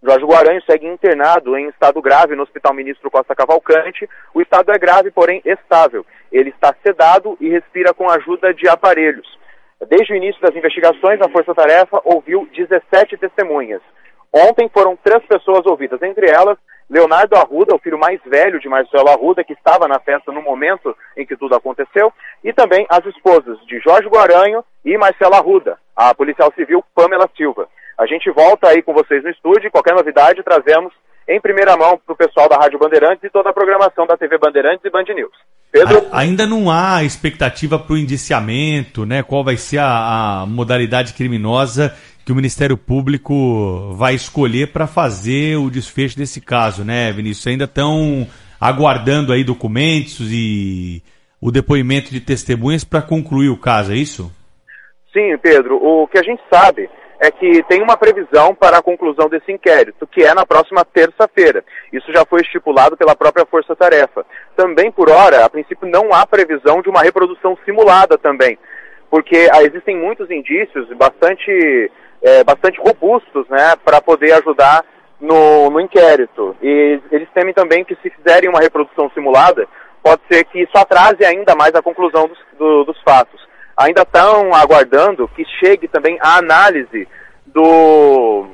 Jorge 0.03 0.25
Guaranho 0.25 0.63
segue 0.63 0.87
internado 0.87 1.59
em 1.59 1.69
estado 1.69 2.01
grave 2.01 2.37
no 2.37 2.45
Hospital 2.45 2.73
Ministro 2.73 3.11
Costa 3.11 3.35
Cavalcante. 3.35 4.09
O 4.33 4.41
estado 4.41 4.71
é 4.71 4.79
grave, 4.79 5.11
porém 5.11 5.43
estável. 5.45 6.07
Ele 6.33 6.51
está 6.51 6.75
sedado 6.83 7.37
e 7.41 7.49
respira 7.49 7.93
com 7.95 8.09
a 8.09 8.17
ajuda 8.17 8.53
de 8.53 8.69
aparelhos. 8.69 9.27
Desde 9.89 10.13
o 10.13 10.17
início 10.17 10.41
das 10.43 10.55
investigações, 10.57 11.21
a 11.21 11.29
Força 11.29 11.55
Tarefa 11.55 12.01
ouviu 12.05 12.49
17 12.53 13.17
testemunhas. 13.17 13.81
Ontem 14.33 14.69
foram 14.69 14.97
três 14.97 15.25
pessoas 15.27 15.65
ouvidas, 15.67 16.03
entre 16.03 16.29
elas 16.29 16.59
Leonardo 16.91 17.37
Arruda, 17.37 17.75
o 17.75 17.79
filho 17.79 17.99
mais 17.99 18.19
velho 18.25 18.59
de 18.59 18.69
Marcelo 18.69 19.11
Arruda, 19.11 19.45
que 19.45 19.53
estava 19.53 19.87
na 19.87 20.01
festa 20.01 20.33
no 20.33 20.41
momento 20.41 20.97
em 21.17 21.27
que 21.27 21.37
tudo 21.37 21.55
aconteceu, 21.55 22.13
e 22.43 22.53
também 22.53 22.87
as 22.89 23.05
esposas 23.05 23.59
de 23.67 23.79
Jorge 23.81 24.09
Guaranho 24.09 24.65
e 24.85 24.97
Marcelo 24.97 25.35
Arruda, 25.35 25.79
a 25.95 26.15
policial 26.15 26.51
civil 26.55 26.83
Pamela 26.95 27.29
Silva. 27.37 27.69
A 27.99 28.07
gente 28.07 28.31
volta 28.31 28.69
aí 28.69 28.81
com 28.81 28.95
vocês 28.95 29.23
no 29.23 29.31
estúdio, 29.31 29.71
qualquer 29.71 29.95
novidade 29.95 30.43
trazemos 30.43 30.93
em 31.29 31.41
primeira 31.41 31.77
mão 31.77 32.01
para 32.05 32.15
o 32.15 32.17
pessoal 32.17 32.49
da 32.49 32.57
Rádio 32.57 32.79
Bandeirantes 32.79 33.23
e 33.23 33.31
toda 33.31 33.51
a 33.51 33.53
programação 33.53 34.07
da 34.07 34.17
TV 34.17 34.39
Bandeirantes 34.39 34.85
e 34.85 34.91
Band 34.91 35.05
News. 35.15 35.33
Pedro? 35.71 36.07
A, 36.11 36.21
ainda 36.21 36.47
não 36.47 36.71
há 36.71 37.05
expectativa 37.05 37.79
para 37.79 37.93
o 37.93 37.99
indiciamento, 37.99 39.05
né? 39.05 39.23
Qual 39.23 39.45
vai 39.45 39.59
ser 39.59 39.79
a, 39.79 40.43
a 40.43 40.47
modalidade 40.47 41.13
criminosa 41.13 41.95
que 42.25 42.33
o 42.33 42.35
Ministério 42.35 42.79
Público 42.79 43.93
vai 43.95 44.15
escolher 44.15 44.73
para 44.73 44.87
fazer 44.87 45.57
o 45.57 45.71
desfecho 45.71 46.17
desse 46.17 46.41
caso, 46.41 46.83
né, 46.85 47.13
Vinícius? 47.13 47.47
Ainda 47.47 47.65
estão 47.65 48.27
aguardando 48.59 49.33
aí 49.33 49.45
documentos 49.45 50.33
e 50.33 51.03
o 51.41 51.51
depoimento 51.51 52.11
de 52.11 52.21
testemunhas 52.21 52.85
para 52.85 53.03
concluir 53.03 53.51
o 53.51 53.57
caso, 53.57 53.93
é 53.93 53.97
isso? 53.97 54.33
Sim, 55.13 55.37
Pedro. 55.43 55.77
O 55.77 56.09
que 56.09 56.19
a 56.19 56.23
gente 56.23 56.43
sabe 56.53 56.89
é 57.21 57.31
que 57.31 57.63
tem 57.65 57.83
uma 57.83 57.97
previsão 57.97 58.55
para 58.55 58.79
a 58.79 58.83
conclusão 58.83 59.29
desse 59.29 59.51
inquérito, 59.51 60.07
que 60.07 60.23
é 60.23 60.33
na 60.35 60.47
próxima 60.47 60.85
terça-feira. 60.85 61.65
Isso 61.93 62.13
já 62.13 62.25
foi 62.25 62.43
estipulado 62.43 62.97
pela 62.97 63.17
própria 63.17 63.45
Força 63.45 63.75
Tarefa. 63.75 64.25
Também, 64.57 64.91
por 64.91 65.11
hora, 65.11 65.45
a 65.45 65.51
princípio 65.51 65.89
não 65.89 66.13
há 66.13 66.25
previsão 66.27 66.81
de 66.81 66.89
uma 66.89 67.03
reprodução 67.03 67.59
simulada 67.65 68.17
também, 68.17 68.57
porque 69.11 69.49
ah, 69.53 69.63
existem 69.63 69.97
muitos 69.97 70.31
indícios 70.31 70.89
bastante 70.97 71.91
é, 72.23 72.45
bastante 72.45 72.81
robustos 72.81 73.49
né, 73.49 73.75
para 73.85 74.01
poder 74.01 74.33
ajudar 74.33 74.85
no, 75.21 75.71
no 75.71 75.81
inquérito. 75.81 76.57
E 76.63 77.01
eles 77.11 77.29
temem 77.35 77.55
também 77.55 77.85
que 77.85 77.97
se 77.97 78.11
fizerem 78.11 78.49
uma 78.49 78.61
reprodução 78.61 79.11
simulada, 79.11 79.67
pode 80.03 80.23
ser 80.31 80.45
que 80.45 80.61
isso 80.61 80.77
atrase 80.77 81.25
ainda 81.25 81.55
mais 81.55 81.75
a 81.75 81.83
conclusão 81.83 82.29
dos, 82.29 82.39
do, 82.59 82.85
dos 82.85 83.01
fatos. 83.03 83.48
Ainda 83.79 84.03
estão 84.03 84.53
aguardando 84.53 85.29
que 85.29 85.45
chegue 85.61 85.87
também 85.87 86.19
a 86.21 86.37
análise 86.39 87.07
do 87.47 88.47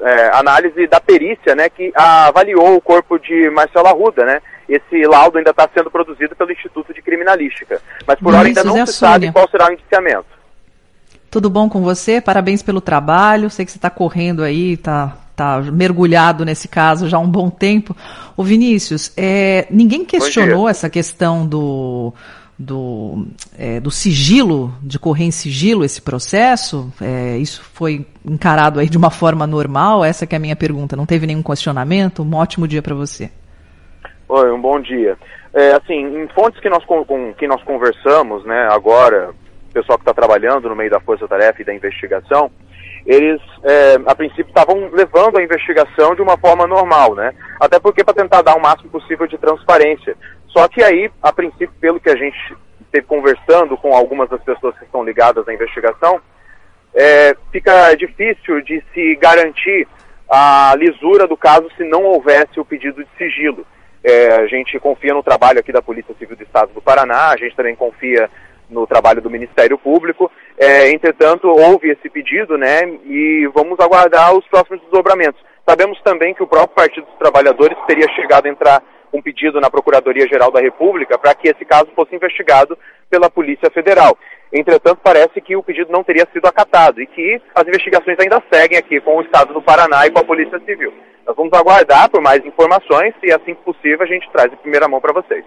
é, 0.00 0.36
análise 0.36 0.86
da 0.86 1.00
perícia, 1.00 1.54
né, 1.54 1.68
que 1.68 1.92
avaliou 1.94 2.74
o 2.76 2.80
corpo 2.80 3.18
de 3.18 3.50
Marcelo 3.50 3.86
Arruda, 3.86 4.24
né? 4.24 4.40
Esse 4.68 5.04
laudo 5.06 5.38
ainda 5.38 5.50
está 5.50 5.68
sendo 5.74 5.90
produzido 5.90 6.34
pelo 6.34 6.52
Instituto 6.52 6.94
de 6.94 7.02
Criminalística, 7.02 7.80
mas 8.06 8.18
por 8.18 8.34
hora 8.34 8.46
ainda 8.46 8.64
não 8.64 8.86
se 8.86 8.92
sabe 8.92 9.30
qual 9.32 9.48
será 9.50 9.68
o 9.68 9.72
indiciamento. 9.72 10.26
Tudo 11.30 11.50
bom 11.50 11.68
com 11.68 11.82
você? 11.82 12.20
Parabéns 12.20 12.62
pelo 12.62 12.80
trabalho. 12.80 13.50
Sei 13.50 13.64
que 13.64 13.70
você 13.70 13.78
está 13.78 13.90
correndo 13.90 14.42
aí, 14.42 14.72
está 14.72 15.16
tá 15.36 15.60
mergulhado 15.60 16.44
nesse 16.44 16.68
caso 16.68 17.08
já 17.08 17.16
há 17.16 17.20
um 17.20 17.28
bom 17.28 17.48
tempo. 17.50 17.96
O 18.36 18.42
Vinícius, 18.42 19.12
é, 19.16 19.66
ninguém 19.70 20.04
questionou 20.04 20.68
essa 20.68 20.90
questão 20.90 21.46
do, 21.46 22.12
do, 22.60 23.26
é, 23.58 23.80
do 23.80 23.90
sigilo, 23.90 24.74
de 24.82 24.98
correr 24.98 25.24
em 25.24 25.30
sigilo 25.30 25.82
esse 25.82 26.02
processo? 26.02 26.92
É, 27.00 27.38
isso 27.38 27.62
foi 27.62 28.06
encarado 28.22 28.78
aí 28.78 28.88
de 28.88 28.98
uma 28.98 29.10
forma 29.10 29.46
normal? 29.46 30.04
Essa 30.04 30.26
é 30.30 30.36
a 30.36 30.38
minha 30.38 30.54
pergunta. 30.54 30.94
Não 30.94 31.06
teve 31.06 31.26
nenhum 31.26 31.42
questionamento? 31.42 32.22
Um 32.22 32.36
ótimo 32.36 32.68
dia 32.68 32.82
para 32.82 32.94
você. 32.94 33.30
Oi, 34.28 34.52
um 34.52 34.60
bom 34.60 34.78
dia. 34.78 35.16
É, 35.54 35.72
assim, 35.72 36.22
em 36.22 36.28
fontes 36.28 36.60
que 36.60 36.68
nós, 36.68 36.84
com, 36.84 37.32
que 37.32 37.48
nós 37.48 37.62
conversamos, 37.64 38.44
né, 38.44 38.68
agora, 38.70 39.30
pessoal 39.72 39.98
que 39.98 40.02
está 40.02 40.12
trabalhando 40.12 40.68
no 40.68 40.76
meio 40.76 40.90
da 40.90 41.00
força-tarefa 41.00 41.62
e 41.62 41.64
da 41.64 41.74
investigação, 41.74 42.50
eles, 43.06 43.40
é, 43.64 43.98
a 44.06 44.14
princípio, 44.14 44.48
estavam 44.48 44.90
levando 44.92 45.38
a 45.38 45.42
investigação 45.42 46.14
de 46.14 46.20
uma 46.20 46.36
forma 46.36 46.66
normal, 46.66 47.14
né? 47.14 47.32
Até 47.58 47.80
porque 47.80 48.04
para 48.04 48.12
tentar 48.12 48.42
dar 48.42 48.54
o 48.54 48.60
máximo 48.60 48.90
possível 48.90 49.26
de 49.26 49.38
transparência. 49.38 50.14
Só 50.52 50.68
que 50.68 50.82
aí, 50.82 51.10
a 51.22 51.32
princípio, 51.32 51.72
pelo 51.80 52.00
que 52.00 52.10
a 52.10 52.16
gente 52.16 52.56
esteve 52.82 53.06
conversando 53.06 53.76
com 53.76 53.94
algumas 53.94 54.28
das 54.28 54.42
pessoas 54.42 54.76
que 54.78 54.84
estão 54.84 55.04
ligadas 55.04 55.46
à 55.46 55.54
investigação, 55.54 56.20
é, 56.94 57.36
fica 57.52 57.94
difícil 57.94 58.60
de 58.62 58.82
se 58.92 59.14
garantir 59.16 59.86
a 60.28 60.74
lisura 60.76 61.26
do 61.26 61.36
caso 61.36 61.68
se 61.76 61.84
não 61.84 62.04
houvesse 62.04 62.58
o 62.58 62.64
pedido 62.64 63.02
de 63.02 63.10
sigilo. 63.16 63.64
É, 64.02 64.34
a 64.34 64.46
gente 64.46 64.78
confia 64.78 65.14
no 65.14 65.22
trabalho 65.22 65.60
aqui 65.60 65.72
da 65.72 65.82
Polícia 65.82 66.14
Civil 66.18 66.36
do 66.36 66.42
Estado 66.42 66.72
do 66.72 66.80
Paraná, 66.80 67.30
a 67.30 67.36
gente 67.36 67.54
também 67.54 67.76
confia 67.76 68.30
no 68.68 68.86
trabalho 68.86 69.20
do 69.20 69.30
Ministério 69.30 69.76
Público. 69.76 70.30
É, 70.56 70.90
entretanto, 70.90 71.48
houve 71.48 71.90
esse 71.90 72.08
pedido, 72.08 72.56
né, 72.56 72.82
e 73.04 73.48
vamos 73.52 73.78
aguardar 73.78 74.34
os 74.34 74.46
próximos 74.46 74.80
desdobramentos. 74.82 75.40
Sabemos 75.68 76.00
também 76.02 76.34
que 76.34 76.42
o 76.42 76.46
próprio 76.46 76.74
Partido 76.74 77.06
dos 77.06 77.18
Trabalhadores 77.18 77.76
teria 77.86 78.08
chegado 78.14 78.46
a 78.46 78.48
entrar 78.48 78.82
um 79.12 79.22
pedido 79.22 79.60
na 79.60 79.70
Procuradoria-Geral 79.70 80.50
da 80.50 80.60
República 80.60 81.18
para 81.18 81.34
que 81.34 81.48
esse 81.48 81.64
caso 81.64 81.88
fosse 81.94 82.14
investigado 82.14 82.76
pela 83.08 83.30
Polícia 83.30 83.70
Federal. 83.70 84.16
Entretanto, 84.52 85.00
parece 85.02 85.40
que 85.40 85.56
o 85.56 85.62
pedido 85.62 85.92
não 85.92 86.02
teria 86.02 86.26
sido 86.32 86.46
acatado 86.46 87.00
e 87.00 87.06
que 87.06 87.40
as 87.54 87.66
investigações 87.66 88.18
ainda 88.18 88.42
seguem 88.52 88.78
aqui 88.78 89.00
com 89.00 89.16
o 89.16 89.22
Estado 89.22 89.54
do 89.54 89.62
Paraná 89.62 90.06
e 90.06 90.10
com 90.10 90.18
a 90.18 90.24
Polícia 90.24 90.60
Civil. 90.60 90.92
Nós 91.26 91.36
vamos 91.36 91.52
aguardar 91.52 92.10
por 92.10 92.20
mais 92.20 92.44
informações 92.44 93.14
e, 93.22 93.30
assim 93.30 93.54
que 93.54 93.62
possível, 93.62 94.02
a 94.02 94.06
gente 94.06 94.28
traz 94.32 94.52
em 94.52 94.56
primeira 94.56 94.88
mão 94.88 95.00
para 95.00 95.12
vocês. 95.12 95.44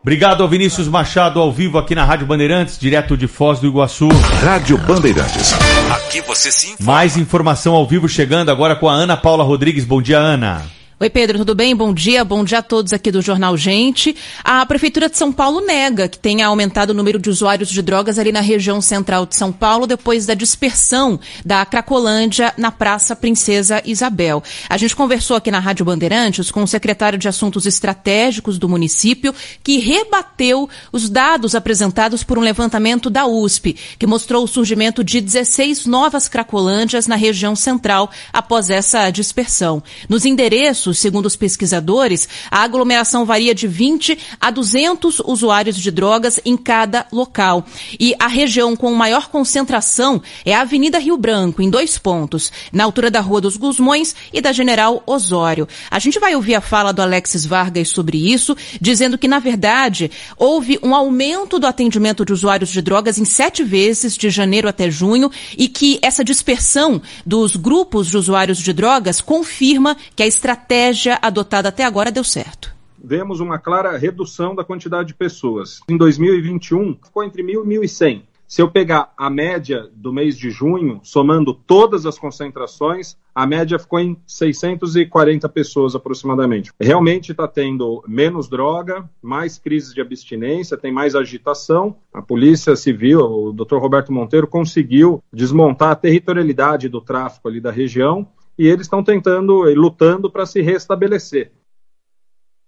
Obrigado 0.00 0.42
ao 0.42 0.48
Vinícius 0.48 0.88
Machado 0.88 1.40
ao 1.40 1.50
vivo 1.50 1.78
aqui 1.78 1.94
na 1.94 2.04
Rádio 2.04 2.26
Bandeirantes, 2.26 2.78
direto 2.78 3.16
de 3.16 3.26
Foz 3.26 3.58
do 3.58 3.66
Iguaçu. 3.66 4.08
Rádio 4.42 4.78
Bandeirantes. 4.78 5.52
Aqui 5.92 6.20
você 6.20 6.50
sim. 6.52 6.76
Mais 6.80 7.16
informação 7.16 7.74
ao 7.74 7.84
vivo 7.84 8.08
chegando 8.08 8.50
agora 8.50 8.76
com 8.76 8.88
a 8.88 8.92
Ana 8.92 9.16
Paula 9.16 9.42
Rodrigues. 9.42 9.84
Bom 9.84 10.00
dia, 10.00 10.18
Ana. 10.18 10.75
Oi, 10.98 11.10
Pedro, 11.10 11.36
tudo 11.36 11.54
bem? 11.54 11.76
Bom 11.76 11.92
dia, 11.92 12.24
bom 12.24 12.42
dia 12.42 12.60
a 12.60 12.62
todos 12.62 12.90
aqui 12.94 13.12
do 13.12 13.20
Jornal 13.20 13.54
Gente. 13.54 14.16
A 14.42 14.64
Prefeitura 14.64 15.10
de 15.10 15.18
São 15.18 15.30
Paulo 15.30 15.60
nega 15.60 16.08
que 16.08 16.18
tenha 16.18 16.46
aumentado 16.46 16.88
o 16.88 16.94
número 16.94 17.18
de 17.18 17.28
usuários 17.28 17.68
de 17.68 17.82
drogas 17.82 18.18
ali 18.18 18.32
na 18.32 18.40
região 18.40 18.80
central 18.80 19.26
de 19.26 19.36
São 19.36 19.52
Paulo 19.52 19.86
depois 19.86 20.24
da 20.24 20.32
dispersão 20.32 21.20
da 21.44 21.66
Cracolândia 21.66 22.54
na 22.56 22.72
Praça 22.72 23.14
Princesa 23.14 23.82
Isabel. 23.84 24.42
A 24.70 24.78
gente 24.78 24.96
conversou 24.96 25.36
aqui 25.36 25.50
na 25.50 25.58
Rádio 25.58 25.84
Bandeirantes 25.84 26.50
com 26.50 26.62
o 26.62 26.66
secretário 26.66 27.18
de 27.18 27.28
Assuntos 27.28 27.66
Estratégicos 27.66 28.58
do 28.58 28.66
município, 28.66 29.34
que 29.62 29.76
rebateu 29.76 30.66
os 30.90 31.10
dados 31.10 31.54
apresentados 31.54 32.24
por 32.24 32.38
um 32.38 32.42
levantamento 32.42 33.10
da 33.10 33.26
USP, 33.26 33.76
que 33.98 34.06
mostrou 34.06 34.44
o 34.44 34.48
surgimento 34.48 35.04
de 35.04 35.20
16 35.20 35.84
novas 35.84 36.26
Cracolândias 36.26 37.06
na 37.06 37.16
região 37.16 37.54
central 37.54 38.10
após 38.32 38.70
essa 38.70 39.10
dispersão. 39.10 39.82
Nos 40.08 40.24
endereços 40.24 40.85
segundo 40.94 41.26
os 41.26 41.36
pesquisadores, 41.36 42.28
a 42.50 42.62
aglomeração 42.62 43.24
varia 43.24 43.54
de 43.54 43.66
20 43.66 44.18
a 44.40 44.50
200 44.50 45.20
usuários 45.20 45.76
de 45.76 45.90
drogas 45.90 46.40
em 46.44 46.56
cada 46.56 47.06
local. 47.12 47.64
E 47.98 48.14
a 48.18 48.26
região 48.26 48.76
com 48.76 48.92
maior 48.94 49.28
concentração 49.28 50.22
é 50.44 50.54
a 50.54 50.60
Avenida 50.60 50.98
Rio 50.98 51.16
Branco, 51.16 51.62
em 51.62 51.70
dois 51.70 51.98
pontos, 51.98 52.52
na 52.72 52.84
altura 52.84 53.10
da 53.10 53.20
Rua 53.20 53.40
dos 53.40 53.56
Gusmões 53.56 54.14
e 54.32 54.40
da 54.40 54.52
General 54.52 55.02
Osório. 55.06 55.68
A 55.90 55.98
gente 55.98 56.18
vai 56.18 56.34
ouvir 56.34 56.54
a 56.54 56.60
fala 56.60 56.92
do 56.92 57.02
Alexis 57.02 57.44
Vargas 57.44 57.88
sobre 57.88 58.32
isso, 58.32 58.56
dizendo 58.80 59.18
que, 59.18 59.28
na 59.28 59.38
verdade, 59.38 60.10
houve 60.36 60.78
um 60.82 60.94
aumento 60.94 61.58
do 61.58 61.66
atendimento 61.66 62.24
de 62.24 62.32
usuários 62.32 62.70
de 62.70 62.82
drogas 62.82 63.18
em 63.18 63.24
sete 63.24 63.62
vezes, 63.62 64.16
de 64.16 64.30
janeiro 64.30 64.68
até 64.68 64.90
junho, 64.90 65.30
e 65.56 65.68
que 65.68 65.98
essa 66.02 66.24
dispersão 66.24 67.00
dos 67.24 67.56
grupos 67.56 68.08
de 68.08 68.16
usuários 68.16 68.58
de 68.58 68.72
drogas 68.72 69.20
confirma 69.20 69.96
que 70.14 70.22
a 70.22 70.26
estratégia 70.26 70.75
estratégia 70.76 71.18
adotada 71.22 71.70
até 71.70 71.84
agora 71.84 72.12
deu 72.12 72.22
certo? 72.22 72.74
Vemos 73.02 73.40
uma 73.40 73.58
clara 73.58 73.96
redução 73.96 74.54
da 74.54 74.64
quantidade 74.64 75.08
de 75.08 75.14
pessoas. 75.14 75.80
Em 75.88 75.96
2021, 75.96 76.98
ficou 77.02 77.24
entre 77.24 77.42
1.000 77.42 77.64
e 77.64 77.86
1.100. 77.86 78.22
Se 78.46 78.62
eu 78.62 78.70
pegar 78.70 79.12
a 79.16 79.28
média 79.28 79.90
do 79.92 80.12
mês 80.12 80.36
de 80.38 80.50
junho, 80.50 81.00
somando 81.02 81.52
todas 81.52 82.06
as 82.06 82.16
concentrações, 82.16 83.16
a 83.34 83.44
média 83.44 83.76
ficou 83.76 83.98
em 83.98 84.16
640 84.24 85.48
pessoas 85.48 85.96
aproximadamente. 85.96 86.70
Realmente 86.80 87.32
está 87.32 87.48
tendo 87.48 88.04
menos 88.06 88.48
droga, 88.48 89.08
mais 89.20 89.58
crises 89.58 89.92
de 89.92 90.00
abstinência, 90.00 90.76
tem 90.76 90.92
mais 90.92 91.16
agitação. 91.16 91.96
A 92.14 92.22
Polícia 92.22 92.76
Civil, 92.76 93.20
o 93.20 93.52
Dr. 93.52 93.78
Roberto 93.78 94.12
Monteiro, 94.12 94.46
conseguiu 94.46 95.22
desmontar 95.32 95.90
a 95.90 95.96
territorialidade 95.96 96.88
do 96.88 97.00
tráfico 97.00 97.48
ali 97.48 97.60
da 97.60 97.72
região 97.72 98.28
e 98.58 98.66
eles 98.66 98.86
estão 98.86 99.02
tentando 99.02 99.68
e 99.68 99.74
lutando 99.74 100.30
para 100.30 100.46
se 100.46 100.60
restabelecer. 100.62 101.52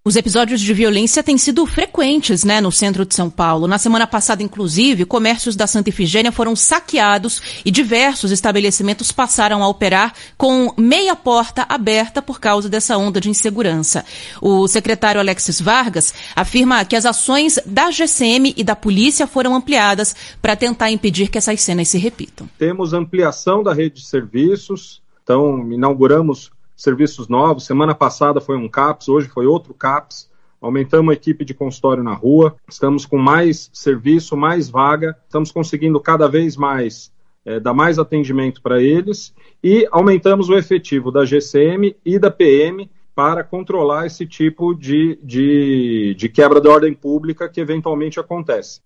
Os 0.09 0.17
episódios 0.17 0.63
de 0.63 0.73
violência 0.73 1.23
têm 1.23 1.37
sido 1.37 1.67
frequentes, 1.67 2.43
né, 2.43 2.63
no 2.63 2.73
centro 2.73 3.05
de 3.05 3.15
São 3.15 3.29
Paulo. 3.29 3.67
Na 3.67 3.77
semana 3.77 4.07
passada, 4.07 4.43
inclusive, 4.43 5.05
comércios 5.05 5.55
da 5.55 5.67
Santa 5.67 5.91
Ifigênia 5.91 6.33
foram 6.33 6.57
saqueados 6.57 7.43
e 7.63 7.71
diversos 7.71 8.31
estabelecimentos 8.31 9.13
passaram 9.13 9.63
a 9.63 9.69
operar 9.69 10.15
com 10.39 10.73
meia 10.79 11.15
porta 11.15 11.67
aberta 11.69 12.23
por 12.23 12.41
causa 12.41 12.71
dessa 12.71 12.97
onda 12.97 13.21
de 13.21 13.29
insegurança. 13.29 14.03
O 14.41 14.67
secretário 14.67 15.21
Alexis 15.21 15.61
Vargas 15.61 16.15
afirma 16.35 16.87
que 16.87 16.97
as 16.97 17.05
ações 17.05 17.59
da 17.67 17.91
GCM 17.91 18.55
e 18.57 18.65
da 18.65 18.75
polícia 18.75 19.27
foram 19.27 19.55
ampliadas 19.55 20.17
para 20.41 20.57
tentar 20.57 20.91
impedir 20.91 21.29
que 21.29 21.37
essas 21.37 21.61
cenas 21.61 21.89
se 21.89 21.99
repitam. 21.99 22.49
Temos 22.57 22.95
ampliação 22.95 23.63
da 23.63 23.75
rede 23.75 23.97
de 23.97 24.07
serviços, 24.07 25.03
então, 25.29 25.71
inauguramos 25.71 26.51
serviços 26.75 27.29
novos. 27.29 27.67
Semana 27.67 27.95
passada 27.95 28.41
foi 28.41 28.57
um 28.57 28.67
CAPS, 28.67 29.11
hoje 29.11 29.29
foi 29.29 29.45
outro 29.45 29.75
CAPS. 29.75 30.31
Aumentamos 30.59 31.11
a 31.11 31.13
equipe 31.13 31.45
de 31.45 31.53
consultório 31.53 32.03
na 32.03 32.15
rua, 32.15 32.57
estamos 32.67 33.05
com 33.05 33.19
mais 33.19 33.69
serviço, 33.75 34.39
mais 34.39 34.71
vaga, 34.71 35.15
estamos 35.27 35.53
conseguindo 35.53 36.01
cada 36.01 36.27
vez 36.27 36.57
mais 36.57 37.13
é, 37.45 37.61
dar 37.61 37.75
mais 37.75 37.99
atendimento 37.99 38.63
para 38.63 38.81
eles 38.81 39.35
e 39.63 39.87
aumentamos 39.91 40.49
o 40.49 40.55
efetivo 40.55 41.13
da 41.13 41.27
GCM 41.27 41.95
e 42.03 42.19
da 42.19 42.31
PM 42.31 42.91
para 43.15 43.45
controlar 43.45 44.07
esse 44.07 44.27
tipo 44.27 44.75
de, 44.75 45.19
de, 45.23 46.15
de 46.17 46.29
quebra 46.31 46.59
da 46.59 46.71
ordem 46.71 46.95
pública 46.95 47.51
que 47.51 47.61
eventualmente 47.61 48.19
acontece. 48.19 48.81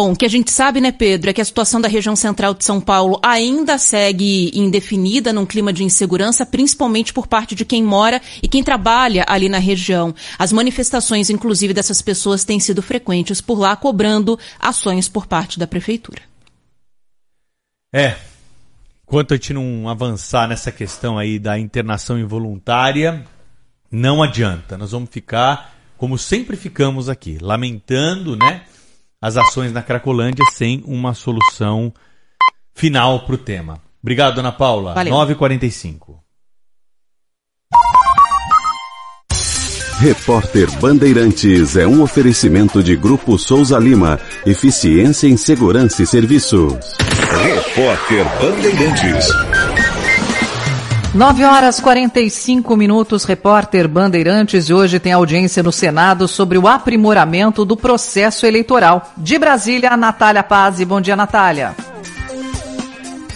Bom, 0.00 0.12
o 0.12 0.16
que 0.16 0.24
a 0.24 0.30
gente 0.30 0.50
sabe, 0.50 0.80
né, 0.80 0.92
Pedro, 0.92 1.28
é 1.28 1.32
que 1.34 1.42
a 1.42 1.44
situação 1.44 1.78
da 1.78 1.86
região 1.86 2.16
central 2.16 2.54
de 2.54 2.64
São 2.64 2.80
Paulo 2.80 3.20
ainda 3.22 3.76
segue 3.76 4.50
indefinida 4.54 5.30
num 5.30 5.44
clima 5.44 5.74
de 5.74 5.84
insegurança, 5.84 6.46
principalmente 6.46 7.12
por 7.12 7.26
parte 7.26 7.54
de 7.54 7.66
quem 7.66 7.82
mora 7.82 8.18
e 8.42 8.48
quem 8.48 8.64
trabalha 8.64 9.26
ali 9.28 9.46
na 9.46 9.58
região. 9.58 10.14
As 10.38 10.54
manifestações, 10.54 11.28
inclusive, 11.28 11.74
dessas 11.74 12.00
pessoas 12.00 12.44
têm 12.44 12.58
sido 12.58 12.80
frequentes 12.80 13.42
por 13.42 13.58
lá, 13.58 13.76
cobrando 13.76 14.38
ações 14.58 15.06
por 15.06 15.26
parte 15.26 15.58
da 15.58 15.66
prefeitura. 15.66 16.22
É. 17.92 18.16
Enquanto 19.06 19.34
a 19.34 19.36
gente 19.36 19.52
não 19.52 19.86
avançar 19.86 20.48
nessa 20.48 20.72
questão 20.72 21.18
aí 21.18 21.38
da 21.38 21.58
internação 21.58 22.18
involuntária, 22.18 23.26
não 23.90 24.22
adianta. 24.22 24.78
Nós 24.78 24.92
vamos 24.92 25.10
ficar, 25.10 25.76
como 25.98 26.16
sempre 26.16 26.56
ficamos 26.56 27.10
aqui, 27.10 27.36
lamentando, 27.38 28.34
né? 28.34 28.62
As 29.20 29.36
ações 29.36 29.72
na 29.72 29.82
Cracolândia 29.82 30.44
sem 30.52 30.82
uma 30.86 31.14
solução 31.14 31.92
final 32.74 33.20
para 33.20 33.34
o 33.34 33.38
tema. 33.38 33.80
Obrigado, 34.02 34.38
Ana 34.38 34.52
Paula. 34.52 34.94
Valeu. 34.94 35.12
9h45. 35.12 36.18
Repórter 39.98 40.70
Bandeirantes 40.80 41.76
é 41.76 41.86
um 41.86 42.00
oferecimento 42.00 42.82
de 42.82 42.96
Grupo 42.96 43.38
Souza 43.38 43.78
Lima. 43.78 44.18
Eficiência 44.46 45.28
em 45.28 45.36
Segurança 45.36 46.02
e 46.02 46.06
Serviços. 46.06 46.96
Repórter 47.42 48.24
Bandeirantes. 48.40 49.69
9 51.12 51.44
horas 51.44 51.80
45 51.80 52.76
minutos, 52.76 53.24
repórter 53.24 53.88
Bandeirantes, 53.88 54.68
e 54.68 54.72
hoje 54.72 55.00
tem 55.00 55.12
audiência 55.12 55.60
no 55.60 55.72
Senado 55.72 56.28
sobre 56.28 56.56
o 56.56 56.68
aprimoramento 56.68 57.64
do 57.64 57.76
processo 57.76 58.46
eleitoral. 58.46 59.12
De 59.16 59.36
Brasília, 59.36 59.96
Natália 59.96 60.44
Paz. 60.44 60.80
Bom 60.84 61.00
dia, 61.00 61.16
Natália. 61.16 61.74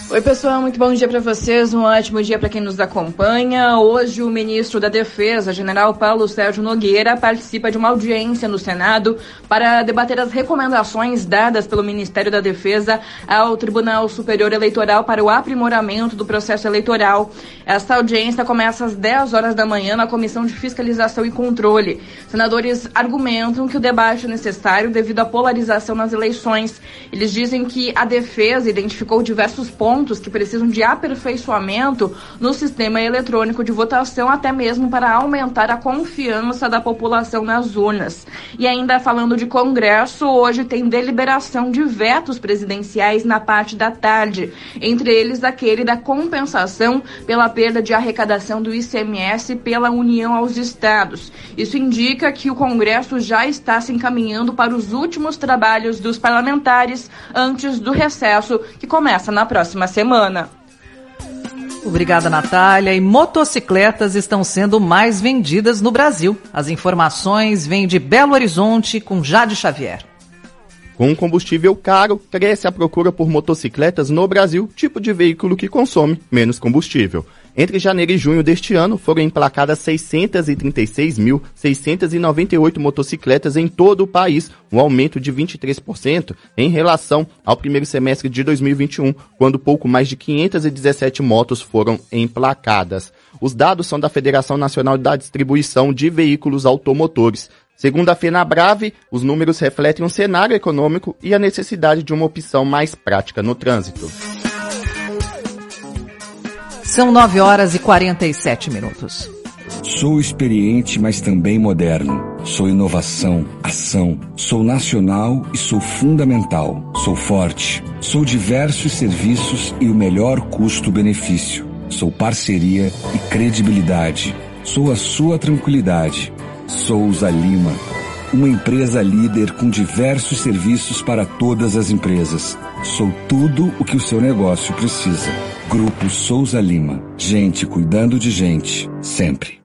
Oi, 0.07 0.21
pessoal, 0.21 0.61
muito 0.61 0.77
bom 0.77 0.93
dia 0.93 1.07
para 1.07 1.19
vocês. 1.19 1.73
Um 1.73 1.81
ótimo 1.81 2.21
dia 2.21 2.37
para 2.37 2.47
quem 2.47 2.61
nos 2.61 2.79
acompanha. 2.79 3.79
Hoje, 3.79 4.21
o 4.21 4.29
ministro 4.29 4.79
da 4.79 4.87
Defesa, 4.87 5.51
general 5.51 5.95
Paulo 5.95 6.27
Sérgio 6.27 6.61
Nogueira, 6.61 7.17
participa 7.17 7.71
de 7.71 7.77
uma 7.77 7.89
audiência 7.89 8.47
no 8.47 8.59
Senado 8.59 9.17
para 9.49 9.81
debater 9.81 10.19
as 10.19 10.31
recomendações 10.31 11.25
dadas 11.25 11.65
pelo 11.65 11.81
Ministério 11.81 12.31
da 12.31 12.39
Defesa 12.39 13.01
ao 13.27 13.57
Tribunal 13.57 14.07
Superior 14.07 14.53
Eleitoral 14.53 15.03
para 15.03 15.23
o 15.23 15.29
aprimoramento 15.29 16.15
do 16.15 16.23
processo 16.23 16.67
eleitoral. 16.67 17.31
Esta 17.65 17.95
audiência 17.95 18.45
começa 18.45 18.85
às 18.85 18.95
10 18.95 19.33
horas 19.33 19.55
da 19.55 19.65
manhã 19.65 19.95
na 19.95 20.05
Comissão 20.05 20.45
de 20.45 20.53
Fiscalização 20.53 21.25
e 21.25 21.31
Controle. 21.31 21.99
Senadores 22.29 22.87
argumentam 22.93 23.67
que 23.67 23.77
o 23.77 23.79
debate 23.81 24.27
é 24.27 24.29
necessário 24.29 24.91
devido 24.91 25.19
à 25.19 25.25
polarização 25.25 25.95
nas 25.95 26.13
eleições. 26.13 26.79
Eles 27.11 27.33
dizem 27.33 27.65
que 27.65 27.91
a 27.95 28.05
defesa 28.05 28.69
identificou 28.69 29.23
diversos 29.23 29.71
pontos 29.71 29.94
pontos 29.95 30.19
que 30.19 30.29
precisam 30.29 30.67
de 30.67 30.83
aperfeiçoamento 30.83 32.13
no 32.37 32.53
sistema 32.53 32.99
eletrônico 32.99 33.63
de 33.63 33.71
votação, 33.71 34.27
até 34.27 34.51
mesmo 34.51 34.89
para 34.89 35.09
aumentar 35.09 35.71
a 35.71 35.77
confiança 35.77 36.67
da 36.67 36.81
população 36.81 37.45
nas 37.45 37.77
urnas. 37.77 38.27
E 38.59 38.67
ainda 38.67 38.99
falando 38.99 39.37
de 39.37 39.45
Congresso, 39.45 40.27
hoje 40.27 40.65
tem 40.65 40.89
deliberação 40.89 41.71
de 41.71 41.81
vetos 41.83 42.37
presidenciais 42.37 43.23
na 43.23 43.39
parte 43.39 43.77
da 43.77 43.89
tarde, 43.89 44.51
entre 44.81 45.13
eles 45.13 45.45
aquele 45.45 45.85
da 45.85 45.95
compensação 45.95 47.01
pela 47.25 47.47
perda 47.47 47.81
de 47.81 47.93
arrecadação 47.93 48.61
do 48.61 48.75
ICMS 48.75 49.55
pela 49.55 49.91
União 49.91 50.33
aos 50.33 50.57
Estados. 50.57 51.31
Isso 51.57 51.77
indica 51.77 52.29
que 52.33 52.51
o 52.51 52.55
Congresso 52.55 53.17
já 53.17 53.47
está 53.47 53.79
se 53.79 53.93
encaminhando 53.93 54.53
para 54.53 54.75
os 54.75 54.91
últimos 54.91 55.37
trabalhos 55.37 56.01
dos 56.01 56.17
parlamentares 56.17 57.09
antes 57.33 57.79
do 57.79 57.93
recesso 57.93 58.59
que 58.77 58.85
começa 58.85 59.31
na 59.31 59.45
próxima 59.45 59.84
semana. 59.87 60.49
Obrigada, 61.85 62.29
Natália. 62.29 62.93
E 62.93 62.99
motocicletas 62.99 64.15
estão 64.15 64.43
sendo 64.43 64.79
mais 64.79 65.21
vendidas 65.21 65.81
no 65.81 65.91
Brasil. 65.91 66.35
As 66.51 66.67
informações 66.67 67.67
vêm 67.67 67.85
de 67.85 67.99
Belo 67.99 68.33
Horizonte 68.33 68.99
com 68.99 69.23
Jade 69.23 69.55
Xavier. 69.55 70.03
Com 70.97 71.15
combustível 71.15 71.75
caro, 71.75 72.17
cresce 72.17 72.67
a 72.67 72.71
procura 72.71 73.11
por 73.11 73.29
motocicletas 73.29 74.09
no 74.09 74.27
Brasil, 74.27 74.69
tipo 74.75 74.99
de 74.99 75.11
veículo 75.13 75.55
que 75.55 75.67
consome 75.67 76.19
menos 76.31 76.57
combustível. 76.57 77.25
Entre 77.57 77.79
janeiro 77.79 78.11
e 78.11 78.17
junho 78.17 78.43
deste 78.43 78.75
ano, 78.75 78.97
foram 78.97 79.21
emplacadas 79.21 79.79
636.698 79.79 82.79
motocicletas 82.79 83.55
em 83.55 83.69
todo 83.69 84.01
o 84.01 84.07
país, 84.07 84.51
um 84.69 84.77
aumento 84.77 85.21
de 85.21 85.31
23% 85.31 86.35
em 86.57 86.69
relação 86.69 87.25
ao 87.45 87.55
primeiro 87.55 87.85
semestre 87.85 88.27
de 88.27 88.43
2021, 88.43 89.13
quando 89.37 89.57
pouco 89.57 89.87
mais 89.87 90.09
de 90.09 90.17
517 90.17 91.21
motos 91.21 91.61
foram 91.61 91.97
emplacadas. 92.11 93.13
Os 93.39 93.55
dados 93.55 93.87
são 93.87 93.97
da 93.97 94.09
Federação 94.09 94.57
Nacional 94.57 94.97
da 94.97 95.15
Distribuição 95.15 95.93
de 95.93 96.09
Veículos 96.09 96.65
Automotores. 96.65 97.49
Segundo 97.77 98.09
a 98.09 98.15
FenaBrave, 98.15 98.93
os 99.09 99.23
números 99.23 99.59
refletem 99.59 100.05
um 100.05 100.09
cenário 100.09 100.55
econômico 100.55 101.15
e 101.23 101.33
a 101.33 101.39
necessidade 101.39 102.03
de 102.03 102.13
uma 102.13 102.25
opção 102.25 102.65
mais 102.65 102.95
prática 102.95 103.41
no 103.41 103.55
trânsito. 103.55 104.11
São 106.85 107.11
9 107.11 107.39
horas 107.39 107.73
e 107.73 107.79
47 107.79 108.69
minutos. 108.69 109.29
Sou 109.81 110.19
experiente, 110.19 110.99
mas 110.99 111.19
também 111.19 111.57
moderno. 111.57 112.23
Sou 112.45 112.69
inovação, 112.69 113.43
ação. 113.63 114.19
Sou 114.35 114.63
nacional 114.63 115.41
e 115.51 115.57
sou 115.57 115.81
fundamental. 115.81 116.93
Sou 117.03 117.15
forte. 117.15 117.83
Sou 117.99 118.23
diversos 118.23 118.93
serviços 118.93 119.73
e 119.81 119.89
o 119.89 119.95
melhor 119.95 120.39
custo-benefício. 120.41 121.67
Sou 121.89 122.11
parceria 122.11 122.93
e 123.15 123.17
credibilidade. 123.29 124.35
Sou 124.63 124.91
a 124.91 124.95
sua 124.95 125.39
tranquilidade. 125.39 126.31
Souza 126.67 127.31
Lima. 127.31 127.73
Uma 128.31 128.47
empresa 128.47 129.01
líder 129.01 129.53
com 129.53 129.71
diversos 129.71 130.39
serviços 130.39 131.01
para 131.01 131.25
todas 131.25 131.75
as 131.75 131.89
empresas. 131.89 132.55
Sou 132.83 133.11
tudo 133.27 133.73
o 133.79 133.83
que 133.83 133.97
o 133.97 133.99
seu 133.99 134.21
negócio 134.21 134.73
precisa. 134.75 135.31
Grupo 135.69 136.09
Souza 136.09 136.61
Lima. 136.61 137.01
Gente 137.17 137.65
cuidando 137.65 138.19
de 138.19 138.29
gente, 138.29 138.87
sempre. 139.01 139.64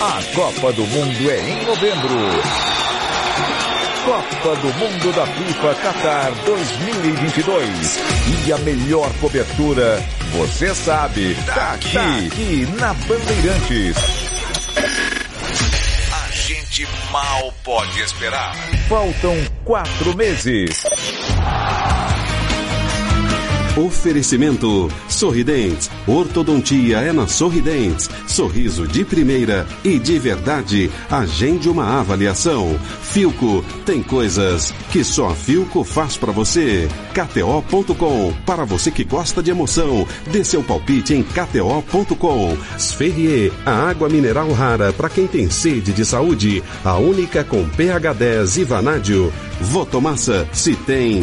A 0.00 0.34
Copa 0.34 0.72
do 0.72 0.86
Mundo 0.86 1.30
é 1.30 1.40
em 1.40 1.64
novembro. 1.64 2.14
Copa 4.04 4.56
do 4.56 4.74
Mundo 4.74 5.12
da 5.14 5.26
FIFA 5.26 5.74
Qatar 5.76 6.32
2022. 6.44 7.98
E 8.46 8.52
a 8.52 8.58
melhor 8.58 9.10
cobertura, 9.20 10.02
você 10.32 10.74
sabe, 10.74 11.34
tá 11.46 11.72
aqui, 11.72 11.92
tá 11.92 12.16
aqui 12.16 12.68
na 12.78 12.92
Bandeirantes. 12.94 13.96
A 16.12 16.30
gente 16.30 16.86
mal 17.10 17.54
pode 17.62 18.00
esperar. 18.00 18.54
Faltam 18.88 19.36
quatro 19.64 20.16
meses. 20.16 20.84
Oferecimento 23.76 24.88
Sorridentes. 25.08 25.90
Ortodontia 26.06 26.98
é 26.98 27.12
na 27.12 27.26
Sorridentes. 27.26 28.08
Sorriso 28.24 28.86
de 28.86 29.04
primeira 29.04 29.66
e 29.82 29.98
de 29.98 30.16
verdade. 30.16 30.88
Agende 31.10 31.68
uma 31.68 31.98
avaliação. 31.98 32.78
Filco 33.02 33.64
tem 33.84 34.00
coisas 34.00 34.72
que 34.92 35.02
só 35.02 35.30
a 35.30 35.34
Filco 35.34 35.82
faz 35.82 36.16
para 36.16 36.30
você. 36.30 36.88
KTO.com. 37.12 38.32
Para 38.46 38.64
você 38.64 38.92
que 38.92 39.02
gosta 39.02 39.42
de 39.42 39.50
emoção, 39.50 40.06
dê 40.30 40.44
seu 40.44 40.62
palpite 40.62 41.12
em 41.12 41.24
KTO.com. 41.24 42.56
Sferrier, 42.78 43.52
a 43.66 43.72
água 43.72 44.08
mineral 44.08 44.52
rara 44.52 44.92
para 44.92 45.08
quem 45.08 45.26
tem 45.26 45.50
sede 45.50 45.92
de 45.92 46.04
saúde. 46.04 46.62
A 46.84 46.96
única 46.96 47.42
com 47.42 47.68
pH 47.70 48.12
10 48.12 48.56
e 48.56 48.64
vanádio. 48.64 49.32
Votomassa, 49.60 50.48
se 50.52 50.76
tem 50.76 51.22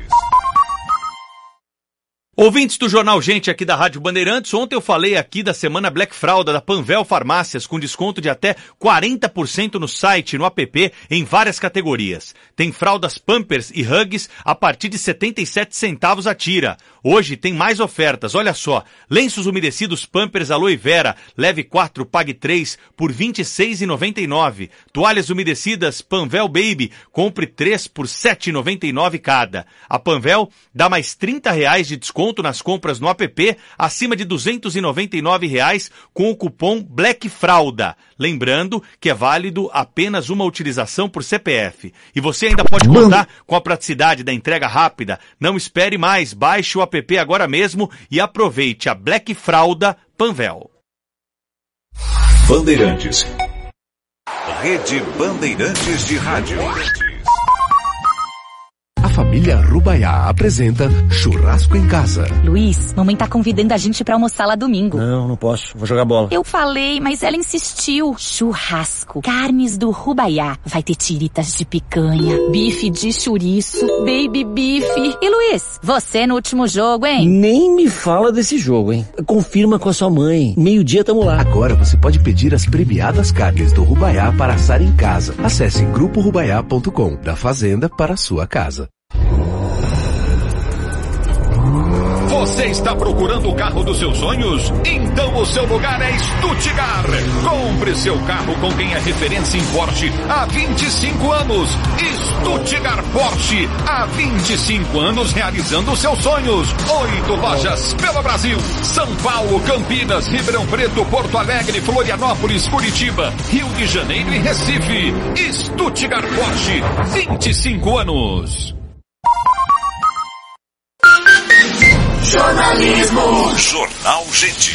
Ouvintes 2.33 2.77
do 2.77 2.87
Jornal 2.87 3.21
Gente 3.21 3.51
aqui 3.51 3.65
da 3.65 3.75
Rádio 3.75 3.99
Bandeirantes, 3.99 4.53
ontem 4.53 4.73
eu 4.73 4.79
falei 4.79 5.17
aqui 5.17 5.43
da 5.43 5.53
semana 5.53 5.89
Black 5.89 6.15
Fralda 6.15 6.53
da 6.53 6.61
Panvel 6.61 7.03
Farmácias 7.03 7.67
com 7.67 7.77
desconto 7.77 8.21
de 8.21 8.29
até 8.29 8.55
40% 8.81 9.73
no 9.73 9.85
site, 9.85 10.37
no 10.37 10.45
app, 10.45 10.93
em 11.09 11.25
várias 11.25 11.59
categorias. 11.59 12.33
Tem 12.55 12.71
fraldas 12.71 13.17
Pampers 13.17 13.69
e 13.75 13.83
Hugs 13.83 14.29
a 14.45 14.55
partir 14.55 14.87
de 14.87 14.97
77 14.97 15.75
centavos 15.75 16.25
a 16.25 16.33
tira. 16.33 16.77
Hoje 17.03 17.35
tem 17.35 17.53
mais 17.53 17.81
ofertas, 17.81 18.33
olha 18.33 18.53
só. 18.53 18.85
Lenços 19.09 19.45
umedecidos 19.45 20.05
Pampers 20.05 20.51
Aloe 20.51 20.77
Vera, 20.77 21.17
leve 21.35 21.65
4, 21.65 22.05
pague 22.05 22.33
3 22.33 22.77
por 22.95 23.11
R$ 23.11 23.25
26,99. 23.25 24.69
Toalhas 24.93 25.29
umedecidas 25.29 26.01
Panvel 26.01 26.47
Baby, 26.47 26.93
compre 27.11 27.45
3 27.45 27.87
por 27.87 28.05
R$ 28.05 28.11
7,99 28.11 29.19
cada. 29.19 29.65
A 29.89 29.99
Panvel 29.99 30.49
dá 30.73 30.87
mais 30.87 31.13
30 31.13 31.51
reais 31.51 31.89
de 31.89 31.97
desconto 31.97 32.30
nas 32.39 32.61
compras 32.61 32.99
no 32.99 33.09
app 33.09 33.57
acima 33.77 34.15
de 34.15 34.23
299 34.23 35.47
reais 35.47 35.89
com 36.13 36.29
o 36.29 36.35
cupom 36.35 36.83
Black 36.83 37.27
Fralda. 37.27 37.97
Lembrando 38.17 38.83
que 38.99 39.09
é 39.09 39.13
válido 39.13 39.69
apenas 39.73 40.29
uma 40.29 40.45
utilização 40.45 41.09
por 41.09 41.23
CPF. 41.23 41.91
E 42.15 42.21
você 42.21 42.45
ainda 42.45 42.63
pode 42.63 42.87
contar 42.87 43.27
com 43.47 43.55
a 43.55 43.61
praticidade 43.61 44.23
da 44.23 44.31
entrega 44.31 44.67
rápida. 44.67 45.19
Não 45.39 45.57
espere 45.57 45.97
mais, 45.97 46.31
baixe 46.33 46.77
o 46.77 46.81
app 46.83 47.17
agora 47.17 47.47
mesmo 47.47 47.89
e 48.11 48.19
aproveite 48.19 48.87
a 48.87 48.93
Black 48.93 49.33
Fralda 49.33 49.97
Panvel. 50.15 50.69
Bandeirantes. 52.47 53.25
Rede 54.61 54.99
Bandeirantes 55.17 56.05
de 56.05 56.17
Rádio. 56.17 56.57
Família 59.31 59.55
Rubaiá 59.61 60.27
apresenta 60.27 60.91
Churrasco 61.09 61.77
em 61.77 61.87
Casa. 61.87 62.25
Luiz, 62.43 62.93
mamãe 62.93 63.15
tá 63.15 63.25
convidando 63.29 63.73
a 63.73 63.77
gente 63.77 64.03
pra 64.03 64.15
almoçar 64.15 64.45
lá 64.45 64.55
domingo. 64.55 64.97
Não, 64.97 65.25
não 65.25 65.37
posso. 65.37 65.71
Vou 65.73 65.87
jogar 65.87 66.03
bola. 66.03 66.27
Eu 66.31 66.43
falei, 66.43 66.99
mas 66.99 67.23
ela 67.23 67.37
insistiu. 67.37 68.13
Churrasco, 68.17 69.21
carnes 69.21 69.77
do 69.77 69.89
Rubaiá. 69.89 70.57
Vai 70.65 70.83
ter 70.83 70.95
tiritas 70.95 71.57
de 71.57 71.63
picanha, 71.63 72.49
bife 72.51 72.89
de 72.89 73.13
chouriço, 73.13 73.87
baby 73.99 74.43
bife. 74.43 75.15
E 75.21 75.29
Luiz, 75.29 75.79
você 75.81 76.27
no 76.27 76.35
último 76.35 76.67
jogo, 76.67 77.05
hein? 77.05 77.25
Nem 77.25 77.73
me 77.73 77.87
fala 77.87 78.33
desse 78.33 78.57
jogo, 78.57 78.91
hein? 78.91 79.07
Confirma 79.25 79.79
com 79.79 79.87
a 79.87 79.93
sua 79.93 80.09
mãe. 80.09 80.53
Meio-dia 80.57 81.05
tamo 81.05 81.23
lá. 81.23 81.39
Agora 81.39 81.73
você 81.73 81.95
pode 81.95 82.19
pedir 82.19 82.53
as 82.53 82.65
premiadas 82.65 83.31
carnes 83.31 83.71
do 83.71 83.81
Rubaiá 83.81 84.29
para 84.33 84.55
assar 84.55 84.81
em 84.81 84.91
casa. 84.91 85.33
Acesse 85.41 85.85
gruporubaiá.com. 85.85 87.15
Da 87.23 87.37
fazenda 87.37 87.87
para 87.87 88.15
a 88.15 88.17
sua 88.17 88.45
casa. 88.45 88.89
Você 92.41 92.65
está 92.65 92.95
procurando 92.95 93.51
o 93.51 93.55
carro 93.55 93.83
dos 93.83 93.99
seus 93.99 94.17
sonhos? 94.17 94.73
Então 94.83 95.37
o 95.37 95.45
seu 95.45 95.63
lugar 95.67 96.01
é 96.01 96.11
Stuttgart. 96.17 97.05
Compre 97.47 97.95
seu 97.95 98.17
carro 98.23 98.55
com 98.55 98.71
quem 98.73 98.91
é 98.91 98.97
referência 98.97 99.59
em 99.59 99.65
Porsche 99.65 100.11
há 100.27 100.47
25 100.47 101.31
anos. 101.33 101.69
Stuttgart 101.99 103.05
Porsche, 103.13 103.69
há 103.87 104.07
25 104.07 104.99
anos 104.99 105.31
realizando 105.33 105.95
seus 105.95 106.17
sonhos. 106.17 106.67
Oito 106.89 107.35
lojas 107.35 107.93
pelo 107.93 108.23
Brasil. 108.23 108.57
São 108.81 109.15
Paulo, 109.17 109.59
Campinas, 109.59 110.27
Ribeirão 110.27 110.65
Preto, 110.65 111.05
Porto 111.05 111.37
Alegre, 111.37 111.79
Florianópolis, 111.81 112.67
Curitiba, 112.69 113.31
Rio 113.51 113.69
de 113.75 113.85
Janeiro 113.85 114.33
e 114.33 114.39
Recife. 114.39 115.13
Stuttgart 115.53 116.25
Porsche, 116.25 116.81
25 117.13 117.97
anos. 117.99 118.80
Jornalismo. 122.31 123.57
Jornal 123.57 124.23
Gente. 124.31 124.71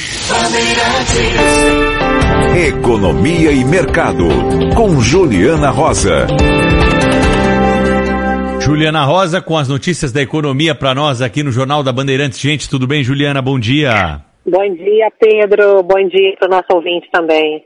Economia 2.68 3.50
e 3.50 3.64
Mercado. 3.64 4.28
Com 4.74 5.00
Juliana 5.00 5.70
Rosa. 5.70 6.26
Juliana 8.60 9.06
Rosa 9.06 9.40
com 9.40 9.56
as 9.56 9.70
notícias 9.70 10.12
da 10.12 10.20
economia 10.20 10.74
para 10.74 10.94
nós 10.94 11.22
aqui 11.22 11.42
no 11.42 11.50
Jornal 11.50 11.82
da 11.82 11.94
Bandeirantes. 11.94 12.38
Gente, 12.38 12.68
tudo 12.68 12.86
bem, 12.86 13.02
Juliana? 13.02 13.40
Bom 13.40 13.58
dia. 13.58 14.20
Bom 14.44 14.74
dia, 14.74 15.10
Pedro. 15.18 15.82
Bom 15.82 16.06
dia 16.08 16.36
para 16.38 16.48
o 16.48 16.50
nosso 16.50 16.66
ouvinte 16.74 17.08
também. 17.10 17.64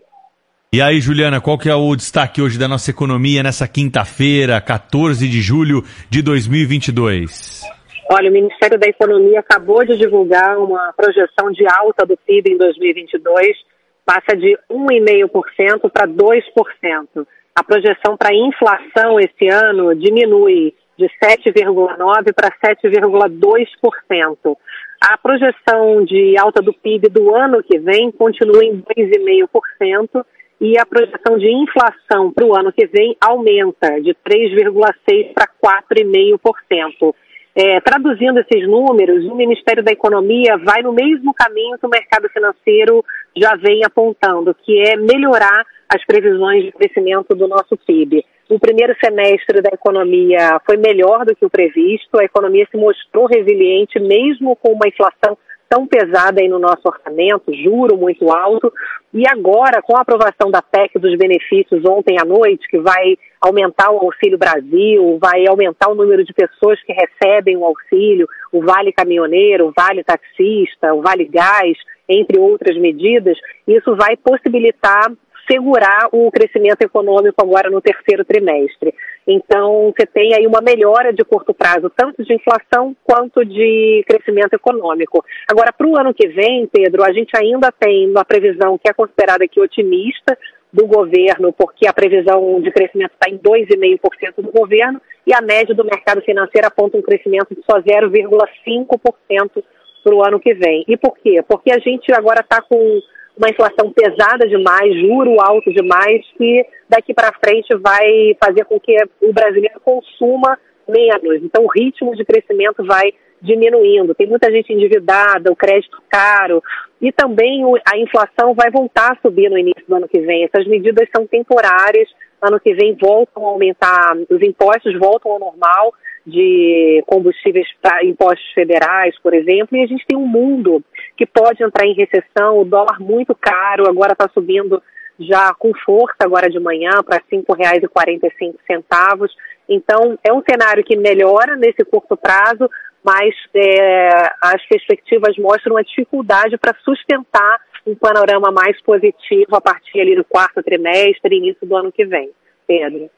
E 0.73 0.81
aí, 0.81 1.01
Juliana, 1.01 1.41
qual 1.41 1.59
que 1.59 1.69
é 1.69 1.75
o 1.75 1.97
destaque 1.97 2.41
hoje 2.41 2.57
da 2.57 2.69
nossa 2.69 2.93
economia 2.93 3.43
nessa 3.43 3.67
quinta-feira, 3.67 4.61
14 4.61 5.29
de 5.29 5.41
julho 5.43 5.85
de 6.09 6.23
2022? 6.23 7.80
Olha, 8.13 8.29
o 8.29 8.33
Ministério 8.33 8.77
da 8.77 8.89
Economia 8.89 9.39
acabou 9.39 9.85
de 9.85 9.97
divulgar 9.97 10.59
uma 10.59 10.93
projeção 10.95 11.53
de 11.53 11.65
alta 11.65 12.05
do 12.05 12.17
PIB 12.17 12.55
em 12.55 12.57
2022, 12.57 13.57
passa 14.05 14.37
de 14.37 14.59
1,5% 14.69 15.89
para 15.89 16.09
2%. 16.09 17.25
A 17.55 17.63
projeção 17.63 18.17
para 18.17 18.35
inflação 18.35 19.21
esse 19.21 19.47
ano 19.47 19.95
diminui 19.95 20.75
de 20.99 21.09
7,9% 21.25 22.35
para 22.35 22.51
7,2%. 22.51 24.57
A 25.01 25.17
projeção 25.17 26.05
de 26.05 26.37
alta 26.37 26.61
do 26.61 26.75
PIB 26.75 27.11
do 27.11 27.33
ano 27.33 27.63
que 27.63 27.79
vem 27.79 28.11
continua 28.11 28.65
em 28.65 28.83
2,5% 28.83 30.27
e 30.61 30.77
a 30.77 30.85
projeção 30.85 31.39
de 31.39 31.49
inflação 31.49 32.33
para 32.33 32.45
o 32.45 32.59
ano 32.59 32.73
que 32.73 32.89
vem 32.89 33.17
aumenta 33.21 34.01
de 34.01 34.17
3,6% 34.29 35.33
para 35.33 35.47
4,5%. 35.47 37.15
É, 37.63 37.79
traduzindo 37.79 38.41
esses 38.41 38.67
números, 38.67 39.23
o 39.27 39.35
Ministério 39.35 39.85
da 39.85 39.93
Economia 39.93 40.57
vai 40.57 40.81
no 40.81 40.95
mesmo 40.95 41.35
caminho 41.35 41.77
que 41.79 41.85
o 41.85 41.91
mercado 41.91 42.27
financeiro 42.31 43.05
já 43.37 43.55
vem 43.55 43.85
apontando, 43.85 44.57
que 44.65 44.81
é 44.81 44.97
melhorar 44.97 45.67
as 45.87 46.03
previsões 46.07 46.65
de 46.65 46.73
crescimento 46.73 47.35
do 47.35 47.47
nosso 47.47 47.77
PIB. 47.77 48.25
O 48.49 48.59
primeiro 48.59 48.97
semestre 48.99 49.61
da 49.61 49.69
economia 49.75 50.59
foi 50.65 50.79
melhor 50.79 51.27
do 51.27 51.37
que 51.37 51.45
o 51.45 51.51
previsto, 51.51 52.19
a 52.19 52.25
economia 52.25 52.67
se 52.71 52.79
mostrou 52.79 53.27
resiliente, 53.27 54.01
mesmo 54.01 54.57
com 54.57 54.73
uma 54.73 54.89
inflação 54.89 55.37
tão 55.71 55.87
pesada 55.87 56.41
aí 56.41 56.49
no 56.49 56.59
nosso 56.59 56.83
orçamento, 56.85 57.55
juro 57.55 57.97
muito 57.97 58.29
alto, 58.29 58.73
e 59.15 59.23
agora 59.29 59.81
com 59.81 59.97
a 59.97 60.01
aprovação 60.01 60.51
da 60.51 60.61
PEC 60.61 60.99
dos 60.99 61.17
benefícios 61.17 61.85
ontem 61.85 62.17
à 62.21 62.25
noite, 62.25 62.69
que 62.69 62.79
vai 62.79 63.17
aumentar 63.41 63.91
o 63.93 63.99
Auxílio 63.99 64.37
Brasil, 64.37 65.17
vai 65.21 65.47
aumentar 65.47 65.89
o 65.89 65.95
número 65.95 66.25
de 66.25 66.35
pessoas 66.35 66.83
que 66.83 66.93
recebem 66.93 67.57
o 67.57 67.65
auxílio, 67.65 68.29
o 68.53 68.61
Vale 68.61 68.93
Caminhoneiro, 68.93 69.69
o 69.69 69.73
Vale 69.75 70.03
Taxista, 70.03 70.93
o 70.93 71.01
Vale 71.01 71.25
Gás, 71.27 71.79
entre 72.09 72.41
outras 72.41 72.77
medidas, 72.77 73.39
isso 73.67 73.95
vai 73.95 74.17
possibilitar 74.17 75.13
segurar 75.51 76.09
o 76.13 76.31
crescimento 76.31 76.83
econômico 76.83 77.41
agora 77.41 77.71
no 77.71 77.81
terceiro 77.81 78.25
trimestre. 78.25 78.95
Então, 79.27 79.93
você 79.97 80.07
tem 80.07 80.35
aí 80.35 80.47
uma 80.47 80.61
melhora 80.61 81.13
de 81.13 81.25
curto 81.25 81.53
prazo, 81.55 81.91
tanto 81.95 82.25
de 82.25 82.35
inflação 82.35 82.97
quanto 83.05 83.45
de 83.45 84.05
crescimento 84.09 84.55
econômico. 84.55 85.25
Agora, 85.49 85.73
para 85.73 85.87
o 85.87 85.99
ano 85.99 86.15
que 86.15 86.29
vem, 86.29 86.67
Pedro, 86.67 87.05
a 87.05 87.13
gente 87.13 87.31
ainda 87.37 87.71
tem 87.71 88.09
uma 88.09 88.25
previsão 88.25 88.79
que 88.79 88.89
é 88.89 88.93
considerada 88.93 89.45
aqui 89.45 89.61
otimista 89.61 90.37
do 90.73 90.87
governo, 90.87 91.53
porque 91.53 91.87
a 91.87 91.93
previsão 91.93 92.61
de 92.61 92.71
crescimento 92.71 93.13
está 93.13 93.29
em 93.29 93.39
2,5% 93.39 94.37
do 94.39 94.53
governo 94.53 95.01
e 95.27 95.35
a 95.35 95.41
média 95.41 95.75
do 95.75 95.85
mercado 95.85 96.23
financeiro 96.23 96.67
aponta 96.67 96.97
um 96.97 97.03
crescimento 97.03 97.55
de 97.55 97.63
só 97.69 97.81
0,5% 97.81 99.65
para 100.03 100.15
o 100.15 100.25
ano 100.25 100.41
que 100.41 100.55
vem. 100.55 100.85
E 100.89 100.97
por 100.97 101.17
quê? 101.19 101.43
Porque 101.47 101.73
a 101.73 101.79
gente 101.79 102.13
agora 102.13 102.41
está 102.41 102.63
com 102.63 103.01
uma 103.41 103.49
inflação 103.49 103.91
pesada 103.91 104.47
demais, 104.47 104.95
juro 105.01 105.41
alto 105.41 105.73
demais, 105.73 106.21
que 106.37 106.67
daqui 106.87 107.15
para 107.15 107.33
frente 107.43 107.75
vai 107.77 108.37
fazer 108.39 108.67
com 108.67 108.79
que 108.79 108.95
o 109.23 109.33
brasileiro 109.33 109.81
consuma 109.81 110.59
menos. 110.87 111.43
Então, 111.43 111.65
o 111.65 111.69
ritmo 111.69 112.15
de 112.15 112.23
crescimento 112.23 112.85
vai 112.85 113.15
diminuindo. 113.41 114.15
Tem 114.15 114.27
muita 114.27 114.53
gente 114.53 114.71
endividada, 114.71 115.51
o 115.51 115.57
crédito 115.57 116.03
caro 116.11 116.63
e 117.01 117.11
também 117.11 117.65
a 117.91 117.97
inflação 117.97 118.53
vai 118.55 118.71
voltar 118.71 119.13
a 119.13 119.19
subir 119.23 119.49
no 119.49 119.57
início 119.57 119.85
do 119.89 119.95
ano 119.95 120.07
que 120.07 120.21
vem. 120.21 120.45
Essas 120.45 120.67
medidas 120.67 121.09
são 121.17 121.27
temporárias. 121.27 122.11
Ano 122.43 122.61
que 122.61 122.75
vem 122.75 122.95
voltam 122.95 123.47
a 123.47 123.51
aumentar, 123.51 124.17
os 124.29 124.43
impostos 124.43 124.99
voltam 124.99 125.33
ao 125.33 125.39
normal 125.39 125.95
de 126.31 127.03
combustíveis 127.07 127.67
para 127.83 128.05
impostos 128.05 128.51
federais, 128.53 129.19
por 129.23 129.35
exemplo, 129.35 129.77
e 129.77 129.83
a 129.83 129.87
gente 129.87 130.07
tem 130.07 130.17
um 130.17 130.27
mundo 130.27 130.83
que 131.17 131.27
pode 131.27 131.63
entrar 131.63 131.87
em 131.87 131.95
recessão, 131.95 132.59
o 132.59 132.65
dólar 132.65 133.01
muito 133.01 133.35
caro, 133.35 133.89
agora 133.89 134.13
está 134.13 134.29
subindo 134.33 134.83
já 135.19 135.53
com 135.55 135.73
força 135.85 136.17
agora 136.21 136.49
de 136.49 136.59
manhã 136.59 136.91
para 137.05 137.19
R$ 137.19 137.39
5,45. 137.39 139.29
Então, 139.69 140.19
é 140.25 140.33
um 140.33 140.43
cenário 140.49 140.83
que 140.83 140.97
melhora 140.97 141.57
nesse 141.57 141.85
curto 141.85 142.17
prazo, 142.17 142.69
mas 143.05 143.35
é, 143.55 144.09
as 144.41 144.67
perspectivas 144.67 145.37
mostram 145.37 145.77
a 145.77 145.83
dificuldade 145.83 146.57
para 146.57 146.75
sustentar 146.83 147.61
um 147.87 147.95
panorama 147.95 148.51
mais 148.51 148.81
positivo 148.83 149.55
a 149.55 149.61
partir 149.61 150.01
ali 150.01 150.17
do 150.17 150.25
quarto 150.25 150.63
trimestre, 150.63 151.37
início 151.37 151.67
do 151.67 151.77
ano 151.77 151.93
que 151.93 152.05
vem. 152.05 152.31
Pedro. 152.67 153.11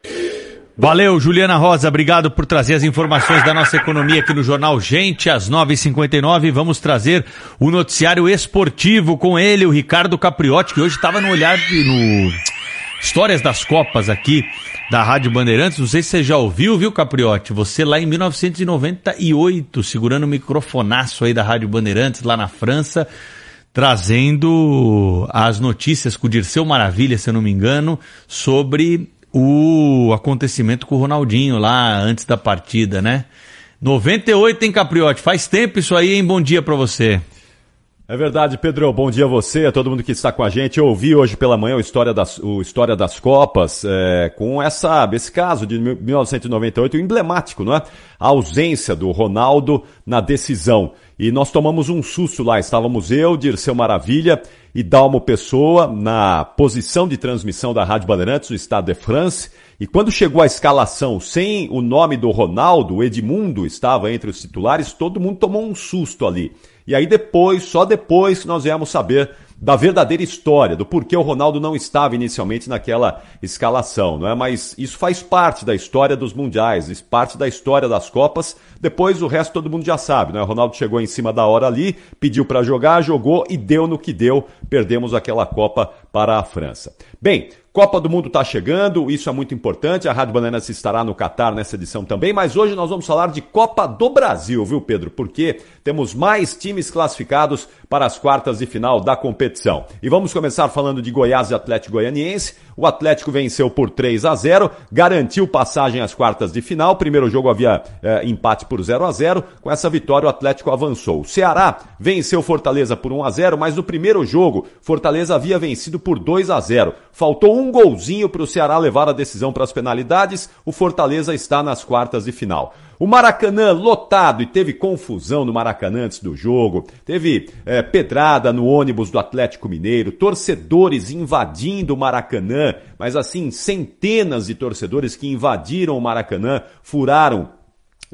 Valeu, 0.77 1.21
Juliana 1.21 1.57
Rosa, 1.57 1.87
obrigado 1.87 2.31
por 2.31 2.47
trazer 2.47 2.75
as 2.75 2.83
informações 2.83 3.45
da 3.45 3.53
nossa 3.53 3.77
economia 3.77 4.21
aqui 4.21 4.33
no 4.33 4.43
Jornal 4.43 4.81
Gente, 4.81 5.29
às 5.29 5.51
9h59. 5.51 6.51
Vamos 6.51 6.81
trazer 6.81 7.27
o 7.61 7.71
noticiário 7.71 8.27
esportivo 8.27 9.19
com 9.19 9.39
ele, 9.39 9.67
o 9.67 9.71
Ricardo 9.71 10.17
Capriotti, 10.17 10.73
que 10.73 10.81
hoje 10.81 10.97
estava 10.97 11.21
no 11.21 11.29
olhar 11.29 11.59
de, 11.59 11.85
no 11.85 12.33
Histórias 13.03 13.43
das 13.43 13.65
Copas 13.65 14.09
aqui 14.09 14.43
da 14.91 15.03
Rádio 15.03 15.31
Bandeirantes. 15.31 15.79
Não 15.79 15.87
sei 15.87 16.03
se 16.03 16.09
você 16.09 16.23
já 16.23 16.39
ouviu, 16.39 16.79
viu, 16.79 16.91
Capriotti? 16.91 17.53
Você 17.53 17.85
lá 17.85 18.01
em 18.01 18.07
1998, 18.07 19.83
segurando 19.83 20.25
o 20.25 20.29
microfonaço 20.29 21.27
aí 21.27 21.35
da 21.35 21.43
Rádio 21.43 21.69
Bandeirantes, 21.69 22.23
lá 22.23 22.35
na 22.35 22.49
França, 22.49 23.07
trazendo 23.75 25.29
as 25.31 25.61
notícias 25.61 26.17
com 26.17 26.29
o 26.29 26.31
Dirceu 26.31 26.65
Maravilha, 26.65 27.19
se 27.19 27.29
eu 27.29 27.35
não 27.35 27.43
me 27.43 27.51
engano, 27.51 28.01
sobre 28.27 29.11
o 29.33 30.13
acontecimento 30.13 30.87
com 30.87 30.97
o 30.97 30.99
Ronaldinho 30.99 31.59
lá 31.59 31.99
antes 31.99 32.25
da 32.25 32.37
partida, 32.37 33.01
né? 33.01 33.25
98, 33.81 34.65
hein, 34.65 34.73
Capriotti? 34.73 35.21
Faz 35.21 35.49
tempo 35.49 35.79
isso 35.79 35.97
aí, 35.97 36.15
hein? 36.15 36.25
Bom 36.25 36.41
dia 36.41 36.63
para 36.63 36.75
você. 36.75 37.21
É 38.13 38.17
verdade, 38.17 38.59
Pedro. 38.59 38.93
Bom 38.93 39.11
dia 39.11 39.25
a 39.25 39.29
você, 39.29 39.65
a 39.65 39.73
todo 39.73 39.89
mundo 39.89 40.03
que 40.03 40.13
está 40.13 40.31
com 40.31 40.43
a 40.43 40.51
gente. 40.51 40.79
Eu 40.79 40.87
ouvi 40.87 41.15
hoje 41.15 41.37
pela 41.37 41.57
manhã 41.57 41.77
o 41.77 41.81
História 41.81 42.13
das, 42.13 42.39
o 42.39 42.61
História 42.61 42.95
das 42.95 43.19
Copas, 43.19 43.85
é, 43.87 44.29
com 44.37 44.63
essa, 44.63 45.09
esse 45.15 45.33
caso 45.33 45.67
de 45.67 45.79
1998 45.79 46.99
emblemático, 46.99 47.65
não 47.65 47.75
é? 47.75 47.83
A 48.21 48.29
ausência 48.29 48.95
do 48.95 49.11
Ronaldo 49.13 49.83
na 50.05 50.21
decisão. 50.21 50.93
E 51.23 51.31
nós 51.31 51.53
tomamos 51.53 51.89
um 51.89 52.03
susto 52.03 52.43
lá. 52.43 52.59
Estávamos 52.59 53.13
eu, 53.13 53.37
Dirceu 53.37 53.77
Maravilha 53.77 54.43
e 54.75 54.83
Dalmo 54.83 55.21
Pessoa 55.21 55.87
na 55.87 56.45
posição 56.45 57.07
de 57.07 57.17
transmissão 57.17 57.73
da 57.73 57.85
Rádio 57.85 58.09
Bandeirantes, 58.09 58.51
no 58.51 58.57
Estado 58.57 58.87
de 58.87 58.95
France. 58.95 59.49
E 59.79 59.87
quando 59.87 60.11
chegou 60.11 60.43
a 60.43 60.47
escalação 60.47 61.21
sem 61.21 61.71
o 61.71 61.81
nome 61.81 62.17
do 62.17 62.33
Ronaldo, 62.33 62.97
o 62.97 63.05
Edmundo 63.05 63.65
estava 63.65 64.13
entre 64.13 64.31
os 64.31 64.41
titulares, 64.41 64.93
todo 64.93 65.21
mundo 65.21 65.37
tomou 65.37 65.65
um 65.65 65.77
susto 65.77 66.27
ali. 66.27 66.51
E 66.85 66.93
aí 66.93 67.07
depois, 67.07 67.63
só 67.63 67.85
depois 67.85 68.41
que 68.41 68.49
nós 68.49 68.65
viemos 68.65 68.91
saber 68.91 69.31
da 69.63 69.77
verdadeira 69.77 70.25
história, 70.25 70.75
do 70.75 70.85
porquê 70.85 71.17
o 71.17 71.23
Ronaldo 71.23 71.61
não 71.61 71.77
estava 71.77 72.17
inicialmente 72.17 72.69
naquela 72.69 73.23
escalação, 73.41 74.19
não 74.19 74.27
é? 74.27 74.35
Mas 74.35 74.75
isso 74.77 74.99
faz 74.99 75.23
parte 75.23 75.65
da 75.65 75.73
história 75.73 76.17
dos 76.17 76.35
mundiais, 76.35 77.01
parte 77.01 77.39
da 77.39 77.47
história 77.47 77.89
das 77.89 78.11
Copas. 78.11 78.57
Depois 78.81 79.23
o 79.23 79.29
resto 79.29 79.53
todo 79.53 79.71
mundo 79.71 79.85
já 79.85 79.97
sabe, 79.97 80.33
né? 80.33 80.43
O 80.43 80.45
Ronaldo 80.45 80.75
chegou 80.75 81.01
em 81.01 81.07
cima 81.07 81.33
da 81.33 81.47
hora 81.47 81.69
ali, 81.69 81.97
pediu 82.19 82.45
para 82.45 82.65
jogar, 82.65 83.03
jogou 83.03 83.45
e 83.49 83.57
deu 83.57 83.87
no 83.87 83.97
que 83.97 84.13
deu. 84.13 84.49
Perdemos 84.69 85.15
aquela 85.15 85.47
Copa 85.47 85.93
para 86.13 86.39
a 86.39 86.45
França. 86.45 86.95
Bem, 87.21 87.49
Copa 87.73 87.99
do 87.99 88.11
Mundo 88.11 88.27
está 88.27 88.45
chegando, 88.45 89.11
isso 89.11 89.31
é 89.31 89.33
muito 89.33 89.55
importante. 89.55 90.07
A 90.07 90.13
Rádio 90.13 90.35
Bananas 90.35 90.69
estará 90.69 91.03
no 91.03 91.15
Catar 91.15 91.55
nessa 91.55 91.75
edição 91.75 92.05
também, 92.05 92.31
mas 92.31 92.55
hoje 92.55 92.75
nós 92.75 92.91
vamos 92.91 93.07
falar 93.07 93.29
de 93.29 93.41
Copa 93.41 93.87
do 93.87 94.11
Brasil, 94.11 94.63
viu, 94.63 94.79
Pedro? 94.79 95.09
Porque 95.11 95.59
temos 95.83 96.13
mais 96.13 96.55
times 96.55 96.91
classificados 96.91 97.67
para 97.89 98.05
as 98.05 98.19
quartas 98.19 98.59
de 98.59 98.67
final 98.67 99.01
da 99.01 99.17
competição. 99.17 99.87
E 100.03 100.09
vamos 100.11 100.35
começar 100.35 100.69
falando 100.69 101.01
de 101.01 101.11
Goiás 101.11 101.51
e 101.51 101.55
Atlético 101.55 101.95
Goianiense. 101.95 102.57
O 102.77 102.87
Atlético 102.87 103.31
venceu 103.31 103.71
por 103.71 103.89
3 103.89 104.25
a 104.27 104.35
0, 104.35 104.71
garantiu 104.91 105.49
passagem 105.49 106.03
às 106.03 106.15
quartas 106.15 106.53
de 106.53 106.61
final. 106.61 106.97
Primeiro 106.97 107.31
jogo 107.31 107.49
havia 107.49 107.83
eh, 108.03 108.23
empate 108.25 108.67
por 108.67 108.83
0 108.83 109.05
a 109.05 109.13
0. 109.13 109.45
Com 109.63 109.71
essa 109.71 109.89
vitória, 109.89 110.27
o 110.27 110.31
Atlético 110.31 110.71
avançou. 110.71 111.21
O 111.21 111.25
Ceará 111.25 111.79
venceu 111.99 112.43
Fortaleza 112.43 112.97
por 112.97 113.13
1 113.13 113.25
a 113.25 113.31
0, 113.31 113.59
mas 113.59 113.77
no 113.77 113.83
primeiro 113.83 114.25
jogo, 114.27 114.67
Fortaleza 114.81 115.35
havia 115.35 115.59
vencido 115.59 115.99
por 116.03 116.19
2 116.19 116.51
a 116.51 116.61
0. 116.61 116.95
Faltou 117.13 117.59
um 117.59 117.71
golzinho 117.71 118.29
para 118.29 118.43
o 118.43 118.47
Ceará 118.47 118.77
levar 118.79 119.09
a 119.09 119.13
decisão 119.13 119.53
para 119.53 119.65
as 119.65 119.73
penalidades. 119.73 120.51
O 120.65 120.73
Fortaleza 120.73 121.35
está 121.35 121.63
nas 121.63 121.85
quartas 121.85 122.25
de 122.25 122.33
final. 122.33 122.75
O 122.99 123.07
Maracanã 123.07 123.73
lotado 123.73 124.43
e 124.43 124.47
teve 124.47 124.73
confusão 124.73 125.45
no 125.45 125.53
Maracanã 125.53 126.05
antes 126.05 126.21
do 126.21 126.37
jogo. 126.37 126.87
Teve 127.05 127.51
é, 127.67 127.83
pedrada 127.83 128.53
no 128.53 128.67
ônibus 128.67 129.11
do 129.11 129.19
Atlético 129.19 129.69
Mineiro, 129.69 130.13
torcedores 130.13 131.11
invadindo 131.11 131.95
o 131.95 131.97
Maracanã, 131.97 132.75
mas 132.99 133.17
assim, 133.17 133.51
centenas 133.51 134.47
de 134.47 134.55
torcedores 134.55 135.17
que 135.17 135.27
invadiram 135.27 135.97
o 135.97 136.01
Maracanã, 136.01 136.63
furaram 136.83 137.51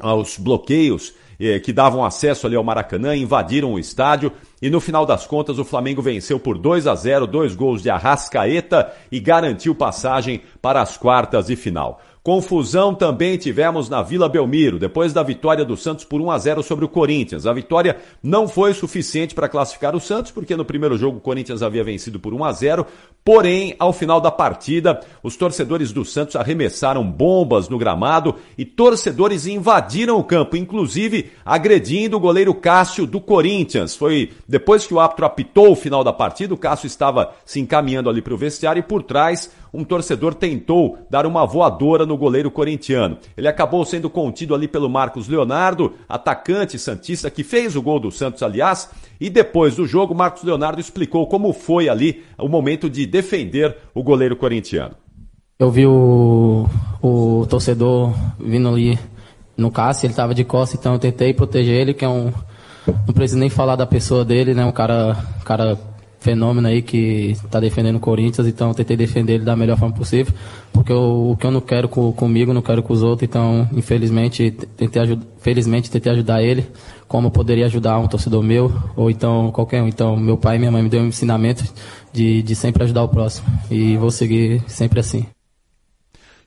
os 0.01 0.37
bloqueios 0.37 1.13
eh, 1.39 1.59
que 1.59 1.71
davam 1.71 2.03
acesso 2.03 2.47
ali 2.47 2.55
ao 2.55 2.63
Maracanã, 2.63 3.15
invadiram 3.15 3.73
o 3.73 3.79
estádio 3.79 4.31
e 4.61 4.69
no 4.69 4.79
final 4.79 5.05
das 5.05 5.25
contas 5.25 5.57
o 5.57 5.65
Flamengo 5.65 6.01
venceu 6.01 6.39
por 6.39 6.57
2 6.57 6.87
a 6.87 6.95
0, 6.95 7.25
dois 7.27 7.55
gols 7.55 7.81
de 7.81 7.89
Arrascaeta 7.89 8.91
e 9.11 9.19
garantiu 9.19 9.73
passagem 9.73 10.41
para 10.61 10.81
as 10.81 10.97
quartas 10.97 11.47
de 11.47 11.55
final. 11.55 12.01
Confusão 12.21 12.93
também 12.93 13.37
tivemos 13.37 13.87
na 13.87 14.01
Vila 14.01 14.27
Belmiro, 14.27 14.77
depois 14.77 15.13
da 15.13 15.23
vitória 15.23 15.63
do 15.63 15.77
Santos 15.77 16.03
por 16.03 16.19
1 16.19 16.31
a 16.31 16.37
0 16.37 16.63
sobre 16.63 16.83
o 16.83 16.89
Corinthians. 16.89 17.47
A 17.47 17.53
vitória 17.53 17.97
não 18.21 18.47
foi 18.47 18.73
suficiente 18.73 19.33
para 19.33 19.47
classificar 19.47 19.95
o 19.95 20.01
Santos, 20.01 20.31
porque 20.31 20.55
no 20.55 20.65
primeiro 20.65 20.97
jogo 20.97 21.17
o 21.17 21.21
Corinthians 21.21 21.63
havia 21.63 21.83
vencido 21.83 22.19
por 22.19 22.33
1 22.33 22.43
a 22.43 22.51
0. 22.51 22.85
Porém, 23.23 23.73
ao 23.79 23.93
final 23.93 24.19
da 24.19 24.31
partida, 24.31 24.99
os 25.23 25.37
torcedores 25.37 25.93
do 25.93 26.03
Santos 26.03 26.35
arremessaram 26.35 27.09
bombas 27.09 27.69
no 27.69 27.77
gramado 27.77 28.35
e 28.57 28.65
torcedores 28.65 29.47
invadiram 29.47 30.17
o 30.17 30.23
campo, 30.23 30.57
inclusive 30.57 31.31
agredindo 31.45 32.17
o 32.17 32.19
goleiro 32.19 32.53
Cássio 32.53 33.05
do 33.05 33.21
Corinthians. 33.21 33.95
Foi 33.95 34.31
depois 34.47 34.85
que 34.85 34.93
o 34.93 34.99
árbitro 34.99 35.25
apitou 35.25 35.71
o 35.71 35.75
final 35.75 36.03
da 36.03 36.11
partida, 36.11 36.53
o 36.53 36.57
Cássio 36.57 36.87
estava 36.87 37.33
se 37.45 37.61
encaminhando 37.61 38.09
ali 38.09 38.21
para 38.21 38.33
o 38.33 38.37
vestiário 38.37 38.81
e 38.81 38.83
por 38.83 39.03
trás 39.03 39.51
um 39.73 39.83
torcedor 39.83 40.33
tentou 40.33 40.97
dar 41.09 41.25
uma 41.25 41.45
voadora 41.45 42.05
no 42.05 42.17
goleiro 42.17 42.51
corintiano. 42.51 43.17
Ele 43.37 43.47
acabou 43.47 43.85
sendo 43.85 44.09
contido 44.09 44.55
ali 44.55 44.67
pelo 44.67 44.89
Marcos 44.89 45.27
Leonardo, 45.27 45.93
atacante 46.07 46.77
santista 46.77 47.29
que 47.29 47.43
fez 47.43 47.75
o 47.75 47.81
gol 47.81 47.99
do 47.99 48.11
Santos, 48.11 48.43
aliás, 48.43 48.89
e 49.19 49.29
depois 49.29 49.75
do 49.75 49.85
jogo, 49.85 50.15
Marcos 50.15 50.43
Leonardo 50.43 50.79
explicou 50.79 51.27
como 51.27 51.53
foi 51.53 51.89
ali 51.89 52.23
o 52.37 52.47
momento 52.47 52.89
de 52.89 53.05
defender 53.05 53.75
o 53.93 54.01
goleiro 54.01 54.35
corintiano. 54.35 54.95
Eu 55.59 55.69
vi 55.69 55.85
o, 55.85 56.65
o 57.01 57.45
torcedor 57.49 58.13
vindo 58.39 58.69
ali 58.69 58.97
no 59.57 59.69
Cássio, 59.69 60.05
ele 60.05 60.13
estava 60.13 60.33
de 60.33 60.45
costas, 60.45 60.79
então 60.79 60.93
eu 60.93 60.99
tentei 60.99 61.33
proteger 61.33 61.75
ele, 61.75 61.93
que 61.93 62.05
é 62.05 62.07
um. 62.07 62.31
Não 63.05 63.13
preciso 63.13 63.37
nem 63.37 63.49
falar 63.49 63.75
da 63.75 63.85
pessoa 63.85 64.23
dele, 64.23 64.53
né? 64.53 64.63
Um 64.65 64.71
cara, 64.71 65.17
cara 65.43 65.77
fenômeno 66.19 66.67
aí 66.67 66.81
que 66.81 67.31
está 67.31 67.59
defendendo 67.59 67.95
o 67.95 67.99
Corinthians, 67.99 68.47
então 68.47 68.73
tentei 68.73 68.97
defender 68.97 69.35
ele 69.35 69.45
da 69.45 69.55
melhor 69.55 69.77
forma 69.77 69.95
possível, 69.95 70.33
porque 70.73 70.91
eu, 70.91 71.31
o 71.31 71.37
que 71.37 71.45
eu 71.45 71.51
não 71.51 71.61
quero 71.61 71.87
com, 71.87 72.11
comigo, 72.11 72.53
não 72.53 72.61
quero 72.61 72.83
com 72.83 72.93
os 72.93 73.01
outros, 73.01 73.27
então 73.27 73.67
infelizmente 73.73 74.51
tentei, 74.75 75.01
ajud, 75.01 75.21
felizmente 75.39 75.89
tentei 75.89 76.11
ajudar 76.11 76.43
ele, 76.43 76.67
como 77.07 77.31
poderia 77.31 77.65
ajudar 77.65 77.97
um 77.99 78.07
torcedor 78.07 78.43
meu, 78.43 78.71
ou 78.95 79.09
então 79.09 79.51
qualquer 79.51 79.81
um. 79.81 79.87
Então 79.87 80.15
meu 80.17 80.37
pai 80.37 80.57
e 80.57 80.59
minha 80.59 80.71
mãe 80.71 80.83
me 80.83 80.89
deu 80.89 81.01
um 81.01 81.07
ensinamento 81.07 81.63
de, 82.11 82.43
de 82.43 82.55
sempre 82.55 82.83
ajudar 82.83 83.03
o 83.03 83.09
próximo, 83.09 83.47
e 83.71 83.95
vou 83.97 84.11
seguir 84.11 84.61
sempre 84.67 84.99
assim. 84.99 85.25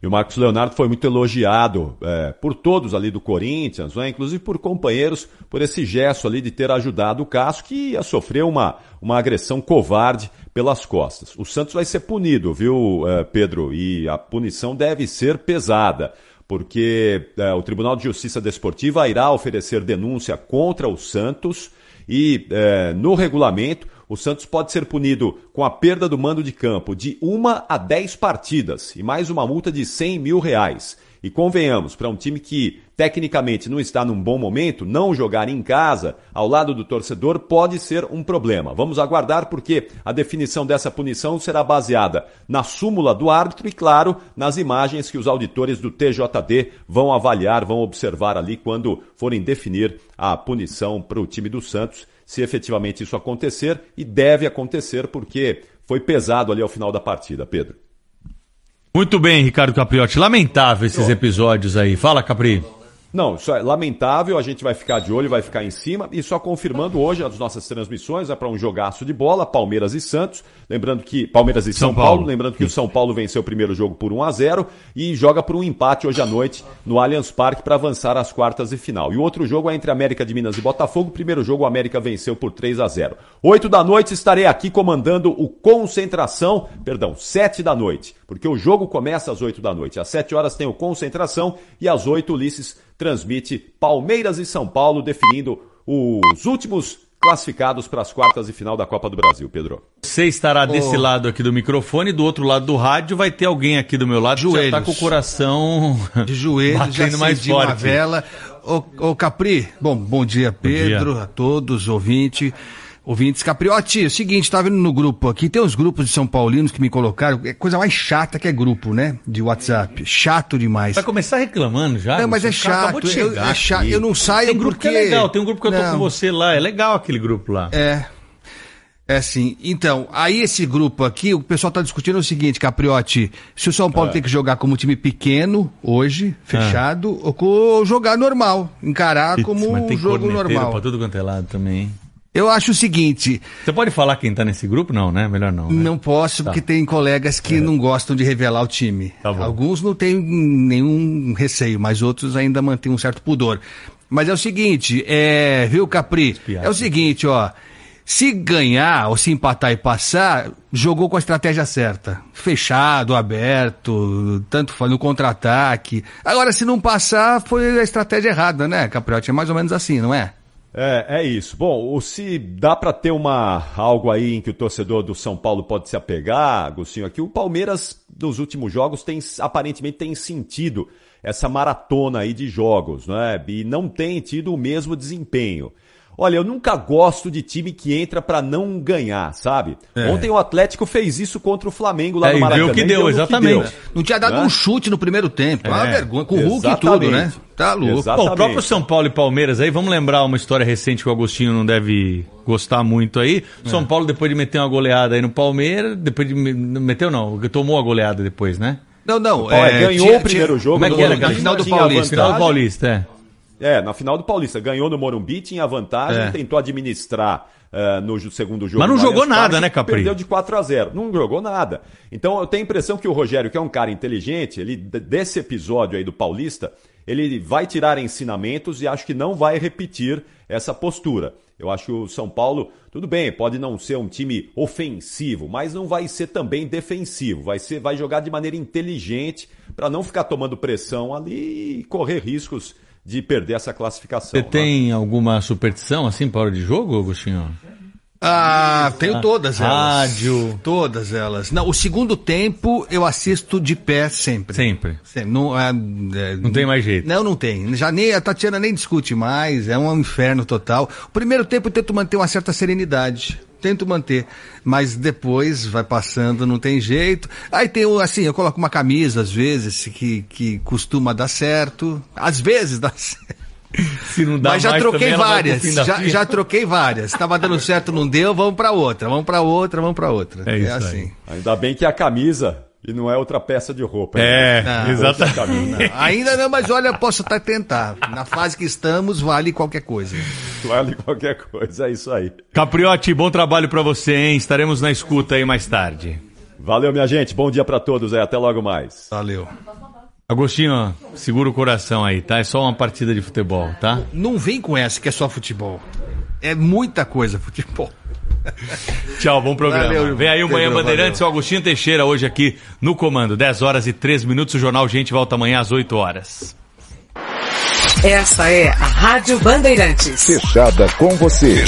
E 0.03 0.07
o 0.07 0.11
Marcos 0.11 0.37
Leonardo 0.37 0.75
foi 0.75 0.89
muito 0.89 1.07
elogiado 1.07 1.97
é, 2.03 2.33
por 2.33 2.55
todos 2.55 2.93
ali 2.93 3.09
do 3.09 3.21
Corinthians, 3.21 3.95
né? 3.95 4.09
inclusive 4.09 4.43
por 4.43 4.59
companheiros, 4.59 5.29
por 5.49 5.63
esse 5.63 5.87
gesto 5.87 6.27
ali 6.27 6.41
de 6.41 6.51
ter 6.51 6.73
ajudado 6.73 7.23
o 7.23 7.27
Cássio, 7.27 7.65
que 7.65 7.91
ia 7.93 8.03
sofrer 8.03 8.43
uma, 8.43 8.79
uma 9.01 9.17
agressão 9.17 9.61
covarde 9.61 10.29
pelas 10.53 10.85
costas. 10.85 11.35
O 11.39 11.45
Santos 11.45 11.75
vai 11.75 11.85
ser 11.85 12.01
punido, 12.01 12.53
viu, 12.53 13.05
é, 13.07 13.23
Pedro? 13.23 13.73
E 13.73 14.09
a 14.09 14.19
punição 14.19 14.75
deve 14.75 15.07
ser 15.07 15.39
pesada 15.39 16.13
porque 16.49 17.31
é, 17.39 17.55
o 17.55 17.63
Tribunal 17.63 17.97
de 17.97 18.03
Justiça 18.03 18.41
Desportiva 18.41 19.09
irá 19.09 19.31
oferecer 19.31 19.83
denúncia 19.83 20.37
contra 20.37 20.89
o 20.89 20.99
Santos 20.99 21.71
e 22.09 22.47
é, 22.51 22.93
no 22.93 23.15
regulamento 23.15 23.87
o 24.13 24.17
Santos 24.17 24.45
pode 24.45 24.71
ser 24.71 24.85
punido 24.85 25.39
com 25.55 25.65
a 25.65 25.71
perda 25.71 26.07
do 26.07 26.19
mando 26.19 26.43
de 26.43 26.53
campo 26.53 26.95
de 26.95 27.17
uma 27.19 27.65
a 27.67 27.79
dez 27.79 28.15
partidas 28.15 28.95
e 28.95 29.03
mais 29.03 29.31
uma 29.31 29.47
multa 29.47 29.73
de 29.73 29.87
100 29.87 30.19
mil 30.19 30.39
reais. 30.39 30.99
E 31.23 31.31
convenhamos, 31.31 31.95
para 31.95 32.09
um 32.09 32.17
time 32.17 32.41
que 32.41 32.81
tecnicamente 32.97 33.69
não 33.71 33.79
está 33.79 34.05
num 34.05 34.21
bom 34.21 34.37
momento, 34.37 34.85
não 34.85 35.15
jogar 35.15 35.49
em 35.49 35.63
casa, 35.63 36.17
ao 36.35 36.49
lado 36.49 36.75
do 36.75 36.85
torcedor, 36.85 37.39
pode 37.39 37.79
ser 37.79 38.05
um 38.07 38.25
problema. 38.25 38.75
Vamos 38.75 38.99
aguardar 38.99 39.47
porque 39.47 39.87
a 40.05 40.11
definição 40.11 40.67
dessa 40.67 40.91
punição 40.91 41.39
será 41.39 41.63
baseada 41.63 42.27
na 42.49 42.65
súmula 42.65 43.15
do 43.15 43.31
árbitro 43.31 43.69
e, 43.69 43.73
claro, 43.73 44.17
nas 44.37 44.57
imagens 44.57 45.13
que 45.13 45.19
os 45.19 45.29
auditores 45.29 45.79
do 45.79 45.93
TJD 45.93 46.73
vão 46.89 47.13
avaliar, 47.13 47.65
vão 47.65 47.79
observar 47.79 48.37
ali 48.37 48.57
quando 48.57 49.01
forem 49.15 49.41
definir 49.41 50.01
a 50.19 50.37
punição 50.37 51.01
para 51.01 51.21
o 51.21 51.27
time 51.27 51.49
do 51.49 51.63
Santos, 51.63 52.05
se 52.27 52.43
efetivamente 52.43 53.05
isso 53.05 53.15
acontecer, 53.15 53.81
e 53.97 54.05
deve 54.05 54.45
acontecer 54.45 55.07
porque 55.07 55.63
foi 55.87 56.01
pesado 56.01 56.51
ali 56.51 56.63
ao 56.63 56.69
final 56.69 56.91
da 56.91 56.99
partida, 56.99 57.47
Pedro. 57.47 57.77
Muito 58.95 59.19
bem, 59.19 59.43
Ricardo 59.43 59.73
Capriotti. 59.73 60.19
Lamentável 60.19 60.87
esses 60.87 61.09
episódios 61.09 61.77
aí. 61.79 61.97
Fala, 61.97 62.23
Capri. 62.23 62.63
Não, 63.13 63.35
isso 63.35 63.53
é 63.53 63.61
lamentável, 63.61 64.39
a 64.39 64.43
gente 64.43 64.65
vai 64.65 64.73
ficar 64.73 64.99
de 64.99 65.13
olho, 65.13 65.29
vai 65.29 65.43
ficar 65.43 65.63
em 65.63 65.71
cima, 65.71 66.09
e 66.11 66.23
só 66.23 66.39
confirmando 66.39 66.99
hoje 66.99 67.23
as 67.23 67.39
nossas 67.39 67.69
transmissões, 67.69 68.31
é 68.31 68.35
para 68.35 68.49
um 68.49 68.57
jogaço 68.57 69.05
de 69.05 69.13
bola, 69.13 69.45
Palmeiras 69.45 69.93
e 69.93 70.01
Santos, 70.01 70.43
lembrando 70.69 71.03
que, 71.03 71.27
Palmeiras 71.27 71.67
e 71.67 71.75
São, 71.75 71.89
São 71.89 71.95
Paulo, 71.95 72.11
Paulo, 72.11 72.27
lembrando 72.27 72.57
que 72.57 72.65
o 72.65 72.71
São 72.71 72.89
Paulo 72.89 73.13
venceu 73.13 73.43
o 73.43 73.45
primeiro 73.45 73.75
jogo 73.75 73.95
por 73.95 74.15
1 74.15 74.23
a 74.23 74.31
0 74.31 74.67
e 74.97 75.15
joga 75.15 75.43
por 75.43 75.55
um 75.55 75.63
empate 75.63 76.07
hoje 76.07 76.23
à 76.23 76.27
noite 76.27 76.65
no 76.87 76.99
Allianz 76.99 77.31
Parque 77.31 77.63
para 77.63 77.75
avançar 77.75 78.17
às 78.17 78.33
quartas 78.33 78.71
de 78.71 78.79
final. 78.79 79.13
E 79.13 79.17
o 79.19 79.21
outro 79.21 79.47
jogo 79.47 79.69
é 79.69 79.75
entre 79.75 79.91
América 79.91 80.25
de 80.25 80.33
Minas 80.33 80.57
e 80.57 80.63
Botafogo, 80.63 81.11
primeiro 81.11 81.45
jogo 81.45 81.65
o 81.65 81.67
América 81.67 82.01
venceu 82.01 82.35
por 82.35 82.51
3 82.51 82.81
a 82.81 82.89
0 82.89 83.15
8 83.43 83.69
da 83.69 83.85
noite 83.85 84.15
estarei 84.15 84.47
aqui 84.47 84.71
comandando 84.71 85.31
o 85.31 85.51
Concentração, 85.51 86.67
perdão, 86.83 87.15
7 87.15 87.63
da 87.63 87.75
noite, 87.75 88.15
porque 88.27 88.49
o 88.49 88.57
jogo 88.57 88.89
começa 88.89 89.31
às 89.31 89.43
8 89.43 89.61
da 89.61 89.75
noite, 89.75 90.01
às 90.01 90.09
7 90.09 90.35
horas 90.35 90.55
tem 90.55 90.67
o 90.67 90.73
Concentração 90.73 91.59
e 91.79 91.87
às 91.87 92.07
8 92.07 92.33
Ulisses 92.33 92.81
transmite 93.03 93.59
Palmeiras 93.59 94.39
e 94.39 94.47
São 94.47 94.65
Paulo, 94.65 95.03
definindo 95.03 95.59
os 95.85 96.47
últimos 96.47 97.01
classificados 97.21 97.89
para 97.89 98.01
as 98.01 98.13
quartas 98.13 98.47
de 98.47 98.53
final 98.53 98.77
da 98.77 98.87
Copa 98.87 99.11
do 99.11 99.17
Brasil, 99.17 99.49
Pedro. 99.49 99.83
Você 100.03 100.27
estará 100.27 100.65
desse 100.67 100.97
oh. 100.97 101.01
lado 101.01 101.27
aqui 101.27 101.43
do 101.43 101.53
microfone, 101.53 102.13
do 102.13 102.23
outro 102.23 102.45
lado 102.45 102.65
do 102.65 102.77
rádio 102.77 103.17
vai 103.17 103.33
ter 103.33 103.47
alguém 103.47 103.77
aqui 103.77 103.97
do 103.97 104.07
meu 104.07 104.21
lado 104.21 104.41
joelhos. 104.41 104.67
que 104.67 104.71
já 104.71 104.79
tá 104.79 104.85
com 104.85 104.93
o 104.93 104.95
coração 104.95 105.99
de 106.25 106.35
joelhos, 106.35 106.95
já 106.95 107.17
mais 107.17 107.45
forte. 107.45 107.67
uma 107.67 107.75
vela. 107.75 108.25
Ô, 108.63 108.83
ô 109.11 109.17
Capri, 109.17 109.69
bom, 109.81 109.97
bom 109.97 110.25
dia 110.25 110.53
Pedro, 110.53 111.07
bom 111.07 111.15
dia. 111.15 111.23
a 111.25 111.27
todos, 111.27 111.89
ouvinte. 111.89 112.55
Ouvintes 113.05 113.43
Capriotti, 113.43 114.05
é 114.05 114.07
o 114.07 114.11
seguinte, 114.11 114.49
tá 114.49 114.63
vendo 114.63 114.77
no 114.77 114.93
grupo 114.93 115.29
aqui, 115.29 115.49
tem 115.49 115.61
uns 115.61 115.75
grupos 115.75 116.07
de 116.07 116.13
São 116.13 116.25
Paulinos 116.25 116.71
que 116.71 116.81
me 116.81 116.89
colocaram, 116.89 117.41
é 117.45 117.53
coisa 117.53 117.77
mais 117.77 117.93
chata 117.93 118.39
que 118.39 118.47
é 118.47 118.53
grupo, 118.53 118.95
né? 118.95 119.19
De 119.27 119.43
WhatsApp. 119.43 120.05
Chato 120.07 120.57
demais. 120.57 120.95
Vai 120.95 121.03
começar 121.03 121.39
reclamando 121.39 121.99
já? 121.99 122.19
Não, 122.21 122.29
mas 122.29 122.45
é 122.45 122.49
acabou 122.51 123.03
chato. 123.05 123.19
Eu, 123.19 123.41
é 123.43 123.55
chato. 123.55 123.85
eu 123.87 124.01
não 124.01 124.15
saio 124.15 124.49
Tem 124.51 124.57
grupo 124.57 124.75
porque... 124.77 124.89
que 124.89 124.97
é 124.97 125.01
legal, 125.01 125.29
tem 125.29 125.43
um 125.43 125.45
grupo 125.45 125.61
que 125.61 125.67
eu 125.67 125.73
tô 125.73 125.79
Não. 125.83 125.93
com 125.93 125.99
você 125.99 126.31
lá, 126.31 126.55
é 126.55 126.61
legal 126.61 126.95
aquele 126.95 127.19
grupo 127.19 127.51
lá. 127.51 127.69
É. 127.73 128.05
É 129.09 129.21
sim. 129.21 129.57
Então, 129.63 130.07
aí 130.13 130.41
esse 130.41 130.65
grupo 130.65 131.03
aqui, 131.03 131.35
o 131.35 131.43
pessoal 131.43 131.73
tá 131.73 131.83
discutindo 131.83 132.19
o 132.21 132.23
seguinte, 132.23 132.61
Capriotti, 132.61 133.33
se 133.57 133.69
o 133.69 133.73
São 133.73 133.91
Paulo 133.91 134.11
É. 134.11 134.13
tem 134.13 134.23
que 134.23 134.29
jogar 134.29 134.55
como 134.57 134.77
time 134.77 134.95
pequeno, 134.95 135.71
hoje, 135.83 136.37
fechado, 136.45 137.19
ou 137.21 137.35
co- 137.35 137.85
jogar 137.85 138.17
normal, 138.17 138.71
encarar 138.81 139.35
Putz, 139.35 139.45
como 139.45 139.75
um 139.77 139.99
jogo 139.99 140.31
normal. 140.31 140.71
pra 140.71 140.81
tudo 140.81 140.99
quanto 141.01 141.19
é 141.19 141.23
lado 141.23 141.49
também, 141.49 141.81
hein? 141.81 141.91
Eu 142.35 142.49
acho 142.49 142.71
o 142.71 142.75
seguinte, 142.75 143.43
Você 143.63 143.73
pode 143.73 143.91
falar 143.91 144.17
quem 144.17 144.35
tá 144.35 144.43
nesse 144.43 144.67
grupo? 144.67 144.91
Não, 144.93 145.13
né? 145.13 145.29
Melhor 145.29 145.53
não. 145.53 145.71
né? 145.71 145.83
não 145.83 145.99
posso, 145.99 146.43
Tá. 146.43 146.51
porque 146.51 146.63
tem 146.63 146.83
colegas 146.85 147.39
que 147.39 147.61
não 147.61 147.77
gostam 147.77 148.17
de 148.17 148.25
revelar 148.25 148.63
o 148.63 148.67
time. 148.67 149.13
Alguns 149.23 149.83
não 149.83 149.95
têm 149.95 150.15
nenhum 150.19 151.35
receio, 151.37 151.79
mas 151.79 152.01
outros 152.01 152.35
ainda 152.35 152.63
mantêm 152.63 152.91
um 152.91 152.97
certo 152.97 153.21
pudor. 153.21 153.61
Mas 154.09 154.29
é 154.31 154.33
o 154.33 154.37
seguinte, 154.39 155.05
é, 155.07 155.67
viu, 155.71 155.87
Capri? 155.87 156.39
É 156.49 156.69
o 156.69 156.75
seguinte, 156.75 157.27
ó. 157.27 157.51
Se 158.05 158.33
ganhar 158.33 159.09
ou 159.09 159.17
se 159.17 159.31
empatar 159.31 159.71
e 159.71 159.77
passar, 159.77 160.51
jogou 160.73 161.09
com 161.09 161.17
a 161.17 161.19
estratégia 161.19 161.65
certa. 161.65 162.21
Fechado, 162.33 163.15
aberto, 163.15 164.43
tanto 164.51 164.73
faz 164.73 164.91
no 164.91 164.99
contra-ataque. 164.99 166.03
Agora, 166.25 166.51
se 166.53 166.65
não 166.65 166.81
passar, 166.81 167.41
foi 167.43 167.79
a 167.79 167.83
estratégia 167.83 168.31
errada, 168.31 168.67
né, 168.67 168.89
Capriotti? 168.89 169.31
É 169.31 169.33
mais 169.33 169.49
ou 169.51 169.55
menos 169.55 169.73
assim, 169.73 170.01
não 170.01 170.13
é? 170.13 170.33
É, 170.75 171.19
é 171.19 171.23
isso. 171.23 171.57
Bom, 171.57 171.95
o- 171.95 172.01
se 172.01 172.39
dá 172.39 172.75
para 172.75 172.93
ter 172.93 173.11
uma 173.11 173.63
algo 173.77 174.11
aí 174.11 174.35
em 174.35 174.41
que 174.41 174.51
o 174.51 174.55
torcedor 174.55 175.03
do 175.03 175.15
São 175.15 175.37
Paulo 175.37 175.65
pode 175.65 175.89
se 175.89 175.97
apegar, 175.97 176.65
Agostinho, 176.67 177.05
aqui 177.05 177.21
o 177.21 177.29
Palmeiras 177.29 178.03
nos 178.21 178.39
últimos 178.39 178.73
jogos 178.73 179.03
tem 179.03 179.19
aparentemente 179.39 179.99
tem 179.99 180.15
sentido 180.15 180.89
essa 181.23 181.49
maratona 181.49 182.21
aí 182.21 182.33
de 182.33 182.49
jogos, 182.49 183.07
né? 183.07 183.43
E 183.47 183.65
não 183.65 183.87
tem 183.89 184.19
tido 184.21 184.53
o 184.53 184.57
mesmo 184.57 184.97
desempenho. 184.97 185.71
Olha, 186.17 186.37
eu 186.37 186.45
nunca 186.45 186.77
gosto 186.77 187.31
de 187.31 187.41
time 187.43 187.73
que 187.73 187.95
entra 187.95 188.21
para 188.21 188.43
não 188.43 188.79
ganhar, 188.79 189.33
sabe? 189.33 189.79
É. 189.97 190.09
Ontem 190.11 190.29
o 190.31 190.37
Atlético 190.37 190.85
fez 190.85 191.19
isso 191.19 191.41
contra 191.41 191.69
o 191.69 191.73
Flamengo 191.73 192.19
lá 192.19 192.31
É, 192.31 192.35
no 192.35 192.41
Maracanã. 192.41 192.65
deu 192.67 192.73
o 192.73 192.75
que 192.77 192.85
deu, 192.85 193.09
exatamente. 193.09 193.73
Não 193.95 194.03
tinha 194.03 194.19
dado 194.21 194.35
Né? 194.37 194.43
um 194.43 194.49
chute 194.51 194.91
no 194.91 194.99
primeiro 194.99 195.29
tempo. 195.31 195.67
É 195.67 195.71
uma 195.71 195.87
vergonha. 195.87 196.25
Com 196.25 196.37
o 196.37 196.49
Hulk 196.49 196.67
e 196.69 196.77
tudo, 196.77 197.11
né? 197.11 197.33
Tá 197.57 197.73
louco. 197.75 198.03
Bom, 198.03 198.27
o 198.29 198.35
próprio 198.35 198.63
São 198.63 198.83
Paulo 198.83 199.07
e 199.07 199.11
Palmeiras 199.11 199.59
aí, 199.59 199.71
vamos 199.71 199.91
lembrar 199.91 200.23
uma 200.25 200.37
história 200.37 200.65
recente 200.65 201.03
que 201.03 201.09
o 201.09 201.13
Agostinho 201.13 201.53
não 201.53 201.65
deve 201.65 202.25
gostar 202.47 202.83
muito 202.85 203.19
aí. 203.19 203.43
É. 203.65 203.69
São 203.69 203.85
Paulo, 203.85 204.05
depois 204.05 204.29
de 204.31 204.35
meter 204.37 204.59
uma 204.59 204.69
goleada 204.69 205.15
aí 205.15 205.23
no 205.23 205.31
Palmeiras, 205.31 205.97
depois 205.97 206.29
de. 206.29 206.35
Meteu 206.35 207.11
não, 207.11 207.39
tomou 207.51 207.79
a 207.79 207.83
goleada 207.83 208.23
depois, 208.23 208.59
né? 208.59 208.79
Não, 209.05 209.19
não. 209.19 209.51
É, 209.51 209.81
ganhou 209.81 210.07
tinha- 210.07 210.19
o 210.19 210.21
primeiro 210.23 210.47
tinha- 210.55 210.59
jogo 210.59 210.77
Como 210.77 210.85
é 210.85 210.89
no 210.91 210.97
que 210.97 211.03
era? 211.03 211.17
Na 211.17 211.31
final 211.31 211.57
do 211.57 211.65
Paulista. 211.67 212.09
Final 212.11 212.33
do. 212.35 212.39
Paulista, 212.39 212.87
é. 212.89 213.05
É, 213.63 213.81
na 213.81 213.95
final 213.95 214.19
do 214.19 214.25
Paulista. 214.25 214.59
Ganhou 214.59 214.91
no 214.91 214.99
Morumbi, 214.99 215.41
tinha 215.41 215.67
vantagem, 215.67 216.21
É. 216.21 216.31
tentou 216.33 216.59
administrar 216.59 217.47
eh, 217.73 218.01
no 218.03 218.19
segundo 218.31 218.69
jogo. 218.69 218.81
Mas 218.81 218.91
não 218.91 218.99
jogou 218.99 219.25
nada, 219.25 219.59
né, 219.59 219.71
Capri? 219.71 219.95
Perdeu 219.95 220.15
de 220.15 220.27
4 220.27 220.59
a 220.59 220.63
0 220.63 220.91
Não 220.93 221.11
jogou 221.11 221.41
nada. 221.41 221.81
Então 222.11 222.39
eu 222.39 222.47
tenho 222.47 222.63
a 222.63 222.65
impressão 222.65 222.99
que 222.99 223.09
o 223.09 223.13
Rogério, 223.13 223.51
que 223.51 223.57
é 223.57 223.61
um 223.61 223.69
cara 223.69 223.91
inteligente, 223.91 224.61
ele 224.61 224.77
desse 224.77 225.39
episódio 225.39 225.97
aí 225.97 226.05
do 226.05 226.13
Paulista, 226.13 226.71
ele 227.07 227.39
vai 227.39 227.67
tirar 227.67 227.97
ensinamentos 227.97 228.83
e 228.83 228.87
acho 228.89 229.07
que 229.07 229.15
não 229.15 229.35
vai 229.35 229.59
repetir 229.59 230.23
essa 230.49 230.75
postura. 230.75 231.35
Eu 231.59 231.71
acho 231.71 231.87
que 231.87 231.93
o 231.93 232.09
São 232.09 232.29
Paulo, 232.29 232.73
tudo 232.91 233.07
bem, 233.07 233.33
pode 233.33 233.59
não 233.59 233.79
ser 233.79 233.97
um 233.97 234.09
time 234.09 234.51
ofensivo, 234.55 235.49
mas 235.49 235.73
não 235.73 235.87
vai 235.87 236.09
ser 236.09 236.27
também 236.27 236.67
defensivo. 236.67 237.43
Vai 237.43 237.59
ser, 237.59 237.81
vai 237.81 237.97
jogar 237.97 238.21
de 238.21 238.31
maneira 238.31 238.57
inteligente 238.57 239.49
para 239.75 239.89
não 239.89 240.03
ficar 240.03 240.25
tomando 240.25 240.57
pressão 240.57 241.15
ali 241.15 241.79
e 241.81 241.85
correr 241.85 242.19
riscos 242.19 242.75
de 243.05 243.21
perder 243.23 243.55
essa 243.55 243.73
classificação. 243.73 244.31
Você 244.31 244.43
tem 244.43 244.93
alguma 244.93 245.41
superstição 245.41 246.07
assim 246.07 246.29
para 246.29 246.43
hora 246.43 246.51
de 246.51 246.63
jogo, 246.63 246.99
Agostinho? 246.99 247.51
Ah, 248.25 248.93
tenho 249.01 249.17
Ah, 249.17 249.21
todas 249.21 249.61
elas. 249.61 249.73
rádio. 250.11 250.61
Todas 250.63 251.13
elas. 251.13 251.51
Não, 251.51 251.69
o 251.69 251.75
segundo 251.75 252.17
tempo 252.17 252.87
eu 252.89 253.05
assisto 253.05 253.61
de 253.61 253.75
pé 253.75 254.09
sempre. 254.09 254.55
Sempre. 254.55 254.99
Não, 255.27 255.59
é, 255.59 255.71
é, 255.71 256.37
Não 256.37 256.53
tem 256.53 256.65
mais 256.65 256.85
jeito. 256.85 257.09
Não, 257.09 257.25
não 257.25 257.35
tem. 257.35 257.75
Já 257.75 257.91
nem, 257.91 258.13
a 258.13 258.21
Tatiana 258.21 258.61
nem 258.61 258.73
discute 258.73 259.13
mais, 259.13 259.67
é 259.69 259.77
um 259.77 259.99
inferno 259.99 260.45
total. 260.45 260.89
O 261.07 261.11
primeiro 261.11 261.45
tempo 261.45 261.67
eu 261.67 261.73
tento 261.73 261.93
manter 261.93 262.17
uma 262.17 262.29
certa 262.29 262.53
serenidade. 262.53 263.41
Tento 263.63 263.87
manter, 263.87 264.27
mas 264.65 264.97
depois 264.97 265.65
vai 265.65 265.85
passando, 265.85 266.45
não 266.45 266.59
tem 266.59 266.81
jeito. 266.81 267.29
Aí 267.51 267.69
tem 267.69 267.87
o, 267.87 268.01
assim, 268.01 268.23
eu 268.23 268.35
coloco 268.35 268.59
uma 268.59 268.69
camisa 268.69 269.21
às 269.21 269.31
vezes 269.31 269.87
que, 269.87 270.23
que 270.29 270.59
costuma 270.65 271.13
dar 271.13 271.29
certo. 271.29 272.03
Às 272.15 272.41
vezes 272.41 272.81
dá 272.81 272.91
certo. 272.97 273.41
Se 274.11 274.27
não 274.27 274.39
dá 274.39 274.51
Mas 274.51 274.63
já 274.65 274.71
mais 274.71 274.83
troquei 274.83 275.15
várias. 275.15 275.63
Já, 275.63 276.03
já 276.03 276.27
troquei 276.27 276.67
várias. 276.67 277.13
Tava 277.13 277.39
dando 277.39 277.59
certo, 277.61 277.93
não 277.93 278.07
deu, 278.07 278.35
vamos 278.35 278.55
pra 278.55 278.73
outra, 278.73 279.09
vamos 279.09 279.25
pra 279.25 279.41
outra, 279.41 279.81
vamos 279.81 279.95
pra 279.95 280.11
outra. 280.11 280.43
É 280.45 280.59
isso 280.59 280.73
assim. 280.73 281.13
aí. 281.29 281.37
Ainda 281.37 281.57
bem 281.57 281.75
que 281.75 281.85
é 281.85 281.89
a 281.89 281.93
camisa 281.93 282.67
e 282.87 282.93
não 282.93 283.09
é 283.11 283.17
outra 283.17 283.39
peça 283.39 283.73
de 283.73 283.83
roupa. 283.83 284.19
É, 284.19 284.63
né? 284.63 284.85
Não, 284.89 285.35
camisa. 285.35 285.79
não. 285.79 286.01
Ainda 286.01 286.37
não, 286.37 286.49
mas 286.49 286.69
olha, 286.69 286.93
posso 286.93 287.23
até 287.23 287.39
tentar. 287.39 287.97
Na 288.11 288.25
fase 288.25 288.57
que 288.57 288.65
estamos, 288.65 289.21
vale 289.21 289.53
qualquer 289.53 289.83
coisa. 289.83 290.17
Vale 290.65 290.95
qualquer 290.97 291.37
coisa, 291.37 291.87
é 291.87 291.93
isso 291.93 292.11
aí. 292.11 292.33
Capriotti, 292.53 293.15
bom 293.15 293.31
trabalho 293.31 293.69
para 293.69 293.83
você, 293.83 294.15
hein? 294.15 294.37
Estaremos 294.37 294.81
na 294.81 294.91
escuta 294.91 295.37
aí 295.37 295.45
mais 295.45 295.67
tarde. 295.67 296.21
Valeu, 296.59 296.93
minha 296.93 297.07
gente. 297.07 297.35
Bom 297.35 297.51
dia 297.51 297.65
para 297.65 297.81
todos 297.81 298.15
aí. 298.15 298.21
Até 298.21 298.37
logo 298.37 298.63
mais. 298.63 299.09
Valeu. 299.11 299.47
Agostinho, 300.29 300.95
segura 301.15 301.49
o 301.49 301.53
coração 301.53 302.05
aí, 302.05 302.23
tá? 302.23 302.39
É 302.39 302.45
só 302.45 302.63
uma 302.63 302.73
partida 302.73 303.15
de 303.15 303.21
futebol, 303.21 303.69
tá? 303.81 304.01
Não 304.13 304.39
vem 304.39 304.61
com 304.61 304.77
essa 304.77 305.01
que 305.01 305.09
é 305.09 305.13
só 305.13 305.29
futebol. 305.29 305.81
É 306.41 306.55
muita 306.55 307.05
coisa 307.05 307.39
futebol. 307.39 307.91
Tchau, 309.19 309.41
bom 309.41 309.55
programa. 309.55 309.87
Valeu, 309.87 310.17
Vem 310.17 310.29
aí 310.29 310.45
o 310.45 310.49
Manhã 310.49 310.71
Bandeirantes, 310.73 311.21
o 311.21 311.27
Agostinho 311.27 311.63
Teixeira 311.63 312.05
hoje 312.05 312.27
aqui 312.27 312.59
no 312.81 312.95
comando. 312.95 313.37
10 313.37 313.63
horas 313.63 313.87
e 313.87 313.93
3 313.93 314.25
minutos, 314.25 314.55
o 314.55 314.59
Jornal 314.59 314.89
Gente 314.89 315.13
volta 315.13 315.35
amanhã 315.35 315.61
às 315.61 315.71
8 315.71 315.97
horas. 315.97 316.57
Essa 318.05 318.51
é 318.51 318.69
a 318.69 318.75
Rádio 318.75 319.39
Bandeirantes. 319.41 320.27
Fechada 320.27 320.89
com 320.99 321.11
você. 321.17 321.65